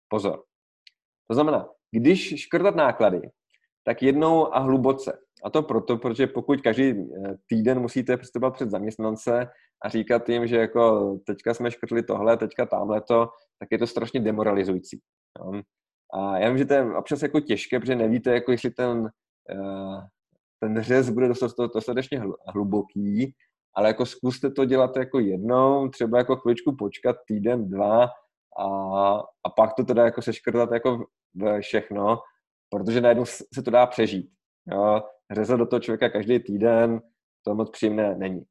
pozor. 0.08 0.44
To 1.28 1.34
znamená, 1.34 1.70
když 1.92 2.42
škrtat 2.42 2.76
náklady, 2.76 3.22
tak 3.84 4.04
jednou 4.04 4.56
a 4.56 4.60
hluboce. 4.60 5.20
A 5.44 5.50
to 5.50 5.64
proto, 5.64 5.98
protože 5.98 6.28
pokud 6.28 6.62
každý 6.62 6.84
e, 6.90 7.04
týden 7.48 7.80
musíte 7.80 8.18
přistupovat 8.18 8.54
před 8.54 8.72
zaměstnance 8.72 9.48
a 9.86 9.90
říkat 9.90 10.30
jim, 10.30 10.48
že 10.48 10.58
jako 10.58 11.16
teďka 11.26 11.54
jsme 11.54 11.72
škrtli 11.72 12.04
tohle, 12.04 12.38
teďka 12.38 12.66
tamhle 12.66 13.02
to, 13.02 13.30
tak 13.60 13.68
je 13.72 13.78
to 13.78 13.88
strašně 13.88 14.20
demoralizující. 14.20 15.00
Jo. 15.40 15.62
A 16.14 16.38
já 16.38 16.50
vím, 16.50 16.58
že 16.58 16.66
to 16.66 16.74
je 16.74 16.96
občas 16.96 17.22
jako 17.22 17.40
těžké, 17.40 17.80
protože 17.80 17.96
nevíte, 17.96 18.34
jako 18.34 18.52
jestli 18.52 18.70
ten, 18.70 19.10
e, 19.50 19.58
ten 20.60 20.82
řez 20.82 21.10
bude 21.10 21.28
dostatečně 21.74 22.22
hluboký, 22.48 23.36
ale 23.76 23.88
jako 23.88 24.06
zkuste 24.06 24.52
to 24.52 24.66
dělat 24.66 24.98
jako 24.98 25.20
jednou, 25.20 25.90
třeba 25.90 26.18
jako 26.18 26.36
chvíličku 26.36 26.76
počkat 26.76 27.16
týden, 27.28 27.70
dva 27.70 28.04
a, 28.60 28.66
a 29.44 29.50
pak 29.56 29.74
to 29.74 29.84
teda 29.84 30.06
jako 30.06 30.22
seškrtat 30.22 30.72
jako 30.72 31.06
všechno, 31.62 32.20
protože 32.70 33.02
najednou 33.02 33.26
se 33.26 33.64
to 33.66 33.72
dá 33.72 33.86
přežít. 33.86 34.30
Jo? 34.72 35.04
Řezat 35.32 35.60
do 35.60 35.66
toho 35.66 35.80
člověka 35.80 36.10
každý 36.10 36.40
týden, 36.40 37.02
to 37.46 37.56
moc 37.56 37.70
příjemné 37.70 38.16
není. 38.16 38.44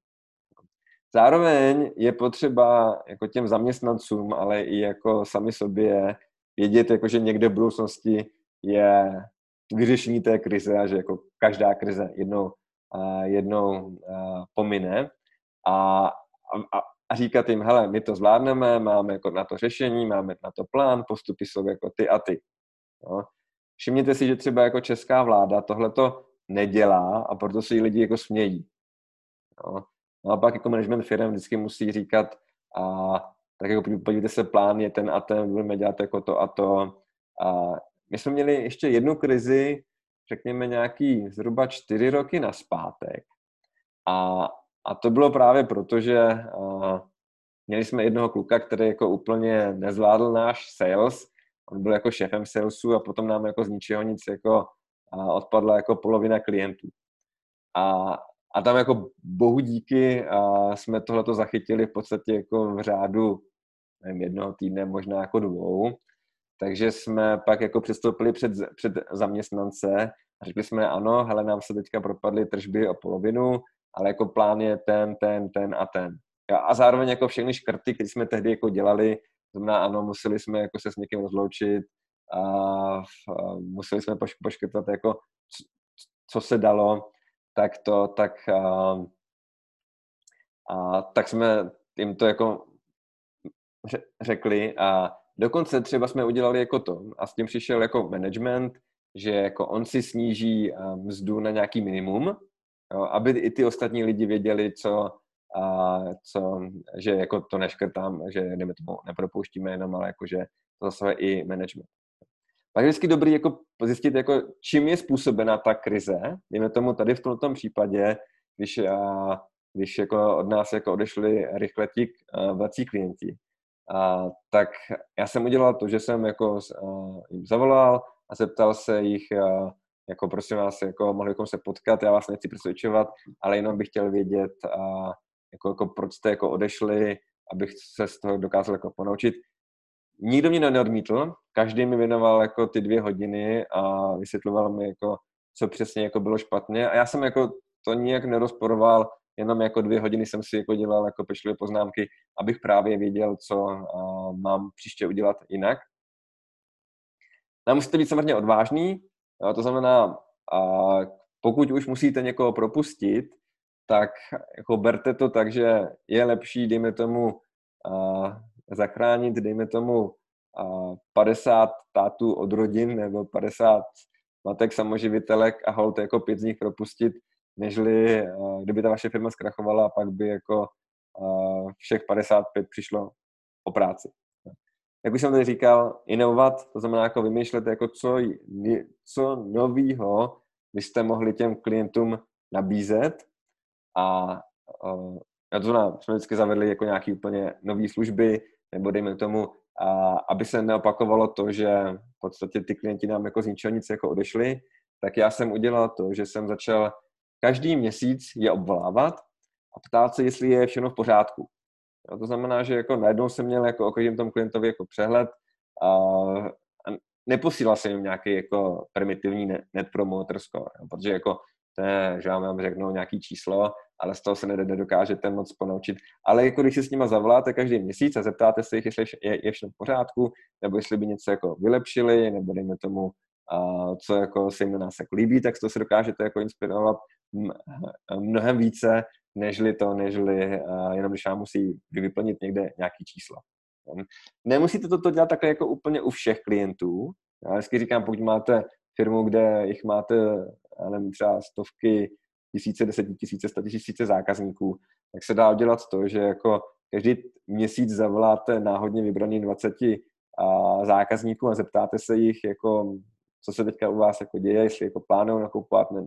Zároveň 1.15 1.93
je 1.97 2.13
potřeba 2.13 2.99
jako 3.09 3.27
těm 3.27 3.49
zaměstnancům, 3.49 4.33
ale 4.33 4.63
i 4.63 4.79
jako 4.79 5.25
sami 5.25 5.53
sobě 5.53 6.17
vědět, 6.57 6.91
jako 6.91 7.09
že 7.09 7.19
někde 7.19 7.49
v 7.49 7.53
budoucnosti 7.53 8.31
je 8.63 9.13
vyřešení 9.75 10.21
té 10.21 10.39
krize 10.39 10.79
a 10.79 10.87
že 10.87 10.97
jako 10.97 11.19
každá 11.39 11.75
krize 11.75 12.11
jednou, 12.15 12.53
jednou 13.23 13.99
pomine 14.55 15.11
a, 15.67 16.07
a, 16.07 16.79
a 17.11 17.15
říkat 17.15 17.49
jim, 17.49 17.63
hele, 17.63 17.89
my 17.89 18.01
to 18.01 18.17
zvládneme, 18.17 18.79
máme 18.79 19.13
jako 19.13 19.31
na 19.31 19.45
to 19.45 19.57
řešení, 19.57 20.07
máme 20.07 20.35
na 20.45 20.51
to 20.57 20.65
plán, 20.71 21.05
postupy 21.09 21.47
jsou 21.47 21.69
jako 21.69 21.91
ty 21.97 22.09
a 22.09 22.19
ty. 22.19 22.41
Jo. 23.05 23.23
Všimněte 23.77 24.15
si, 24.15 24.27
že 24.27 24.37
třeba 24.37 24.63
jako 24.63 24.81
česká 24.81 25.23
vláda 25.23 25.61
tohle 25.61 25.91
to 25.91 26.25
nedělá 26.49 27.19
a 27.19 27.35
proto 27.35 27.63
si 27.63 27.81
lidi 27.83 28.01
jako 28.01 28.17
smějí. 28.17 28.67
Jo. 29.67 29.85
No 30.25 30.33
a 30.33 30.37
pak 30.37 30.55
jako 30.55 30.69
management 30.69 31.03
firm 31.03 31.31
vždycky 31.31 31.57
musí 31.57 31.93
říkat, 31.93 32.39
a 32.77 33.37
tak 33.59 33.71
jako 33.71 33.83
podívejte 33.83 34.29
se, 34.29 34.45
plán 34.45 34.81
je 34.81 34.91
ten 34.91 35.11
a 35.11 35.21
ten, 35.21 35.51
budeme 35.51 35.77
dělat 35.77 36.01
jako 36.01 36.21
to 36.21 36.41
a 36.41 36.47
to. 36.47 36.99
A 37.43 37.73
my 38.11 38.19
jsme 38.19 38.33
měli 38.33 38.55
ještě 38.55 38.89
jednu 38.89 39.15
krizi, 39.15 39.85
řekněme 40.29 40.67
nějaký 40.67 41.29
zhruba 41.29 41.67
čtyři 41.67 42.11
roky 42.11 42.41
na 42.41 42.53
zpátek. 42.53 43.25
A, 44.07 44.49
a 44.85 44.95
to 44.95 45.11
bylo 45.11 45.31
právě 45.31 45.65
proto, 45.65 46.01
že 46.01 46.29
uh, 46.57 47.01
měli 47.67 47.85
jsme 47.85 48.05
jednoho 48.05 48.29
kluka, 48.29 48.59
který 48.59 48.87
jako 48.87 49.09
úplně 49.09 49.73
nezvládl 49.73 50.33
náš 50.33 50.71
sales. 50.77 51.36
On 51.73 51.83
byl 51.83 51.93
jako 51.93 52.11
šéfem 52.11 52.47
salesu 52.47 52.95
a 52.95 53.01
potom 53.01 53.27
nám 53.27 53.47
jako 53.47 53.65
z 53.65 53.69
ničeho 53.69 54.03
nic 54.03 54.21
jako 54.29 54.67
odpadla 55.35 55.77
jako 55.77 55.97
polovina 55.97 56.41
klientů. 56.41 56.89
A, 57.77 58.15
a 58.55 58.63
tam 58.63 58.77
jako 58.77 59.11
bohu 59.23 59.61
díky 59.61 60.25
uh, 60.31 60.75
jsme 60.75 61.01
tohleto 61.01 61.35
zachytili 61.35 61.87
v 61.87 61.93
podstatě 61.93 62.35
jako 62.35 62.75
v 62.75 62.83
řádu 62.83 63.41
nevím, 64.05 64.23
jednoho 64.23 64.53
týdne, 64.53 64.85
možná 64.85 65.21
jako 65.21 65.41
dvou. 65.41 65.97
Takže 66.61 66.93
jsme 66.93 67.39
pak 67.47 67.61
jako 67.61 67.81
přistoupili 67.81 68.33
před, 68.33 68.53
před 68.77 68.93
zaměstnance 69.13 70.11
a 70.43 70.45
řekli 70.45 70.63
jsme, 70.63 70.89
ano, 70.89 71.25
hele, 71.25 71.45
nám 71.45 71.61
se 71.63 71.75
teďka 71.75 72.01
propadly 72.01 72.47
tržby 72.47 72.89
o 72.89 72.95
polovinu, 72.95 73.61
ale 73.95 74.09
jako 74.09 74.27
plán 74.27 74.61
je 74.61 74.77
ten, 74.77 75.17
ten, 75.17 75.49
ten 75.49 75.75
a 75.75 75.87
ten. 75.87 76.17
A 76.69 76.75
zároveň 76.75 77.09
jako 77.09 77.29
všechny 77.29 77.55
škrty, 77.55 77.95
které 77.95 78.09
jsme 78.09 78.27
tehdy 78.27 78.51
jako 78.51 78.69
dělali, 78.69 79.19
znamená, 79.53 79.85
ano, 79.85 80.03
museli 80.03 80.39
jsme 80.39 80.61
jako 80.61 80.79
se 80.81 80.93
s 80.93 80.97
někým 80.97 81.21
rozloučit, 81.21 81.83
a, 82.33 82.41
a 82.41 83.03
museli 83.61 84.03
jsme 84.03 84.17
poš, 84.17 84.35
poškrtat 84.35 84.89
jako 84.89 85.19
co 86.31 86.41
se 86.41 86.59
dalo, 86.59 87.11
tak 87.55 87.79
to, 87.79 88.09
tak 88.09 88.49
a, 88.49 88.95
a 90.71 91.03
tak 91.03 91.29
jsme 91.29 91.71
jim 91.99 92.17
to 92.17 92.27
jako 92.27 92.67
řekli 94.23 94.77
a 94.79 95.11
dokonce 95.39 95.81
třeba 95.81 96.09
jsme 96.09 96.25
udělali 96.25 96.59
jako 96.59 96.79
to 96.79 97.05
a 97.19 97.27
s 97.27 97.35
tím 97.35 97.47
přišel 97.47 97.83
jako 97.83 98.09
management, 98.09 98.79
že 99.15 99.31
jako 99.31 99.67
on 99.67 99.85
si 99.85 100.03
sníží 100.03 100.73
mzdu 100.97 101.41
na 101.41 101.51
nějaký 101.51 101.81
minimum, 101.81 102.37
jo, 102.95 103.03
aby 103.03 103.31
i 103.31 103.51
ty 103.51 103.65
ostatní 103.65 104.05
lidi 104.05 104.27
věděli, 104.27 104.73
co, 104.73 105.19
a, 105.55 105.99
co, 106.33 106.61
že 106.99 107.11
jako 107.11 107.41
to 107.41 107.59
neškrtám, 107.59 108.23
že 108.33 108.41
jdeme 108.41 108.75
tomu 108.75 108.99
nepropouštíme 109.07 109.71
jenom, 109.71 109.95
ale 109.95 110.07
jako, 110.07 110.27
že 110.27 110.39
to 110.79 110.87
zase 110.87 111.13
i 111.13 111.45
management. 111.45 111.89
Pak 112.73 112.85
je 112.85 112.89
vždycky 112.89 113.09
dobrý 113.09 113.33
jako 113.33 113.59
zjistit, 113.83 114.15
jako, 114.15 114.43
čím 114.61 114.89
je 114.89 114.97
způsobena 114.97 115.59
ta 115.59 115.75
krize. 115.75 116.19
Dejme 116.53 116.71
tomu 116.71 116.95
tady 116.95 117.15
v 117.15 117.21
tomto 117.21 117.53
případě, 117.53 118.17
když, 118.57 118.79
a, 118.79 119.41
když 119.75 119.99
jako 119.99 120.37
od 120.37 120.49
nás 120.49 120.73
jako 120.73 120.93
odešli 120.93 121.47
rychle 121.59 121.89
ti 121.95 122.13
velcí 122.55 122.85
klienti, 122.85 123.37
a, 123.95 124.25
tak 124.51 124.69
já 125.19 125.27
jsem 125.27 125.45
udělal 125.45 125.75
to, 125.75 125.89
že 125.89 126.01
jsem 126.01 126.25
jako 126.25 126.57
a, 126.57 126.87
jim 127.31 127.47
zavolal 127.47 128.03
a 128.31 128.35
zeptal 128.35 128.75
se 128.75 129.03
jich, 129.03 129.33
a, 129.33 129.75
jako 130.09 130.29
prosím 130.29 130.57
vás, 130.57 130.83
jako 130.83 131.15
mohli 131.15 131.31
bychom 131.31 131.47
se 131.47 131.59
potkat, 131.65 132.03
já 132.03 132.13
vás 132.13 132.29
nechci 132.29 132.49
přesvědčovat, 132.49 133.09
ale 133.41 133.57
jenom 133.57 133.79
bych 133.79 133.89
chtěl 133.89 134.11
vědět, 134.11 134.53
a, 134.65 135.13
jako, 135.53 135.69
jako 135.69 135.87
proč 135.87 136.13
jste 136.15 136.31
jako 136.31 136.51
odešli, 136.51 137.17
abych 137.53 137.71
se 137.95 138.09
z 138.09 138.21
toho 138.21 138.37
dokázal 138.37 138.75
jako 138.75 138.93
ponaučit. 138.97 139.35
Nikdo 140.21 140.51
mě 140.51 140.71
neodmítl, 140.71 141.35
každý 141.53 141.87
mi 141.87 141.97
věnoval 141.97 142.43
jako 142.43 142.67
ty 142.67 142.81
dvě 142.81 143.01
hodiny 143.01 143.67
a 143.67 144.13
vysvětloval 144.17 144.73
mi 144.73 144.89
jako, 144.89 145.17
co 145.59 145.69
přesně 145.69 146.03
jako 146.03 146.21
bylo 146.21 146.39
špatně 146.39 146.91
a 146.91 146.97
já 146.97 147.07
jsem 147.07 147.23
jako 147.23 147.51
to 147.85 147.95
nijak 147.95 148.25
nerozporoval, 148.25 149.11
jenom 149.37 149.61
jako 149.61 149.81
dvě 149.83 150.01
hodiny 150.01 150.27
jsem 150.27 150.43
si 150.43 150.57
jako 150.57 150.75
dělal 150.75 151.05
jako 151.05 151.25
pečlivé 151.25 151.57
poznámky, 151.59 152.09
abych 152.41 152.57
právě 152.63 152.99
věděl, 152.99 153.37
co 153.49 153.67
mám 154.43 154.71
příště 154.77 155.07
udělat 155.07 155.37
jinak. 155.49 155.79
No, 157.69 157.75
musíte 157.75 157.99
být 157.99 158.07
samozřejmě 158.07 158.35
odvážný, 158.35 159.03
to 159.55 159.63
znamená, 159.63 160.19
pokud 161.41 161.71
už 161.71 161.87
musíte 161.87 162.23
někoho 162.23 162.53
propustit, 162.53 163.25
tak 163.87 164.11
jako 164.57 164.77
berte 164.77 165.15
to 165.15 165.29
tak, 165.29 165.53
že 165.53 165.81
je 166.09 166.25
lepší, 166.25 166.67
dejme 166.67 166.93
tomu, 166.93 167.41
uh, 167.91 168.33
zachránit, 168.71 169.35
dejme 169.35 169.67
tomu, 169.67 170.15
uh, 170.63 170.97
50 171.13 171.71
tátů 171.93 172.33
od 172.33 172.53
rodin 172.53 172.97
nebo 172.97 173.25
50 173.25 173.83
matek 174.45 174.73
samoživitelek 174.73 175.55
a 175.69 175.71
hold 175.71 175.99
jako 175.99 176.21
pět 176.21 176.39
z 176.39 176.43
nich 176.43 176.57
propustit, 176.59 177.13
nežli 177.57 178.27
uh, 178.33 178.63
kdyby 178.63 178.83
ta 178.83 178.89
vaše 178.89 179.09
firma 179.09 179.31
zkrachovala 179.31 179.87
a 179.87 179.89
pak 179.89 180.11
by 180.11 180.29
jako 180.29 180.67
uh, 181.21 181.71
všech 181.79 182.03
55 182.09 182.67
přišlo 182.71 183.11
o 183.65 183.73
práci. 183.73 184.11
Jak 185.05 185.15
už 185.15 185.21
jsem 185.21 185.33
tady 185.33 185.45
říkal, 185.45 186.01
inovovat, 186.07 186.73
to 186.73 186.81
znamená 186.81 187.03
jako 187.03 187.23
vymýšlet, 187.23 187.67
jako 187.67 187.89
co, 187.89 188.19
co 189.05 189.37
novýho 189.37 190.41
byste 190.75 191.03
mohli 191.03 191.33
těm 191.33 191.57
klientům 191.57 192.19
nabízet 192.53 193.25
a 193.97 194.27
uh, 194.85 195.19
to 195.53 195.63
znamená, 195.63 195.99
jsme 196.01 196.15
vždycky 196.15 196.37
zavedli 196.37 196.69
jako 196.69 196.85
nějaké 196.85 197.13
úplně 197.13 197.55
nové 197.63 197.89
služby, 197.89 198.41
nebo 198.75 198.91
dejme 198.91 199.17
tomu, 199.17 199.49
a 199.81 200.19
aby 200.19 200.45
se 200.45 200.63
neopakovalo 200.63 201.29
to, 201.29 201.53
že 201.53 201.69
v 201.93 202.21
podstatě 202.21 202.61
ty 202.61 202.75
klienti 202.75 203.07
nám 203.07 203.25
jako 203.25 203.43
z 203.43 203.47
ničeho 203.47 203.75
nic 203.75 203.91
jako 203.91 204.11
odešli, 204.11 204.61
tak 205.01 205.17
já 205.17 205.31
jsem 205.31 205.53
udělal 205.53 205.89
to, 205.89 206.15
že 206.15 206.27
jsem 206.27 206.49
začal 206.49 206.93
každý 207.41 207.77
měsíc 207.77 208.23
je 208.37 208.53
obvolávat 208.53 209.15
a 209.77 209.81
ptát 209.89 210.15
se, 210.15 210.23
jestli 210.23 210.49
je 210.49 210.67
všechno 210.67 210.91
v 210.91 210.95
pořádku. 210.95 211.49
Jo, 212.11 212.19
to 212.19 212.27
znamená, 212.27 212.63
že 212.63 212.75
jako 212.75 212.97
najednou 212.97 213.29
jsem 213.29 213.47
měl 213.47 213.67
jako 213.67 213.87
o 213.87 213.93
každém 213.93 214.17
tom 214.17 214.31
klientovi 214.31 214.67
jako 214.67 214.87
přehled 214.87 215.29
a, 215.83 215.89
a 215.89 216.93
neposílal 217.27 217.77
jsem 217.77 217.93
jim 217.93 218.03
nějaký 218.03 218.35
jako 218.35 218.87
primitivní 218.93 219.47
net 219.47 219.89
promoter 219.93 220.39
score, 220.39 220.71
protože 220.91 221.13
jako 221.13 221.37
to 221.79 221.85
je, 221.85 222.17
že 222.23 222.29
vám 222.29 222.61
řeknou 222.61 222.91
nějaký 222.91 223.21
číslo, 223.21 223.73
ale 224.01 224.15
z 224.15 224.23
toho 224.23 224.37
se 224.37 224.47
nedokážete 224.47 225.31
moc 225.31 225.53
ponaučit. 225.53 225.97
Ale 226.27 226.45
jako 226.45 226.63
když 226.63 226.75
si 226.75 226.83
s 226.83 226.91
nima 226.91 227.07
zavoláte 227.07 227.53
každý 227.53 227.79
měsíc 227.79 228.17
a 228.17 228.23
zeptáte 228.23 228.63
se 228.63 228.77
jich, 228.77 228.87
jestli 228.87 229.05
je, 229.23 229.47
je 229.47 229.53
všechno 229.53 229.71
v 229.71 229.77
pořádku, 229.79 230.33
nebo 230.63 230.77
jestli 230.77 230.97
by 230.97 231.07
něco 231.07 231.31
jako 231.31 231.57
vylepšili, 231.61 232.31
nebo 232.31 232.53
dejme 232.53 232.77
tomu 232.81 233.11
co 234.07 234.15
jako 234.15 234.51
se 234.51 234.65
jim 234.65 234.73
na 234.73 234.79
nás 234.79 234.95
jako 235.01 235.17
líbí, 235.17 235.41
tak 235.41 235.55
to 235.61 235.69
se 235.69 235.79
dokážete 235.79 236.25
jako 236.25 236.41
inspirovat 236.41 236.97
mnohem 238.21 238.59
více, 238.59 239.03
nežli 239.35 239.75
to, 239.75 239.95
nežli 239.95 240.61
jenom 240.95 241.13
když 241.13 241.27
vám 241.27 241.39
musí 241.39 241.79
vyplnit 241.93 242.43
někde 242.43 242.61
nějaký 242.79 243.05
číslo. 243.05 243.37
Nemusíte 244.45 244.89
toto 244.89 245.11
dělat 245.11 245.29
takhle 245.29 245.49
jako 245.49 245.67
úplně 245.67 246.01
u 246.01 246.11
všech 246.11 246.41
klientů. 246.41 247.11
Já 247.45 247.53
vždycky 247.53 247.79
říkám, 247.79 248.05
pokud 248.05 248.21
máte 248.21 248.65
firmu, 248.97 249.23
kde 249.23 249.67
jich 249.67 249.85
máte, 249.85 250.15
já 250.81 250.91
nevím, 250.91 251.11
třeba 251.11 251.41
stovky, 251.41 252.11
tisíce, 252.57 252.87
desetitisíce, 252.87 253.49
statisíce 253.49 254.07
zákazníků, 254.07 254.79
tak 255.13 255.25
se 255.25 255.35
dá 255.35 255.51
udělat 255.51 255.81
to, 255.91 256.09
že 256.09 256.19
jako 256.19 256.61
každý 256.91 257.17
měsíc 257.47 257.91
zavoláte 257.91 258.61
náhodně 258.61 259.03
vybraný 259.03 259.41
20 259.41 259.75
zákazníků 260.83 261.49
a 261.49 261.55
zeptáte 261.55 261.99
se 261.99 262.17
jich, 262.17 262.45
jako, 262.45 262.97
co 263.45 263.53
se 263.53 263.65
teďka 263.65 263.89
u 263.89 263.97
vás 263.97 264.21
jako 264.21 264.39
děje, 264.39 264.63
jestli 264.63 264.87
jako 264.87 265.01
plánují 265.09 265.43
nakupovat, 265.43 265.91
ne, 265.91 266.03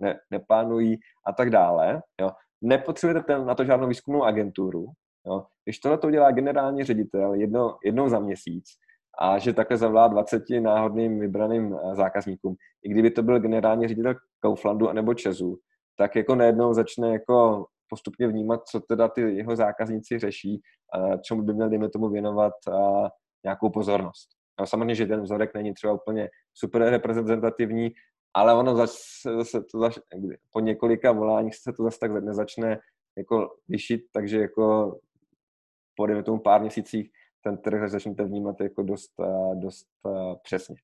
ne, 0.00 0.18
neplánují 0.30 0.98
a 1.26 1.32
tak 1.32 1.50
dále. 1.50 2.02
Jo. 2.20 2.30
Nepotřebujete 2.62 3.38
na 3.38 3.54
to 3.54 3.64
žádnou 3.64 3.88
výzkumnou 3.88 4.24
agenturu. 4.24 4.86
Jo. 5.26 5.44
Když 5.64 5.78
tohle 5.78 5.98
to 5.98 6.10
dělá 6.10 6.30
generální 6.30 6.84
ředitel 6.84 7.34
jedno, 7.34 7.76
jednou 7.84 8.08
za 8.08 8.18
měsíc 8.18 8.64
a 9.18 9.38
že 9.38 9.52
takhle 9.52 9.76
zavolá 9.76 10.08
20 10.08 10.42
náhodným 10.60 11.20
vybraným 11.20 11.74
eh, 11.74 11.94
zákazníkům, 11.94 12.54
i 12.82 12.88
kdyby 12.88 13.10
to 13.10 13.22
byl 13.22 13.40
generální 13.40 13.88
ředitel 13.88 14.14
Kauflandu 14.40 14.92
nebo 14.92 15.14
Česu, 15.14 15.58
tak 16.02 16.16
jako 16.16 16.34
najednou 16.34 16.74
začne 16.74 17.12
jako 17.12 17.66
postupně 17.88 18.28
vnímat, 18.28 18.68
co 18.68 18.80
teda 18.80 19.08
ty 19.08 19.20
jeho 19.20 19.56
zákazníci 19.56 20.18
řeší, 20.18 20.60
a 20.94 21.16
čemu 21.16 21.42
by 21.42 21.54
měl, 21.54 21.68
dejme 21.68 21.88
tomu, 21.88 22.08
věnovat 22.08 22.52
a 22.72 23.10
nějakou 23.44 23.70
pozornost. 23.70 24.28
No, 24.60 24.66
samozřejmě, 24.66 24.94
že 24.94 25.06
ten 25.06 25.22
vzorek 25.22 25.54
není 25.54 25.74
třeba 25.74 25.92
úplně 25.92 26.28
super 26.54 26.82
reprezentativní, 26.82 27.90
ale 28.34 28.54
ono 28.54 28.76
zase, 28.76 29.62
to 29.72 29.78
zase, 29.78 30.00
po 30.52 30.60
několika 30.60 31.12
voláních 31.12 31.54
se 31.54 31.72
to 31.72 31.82
zase 31.82 31.98
tak 31.98 32.10
nezačne 32.10 32.80
jako 33.16 33.54
lišit, 33.68 34.00
takže 34.12 34.40
jako 34.40 34.96
po 35.96 36.06
dejme 36.06 36.22
tomu 36.22 36.38
pár 36.38 36.60
měsících 36.60 37.10
ten 37.44 37.58
trh 37.58 37.90
začnete 37.90 38.24
vnímat 38.24 38.60
jako 38.60 38.82
dost, 38.82 39.12
dost 39.54 39.86
přesně. 40.42 40.76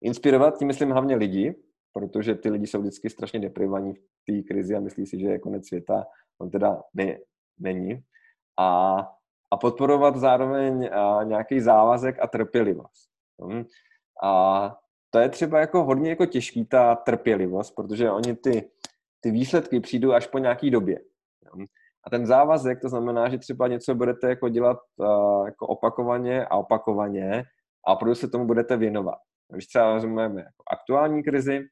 Inspirovat 0.00 0.58
tím 0.58 0.68
myslím 0.68 0.90
hlavně 0.90 1.16
lidi, 1.16 1.54
protože 1.94 2.34
ty 2.34 2.50
lidi 2.50 2.66
jsou 2.66 2.80
vždycky 2.80 3.10
strašně 3.10 3.40
deprivovaní 3.40 3.94
v 3.94 4.02
té 4.26 4.42
krizi 4.42 4.74
a 4.76 4.80
myslí 4.80 5.06
si, 5.06 5.20
že 5.20 5.26
je 5.26 5.38
konec 5.38 5.68
světa. 5.68 6.06
On 6.38 6.50
teda 6.50 6.82
ne, 6.94 7.18
není. 7.58 8.04
A, 8.58 8.96
a 9.50 9.56
podporovat 9.56 10.16
zároveň 10.16 10.90
a, 10.92 11.22
nějaký 11.22 11.60
závazek 11.60 12.16
a 12.22 12.26
trpělivost. 12.26 13.10
Hm? 13.42 13.64
A 14.22 14.76
to 15.10 15.18
je 15.18 15.28
třeba 15.28 15.60
jako 15.60 15.84
hodně 15.84 16.10
jako 16.10 16.26
těžký, 16.26 16.64
ta 16.64 16.94
trpělivost, 16.94 17.70
protože 17.74 18.10
oni 18.10 18.36
ty, 18.36 18.70
ty 19.20 19.30
výsledky 19.30 19.80
přijdou 19.80 20.12
až 20.12 20.26
po 20.26 20.38
nějaký 20.38 20.70
době. 20.70 21.00
Hm? 21.56 21.64
A 22.06 22.10
ten 22.10 22.26
závazek, 22.26 22.80
to 22.80 22.88
znamená, 22.88 23.28
že 23.28 23.38
třeba 23.38 23.68
něco 23.68 23.94
budete 23.94 24.28
jako 24.28 24.48
dělat 24.48 24.78
jako 25.44 25.66
opakovaně 25.66 26.46
a 26.46 26.56
opakovaně 26.56 27.44
a 27.86 27.92
opravdu 27.92 28.14
se 28.14 28.28
tomu 28.28 28.46
budete 28.46 28.76
věnovat. 28.76 29.18
Když 29.52 29.66
třeba 29.66 29.94
vezmeme 29.94 30.40
jako 30.40 30.62
aktuální 30.70 31.22
krizi, 31.22 31.64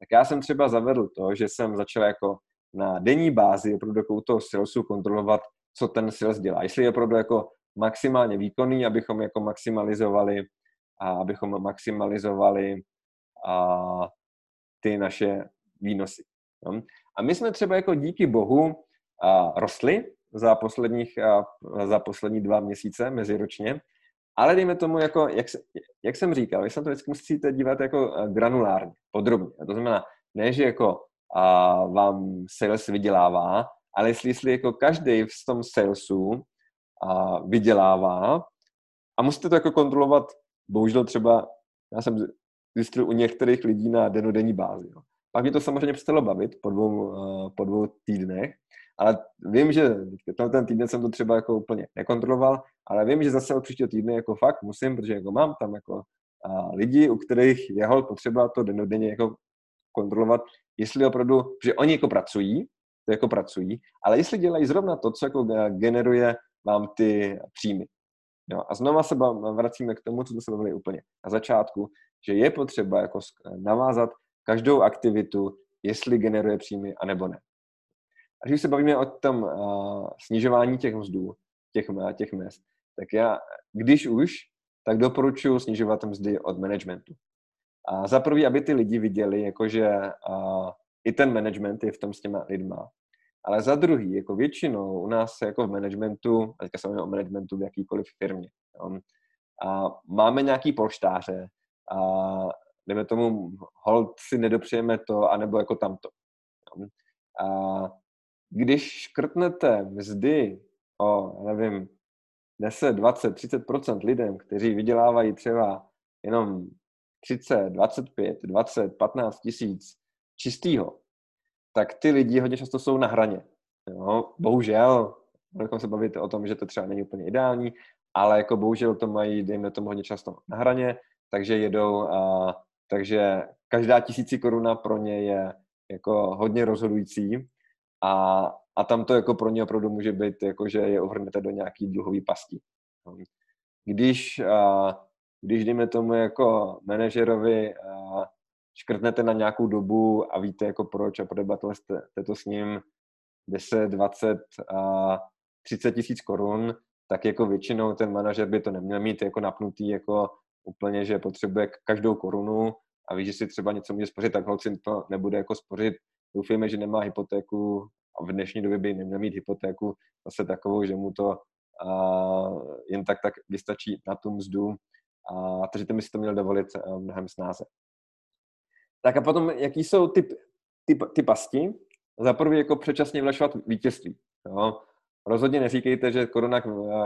tak 0.00 0.08
já 0.12 0.24
jsem 0.24 0.40
třeba 0.40 0.68
zavedl 0.68 1.08
to, 1.16 1.34
že 1.34 1.48
jsem 1.48 1.76
začal 1.76 2.02
jako 2.02 2.38
na 2.74 2.98
denní 2.98 3.30
bázi 3.30 3.74
opravdu 3.74 4.00
jako 4.00 4.14
u 4.14 4.20
toho 4.20 4.40
salesu 4.40 4.82
kontrolovat, 4.82 5.40
co 5.74 5.88
ten 5.88 6.10
sales 6.10 6.40
dělá. 6.40 6.62
Jestli 6.62 6.82
je 6.82 6.90
opravdu 6.90 7.16
jako 7.16 7.48
maximálně 7.76 8.38
výkonný, 8.38 8.86
abychom 8.86 9.20
jako 9.22 9.40
maximalizovali 9.40 10.42
a 11.00 11.10
abychom 11.10 11.62
maximalizovali 11.62 12.82
a, 13.46 14.08
ty 14.80 14.98
naše 14.98 15.44
výnosy. 15.80 16.22
No. 16.66 16.82
A 17.18 17.22
my 17.22 17.34
jsme 17.34 17.52
třeba 17.52 17.76
jako 17.76 17.94
díky 17.94 18.26
bohu 18.26 18.74
a, 19.22 19.60
rostli 19.60 20.04
za, 20.32 20.54
posledních, 20.54 21.18
a, 21.18 21.44
za 21.86 21.98
poslední 21.98 22.40
dva 22.40 22.60
měsíce 22.60 23.10
meziročně, 23.10 23.80
ale 24.38 24.56
dejme 24.56 24.76
tomu, 24.76 24.98
jako, 24.98 25.28
jak, 25.28 25.46
jak 26.04 26.16
jsem 26.16 26.34
říkal, 26.34 26.62
vy 26.62 26.70
se 26.70 26.82
to 26.82 26.90
vždycky 26.90 27.10
musíte 27.10 27.52
dívat 27.52 27.80
jako 27.80 28.14
eh, 28.16 28.28
granulárně, 28.28 28.92
podrobně. 29.10 29.66
To 29.66 29.72
znamená, 29.72 30.04
ne, 30.34 30.52
že 30.52 30.64
jako 30.64 31.00
a, 31.34 31.74
vám 31.86 32.44
sales 32.58 32.86
vydělává, 32.86 33.64
ale 33.96 34.08
jestli, 34.08 34.30
jestli 34.30 34.52
jako 34.52 34.72
každý 34.72 35.22
v 35.22 35.46
tom 35.46 35.62
salesu 35.62 36.42
a, 37.02 37.38
vydělává 37.40 38.44
a 39.18 39.22
musíte 39.22 39.48
to 39.48 39.54
jako 39.54 39.72
kontrolovat, 39.72 40.24
bohužel 40.70 41.04
třeba, 41.04 41.48
já 41.94 42.02
jsem 42.02 42.26
zjistil 42.76 43.08
u 43.08 43.12
některých 43.12 43.64
lidí 43.64 43.88
na 43.88 44.08
denodenní 44.08 44.52
bázi. 44.52 44.88
Jo. 44.94 45.02
Pak 45.32 45.42
mě 45.42 45.52
to 45.52 45.60
samozřejmě 45.60 45.92
přestalo 45.92 46.22
bavit 46.22 46.56
po 46.62 46.70
dvou, 46.70 47.08
uh, 47.08 47.50
po 47.56 47.64
dvou 47.64 47.86
týdnech, 48.04 48.54
ale 48.98 49.18
vím, 49.50 49.72
že 49.72 49.94
ten 50.52 50.66
týden 50.66 50.88
jsem 50.88 51.02
to 51.02 51.08
třeba 51.08 51.34
jako 51.34 51.56
úplně 51.56 51.86
nekontroloval, 51.96 52.62
ale 52.86 53.04
vím, 53.04 53.22
že 53.22 53.30
zase 53.30 53.54
od 53.54 53.62
příštího 53.62 53.88
týdne 53.88 54.14
jako 54.14 54.34
fakt 54.34 54.62
musím, 54.62 54.96
protože 54.96 55.14
jako 55.14 55.32
mám 55.32 55.54
tam 55.60 55.74
jako 55.74 56.02
a 56.44 56.74
lidi, 56.74 57.10
u 57.10 57.16
kterých 57.16 57.70
je 57.70 57.86
hol 57.86 58.02
potřeba 58.02 58.48
to 58.48 58.62
denodenně 58.62 59.08
jako 59.08 59.34
kontrolovat, 59.92 60.40
jestli 60.78 61.06
opravdu, 61.06 61.42
že 61.64 61.74
oni 61.74 61.92
jako 61.92 62.08
pracují, 62.08 62.66
to 63.04 63.12
jako 63.12 63.28
pracují, 63.28 63.80
ale 64.04 64.16
jestli 64.16 64.38
dělají 64.38 64.66
zrovna 64.66 64.96
to, 64.96 65.10
co 65.10 65.26
jako 65.26 65.46
generuje 65.68 66.36
vám 66.66 66.88
ty 66.96 67.38
příjmy. 67.52 67.86
Jo, 68.50 68.62
a 68.68 68.74
znova 68.74 69.02
se 69.02 69.14
vracíme 69.54 69.94
k 69.94 70.02
tomu, 70.04 70.24
co 70.24 70.32
jsme 70.32 70.40
se 70.40 70.50
bavili 70.50 70.74
úplně 70.74 71.02
na 71.24 71.30
začátku, 71.30 71.88
že 72.26 72.34
je 72.34 72.50
potřeba 72.50 73.00
jako 73.00 73.18
navázat 73.58 74.10
každou 74.44 74.82
aktivitu, 74.82 75.56
jestli 75.82 76.18
generuje 76.18 76.58
příjmy, 76.58 76.94
anebo 77.02 77.28
ne. 77.28 77.38
A 78.44 78.48
když 78.48 78.62
se 78.62 78.68
bavíme 78.68 78.96
o 78.96 79.04
tom 79.04 79.42
uh, 79.42 80.08
snižování 80.26 80.78
těch 80.78 80.94
mzdů, 80.94 81.34
těch, 81.72 81.86
těch 82.14 82.32
mest, 82.32 82.62
tak 82.96 83.12
já, 83.12 83.38
když 83.72 84.06
už, 84.06 84.32
tak 84.84 84.98
doporučuji 84.98 85.58
snižovat 85.58 86.04
mzdy 86.04 86.38
od 86.38 86.58
managementu. 86.58 87.14
A 87.88 88.06
za 88.06 88.20
prvý, 88.20 88.46
aby 88.46 88.60
ty 88.60 88.72
lidi 88.72 88.98
viděli, 88.98 89.42
jakože 89.42 89.90
uh, 90.28 90.70
i 91.04 91.12
ten 91.12 91.32
management 91.32 91.84
je 91.84 91.92
v 91.92 91.98
tom 91.98 92.12
s 92.12 92.20
těma 92.20 92.44
lidma. 92.48 92.88
Ale 93.44 93.62
za 93.62 93.74
druhý, 93.74 94.12
jako 94.12 94.36
většinou 94.36 95.00
u 95.00 95.06
nás 95.06 95.38
jako 95.42 95.66
v 95.66 95.70
managementu, 95.70 96.54
a 96.58 96.64
teďka 96.64 96.78
se 96.78 96.88
o 96.88 97.06
managementu 97.06 97.56
v 97.56 97.62
jakýkoliv 97.62 98.06
firmě, 98.18 98.48
jo, 98.74 98.98
a 99.66 99.90
máme 100.08 100.42
nějaký 100.42 100.72
polštáře 100.72 101.48
a 101.92 101.98
jdeme 102.86 103.04
tomu, 103.04 103.50
hold 103.84 104.14
si 104.28 104.38
nedopřejeme 104.38 104.98
to, 104.98 105.30
anebo 105.30 105.58
jako 105.58 105.76
tamto. 105.76 106.08
Jo. 106.76 106.86
A 107.46 108.05
když 108.56 108.92
škrtnete 109.02 109.82
mzdy 109.82 110.60
o, 111.00 111.42
nevím, 111.44 111.88
10, 112.60 112.92
20, 112.92 113.34
30% 113.34 114.04
lidem, 114.04 114.38
kteří 114.38 114.74
vydělávají 114.74 115.32
třeba 115.32 115.86
jenom 116.24 116.66
30, 117.24 117.70
25, 117.70 118.38
20, 118.42 118.88
15 118.88 119.40
tisíc 119.40 119.96
čistýho, 120.36 120.98
tak 121.72 121.94
ty 121.94 122.10
lidi 122.10 122.40
hodně 122.40 122.56
často 122.56 122.78
jsou 122.78 122.98
na 122.98 123.06
hraně. 123.06 123.44
Jo? 123.90 124.32
Bohužel, 124.38 125.14
můžeme 125.52 125.80
se 125.80 125.88
bavit 125.88 126.16
o 126.16 126.28
tom, 126.28 126.46
že 126.46 126.54
to 126.54 126.66
třeba 126.66 126.86
není 126.86 127.02
úplně 127.02 127.26
ideální, 127.26 127.74
ale 128.14 128.38
jako 128.38 128.56
bohužel 128.56 128.94
to 128.94 129.06
mají, 129.06 129.42
dejme 129.42 129.70
tomu, 129.70 129.88
hodně 129.88 130.02
často 130.02 130.36
na 130.48 130.56
hraně, 130.56 130.98
takže 131.30 131.58
jedou 131.58 132.08
a 132.08 132.54
takže 132.90 133.42
každá 133.68 134.00
tisíci 134.00 134.38
koruna 134.38 134.74
pro 134.74 134.98
ně 134.98 135.22
je 135.22 135.52
jako 135.90 136.36
hodně 136.36 136.64
rozhodující 136.64 137.48
a, 138.06 138.52
a 138.76 138.84
tam 138.84 139.04
to 139.04 139.14
jako 139.14 139.34
pro 139.34 139.50
ně 139.50 139.62
opravdu 139.62 139.88
může 139.90 140.12
být, 140.12 140.42
jako 140.42 140.68
že 140.68 140.78
je 140.78 141.00
uvrhnete 141.00 141.40
do 141.40 141.50
nějaký 141.50 141.92
dluhový 141.92 142.20
pasti. 142.20 142.60
Když, 143.84 144.38
a, 144.38 144.98
když 145.40 145.64
dejme 145.64 145.86
tomu 145.86 146.14
jako 146.14 146.78
manažerovi 146.86 147.74
škrtnete 148.74 149.22
na 149.22 149.32
nějakou 149.32 149.66
dobu 149.66 150.34
a 150.34 150.40
víte 150.40 150.64
jako 150.64 150.84
proč 150.84 151.18
a 151.20 151.24
podebatovali 151.24 151.76
jste, 151.76 152.02
jste 152.10 152.22
to 152.22 152.34
s 152.34 152.44
ním 152.44 152.80
10, 153.48 153.88
20 153.88 154.38
a 154.74 155.18
30 155.62 155.92
tisíc 155.92 156.20
korun, 156.20 156.74
tak 157.08 157.24
jako 157.24 157.46
většinou 157.46 157.94
ten 157.94 158.12
manažer 158.12 158.48
by 158.48 158.60
to 158.60 158.70
neměl 158.70 159.00
mít 159.00 159.22
jako 159.22 159.40
napnutý 159.40 159.88
jako 159.88 160.28
úplně, 160.64 161.04
že 161.04 161.18
potřebuje 161.18 161.70
každou 161.84 162.14
korunu 162.14 162.74
a 163.10 163.14
ví, 163.14 163.26
že 163.26 163.32
si 163.32 163.46
třeba 163.46 163.72
něco 163.72 163.94
může 163.94 164.06
spořit, 164.06 164.32
tak 164.32 164.46
holci 164.46 164.78
to 164.84 165.04
nebude 165.10 165.38
jako 165.38 165.54
spořit 165.54 165.94
doufejme, 166.34 166.68
že 166.68 166.76
nemá 166.76 167.00
hypotéku 167.00 167.88
a 168.20 168.24
v 168.24 168.32
dnešní 168.32 168.62
době 168.62 168.78
by 168.78 168.94
neměl 168.94 169.18
mít 169.18 169.34
hypotéku 169.34 169.94
zase 170.24 170.44
takovou, 170.44 170.84
že 170.84 170.96
mu 170.96 171.12
to 171.12 171.38
uh, 171.84 172.76
jen 172.90 173.04
tak 173.04 173.18
tak 173.22 173.34
vystačí 173.48 174.02
na 174.08 174.16
tu 174.16 174.30
mzdu 174.30 174.74
a 175.30 175.66
takže 175.66 175.86
by 175.94 176.02
si 176.02 176.10
to 176.10 176.18
měl 176.18 176.34
dovolit 176.34 176.66
uh, 176.86 177.02
mnohem 177.02 177.28
snáze. 177.28 177.64
Tak 179.02 179.16
a 179.16 179.20
potom, 179.20 179.50
jaký 179.50 179.84
jsou 179.84 180.08
ty, 180.08 180.22
ty, 180.84 180.98
ty 181.14 181.22
pasti? 181.22 181.74
Za 182.20 182.32
prvý 182.32 182.58
jako 182.58 182.76
předčasně 182.76 183.20
vylašovat 183.20 183.54
vítězství. 183.66 184.18
Jo? 184.46 184.80
Rozhodně 185.26 185.60
neříkejte, 185.60 186.12
že 186.12 186.26
korona 186.26 186.60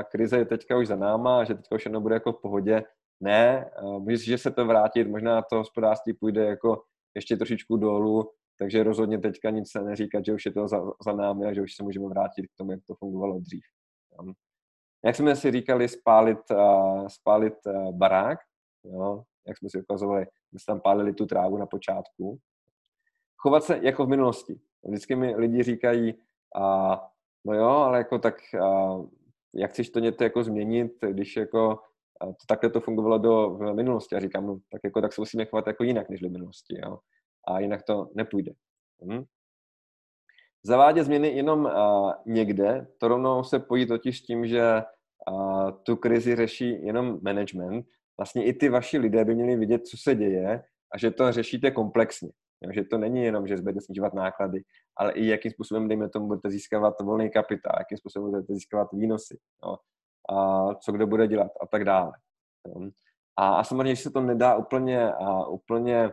krize 0.05 0.39
je 0.39 0.45
teďka 0.45 0.77
už 0.77 0.87
za 0.87 0.97
náma 0.97 1.41
a 1.41 1.45
že 1.45 1.55
teďka 1.55 1.77
už 1.77 1.89
bude 1.99 2.15
jako 2.15 2.33
v 2.33 2.41
pohodě. 2.41 2.83
ne, 3.21 3.71
myslím, 3.99 4.33
že 4.33 4.39
se 4.39 4.51
to 4.51 4.67
vrátit, 4.67 5.09
možná 5.09 5.43
to 5.43 5.57
hospodářství 5.57 6.13
půjde 6.13 6.45
jako 6.45 6.83
ještě 7.15 7.37
trošičku 7.37 7.77
dolů, 7.77 8.31
takže 8.61 8.82
rozhodně 8.82 9.19
teďka 9.19 9.51
nic 9.51 9.70
se 9.70 9.82
neříkat, 9.82 10.24
že 10.24 10.32
už 10.32 10.47
je 10.47 10.53
to 10.53 10.69
za, 10.69 10.82
za 11.05 11.12
námi 11.12 11.47
a 11.47 11.55
že 11.55 11.62
už 11.62 11.74
se 11.74 11.82
můžeme 11.82 12.09
vrátit 12.09 12.47
k 12.47 12.57
tomu, 12.57 12.70
jak 12.70 12.81
to 12.87 12.95
fungovalo 12.95 13.39
dřív. 13.41 13.62
Jak 15.05 15.16
jsme 15.16 15.37
si 15.37 15.51
říkali, 15.51 15.89
spálit, 15.89 16.39
spálit 17.09 17.55
barák, 17.91 18.39
jo, 18.85 19.23
jak 19.47 19.59
jsme 19.59 19.70
si 19.70 19.82
ukazovali, 19.82 20.27
my 20.53 20.59
jsme 20.59 20.73
tam 20.73 20.81
pálili 20.81 21.15
tu 21.15 21.27
trávu 21.27 21.57
na 21.57 21.66
počátku. 21.66 22.39
Chovat 23.37 23.65
se 23.65 23.81
jako 23.82 24.07
v 24.07 24.09
minulosti. 24.09 24.61
Vždycky 24.85 25.16
mi 25.16 25.37
lidi 25.37 25.62
říkají, 25.62 26.15
no 27.45 27.55
jo, 27.55 27.69
ale 27.69 27.99
jako 27.99 28.19
tak, 28.19 28.35
jak 29.55 29.70
chceš 29.70 29.91
to 29.91 29.99
něco 29.99 30.24
jako 30.24 30.45
změnit, 30.45 30.93
když 31.11 31.37
jako 31.37 31.78
to, 32.20 32.47
takhle 32.49 32.70
to 32.70 32.81
fungovalo 32.81 33.19
do 33.19 33.51
v 33.51 33.74
minulosti. 33.74 34.16
A 34.16 34.20
říkám, 34.20 34.47
no, 34.47 34.59
tak 34.73 34.81
jako 34.85 35.01
tak 35.01 35.12
se 35.12 35.20
musíme 35.20 35.45
chovat 35.45 35.66
jako 35.66 35.85
jinak 35.85 36.11
než 36.11 36.23
v 36.23 36.31
minulosti. 36.31 36.81
Jo. 36.85 36.99
A 37.51 37.61
jinak 37.61 37.83
to 37.83 38.11
nepůjde. 38.15 38.53
Hm? 39.05 39.25
Zavádět 40.65 41.05
změny 41.05 41.29
jenom 41.29 41.65
uh, 41.65 42.13
někde, 42.27 42.87
to 42.99 43.09
rovnou 43.09 43.45
se 43.45 43.59
pojí 43.59 43.87
totiž 43.87 44.21
tím, 44.21 44.47
že 44.47 44.83
uh, 45.31 45.71
tu 45.83 45.97
krizi 45.97 46.37
řeší 46.37 46.87
jenom 46.87 47.19
management. 47.23 47.87
Vlastně 48.19 48.45
i 48.45 48.53
ty 48.53 48.69
vaši 48.69 48.99
lidé 48.99 49.25
by 49.25 49.35
měli 49.35 49.57
vidět, 49.57 49.87
co 49.87 49.97
se 49.97 50.15
děje 50.15 50.65
a 50.95 50.99
že 50.99 51.11
to 51.11 51.33
řešíte 51.33 51.71
komplexně. 51.71 52.31
Jo, 52.63 52.73
že 52.73 52.85
to 52.85 52.99
není 52.99 53.25
jenom, 53.25 53.47
že 53.47 53.57
budete 53.57 53.81
snižovat 53.81 54.15
náklady, 54.15 54.63
ale 54.97 55.13
i 55.13 55.27
jakým 55.27 55.51
způsobem, 55.51 55.89
dejme 55.89 56.09
tomu, 56.09 56.27
budete 56.27 56.51
získávat 56.51 57.01
volný 57.01 57.31
kapitál, 57.31 57.75
jakým 57.79 57.99
způsobem 57.99 58.31
budete 58.31 58.55
získávat 58.55 58.89
výnosy, 58.93 59.39
jo, 59.65 59.77
a 60.37 60.75
co 60.75 60.93
kdo 60.93 61.07
bude 61.07 61.29
dělat 61.29 61.53
a 61.63 61.67
tak 61.67 61.85
dále. 61.85 62.13
Jo. 62.67 62.91
A, 63.39 63.55
a 63.55 63.65
samozřejmě, 63.65 63.95
že 63.95 64.03
se 64.03 64.11
to 64.11 64.21
nedá 64.21 64.57
úplně, 64.57 65.13
a, 65.13 65.47
úplně 65.47 66.13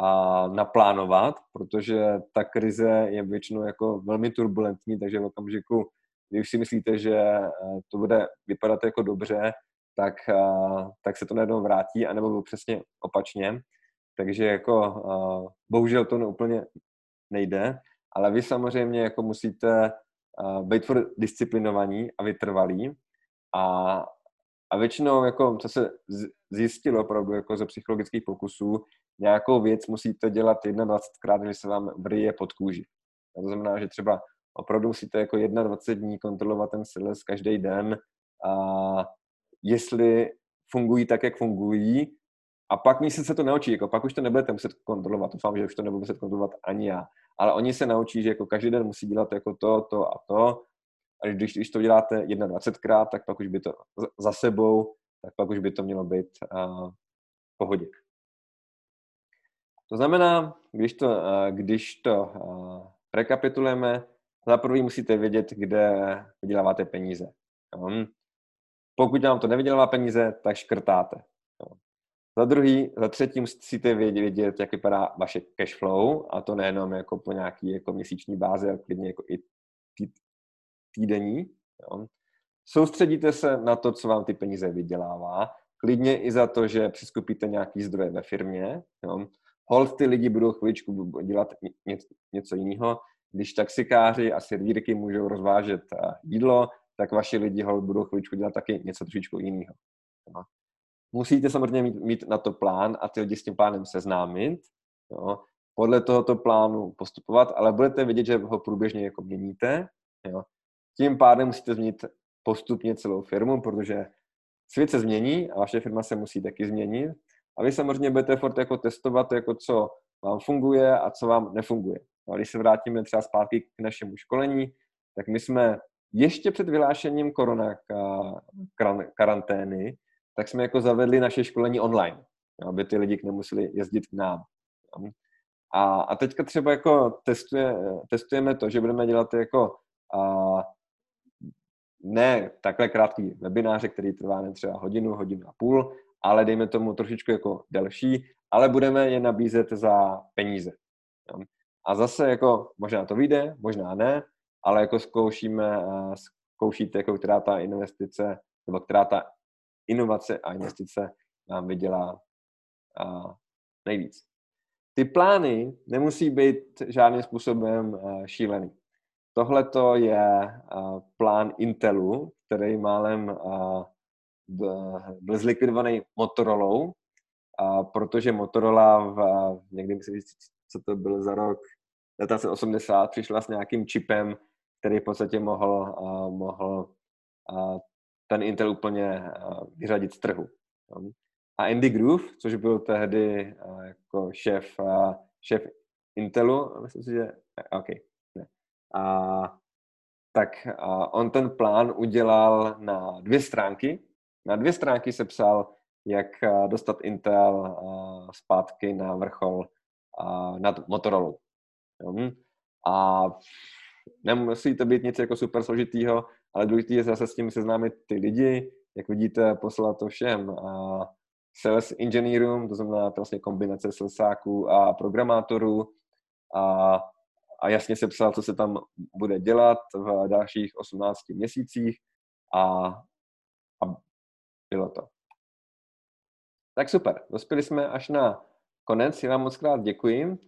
a 0.00 0.48
naplánovat, 0.48 1.36
protože 1.52 2.04
ta 2.32 2.44
krize 2.44 3.06
je 3.10 3.22
většinou 3.22 3.62
jako 3.62 4.00
velmi 4.00 4.30
turbulentní, 4.30 4.98
takže 4.98 5.20
v 5.20 5.24
okamžiku, 5.24 5.88
kdy 6.30 6.40
už 6.40 6.50
si 6.50 6.58
myslíte, 6.58 6.98
že 6.98 7.16
eh, 7.16 7.50
to 7.90 7.98
bude 7.98 8.26
vypadat 8.46 8.84
jako 8.84 9.02
dobře, 9.02 9.52
tak, 9.96 10.14
eh, 10.28 10.88
tak 11.04 11.16
se 11.16 11.26
to 11.26 11.34
najednou 11.34 11.62
vrátí, 11.62 12.06
anebo 12.06 12.42
přesně 12.42 12.82
opačně. 13.00 13.60
Takže 14.16 14.46
jako 14.46 14.84
eh, 14.86 15.54
bohužel 15.70 16.04
to 16.04 16.16
úplně 16.16 16.64
nejde, 17.30 17.78
ale 18.16 18.30
vy 18.30 18.42
samozřejmě 18.42 19.00
jako 19.00 19.22
musíte 19.22 19.92
být 20.62 20.86
for 20.86 21.10
disciplinovaní 21.18 22.08
a 22.18 22.22
vytrvalí 22.22 22.96
a, 23.56 23.96
a 24.72 24.76
většinou, 24.76 25.24
jako, 25.24 25.56
co 25.56 25.68
se 25.68 25.90
zjistilo 26.50 27.04
opravdu 27.04 27.32
jako 27.32 27.56
ze 27.56 27.66
psychologických 27.66 28.22
pokusů, 28.26 28.84
nějakou 29.18 29.60
věc 29.60 29.86
musíte 29.86 30.30
dělat 30.30 30.58
21krát, 30.64 31.40
když 31.40 31.58
se 31.58 31.68
vám 31.68 32.02
vryje 32.02 32.32
pod 32.32 32.52
kůži. 32.52 32.84
To 33.36 33.42
znamená, 33.42 33.78
že 33.78 33.88
třeba 33.88 34.20
opravdu 34.54 34.88
musíte 34.88 35.20
jako 35.20 35.36
21 35.36 36.08
dní 36.08 36.18
kontrolovat 36.18 36.70
ten 36.70 36.84
sales 36.84 37.22
každý 37.22 37.58
den 37.58 37.98
a 38.46 39.04
jestli 39.62 40.30
fungují 40.70 41.06
tak, 41.06 41.22
jak 41.22 41.36
fungují, 41.36 42.16
a 42.70 42.76
pak 42.76 43.00
mi 43.00 43.10
se 43.10 43.34
to 43.34 43.42
naučí, 43.42 43.72
jako 43.72 43.88
pak 43.88 44.04
už 44.04 44.12
to 44.12 44.20
nebudete 44.20 44.52
muset 44.52 44.72
kontrolovat, 44.72 45.32
doufám, 45.32 45.56
že 45.56 45.64
už 45.64 45.74
to 45.74 45.82
nebudu 45.82 45.98
muset 45.98 46.18
kontrolovat 46.18 46.50
ani 46.64 46.88
já, 46.88 47.06
ale 47.38 47.52
oni 47.52 47.74
se 47.74 47.86
naučí, 47.86 48.22
že 48.22 48.28
jako 48.28 48.46
každý 48.46 48.70
den 48.70 48.84
musí 48.84 49.06
dělat 49.06 49.32
jako 49.32 49.56
to, 49.60 49.80
to 49.90 50.08
a 50.08 50.18
to, 50.28 50.62
a 51.24 51.28
když, 51.28 51.54
když 51.54 51.70
to 51.70 51.82
děláte 51.82 52.26
21krát, 52.26 53.06
tak 53.08 53.24
pak 53.26 53.40
už 53.40 53.46
by 53.46 53.60
to 53.60 53.72
za 54.18 54.32
sebou, 54.32 54.94
tak 55.22 55.34
pak 55.36 55.50
už 55.50 55.58
by 55.58 55.70
to 55.70 55.82
mělo 55.82 56.04
být 56.04 56.26
uh, 56.54 56.90
v 57.54 57.58
pohodě. 57.58 57.86
To 59.92 59.96
znamená, 59.96 60.56
když 60.72 60.94
to, 60.94 61.22
když 61.50 61.94
to 61.94 62.32
rekapitulujeme, 63.14 64.04
za 64.46 64.56
prvý 64.56 64.82
musíte 64.82 65.16
vědět, 65.16 65.50
kde 65.50 65.94
vyděláváte 66.42 66.84
peníze. 66.84 67.32
Pokud 68.96 69.24
vám 69.24 69.38
to 69.38 69.46
nevydělává 69.46 69.86
peníze, 69.86 70.40
tak 70.44 70.56
škrtáte. 70.56 71.16
Za 72.38 72.44
druhý, 72.44 72.92
za 72.96 73.08
třetí 73.08 73.40
musíte 73.40 73.94
vědět, 73.94 74.60
jak 74.60 74.72
vypadá 74.72 75.14
vaše 75.18 75.40
cash 75.40 75.78
flow, 75.78 76.26
a 76.30 76.40
to 76.40 76.54
nejenom 76.54 76.92
jako 76.92 77.18
po 77.18 77.32
nějaký 77.32 77.72
jako 77.72 77.92
měsíční 77.92 78.36
bázi, 78.36 78.68
ale 78.68 78.78
klidně 78.78 79.06
jako 79.06 79.24
i 79.30 79.42
týdenní. 80.94 81.50
Soustředíte 82.64 83.32
se 83.32 83.56
na 83.56 83.76
to, 83.76 83.92
co 83.92 84.08
vám 84.08 84.24
ty 84.24 84.34
peníze 84.34 84.70
vydělává, 84.70 85.50
klidně 85.76 86.22
i 86.22 86.32
za 86.32 86.46
to, 86.46 86.66
že 86.66 86.88
přiskupíte 86.88 87.46
nějaký 87.46 87.82
zdroje 87.82 88.10
ve 88.10 88.22
firmě. 88.22 88.82
Jo 89.04 89.26
hold 89.72 89.96
ty 89.96 90.06
lidi 90.06 90.28
budou 90.28 90.52
chviličku 90.52 91.20
dělat 91.22 91.54
něco 92.32 92.56
jiného. 92.56 93.00
Když 93.32 93.52
taxikáři 93.52 94.32
a 94.32 94.40
servírky 94.40 94.94
můžou 94.94 95.28
rozvážet 95.28 95.80
eh, 95.92 96.12
jídlo, 96.22 96.68
tak 96.96 97.12
vaši 97.12 97.36
lidi 97.36 97.62
hold 97.62 97.84
budou 97.84 98.04
chviličku 98.04 98.36
dělat 98.36 98.54
taky 98.54 98.82
něco 98.84 99.04
trošičku 99.04 99.38
jiného. 99.38 99.74
Musíte 101.12 101.50
samozřejmě 101.50 101.82
mít, 101.82 101.94
mít 101.94 102.28
na 102.28 102.38
to 102.38 102.52
plán 102.52 102.98
a 103.00 103.08
ty 103.08 103.20
lidi 103.20 103.36
s 103.36 103.42
tím 103.42 103.56
plánem 103.56 103.86
seznámit. 103.86 104.60
Jo. 105.10 105.38
Podle 105.74 106.00
tohoto 106.00 106.36
plánu 106.36 106.92
postupovat, 106.92 107.52
ale 107.56 107.72
budete 107.72 108.04
vidět, 108.04 108.26
že 108.26 108.36
ho 108.36 108.58
průběžně 108.58 109.04
jako 109.04 109.22
měníte. 109.22 109.88
Jo. 110.28 110.42
Tím 110.96 111.18
pádem 111.18 111.46
musíte 111.46 111.74
změnit 111.74 112.04
postupně 112.42 112.94
celou 112.94 113.22
firmu, 113.22 113.60
protože 113.60 114.06
svět 114.72 114.90
se 114.90 115.00
změní 115.00 115.50
a 115.50 115.58
vaše 115.58 115.80
firma 115.80 116.02
se 116.02 116.16
musí 116.16 116.42
taky 116.42 116.66
změnit 116.66 117.12
a 117.58 117.62
vy 117.62 117.72
samozřejmě 117.72 118.10
budete 118.10 118.36
furt 118.36 118.58
jako 118.58 118.76
testovat, 118.76 119.32
jako 119.32 119.54
co 119.54 119.88
vám 120.24 120.38
funguje 120.40 120.98
a 120.98 121.10
co 121.10 121.26
vám 121.26 121.54
nefunguje. 121.54 121.98
A 122.32 122.36
když 122.36 122.50
se 122.50 122.58
vrátíme 122.58 123.02
třeba 123.02 123.22
zpátky 123.22 123.60
k 123.60 123.82
našemu 123.82 124.16
školení, 124.16 124.72
tak 125.16 125.28
my 125.28 125.40
jsme 125.40 125.78
ještě 126.12 126.50
před 126.50 126.68
vyhlášením 126.68 127.32
korona 127.32 127.74
karantény, 129.14 129.96
tak 130.36 130.48
jsme 130.48 130.62
jako 130.62 130.80
zavedli 130.80 131.20
naše 131.20 131.44
školení 131.44 131.80
online, 131.80 132.24
aby 132.68 132.84
ty 132.84 132.98
lidi 132.98 133.20
nemuseli 133.24 133.70
jezdit 133.74 134.06
k 134.06 134.12
nám. 134.12 134.42
A, 135.74 136.00
a 136.00 136.16
teďka 136.16 136.44
třeba 136.44 136.70
jako 136.70 137.20
testuje, 137.24 137.76
testujeme 138.10 138.54
to, 138.56 138.70
že 138.70 138.80
budeme 138.80 139.06
dělat 139.06 139.34
jako 139.34 139.74
a, 140.14 140.62
ne 142.04 142.50
takhle 142.60 142.88
krátký 142.88 143.30
webináře, 143.30 143.88
který 143.88 144.12
trvá 144.12 144.52
třeba 144.52 144.78
hodinu, 144.78 145.14
hodinu 145.14 145.48
a 145.48 145.52
půl, 145.56 145.96
ale 146.22 146.44
dejme 146.44 146.68
tomu 146.68 146.94
trošičku 146.94 147.30
jako 147.30 147.64
delší, 147.70 148.24
ale 148.50 148.68
budeme 148.68 149.10
je 149.10 149.20
nabízet 149.20 149.70
za 149.70 150.20
peníze. 150.34 150.70
A 151.86 151.94
zase 151.94 152.30
jako 152.30 152.72
možná 152.78 153.04
to 153.04 153.14
vyjde, 153.14 153.56
možná 153.58 153.94
ne, 153.94 154.22
ale 154.64 154.80
jako 154.80 154.98
zkoušíme, 154.98 155.78
zkoušíte, 156.54 156.98
jako 156.98 157.18
která 157.18 157.40
ta 157.40 157.58
investice, 157.58 158.40
nebo 158.66 158.80
která 158.80 159.04
ta 159.04 159.22
inovace 159.86 160.38
a 160.38 160.52
investice 160.52 161.10
nám 161.48 161.66
vydělá 161.66 162.20
nejvíc. 163.86 164.24
Ty 164.94 165.04
plány 165.04 165.76
nemusí 165.86 166.30
být 166.30 166.82
žádným 166.88 167.22
způsobem 167.22 167.98
šílený. 168.26 168.76
Tohle 169.34 169.70
je 169.94 170.60
plán 171.16 171.52
Intelu, 171.58 172.32
který 172.46 172.76
málem 172.76 173.38
byl 175.20 175.38
zlikvidovaný 175.38 176.02
Motorolou, 176.16 176.92
a 177.58 177.82
protože 177.82 178.32
Motorola 178.32 179.10
v, 179.10 179.18
někdy 179.70 179.94
myslím, 179.94 180.20
co 180.68 180.80
to 180.86 180.96
byl 180.96 181.22
za 181.22 181.34
rok 181.34 181.58
1980, 182.20 183.10
přišla 183.10 183.40
s 183.40 183.48
nějakým 183.48 183.86
čipem, 183.86 184.36
který 184.80 185.00
v 185.00 185.04
podstatě 185.04 185.40
mohl, 185.40 185.94
a, 185.98 186.28
mohl 186.28 186.94
a, 187.56 187.78
ten 188.26 188.42
Intel 188.42 188.70
úplně 188.70 189.20
a, 189.20 189.60
vyřadit 189.76 190.14
z 190.14 190.20
trhu. 190.20 190.48
A 191.58 191.64
Andy 191.64 191.90
Groove, 191.90 192.24
což 192.38 192.54
byl 192.54 192.78
tehdy 192.78 193.54
a, 193.58 193.84
jako 193.84 194.30
šéf, 194.32 194.80
a, 194.80 195.18
šéf 195.40 195.62
Intelu, 196.16 196.82
myslím 196.82 197.02
si, 197.02 197.10
že, 197.10 197.32
OK, 197.70 197.88
ne. 198.38 198.46
A, 198.94 199.58
tak 200.36 200.66
a 200.78 201.14
on 201.14 201.30
ten 201.30 201.50
plán 201.50 201.92
udělal 201.96 202.76
na 202.78 203.20
dvě 203.20 203.40
stránky, 203.40 204.02
na 204.46 204.56
dvě 204.56 204.72
stránky 204.72 205.12
se 205.12 205.24
psal, 205.24 205.74
jak 206.06 206.42
eh, 206.42 206.68
dostat 206.68 206.96
Intel 207.02 207.66
eh, 207.66 208.30
zpátky 208.34 208.92
na 208.92 209.16
vrchol 209.16 209.64
eh, 209.64 210.60
nad 210.60 210.88
Motorola. 210.88 211.34
A 212.86 213.24
nemusí 214.24 214.76
to 214.76 214.84
být 214.84 215.02
nic 215.02 215.18
jako 215.18 215.36
super 215.36 215.62
složitýho, 215.62 216.24
ale 216.54 216.66
důležité 216.66 216.94
je 216.94 217.04
zase 217.04 217.26
s 217.26 217.34
tím 217.34 217.50
seznámit 217.50 217.92
ty 218.06 218.14
lidi, 218.14 218.72
jak 218.96 219.08
vidíte, 219.08 219.54
poslat 219.54 219.98
to 219.98 220.08
všem 220.08 220.50
a 220.50 221.14
sales 221.54 221.94
engineerům, 221.98 222.68
to 222.68 222.74
znamená 222.74 223.10
to 223.10 223.20
vlastně 223.20 223.38
kombinace 223.38 223.92
salesáků 223.92 224.70
a 224.70 224.92
programátorů. 224.92 225.88
A, 226.54 226.94
a 227.62 227.68
jasně 227.68 227.96
se 227.96 228.08
psal, 228.08 228.32
co 228.32 228.42
se 228.42 228.54
tam 228.54 228.78
bude 229.16 229.40
dělat 229.40 229.78
v 229.94 230.28
dalších 230.28 230.72
18 230.76 231.18
měsících. 231.28 231.96
A, 232.54 232.92
a 234.72 234.76
bylo 234.76 234.88
to. 234.88 235.08
Tak 236.74 236.88
super, 236.88 237.24
dospěli 237.30 237.62
jsme 237.62 237.88
až 237.88 238.08
na 238.08 238.46
konec, 238.84 239.22
já 239.22 239.30
vám 239.30 239.40
moc 239.40 239.56
krát 239.56 239.82
děkuji. 239.82 240.38